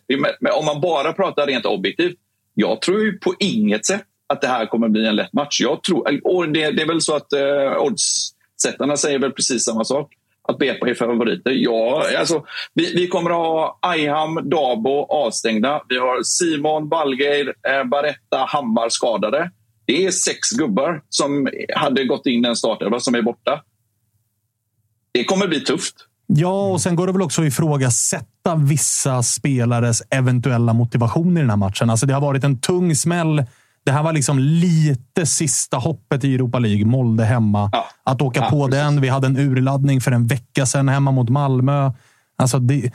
Om 0.53 0.65
man 0.65 0.81
bara 0.81 1.13
pratar 1.13 1.47
rent 1.47 1.65
objektivt. 1.65 2.17
Jag 2.53 2.81
tror 2.81 3.01
ju 3.01 3.19
på 3.19 3.33
inget 3.39 3.85
sätt 3.85 4.03
att 4.27 4.41
det 4.41 4.47
här 4.47 4.65
kommer 4.65 4.89
bli 4.89 5.07
en 5.07 5.15
lätt 5.15 5.33
match. 5.33 5.61
Jag 5.61 5.83
tror, 5.83 6.27
och 6.27 6.49
det, 6.49 6.71
det 6.71 6.81
är 6.81 6.87
väl 6.87 7.01
så 7.01 7.15
att 7.15 7.33
eh, 7.33 7.77
oddssättarna 7.79 8.97
säger 8.97 9.19
väl 9.19 9.31
precis 9.31 9.65
samma 9.65 9.85
sak. 9.85 10.13
Att 10.47 10.57
Bepa 10.57 10.89
är 10.89 10.93
favoriter. 10.93 11.51
Ja, 11.51 12.03
alltså, 12.19 12.45
vi, 12.73 12.93
vi 12.95 13.07
kommer 13.07 13.29
att 13.29 13.37
ha 13.37 13.79
Ayham, 13.81 14.49
Dabo 14.49 15.05
avstängda. 15.09 15.81
Vi 15.89 15.97
har 15.97 16.23
Simon, 16.23 16.89
Ballgeir, 16.89 17.53
eh, 17.67 17.83
Baretta, 17.83 18.37
Hammar 18.37 18.89
skadade. 18.89 19.51
Det 19.85 20.05
är 20.05 20.11
sex 20.11 20.49
gubbar 20.49 21.01
som 21.09 21.49
hade 21.75 22.05
gått 22.05 22.25
in 22.25 22.45
i 22.45 22.47
en 22.47 22.55
startelva 22.55 22.99
som 22.99 23.15
är 23.15 23.21
borta. 23.21 23.63
Det 25.11 25.23
kommer 25.23 25.47
bli 25.47 25.59
tufft. 25.59 25.95
Ja, 26.27 26.67
och 26.67 26.81
sen 26.81 26.95
går 26.95 27.07
det 27.07 27.13
väl 27.13 27.21
också 27.21 27.41
att 27.41 27.47
ifrågasätta 27.47 28.32
vissa 28.55 29.23
spelares 29.23 30.03
eventuella 30.09 30.73
motivation 30.73 31.37
i 31.37 31.39
den 31.39 31.49
här 31.49 31.57
matchen. 31.57 31.89
Alltså 31.89 32.05
det 32.05 32.13
har 32.13 32.21
varit 32.21 32.43
en 32.43 32.59
tung 32.59 32.95
smäll. 32.95 33.45
Det 33.85 33.91
här 33.91 34.03
var 34.03 34.13
liksom 34.13 34.39
lite 34.39 35.25
sista 35.25 35.77
hoppet 35.77 36.23
i 36.23 36.35
Europa 36.35 36.59
League. 36.59 36.85
Molde 36.85 37.25
hemma. 37.25 37.71
Att 38.03 38.21
åka 38.21 38.39
Ja, 38.39 38.49
på 38.49 38.65
precis. 38.65 38.79
den. 38.81 39.01
Vi 39.01 39.09
hade 39.09 39.27
en 39.27 39.37
urladdning 39.37 40.01
för 40.01 40.11
en 40.11 40.27
vecka 40.27 40.65
sedan 40.65 40.89
hemma 40.89 41.11
mot 41.11 41.29
Malmö. 41.29 41.91
Alltså 42.37 42.59
det, 42.59 42.91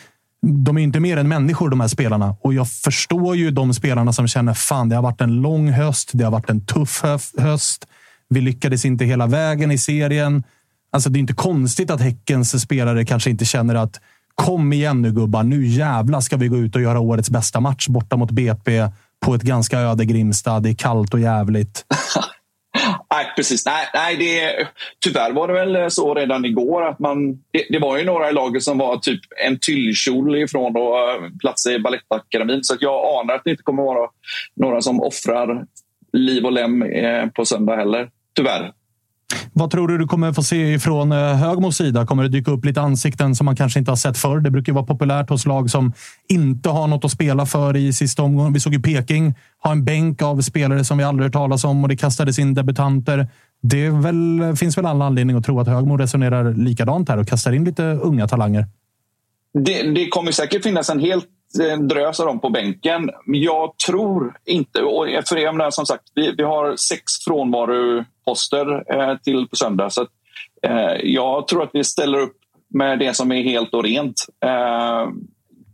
de 0.65 0.79
är 0.79 0.83
inte 0.83 1.01
mer 1.01 1.17
än 1.17 1.29
människor, 1.29 1.69
de 1.71 1.81
här 1.81 1.89
spelarna. 1.89 2.37
Och 2.41 2.55
jag 2.55 2.69
förstår 2.71 3.37
ju 3.37 3.51
de 3.51 3.75
spelarna 3.75 4.13
som 4.13 4.29
känner 4.29 4.55
fan, 4.55 4.89
det 4.89 4.95
har 4.97 5.03
varit 5.03 5.21
en 5.21 5.35
lång 5.41 5.71
höst. 5.71 6.11
Det 6.13 6.25
har 6.25 6.31
varit 6.31 6.51
en 6.51 6.67
tuff 6.67 7.03
höst. 7.39 7.87
Vi 8.29 8.41
lyckades 8.41 8.85
inte 8.85 9.05
hela 9.05 9.27
vägen 9.27 9.71
i 9.71 9.79
serien. 9.79 10.43
Alltså, 10.93 11.11
det 11.11 11.19
är 11.19 11.21
inte 11.21 11.35
konstigt 11.35 11.91
att 11.91 12.01
Häckens 12.01 12.63
spelare 12.63 13.05
kanske 13.05 13.31
inte 13.31 13.45
känner 13.45 13.75
att 13.75 14.01
kom 14.43 14.73
igen 14.73 15.03
nu 15.03 15.13
gubbar, 15.13 15.43
nu 15.43 15.67
jävla 15.67 16.21
ska 16.21 16.37
vi 16.37 16.49
gå 16.49 16.57
ut 16.57 16.77
och 16.77 16.83
göra 16.83 17.01
årets 17.01 17.31
bästa 17.31 17.61
match 17.61 17.89
borta 17.89 18.17
mot 18.17 18.31
BP 18.31 18.89
på 19.27 19.35
ett 19.35 19.43
ganska 19.43 19.79
öde 19.79 20.05
Grimstad. 20.05 20.61
Det 20.61 20.71
är 20.71 20.75
kallt 20.75 21.15
och 21.15 21.21
jävligt. 21.21 21.85
Nej, 23.11 23.33
precis. 23.37 23.67
Nej, 23.67 23.87
nej, 23.95 24.17
det, 24.17 24.67
tyvärr 25.05 25.33
var 25.33 25.49
det 25.49 25.55
väl 25.55 25.77
eh, 25.77 25.89
så 25.89 26.15
redan 26.15 26.45
igår 26.45 26.89
att 26.89 26.99
man... 26.99 27.33
Det, 27.33 27.67
det 27.71 27.79
var 27.79 27.99
ju 27.99 28.05
några 28.05 28.31
i 28.31 28.33
laget 28.33 28.63
som 28.63 28.79
var 28.79 28.97
typ 28.97 29.21
en 29.45 29.59
tyllkjol 29.61 30.37
ifrån 30.37 30.77
att 30.77 31.23
eh, 31.23 31.31
plats 31.41 31.67
i 31.67 31.79
Balettakademin. 31.79 32.65
Så 32.65 32.75
att 32.75 32.83
jag 32.83 33.21
anar 33.21 33.35
att 33.35 33.45
det 33.45 33.51
inte 33.51 33.63
kommer 33.63 33.83
vara 33.83 34.11
några 34.57 34.83
som 34.83 35.01
offrar 35.01 35.67
liv 36.13 36.45
och 36.45 36.53
lem 36.53 36.83
eh, 36.83 37.27
på 37.27 37.45
söndag 37.45 37.77
heller. 37.77 38.11
Tyvärr. 38.37 38.73
Vad 39.53 39.71
tror 39.71 39.89
du 39.89 39.99
du 39.99 40.07
kommer 40.07 40.33
få 40.33 40.43
se 40.43 40.79
från 40.79 41.13
eh, 41.13 41.19
Högmos 41.19 41.77
sida? 41.77 42.07
Kommer 42.07 42.23
det 42.23 42.29
dyka 42.29 42.51
upp 42.51 42.65
lite 42.65 42.81
ansikten 42.81 43.35
som 43.35 43.45
man 43.45 43.57
kanske 43.57 43.79
inte 43.79 43.91
har 43.91 43.97
sett 43.97 44.19
förr? 44.19 44.41
Det 44.41 44.51
brukar 44.51 44.73
vara 44.73 44.85
populärt 44.85 45.31
hos 45.31 45.47
lag 45.47 45.71
som 45.71 45.93
inte 46.29 46.69
har 46.69 46.87
något 46.87 47.05
att 47.05 47.11
spela 47.11 47.47
för 47.47 47.77
i 47.77 47.93
sista 47.93 48.23
omgången. 48.23 48.53
Vi 48.53 48.61
såg 48.61 48.75
ju 48.75 48.83
Peking 48.83 49.35
ha 49.63 49.73
en 49.73 49.85
bänk 49.85 50.23
av 50.23 50.41
spelare 50.41 50.85
som 50.85 50.99
vi 50.99 51.05
aldrig 51.05 51.27
hört 51.27 51.33
talas 51.33 51.65
om 51.65 51.83
och 51.83 51.89
det 51.89 51.97
kastades 51.97 52.39
in 52.39 52.55
debutanter. 52.55 53.29
Det 53.63 53.91
väl, 53.91 54.55
finns 54.57 54.79
väl 54.79 54.87
alla 54.87 55.05
anledning 55.05 55.37
att 55.37 55.45
tro 55.45 55.61
att 55.61 55.69
Högmo 55.69 55.97
resonerar 55.97 56.55
likadant 56.55 57.09
här 57.09 57.19
och 57.19 57.29
kastar 57.29 57.53
in 57.53 57.65
lite 57.65 57.83
unga 57.83 58.29
talanger. 58.29 58.67
Det, 59.55 59.83
det 59.83 60.09
kommer 60.09 60.33
säkert 60.33 60.63
finnas 60.63 60.91
en 60.91 61.01
helt 61.01 61.27
Eh, 61.61 61.79
drös 61.79 62.21
av 62.21 62.27
dem 62.27 62.41
på 62.41 62.51
bänken. 62.51 63.11
Jag 63.27 63.77
tror 63.87 64.39
inte... 64.45 64.83
Och 64.83 65.07
för 65.29 65.39
er 65.39 65.53
med 65.53 65.75
som 65.75 65.87
sagt, 65.87 66.03
vi, 66.15 66.35
vi 66.37 66.43
har 66.43 66.77
sex 66.77 67.03
frånvaroposter 67.25 68.95
eh, 68.95 69.17
till 69.19 69.49
på 69.49 69.57
söndag. 69.57 69.91
Så 69.91 70.03
att, 70.03 70.09
eh, 70.63 70.93
jag 71.03 71.49
tror 71.49 71.63
att 71.63 71.71
vi 71.73 71.85
ställer 71.85 72.19
upp 72.19 72.37
med 72.75 72.99
det 72.99 73.15
som 73.15 73.33
är 73.33 73.43
helt 73.43 73.75
och 73.75 73.85
rent. 73.85 74.27
Eh, 74.45 75.09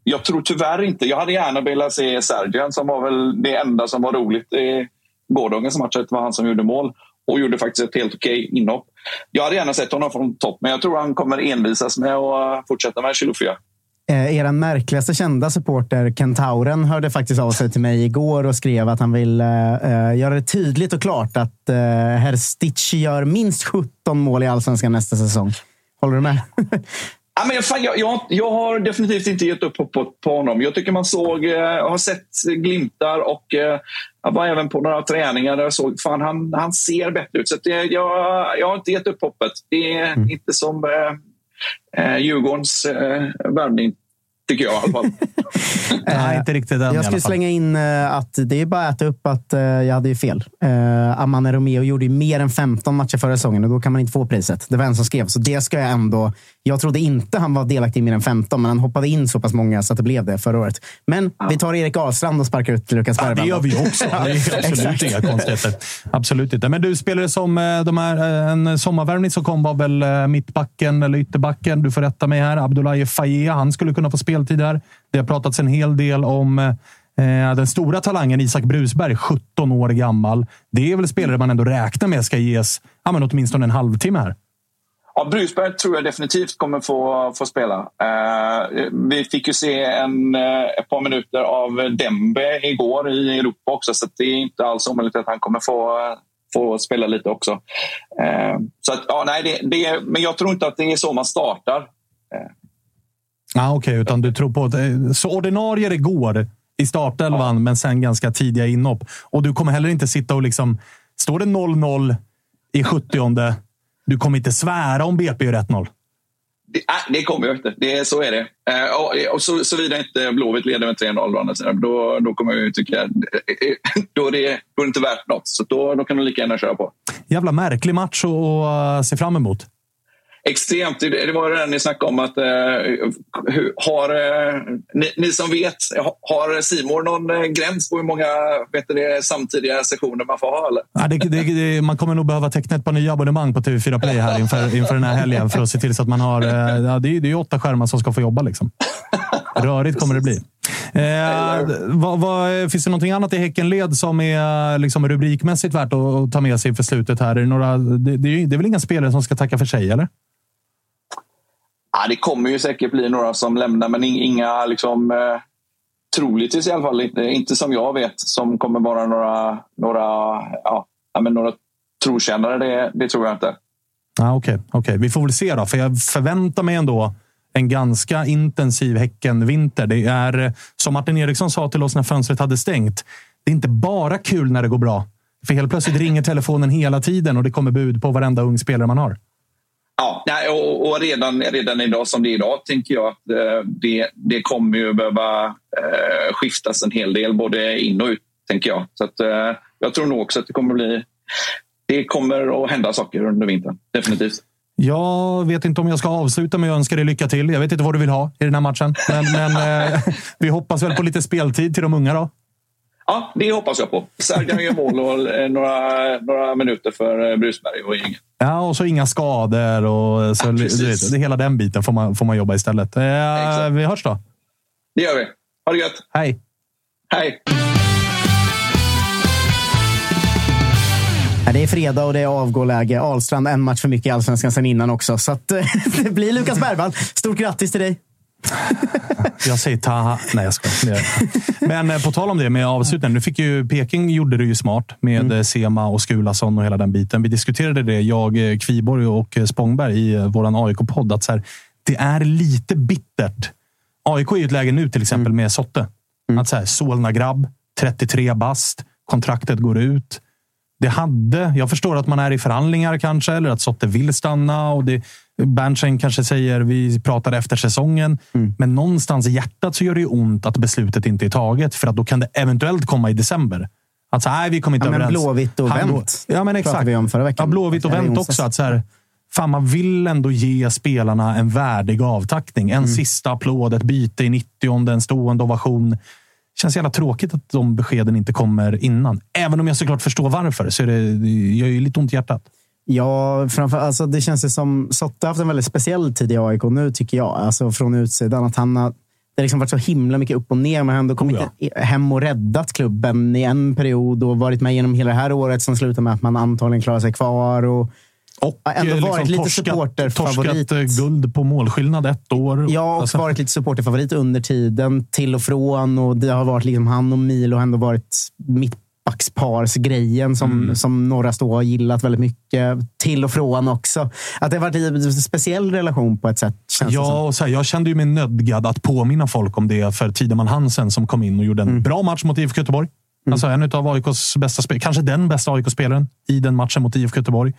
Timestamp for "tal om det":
242.12-242.50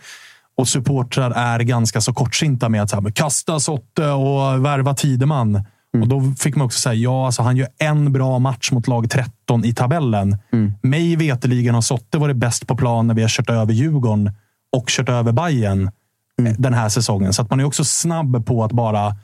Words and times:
Och 0.58 0.68
supportrar 0.68 1.30
är 1.30 1.60
ganska 1.60 2.00
så 2.00 2.12
kortsinta 2.12 2.68
med 2.68 2.82
att 2.82 2.90
så 2.90 3.00
här, 3.00 3.10
kasta 3.10 3.60
Sotte 3.60 4.08
och 4.08 4.64
värva 4.64 4.94
Tideman. 4.94 5.64
Och 6.02 6.08
då 6.08 6.34
fick 6.38 6.56
man 6.56 6.66
också 6.66 6.80
säga, 6.80 6.94
ja, 6.94 7.26
alltså 7.26 7.42
han 7.42 7.56
gör 7.56 7.68
en 7.78 8.12
bra 8.12 8.38
match 8.38 8.72
mot 8.72 8.88
lag 8.88 9.10
13 9.10 9.64
i 9.64 9.74
tabellen. 9.74 10.36
Mig 10.82 11.16
veteligen 11.16 11.74
har 11.74 11.82
Sotte 11.82 12.18
varit 12.18 12.36
bäst 12.36 12.66
på 12.66 12.76
plan 12.76 13.06
när 13.06 13.14
vi 13.14 13.22
har 13.22 13.28
kört 13.28 13.50
över 13.50 13.72
Djurgården 13.72 14.30
och 14.72 14.88
kört 14.88 15.08
över 15.08 15.32
Bayern 15.32 15.90
eh, 16.42 16.52
den 16.58 16.74
här 16.74 16.88
säsongen. 16.88 17.32
Så 17.32 17.42
att 17.42 17.50
man 17.50 17.60
är 17.60 17.64
också 17.64 17.84
snabb 17.84 18.46
på 18.46 18.64
att 18.64 18.72
bara 18.72 19.16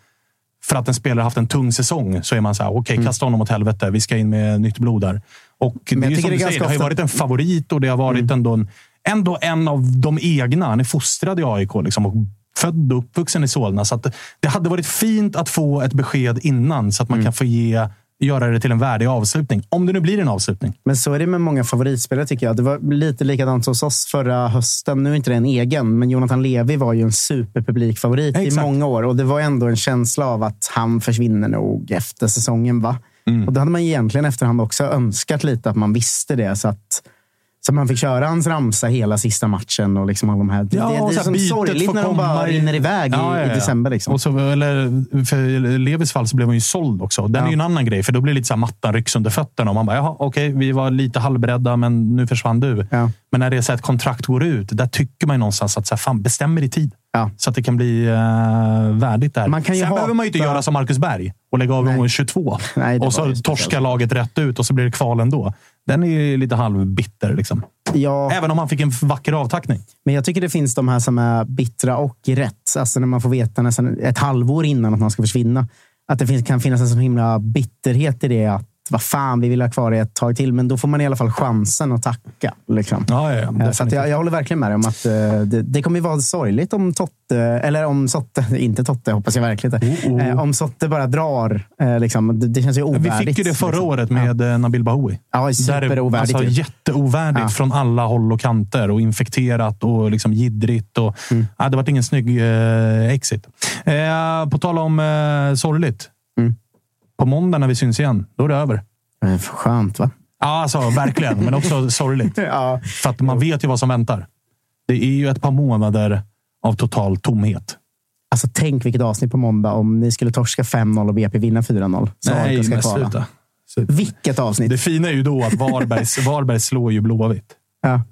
för 0.64 0.76
att 0.76 0.88
en 0.88 0.94
spelare 0.94 1.22
haft 1.22 1.36
en 1.36 1.48
tung 1.48 1.72
säsong 1.72 2.22
så 2.22 2.34
är 2.34 2.40
man 2.40 2.54
så 2.54 2.62
här, 2.62 2.76
okej, 2.76 3.04
kasta 3.04 3.26
honom 3.26 3.40
åt 3.40 3.48
helvete. 3.48 3.90
Vi 3.90 4.00
ska 4.00 4.16
in 4.16 4.30
med 4.30 4.60
nytt 4.60 4.78
blod 4.78 5.00
där. 5.00 5.22
Och 5.58 5.76
det, 5.84 5.94
är 5.94 6.00
som 6.00 6.30
det 6.30 6.38
säger, 6.38 6.60
det 6.60 6.66
har 6.66 6.78
varit 6.78 6.98
en 6.98 7.08
favorit 7.08 7.72
och 7.72 7.80
det 7.80 7.88
har 7.88 7.96
varit 7.96 8.30
ändå, 8.30 8.52
en, 8.52 8.68
ändå 9.08 9.38
en 9.40 9.68
av 9.68 10.00
de 10.00 10.18
egna. 10.22 10.66
Han 10.66 10.80
är 10.80 10.84
fostrad 10.84 11.40
i 11.40 11.42
AIK 11.44 11.70
liksom, 11.84 12.06
och 12.06 12.14
född 12.56 12.92
och 12.92 12.98
uppvuxen 12.98 13.44
i 13.44 13.48
Solna. 13.48 13.84
Så 13.84 13.94
att 13.94 14.14
det 14.40 14.48
hade 14.48 14.68
varit 14.68 14.86
fint 14.86 15.36
att 15.36 15.48
få 15.48 15.82
ett 15.82 15.92
besked 15.92 16.38
innan 16.42 16.92
så 16.92 17.02
att 17.02 17.08
man 17.08 17.24
kan 17.24 17.32
få 17.32 17.44
ge, 17.44 17.88
göra 18.20 18.46
det 18.46 18.60
till 18.60 18.72
en 18.72 18.78
värdig 18.78 19.06
avslutning. 19.06 19.62
Om 19.68 19.86
det 19.86 19.92
nu 19.92 20.00
blir 20.00 20.18
en 20.18 20.28
avslutning. 20.28 20.78
Men 20.84 20.96
så 20.96 21.12
är 21.12 21.18
det 21.18 21.26
med 21.26 21.40
många 21.40 21.64
favoritspelare 21.64 22.26
tycker 22.26 22.46
jag. 22.46 22.56
Det 22.56 22.62
var 22.62 22.78
lite 22.94 23.24
likadant 23.24 23.66
hos 23.66 23.82
oss 23.82 24.06
förra 24.06 24.48
hösten. 24.48 25.02
Nu 25.02 25.10
är 25.10 25.14
inte 25.14 25.30
det 25.30 25.36
en 25.36 25.44
egen, 25.46 25.98
men 25.98 26.10
Jonathan 26.10 26.42
Levi 26.42 26.76
var 26.76 26.92
ju 26.92 27.02
en 27.02 27.12
superpublikfavorit 27.12 28.38
i 28.38 28.46
Exakt. 28.46 28.66
många 28.66 28.86
år. 28.86 29.02
Och 29.02 29.16
det 29.16 29.24
var 29.24 29.40
ändå 29.40 29.66
en 29.66 29.76
känsla 29.76 30.26
av 30.26 30.42
att 30.42 30.70
han 30.74 31.00
försvinner 31.00 31.48
nog 31.48 31.90
efter 31.90 32.26
säsongen. 32.26 32.80
va? 32.80 32.98
Mm. 33.26 33.48
Och 33.48 33.52
då 33.52 33.60
hade 33.60 33.70
man 33.70 33.80
egentligen 33.80 34.24
efterhand 34.24 34.60
också 34.60 34.84
önskat 34.84 35.44
lite 35.44 35.70
att 35.70 35.76
man 35.76 35.92
visste 35.92 36.36
det. 36.36 36.56
Så 36.56 36.68
att 36.68 37.02
så 37.66 37.72
man 37.72 37.88
fick 37.88 37.98
köra 37.98 38.26
hans 38.26 38.46
ramsa 38.46 38.86
hela 38.86 39.18
sista 39.18 39.48
matchen. 39.48 39.96
och 39.96 40.06
liksom 40.06 40.30
alla 40.30 40.38
de 40.38 40.50
här. 40.50 40.64
Det, 40.64 40.76
det, 40.76 40.82
och 40.82 41.08
det 41.08 41.14
så 41.14 41.20
är 41.20 41.24
som 41.24 41.32
bytet 41.32 41.48
sorgligt 41.48 41.94
när 41.94 42.02
de 42.02 42.16
bara 42.16 42.48
i- 42.48 42.58
rinner 42.58 42.74
iväg 42.74 43.12
i, 43.12 43.16
Ja, 43.16 43.38
ja, 43.38 43.44
i 43.44 43.48
ja. 43.48 43.54
december. 43.54 43.90
Liksom. 43.90 44.12
Och 44.14 44.20
så, 44.20 44.38
eller, 44.38 44.74
för 45.24 45.78
Levis 45.78 46.12
fall 46.12 46.28
så 46.28 46.36
blev 46.36 46.48
han 46.48 46.54
ju 46.54 46.60
såld 46.60 47.02
också. 47.02 47.26
Den 47.28 47.44
är 47.44 47.48
ju 47.48 47.52
en 47.52 47.60
annan 47.60 47.84
grej, 47.84 48.02
för 48.02 48.12
då 48.12 48.20
blir 48.20 48.34
det 48.34 48.38
lite 48.38 48.48
så 48.48 48.54
här 48.54 48.58
mattan 48.58 48.92
rycks 48.94 49.16
under 49.16 49.30
fötterna. 49.30 49.70
Och 49.70 49.74
man 49.74 49.86
bara, 49.86 49.96
jaha, 49.96 50.16
okej, 50.18 50.52
vi 50.52 50.72
var 50.72 50.90
lite 50.90 51.20
halvberedda, 51.20 51.76
men 51.76 52.16
nu 52.16 52.26
försvann 52.26 52.60
du. 52.60 52.86
Men 53.32 53.40
när 53.40 53.50
det 53.50 53.56
är 53.56 53.60
så 53.60 53.72
att 53.72 53.78
ett 53.78 53.84
kontrakt 53.86 54.26
går 54.26 54.42
ut, 54.44 54.68
där 54.72 54.86
tycker 54.86 55.26
man 55.26 55.34
ju 55.34 55.38
någonstans 55.38 55.76
att 55.78 55.86
så 55.86 55.94
här, 55.94 55.98
fan, 55.98 56.22
bestämmer 56.22 56.62
i 56.62 56.68
tid. 56.70 56.92
Så 57.36 57.50
att 57.50 57.56
det 57.56 57.62
kan 57.62 57.76
bli 57.76 58.06
uh, 58.08 58.14
värdigt 58.98 59.34
där. 59.34 59.48
Man 59.48 59.62
kan 59.62 59.76
Sen 59.76 59.84
hata- 59.84 59.94
behöver 59.94 60.14
man 60.14 60.26
ju 60.26 60.28
inte 60.28 60.38
göra 60.38 60.62
som 60.62 60.74
Marcus 60.74 60.98
Berg 60.98 61.32
och 61.52 61.58
lägga 61.58 61.74
av 61.74 61.84
gånger 61.84 62.08
22. 62.08 62.58
Nej, 62.76 62.98
och 62.98 63.12
så 63.12 63.34
torskar 63.34 63.80
laget 63.80 64.12
rätt 64.12 64.38
ut 64.38 64.58
och 64.58 64.66
så 64.66 64.74
blir 64.74 64.84
det 64.84 64.90
kval 64.90 65.20
ändå. 65.20 65.52
Den 65.86 66.02
är 66.02 66.06
ju 66.06 66.36
lite 66.36 66.54
halvbitter. 66.54 67.34
Liksom. 67.34 67.62
Även 68.32 68.50
om 68.50 68.58
han 68.58 68.68
fick 68.68 68.80
en 68.80 68.90
vacker 69.02 69.32
avtackning. 69.32 69.80
Men 70.04 70.14
jag 70.14 70.24
tycker 70.24 70.40
det 70.40 70.48
finns 70.48 70.74
de 70.74 70.88
här 70.88 70.98
som 70.98 71.18
är 71.18 71.44
bittra 71.44 71.96
och 71.96 72.18
rätt. 72.26 72.76
Alltså 72.78 73.00
när 73.00 73.06
man 73.06 73.20
får 73.20 73.30
veta 73.30 73.62
nästan 73.62 73.98
ett 73.98 74.18
halvår 74.18 74.64
innan 74.64 74.94
att 74.94 75.00
man 75.00 75.10
ska 75.10 75.22
försvinna. 75.22 75.68
Att 76.08 76.18
det 76.18 76.26
finns, 76.26 76.46
kan 76.46 76.60
finnas 76.60 76.80
en 76.80 76.88
sån 76.88 76.98
himla 76.98 77.38
bitterhet 77.38 78.24
i 78.24 78.28
det. 78.28 78.46
Att 78.46 78.68
vad 78.92 79.02
fan, 79.02 79.40
vi 79.40 79.48
vill 79.48 79.62
ha 79.62 79.70
kvar 79.70 79.90
det 79.90 79.98
ett 79.98 80.14
tag 80.14 80.36
till. 80.36 80.52
Men 80.52 80.68
då 80.68 80.76
får 80.76 80.88
man 80.88 81.00
i 81.00 81.06
alla 81.06 81.16
fall 81.16 81.30
chansen 81.30 81.92
att 81.92 82.02
tacka. 82.02 82.54
Liksom. 82.68 83.04
Ja, 83.08 83.34
ja, 83.34 83.52
Eh, 83.64 83.70
så 83.70 83.84
jag, 83.90 84.08
jag 84.08 84.16
håller 84.16 84.30
verkligen 84.30 84.60
med 84.60 84.70
dig 84.70 84.74
om 84.74 84.84
att 84.86 85.06
eh, 85.06 85.40
det, 85.40 85.62
det 85.62 85.82
kommer 85.82 85.98
ju 85.98 86.02
vara 86.02 86.20
sorgligt 86.20 86.72
om 86.72 86.92
Totte, 86.94 87.36
eller 87.38 87.84
om 87.86 88.08
Sotte, 88.08 88.46
inte 88.58 88.84
Totte 88.84 89.12
hoppas 89.12 89.36
jag 89.36 89.42
verkligen 89.42 89.84
inte. 89.84 90.24
Eh, 90.28 90.40
om 90.40 90.54
Sotte 90.54 90.88
bara 90.88 91.06
drar. 91.06 91.62
Liksom, 92.00 92.40
det, 92.40 92.48
det 92.48 92.62
känns 92.62 92.78
ju 92.78 92.82
Vi 92.82 92.88
ovärdigt. 92.98 93.28
fick 93.28 93.38
ju 93.38 93.44
det 93.44 93.54
förra 93.54 93.70
liksom. 93.70 93.86
året 93.88 94.10
med 94.10 94.40
ja. 94.40 94.58
Nabil 94.58 94.84
Bahoui. 94.84 95.18
Ja, 95.32 95.52
superovärdigt 95.52 96.34
Alltså, 96.34 96.50
jätteovärdigt 96.50 97.40
Ja. 97.40 97.48
från 97.48 97.72
alla 97.72 98.06
håll 98.06 98.32
och 98.32 98.40
kanter 98.40 98.90
och 98.90 99.00
infekterat 99.00 99.84
och 99.84 100.10
liksom 100.10 100.32
jiddrigt. 100.32 100.98
Och, 100.98 101.16
Mm. 101.30 101.46
ja, 101.58 101.68
det 101.68 101.76
var 101.76 101.90
ingen 101.90 102.02
snygg 102.02 102.38
eh, 102.40 103.08
exit. 103.12 103.46
Eh, 103.84 104.48
på 104.50 104.58
tal 104.58 104.78
om 104.78 104.98
eh, 105.00 105.54
sorgligt. 105.54 106.08
På 107.18 107.26
måndag 107.26 107.58
när 107.58 107.68
vi 107.68 107.74
syns 107.74 108.00
igen, 108.00 108.26
då 108.36 108.44
är 108.44 108.48
det 108.48 108.54
över. 108.56 108.82
Eh, 109.24 109.38
Skönt, 109.38 109.98
va? 109.98 110.10
Ja, 110.40 110.46
alltså, 110.62 110.78
verkligen. 110.90 111.38
men 111.38 111.54
också 111.54 111.90
sorgligt. 111.90 112.36
Ja. 112.38 112.80
För 113.02 113.10
att 113.10 113.20
man 113.20 113.38
vet 113.38 113.64
ju 113.64 113.68
vad 113.68 113.78
som 113.78 113.88
väntar. 113.88 114.26
Det 114.88 114.94
är 114.94 115.10
ju 115.16 115.28
ett 115.28 115.42
par 115.42 115.50
månader 115.50 116.22
av 116.62 116.72
total 116.74 117.16
tomhet. 117.16 117.76
Alltså, 118.30 118.48
tänk 118.52 118.86
vilket 118.86 119.02
avsnitt 119.02 119.30
på 119.30 119.36
måndag 119.36 119.72
om 119.72 120.00
ni 120.00 120.12
skulle 120.12 120.30
torska 120.30 120.62
5-0 120.62 121.08
och 121.08 121.14
BP 121.14 121.38
vinna 121.38 121.60
4-0. 121.60 122.10
Så 122.20 122.34
Nej, 122.34 122.68
men 122.68 122.80
kvala. 122.80 123.10
sluta. 123.10 123.26
Vilket 123.92 124.38
avsnitt! 124.38 124.70
Det 124.70 124.78
fina 124.78 125.08
är 125.08 125.12
ju 125.12 125.22
då 125.22 125.44
att 125.44 125.54
Varberg, 125.54 126.04
Varberg 126.26 126.60
slår 126.60 126.92
ju 126.92 127.00
Blåvitt. 127.00 127.52
Ja. 127.82 128.02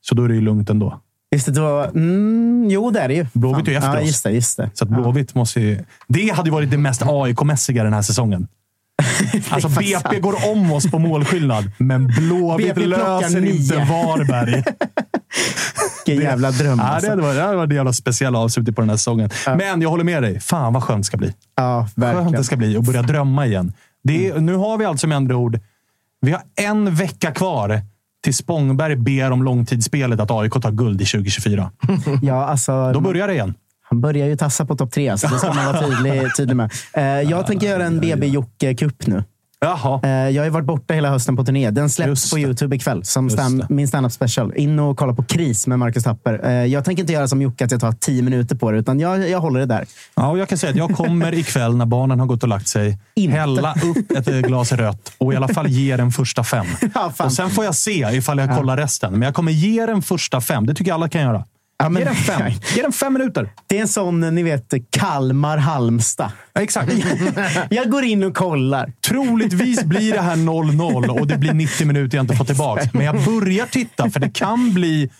Så 0.00 0.14
då 0.14 0.24
är 0.24 0.28
det 0.28 0.34
ju 0.34 0.40
lugnt 0.40 0.70
ändå. 0.70 1.00
Just 1.30 1.46
det, 1.46 1.52
då, 1.52 1.80
mm, 1.94 2.66
jo, 2.70 2.90
det 2.90 3.00
är 3.00 3.08
det 3.08 3.14
ju. 3.14 3.26
Blåvitt 3.32 3.68
är 3.68 3.72
ju 3.72 3.76
efter 3.76 3.94
ja, 3.94 4.00
oss. 4.00 4.06
just 4.06 4.24
det, 4.24 4.30
just 4.30 4.56
det. 4.56 4.70
Så 4.74 4.84
att 4.84 4.90
Blåvitt 4.90 5.34
måste 5.34 5.60
ju... 5.60 5.84
Det 6.08 6.34
hade 6.34 6.50
varit 6.50 6.70
det 6.70 6.78
mest 6.78 7.02
AIK-mässiga 7.02 7.84
den 7.84 7.92
här 7.92 8.02
säsongen. 8.02 8.48
Alltså 9.50 9.68
BP 9.68 10.20
går 10.20 10.50
om 10.50 10.72
oss 10.72 10.90
på 10.90 10.98
målskillnad, 10.98 11.70
men 11.78 12.06
Blåvitt 12.06 12.76
löser 12.76 13.44
inte. 13.44 13.76
Varberg. 13.76 14.64
Vilken 16.06 16.24
jävla 16.24 16.50
dröm. 16.50 16.78
Ja, 16.78 16.84
det 16.84 16.90
alltså. 16.90 17.10
hade 17.10 17.22
varit, 17.22 17.36
det 17.36 17.42
hade 17.42 17.56
varit 17.56 17.70
en 17.70 17.76
jävla 17.76 17.92
speciell 17.92 18.36
avslutning 18.36 18.74
på 18.74 18.80
den 18.80 18.90
här 18.90 18.96
säsongen. 18.96 19.30
Men 19.46 19.82
jag 19.82 19.90
håller 19.90 20.04
med 20.04 20.22
dig. 20.22 20.40
Fan 20.40 20.72
vad 20.72 20.82
skönt 20.82 21.02
det 21.02 21.06
ska 21.06 21.16
bli. 21.16 21.34
Ja, 21.56 21.88
verkligen. 21.94 22.24
Skönt 22.24 22.36
det 22.36 22.44
ska 22.44 22.56
bli 22.56 22.76
att 22.76 22.84
börja 22.84 23.02
drömma 23.02 23.46
igen. 23.46 23.72
Det 24.04 24.28
är, 24.28 24.40
Nu 24.40 24.54
har 24.54 24.78
vi 24.78 24.84
alltså 24.84 25.06
med 25.06 25.16
andra 25.16 25.36
ord, 25.36 25.60
vi 26.20 26.32
har 26.32 26.42
en 26.56 26.94
vecka 26.94 27.32
kvar 27.32 27.82
till 28.24 28.34
Spångberg 28.34 28.96
ber 28.96 29.30
om 29.30 29.42
långtidsspelet 29.42 30.20
att 30.20 30.30
AIK 30.30 30.52
tar 30.52 30.70
guld 30.70 31.00
i 31.00 31.04
2024. 31.04 31.70
Ja, 32.22 32.44
alltså, 32.44 32.92
Då 32.92 33.00
börjar 33.00 33.28
det 33.28 33.34
igen. 33.34 33.54
Han 33.90 34.00
börjar 34.00 34.26
ju 34.26 34.36
tassa 34.36 34.66
på 34.66 34.76
topp 34.76 34.92
tre, 34.92 35.18
så 35.18 35.26
det 35.26 35.38
ska 35.38 35.52
man 35.52 35.66
vara 35.66 35.80
tydlig, 35.80 36.36
tydlig 36.36 36.56
med. 36.56 36.72
Eh, 36.92 37.02
jag 37.04 37.46
tänker 37.46 37.66
göra 37.66 37.84
en 37.84 38.00
BB 38.00 38.26
Jocke-cup 38.26 39.06
nu. 39.06 39.24
Jaha. 39.60 40.00
Eh, 40.02 40.10
Jag 40.10 40.42
har 40.42 40.50
varit 40.50 40.66
borta 40.66 40.94
hela 40.94 41.10
hösten 41.10 41.36
på 41.36 41.44
turné. 41.44 41.70
Den 41.70 41.90
släpps 41.90 42.30
på 42.30 42.38
Youtube 42.38 42.76
ikväll 42.76 43.04
som 43.04 43.30
stand, 43.30 43.64
min 43.68 43.88
stand-up 43.88 44.12
special. 44.12 44.52
In 44.56 44.78
och 44.78 44.96
kolla 44.98 45.14
på 45.14 45.22
Kris 45.22 45.66
med 45.66 45.78
Marcus 45.78 46.04
Tapper. 46.04 46.40
Eh, 46.46 46.52
Jag 46.52 46.84
tänker 46.84 47.02
inte 47.02 47.12
göra 47.12 47.28
som 47.28 47.42
Jocke, 47.42 47.64
att 47.64 47.70
jag 47.70 47.80
tar 47.80 47.92
tio 47.92 48.22
minuter 48.22 48.56
på 48.56 48.70
det, 48.70 48.78
utan 48.78 49.00
jag, 49.00 49.28
jag 49.30 49.40
håller 49.40 49.60
det 49.60 49.66
där. 49.66 49.86
Ja, 50.14 50.28
och 50.28 50.38
jag 50.38 50.48
kan 50.48 50.58
säga 50.58 50.70
att 50.70 50.76
jag 50.76 50.90
kommer 50.96 51.34
ikväll 51.34 51.76
när 51.76 51.86
barnen 51.86 52.20
har 52.20 52.26
gått 52.26 52.42
och 52.42 52.48
lagt 52.48 52.68
sig 52.68 52.98
hälla 53.30 53.74
upp 53.84 54.10
ett 54.28 54.46
glas 54.46 54.72
rött 54.72 55.12
och 55.18 55.32
i 55.32 55.36
alla 55.36 55.48
fall 55.48 55.66
ge 55.68 55.96
den 55.96 56.10
första 56.12 56.44
fem. 56.44 56.66
och 57.18 57.32
sen 57.32 57.50
får 57.50 57.64
jag 57.64 57.74
se 57.74 58.08
ifall 58.12 58.38
jag 58.38 58.56
kollar 58.56 58.76
resten. 58.76 59.12
Men 59.12 59.22
jag 59.22 59.34
kommer 59.34 59.52
ge 59.52 59.86
den 59.86 60.02
första 60.02 60.40
fem. 60.40 60.66
Det 60.66 60.74
tycker 60.74 60.90
jag 60.90 60.94
alla 60.94 61.08
kan 61.08 61.22
göra. 61.22 61.44
Ja, 61.78 61.88
men- 61.88 62.00
Ge 62.02 62.04
den 62.08 62.14
fem. 62.16 62.52
Ge 62.76 62.82
den 62.82 62.92
fem 62.92 63.12
minuter. 63.12 63.48
Det 63.66 63.76
är 63.76 63.80
en 63.82 63.88
sån, 63.88 64.20
ni 64.20 64.42
vet, 64.42 64.72
Kalmar-Halmstad. 64.90 66.30
Ja, 66.52 66.60
exakt. 66.60 66.92
jag 67.70 67.90
går 67.90 68.04
in 68.04 68.22
och 68.22 68.36
kollar. 68.36 68.92
Troligtvis 69.08 69.84
blir 69.84 70.12
det 70.12 70.20
här 70.20 70.36
0-0 70.36 71.08
och 71.20 71.26
det 71.26 71.38
blir 71.38 71.52
90 71.52 71.86
minuter 71.86 72.18
jag 72.18 72.22
inte 72.24 72.36
får 72.36 72.44
tillbaka. 72.44 72.88
Men 72.92 73.04
jag 73.06 73.24
börjar 73.24 73.66
titta, 73.66 74.10
för 74.10 74.20
det 74.20 74.30
kan 74.30 74.74
bli 74.74 75.10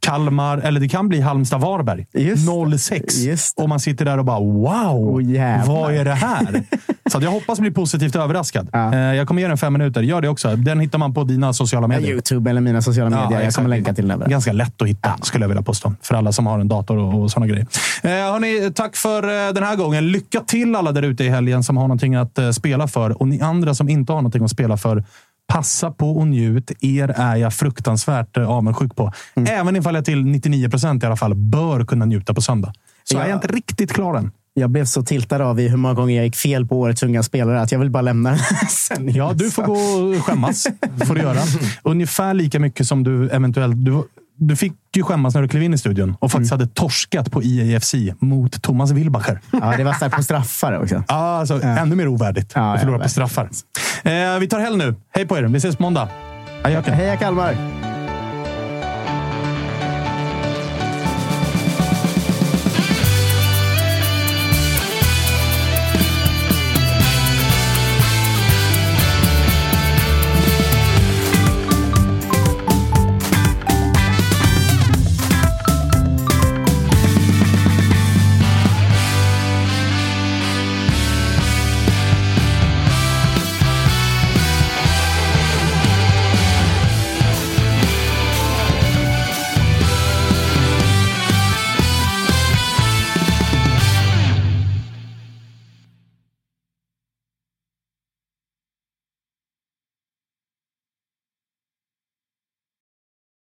Kalmar, 0.00 0.58
eller 0.58 0.80
det 0.80 0.88
kan 0.88 1.08
bli 1.08 1.20
Halmstad-Varberg. 1.20 2.06
0-6. 2.12 3.52
Och 3.56 3.68
man 3.68 3.80
sitter 3.80 4.04
där 4.04 4.18
och 4.18 4.24
bara 4.24 4.40
wow, 4.40 5.22
vad 5.66 5.94
är 5.94 6.04
det 6.04 6.14
här? 6.14 6.62
Så 7.12 7.18
jag 7.22 7.30
hoppas 7.30 7.60
bli 7.60 7.70
positivt 7.70 8.16
överraskad. 8.16 8.68
Eh, 8.74 8.98
Jag 8.98 9.28
kommer 9.28 9.42
ge 9.42 9.48
den 9.48 9.58
fem 9.58 9.72
minuter. 9.72 10.02
Gör 10.02 10.20
det 10.20 10.28
också. 10.28 10.56
Den 10.56 10.80
hittar 10.80 10.98
man 10.98 11.14
på 11.14 11.24
dina 11.24 11.52
sociala 11.52 11.86
medier. 11.88 12.10
Youtube 12.10 12.50
eller 12.50 12.60
mina 12.60 12.82
sociala 12.82 13.10
medier. 13.10 13.30
jag 13.30 13.40
exakt. 13.40 13.56
kommer 13.56 13.68
länka 13.68 13.94
till 13.94 14.04
den 14.04 14.10
överallt. 14.10 14.30
Ganska 14.30 14.52
lätt 14.52 14.82
att 14.82 14.88
hitta, 14.88 15.16
skulle 15.22 15.44
jag 15.44 15.48
vilja 15.48 15.62
påstå. 15.62 15.94
För 16.02 16.14
alla 16.14 16.32
som 16.32 16.46
har 16.46 16.58
en 16.58 16.68
dator 16.68 16.98
och, 16.98 17.22
och 17.22 17.30
sådana 17.30 17.46
grejer. 17.46 17.66
Eh, 18.02 18.10
hörni, 18.10 18.70
tack 18.74 18.96
för 18.96 19.22
eh, 19.22 19.52
den 19.54 19.62
här 19.64 19.76
gången. 19.76 20.12
Lycka 20.12 20.40
till 20.40 20.76
alla 20.76 20.92
där 20.92 21.02
ute 21.02 21.24
i 21.24 21.28
helgen 21.28 21.62
som 21.62 21.76
har 21.76 21.84
någonting 21.84 22.14
att 22.14 22.38
eh, 22.38 22.50
spela 22.50 22.88
för. 22.88 23.22
Och 23.22 23.28
ni 23.28 23.40
andra 23.40 23.74
som 23.74 23.88
inte 23.88 24.12
har 24.12 24.18
någonting 24.18 24.44
att 24.44 24.50
spela 24.50 24.76
för. 24.76 25.04
Passa 25.52 25.90
på 25.90 26.10
och 26.18 26.26
njut. 26.26 26.72
Er 26.80 27.08
är 27.16 27.36
jag 27.36 27.54
fruktansvärt 27.54 28.36
eh, 28.36 28.50
avundsjuk 28.50 28.96
på. 28.96 29.12
Mm. 29.34 29.52
Även 29.60 29.76
ifall 29.76 29.94
jag 29.94 30.04
till 30.04 30.24
99 30.24 30.68
procent 30.70 31.02
i 31.02 31.06
alla 31.06 31.16
fall 31.16 31.34
bör 31.34 31.84
kunna 31.84 32.04
njuta 32.04 32.34
på 32.34 32.40
söndag. 32.42 32.72
Så 33.04 33.16
Ja. 33.16 33.22
är 33.22 33.28
jag 33.28 33.36
inte 33.36 33.48
riktigt 33.48 33.92
klar 33.92 34.14
än. 34.14 34.30
Jag 34.54 34.70
blev 34.70 34.84
så 34.84 35.02
tiltad 35.02 35.40
av 35.42 35.60
i 35.60 35.68
hur 35.68 35.76
många 35.76 35.94
gånger 35.94 36.16
jag 36.16 36.24
gick 36.24 36.36
fel 36.36 36.66
på 36.66 36.80
årets 36.80 37.02
unga 37.02 37.22
spelare 37.22 37.60
att 37.60 37.72
jag 37.72 37.78
vill 37.78 37.90
bara 37.90 38.00
lämna 38.00 38.38
sändningen. 38.70 39.14
Ja, 39.18 39.32
du 39.34 39.50
får 39.50 39.62
gå 39.62 39.72
och 39.72 40.24
skämmas. 40.24 40.66
får 41.06 41.14
du 41.14 41.20
göra. 41.20 41.38
Ungefär 41.82 42.34
lika 42.34 42.58
mycket 42.60 42.86
som 42.86 43.04
du 43.04 43.28
eventuellt... 43.30 43.84
Du, 43.84 44.02
du 44.38 44.56
fick 44.56 44.72
ju 44.96 45.02
skämmas 45.02 45.34
när 45.34 45.42
du 45.42 45.48
klev 45.48 45.62
in 45.62 45.74
i 45.74 45.78
studion 45.78 46.16
och 46.20 46.32
faktiskt 46.32 46.50
hade 46.52 46.66
torskat 46.66 47.30
på 47.32 47.42
IAFC 47.42 47.94
mot 48.18 48.62
Thomas 48.62 48.90
Wilbacher. 48.90 49.40
Ja, 49.50 49.74
det 49.76 49.84
var 49.84 49.92
starkt 49.92 50.16
på 50.16 50.22
straffar 50.22 50.82
också. 50.82 50.94
Ja, 51.08 51.14
alltså, 51.38 51.62
Ännu 51.62 51.96
mer 51.96 52.08
ovärdigt 52.08 52.56
att 52.56 52.80
förlora 52.80 52.98
på 52.98 53.08
straffar. 53.08 53.50
Eh, 54.02 54.38
vi 54.40 54.46
tar 54.48 54.60
helg 54.60 54.76
nu. 54.76 54.94
Hej 55.14 55.26
på 55.26 55.38
er. 55.38 55.42
Vi 55.42 55.56
ses 55.58 55.76
på 55.76 55.82
måndag. 55.82 56.08
Adjöken. 56.64 56.94
Heja 56.94 57.16
Kalmar! 57.16 57.87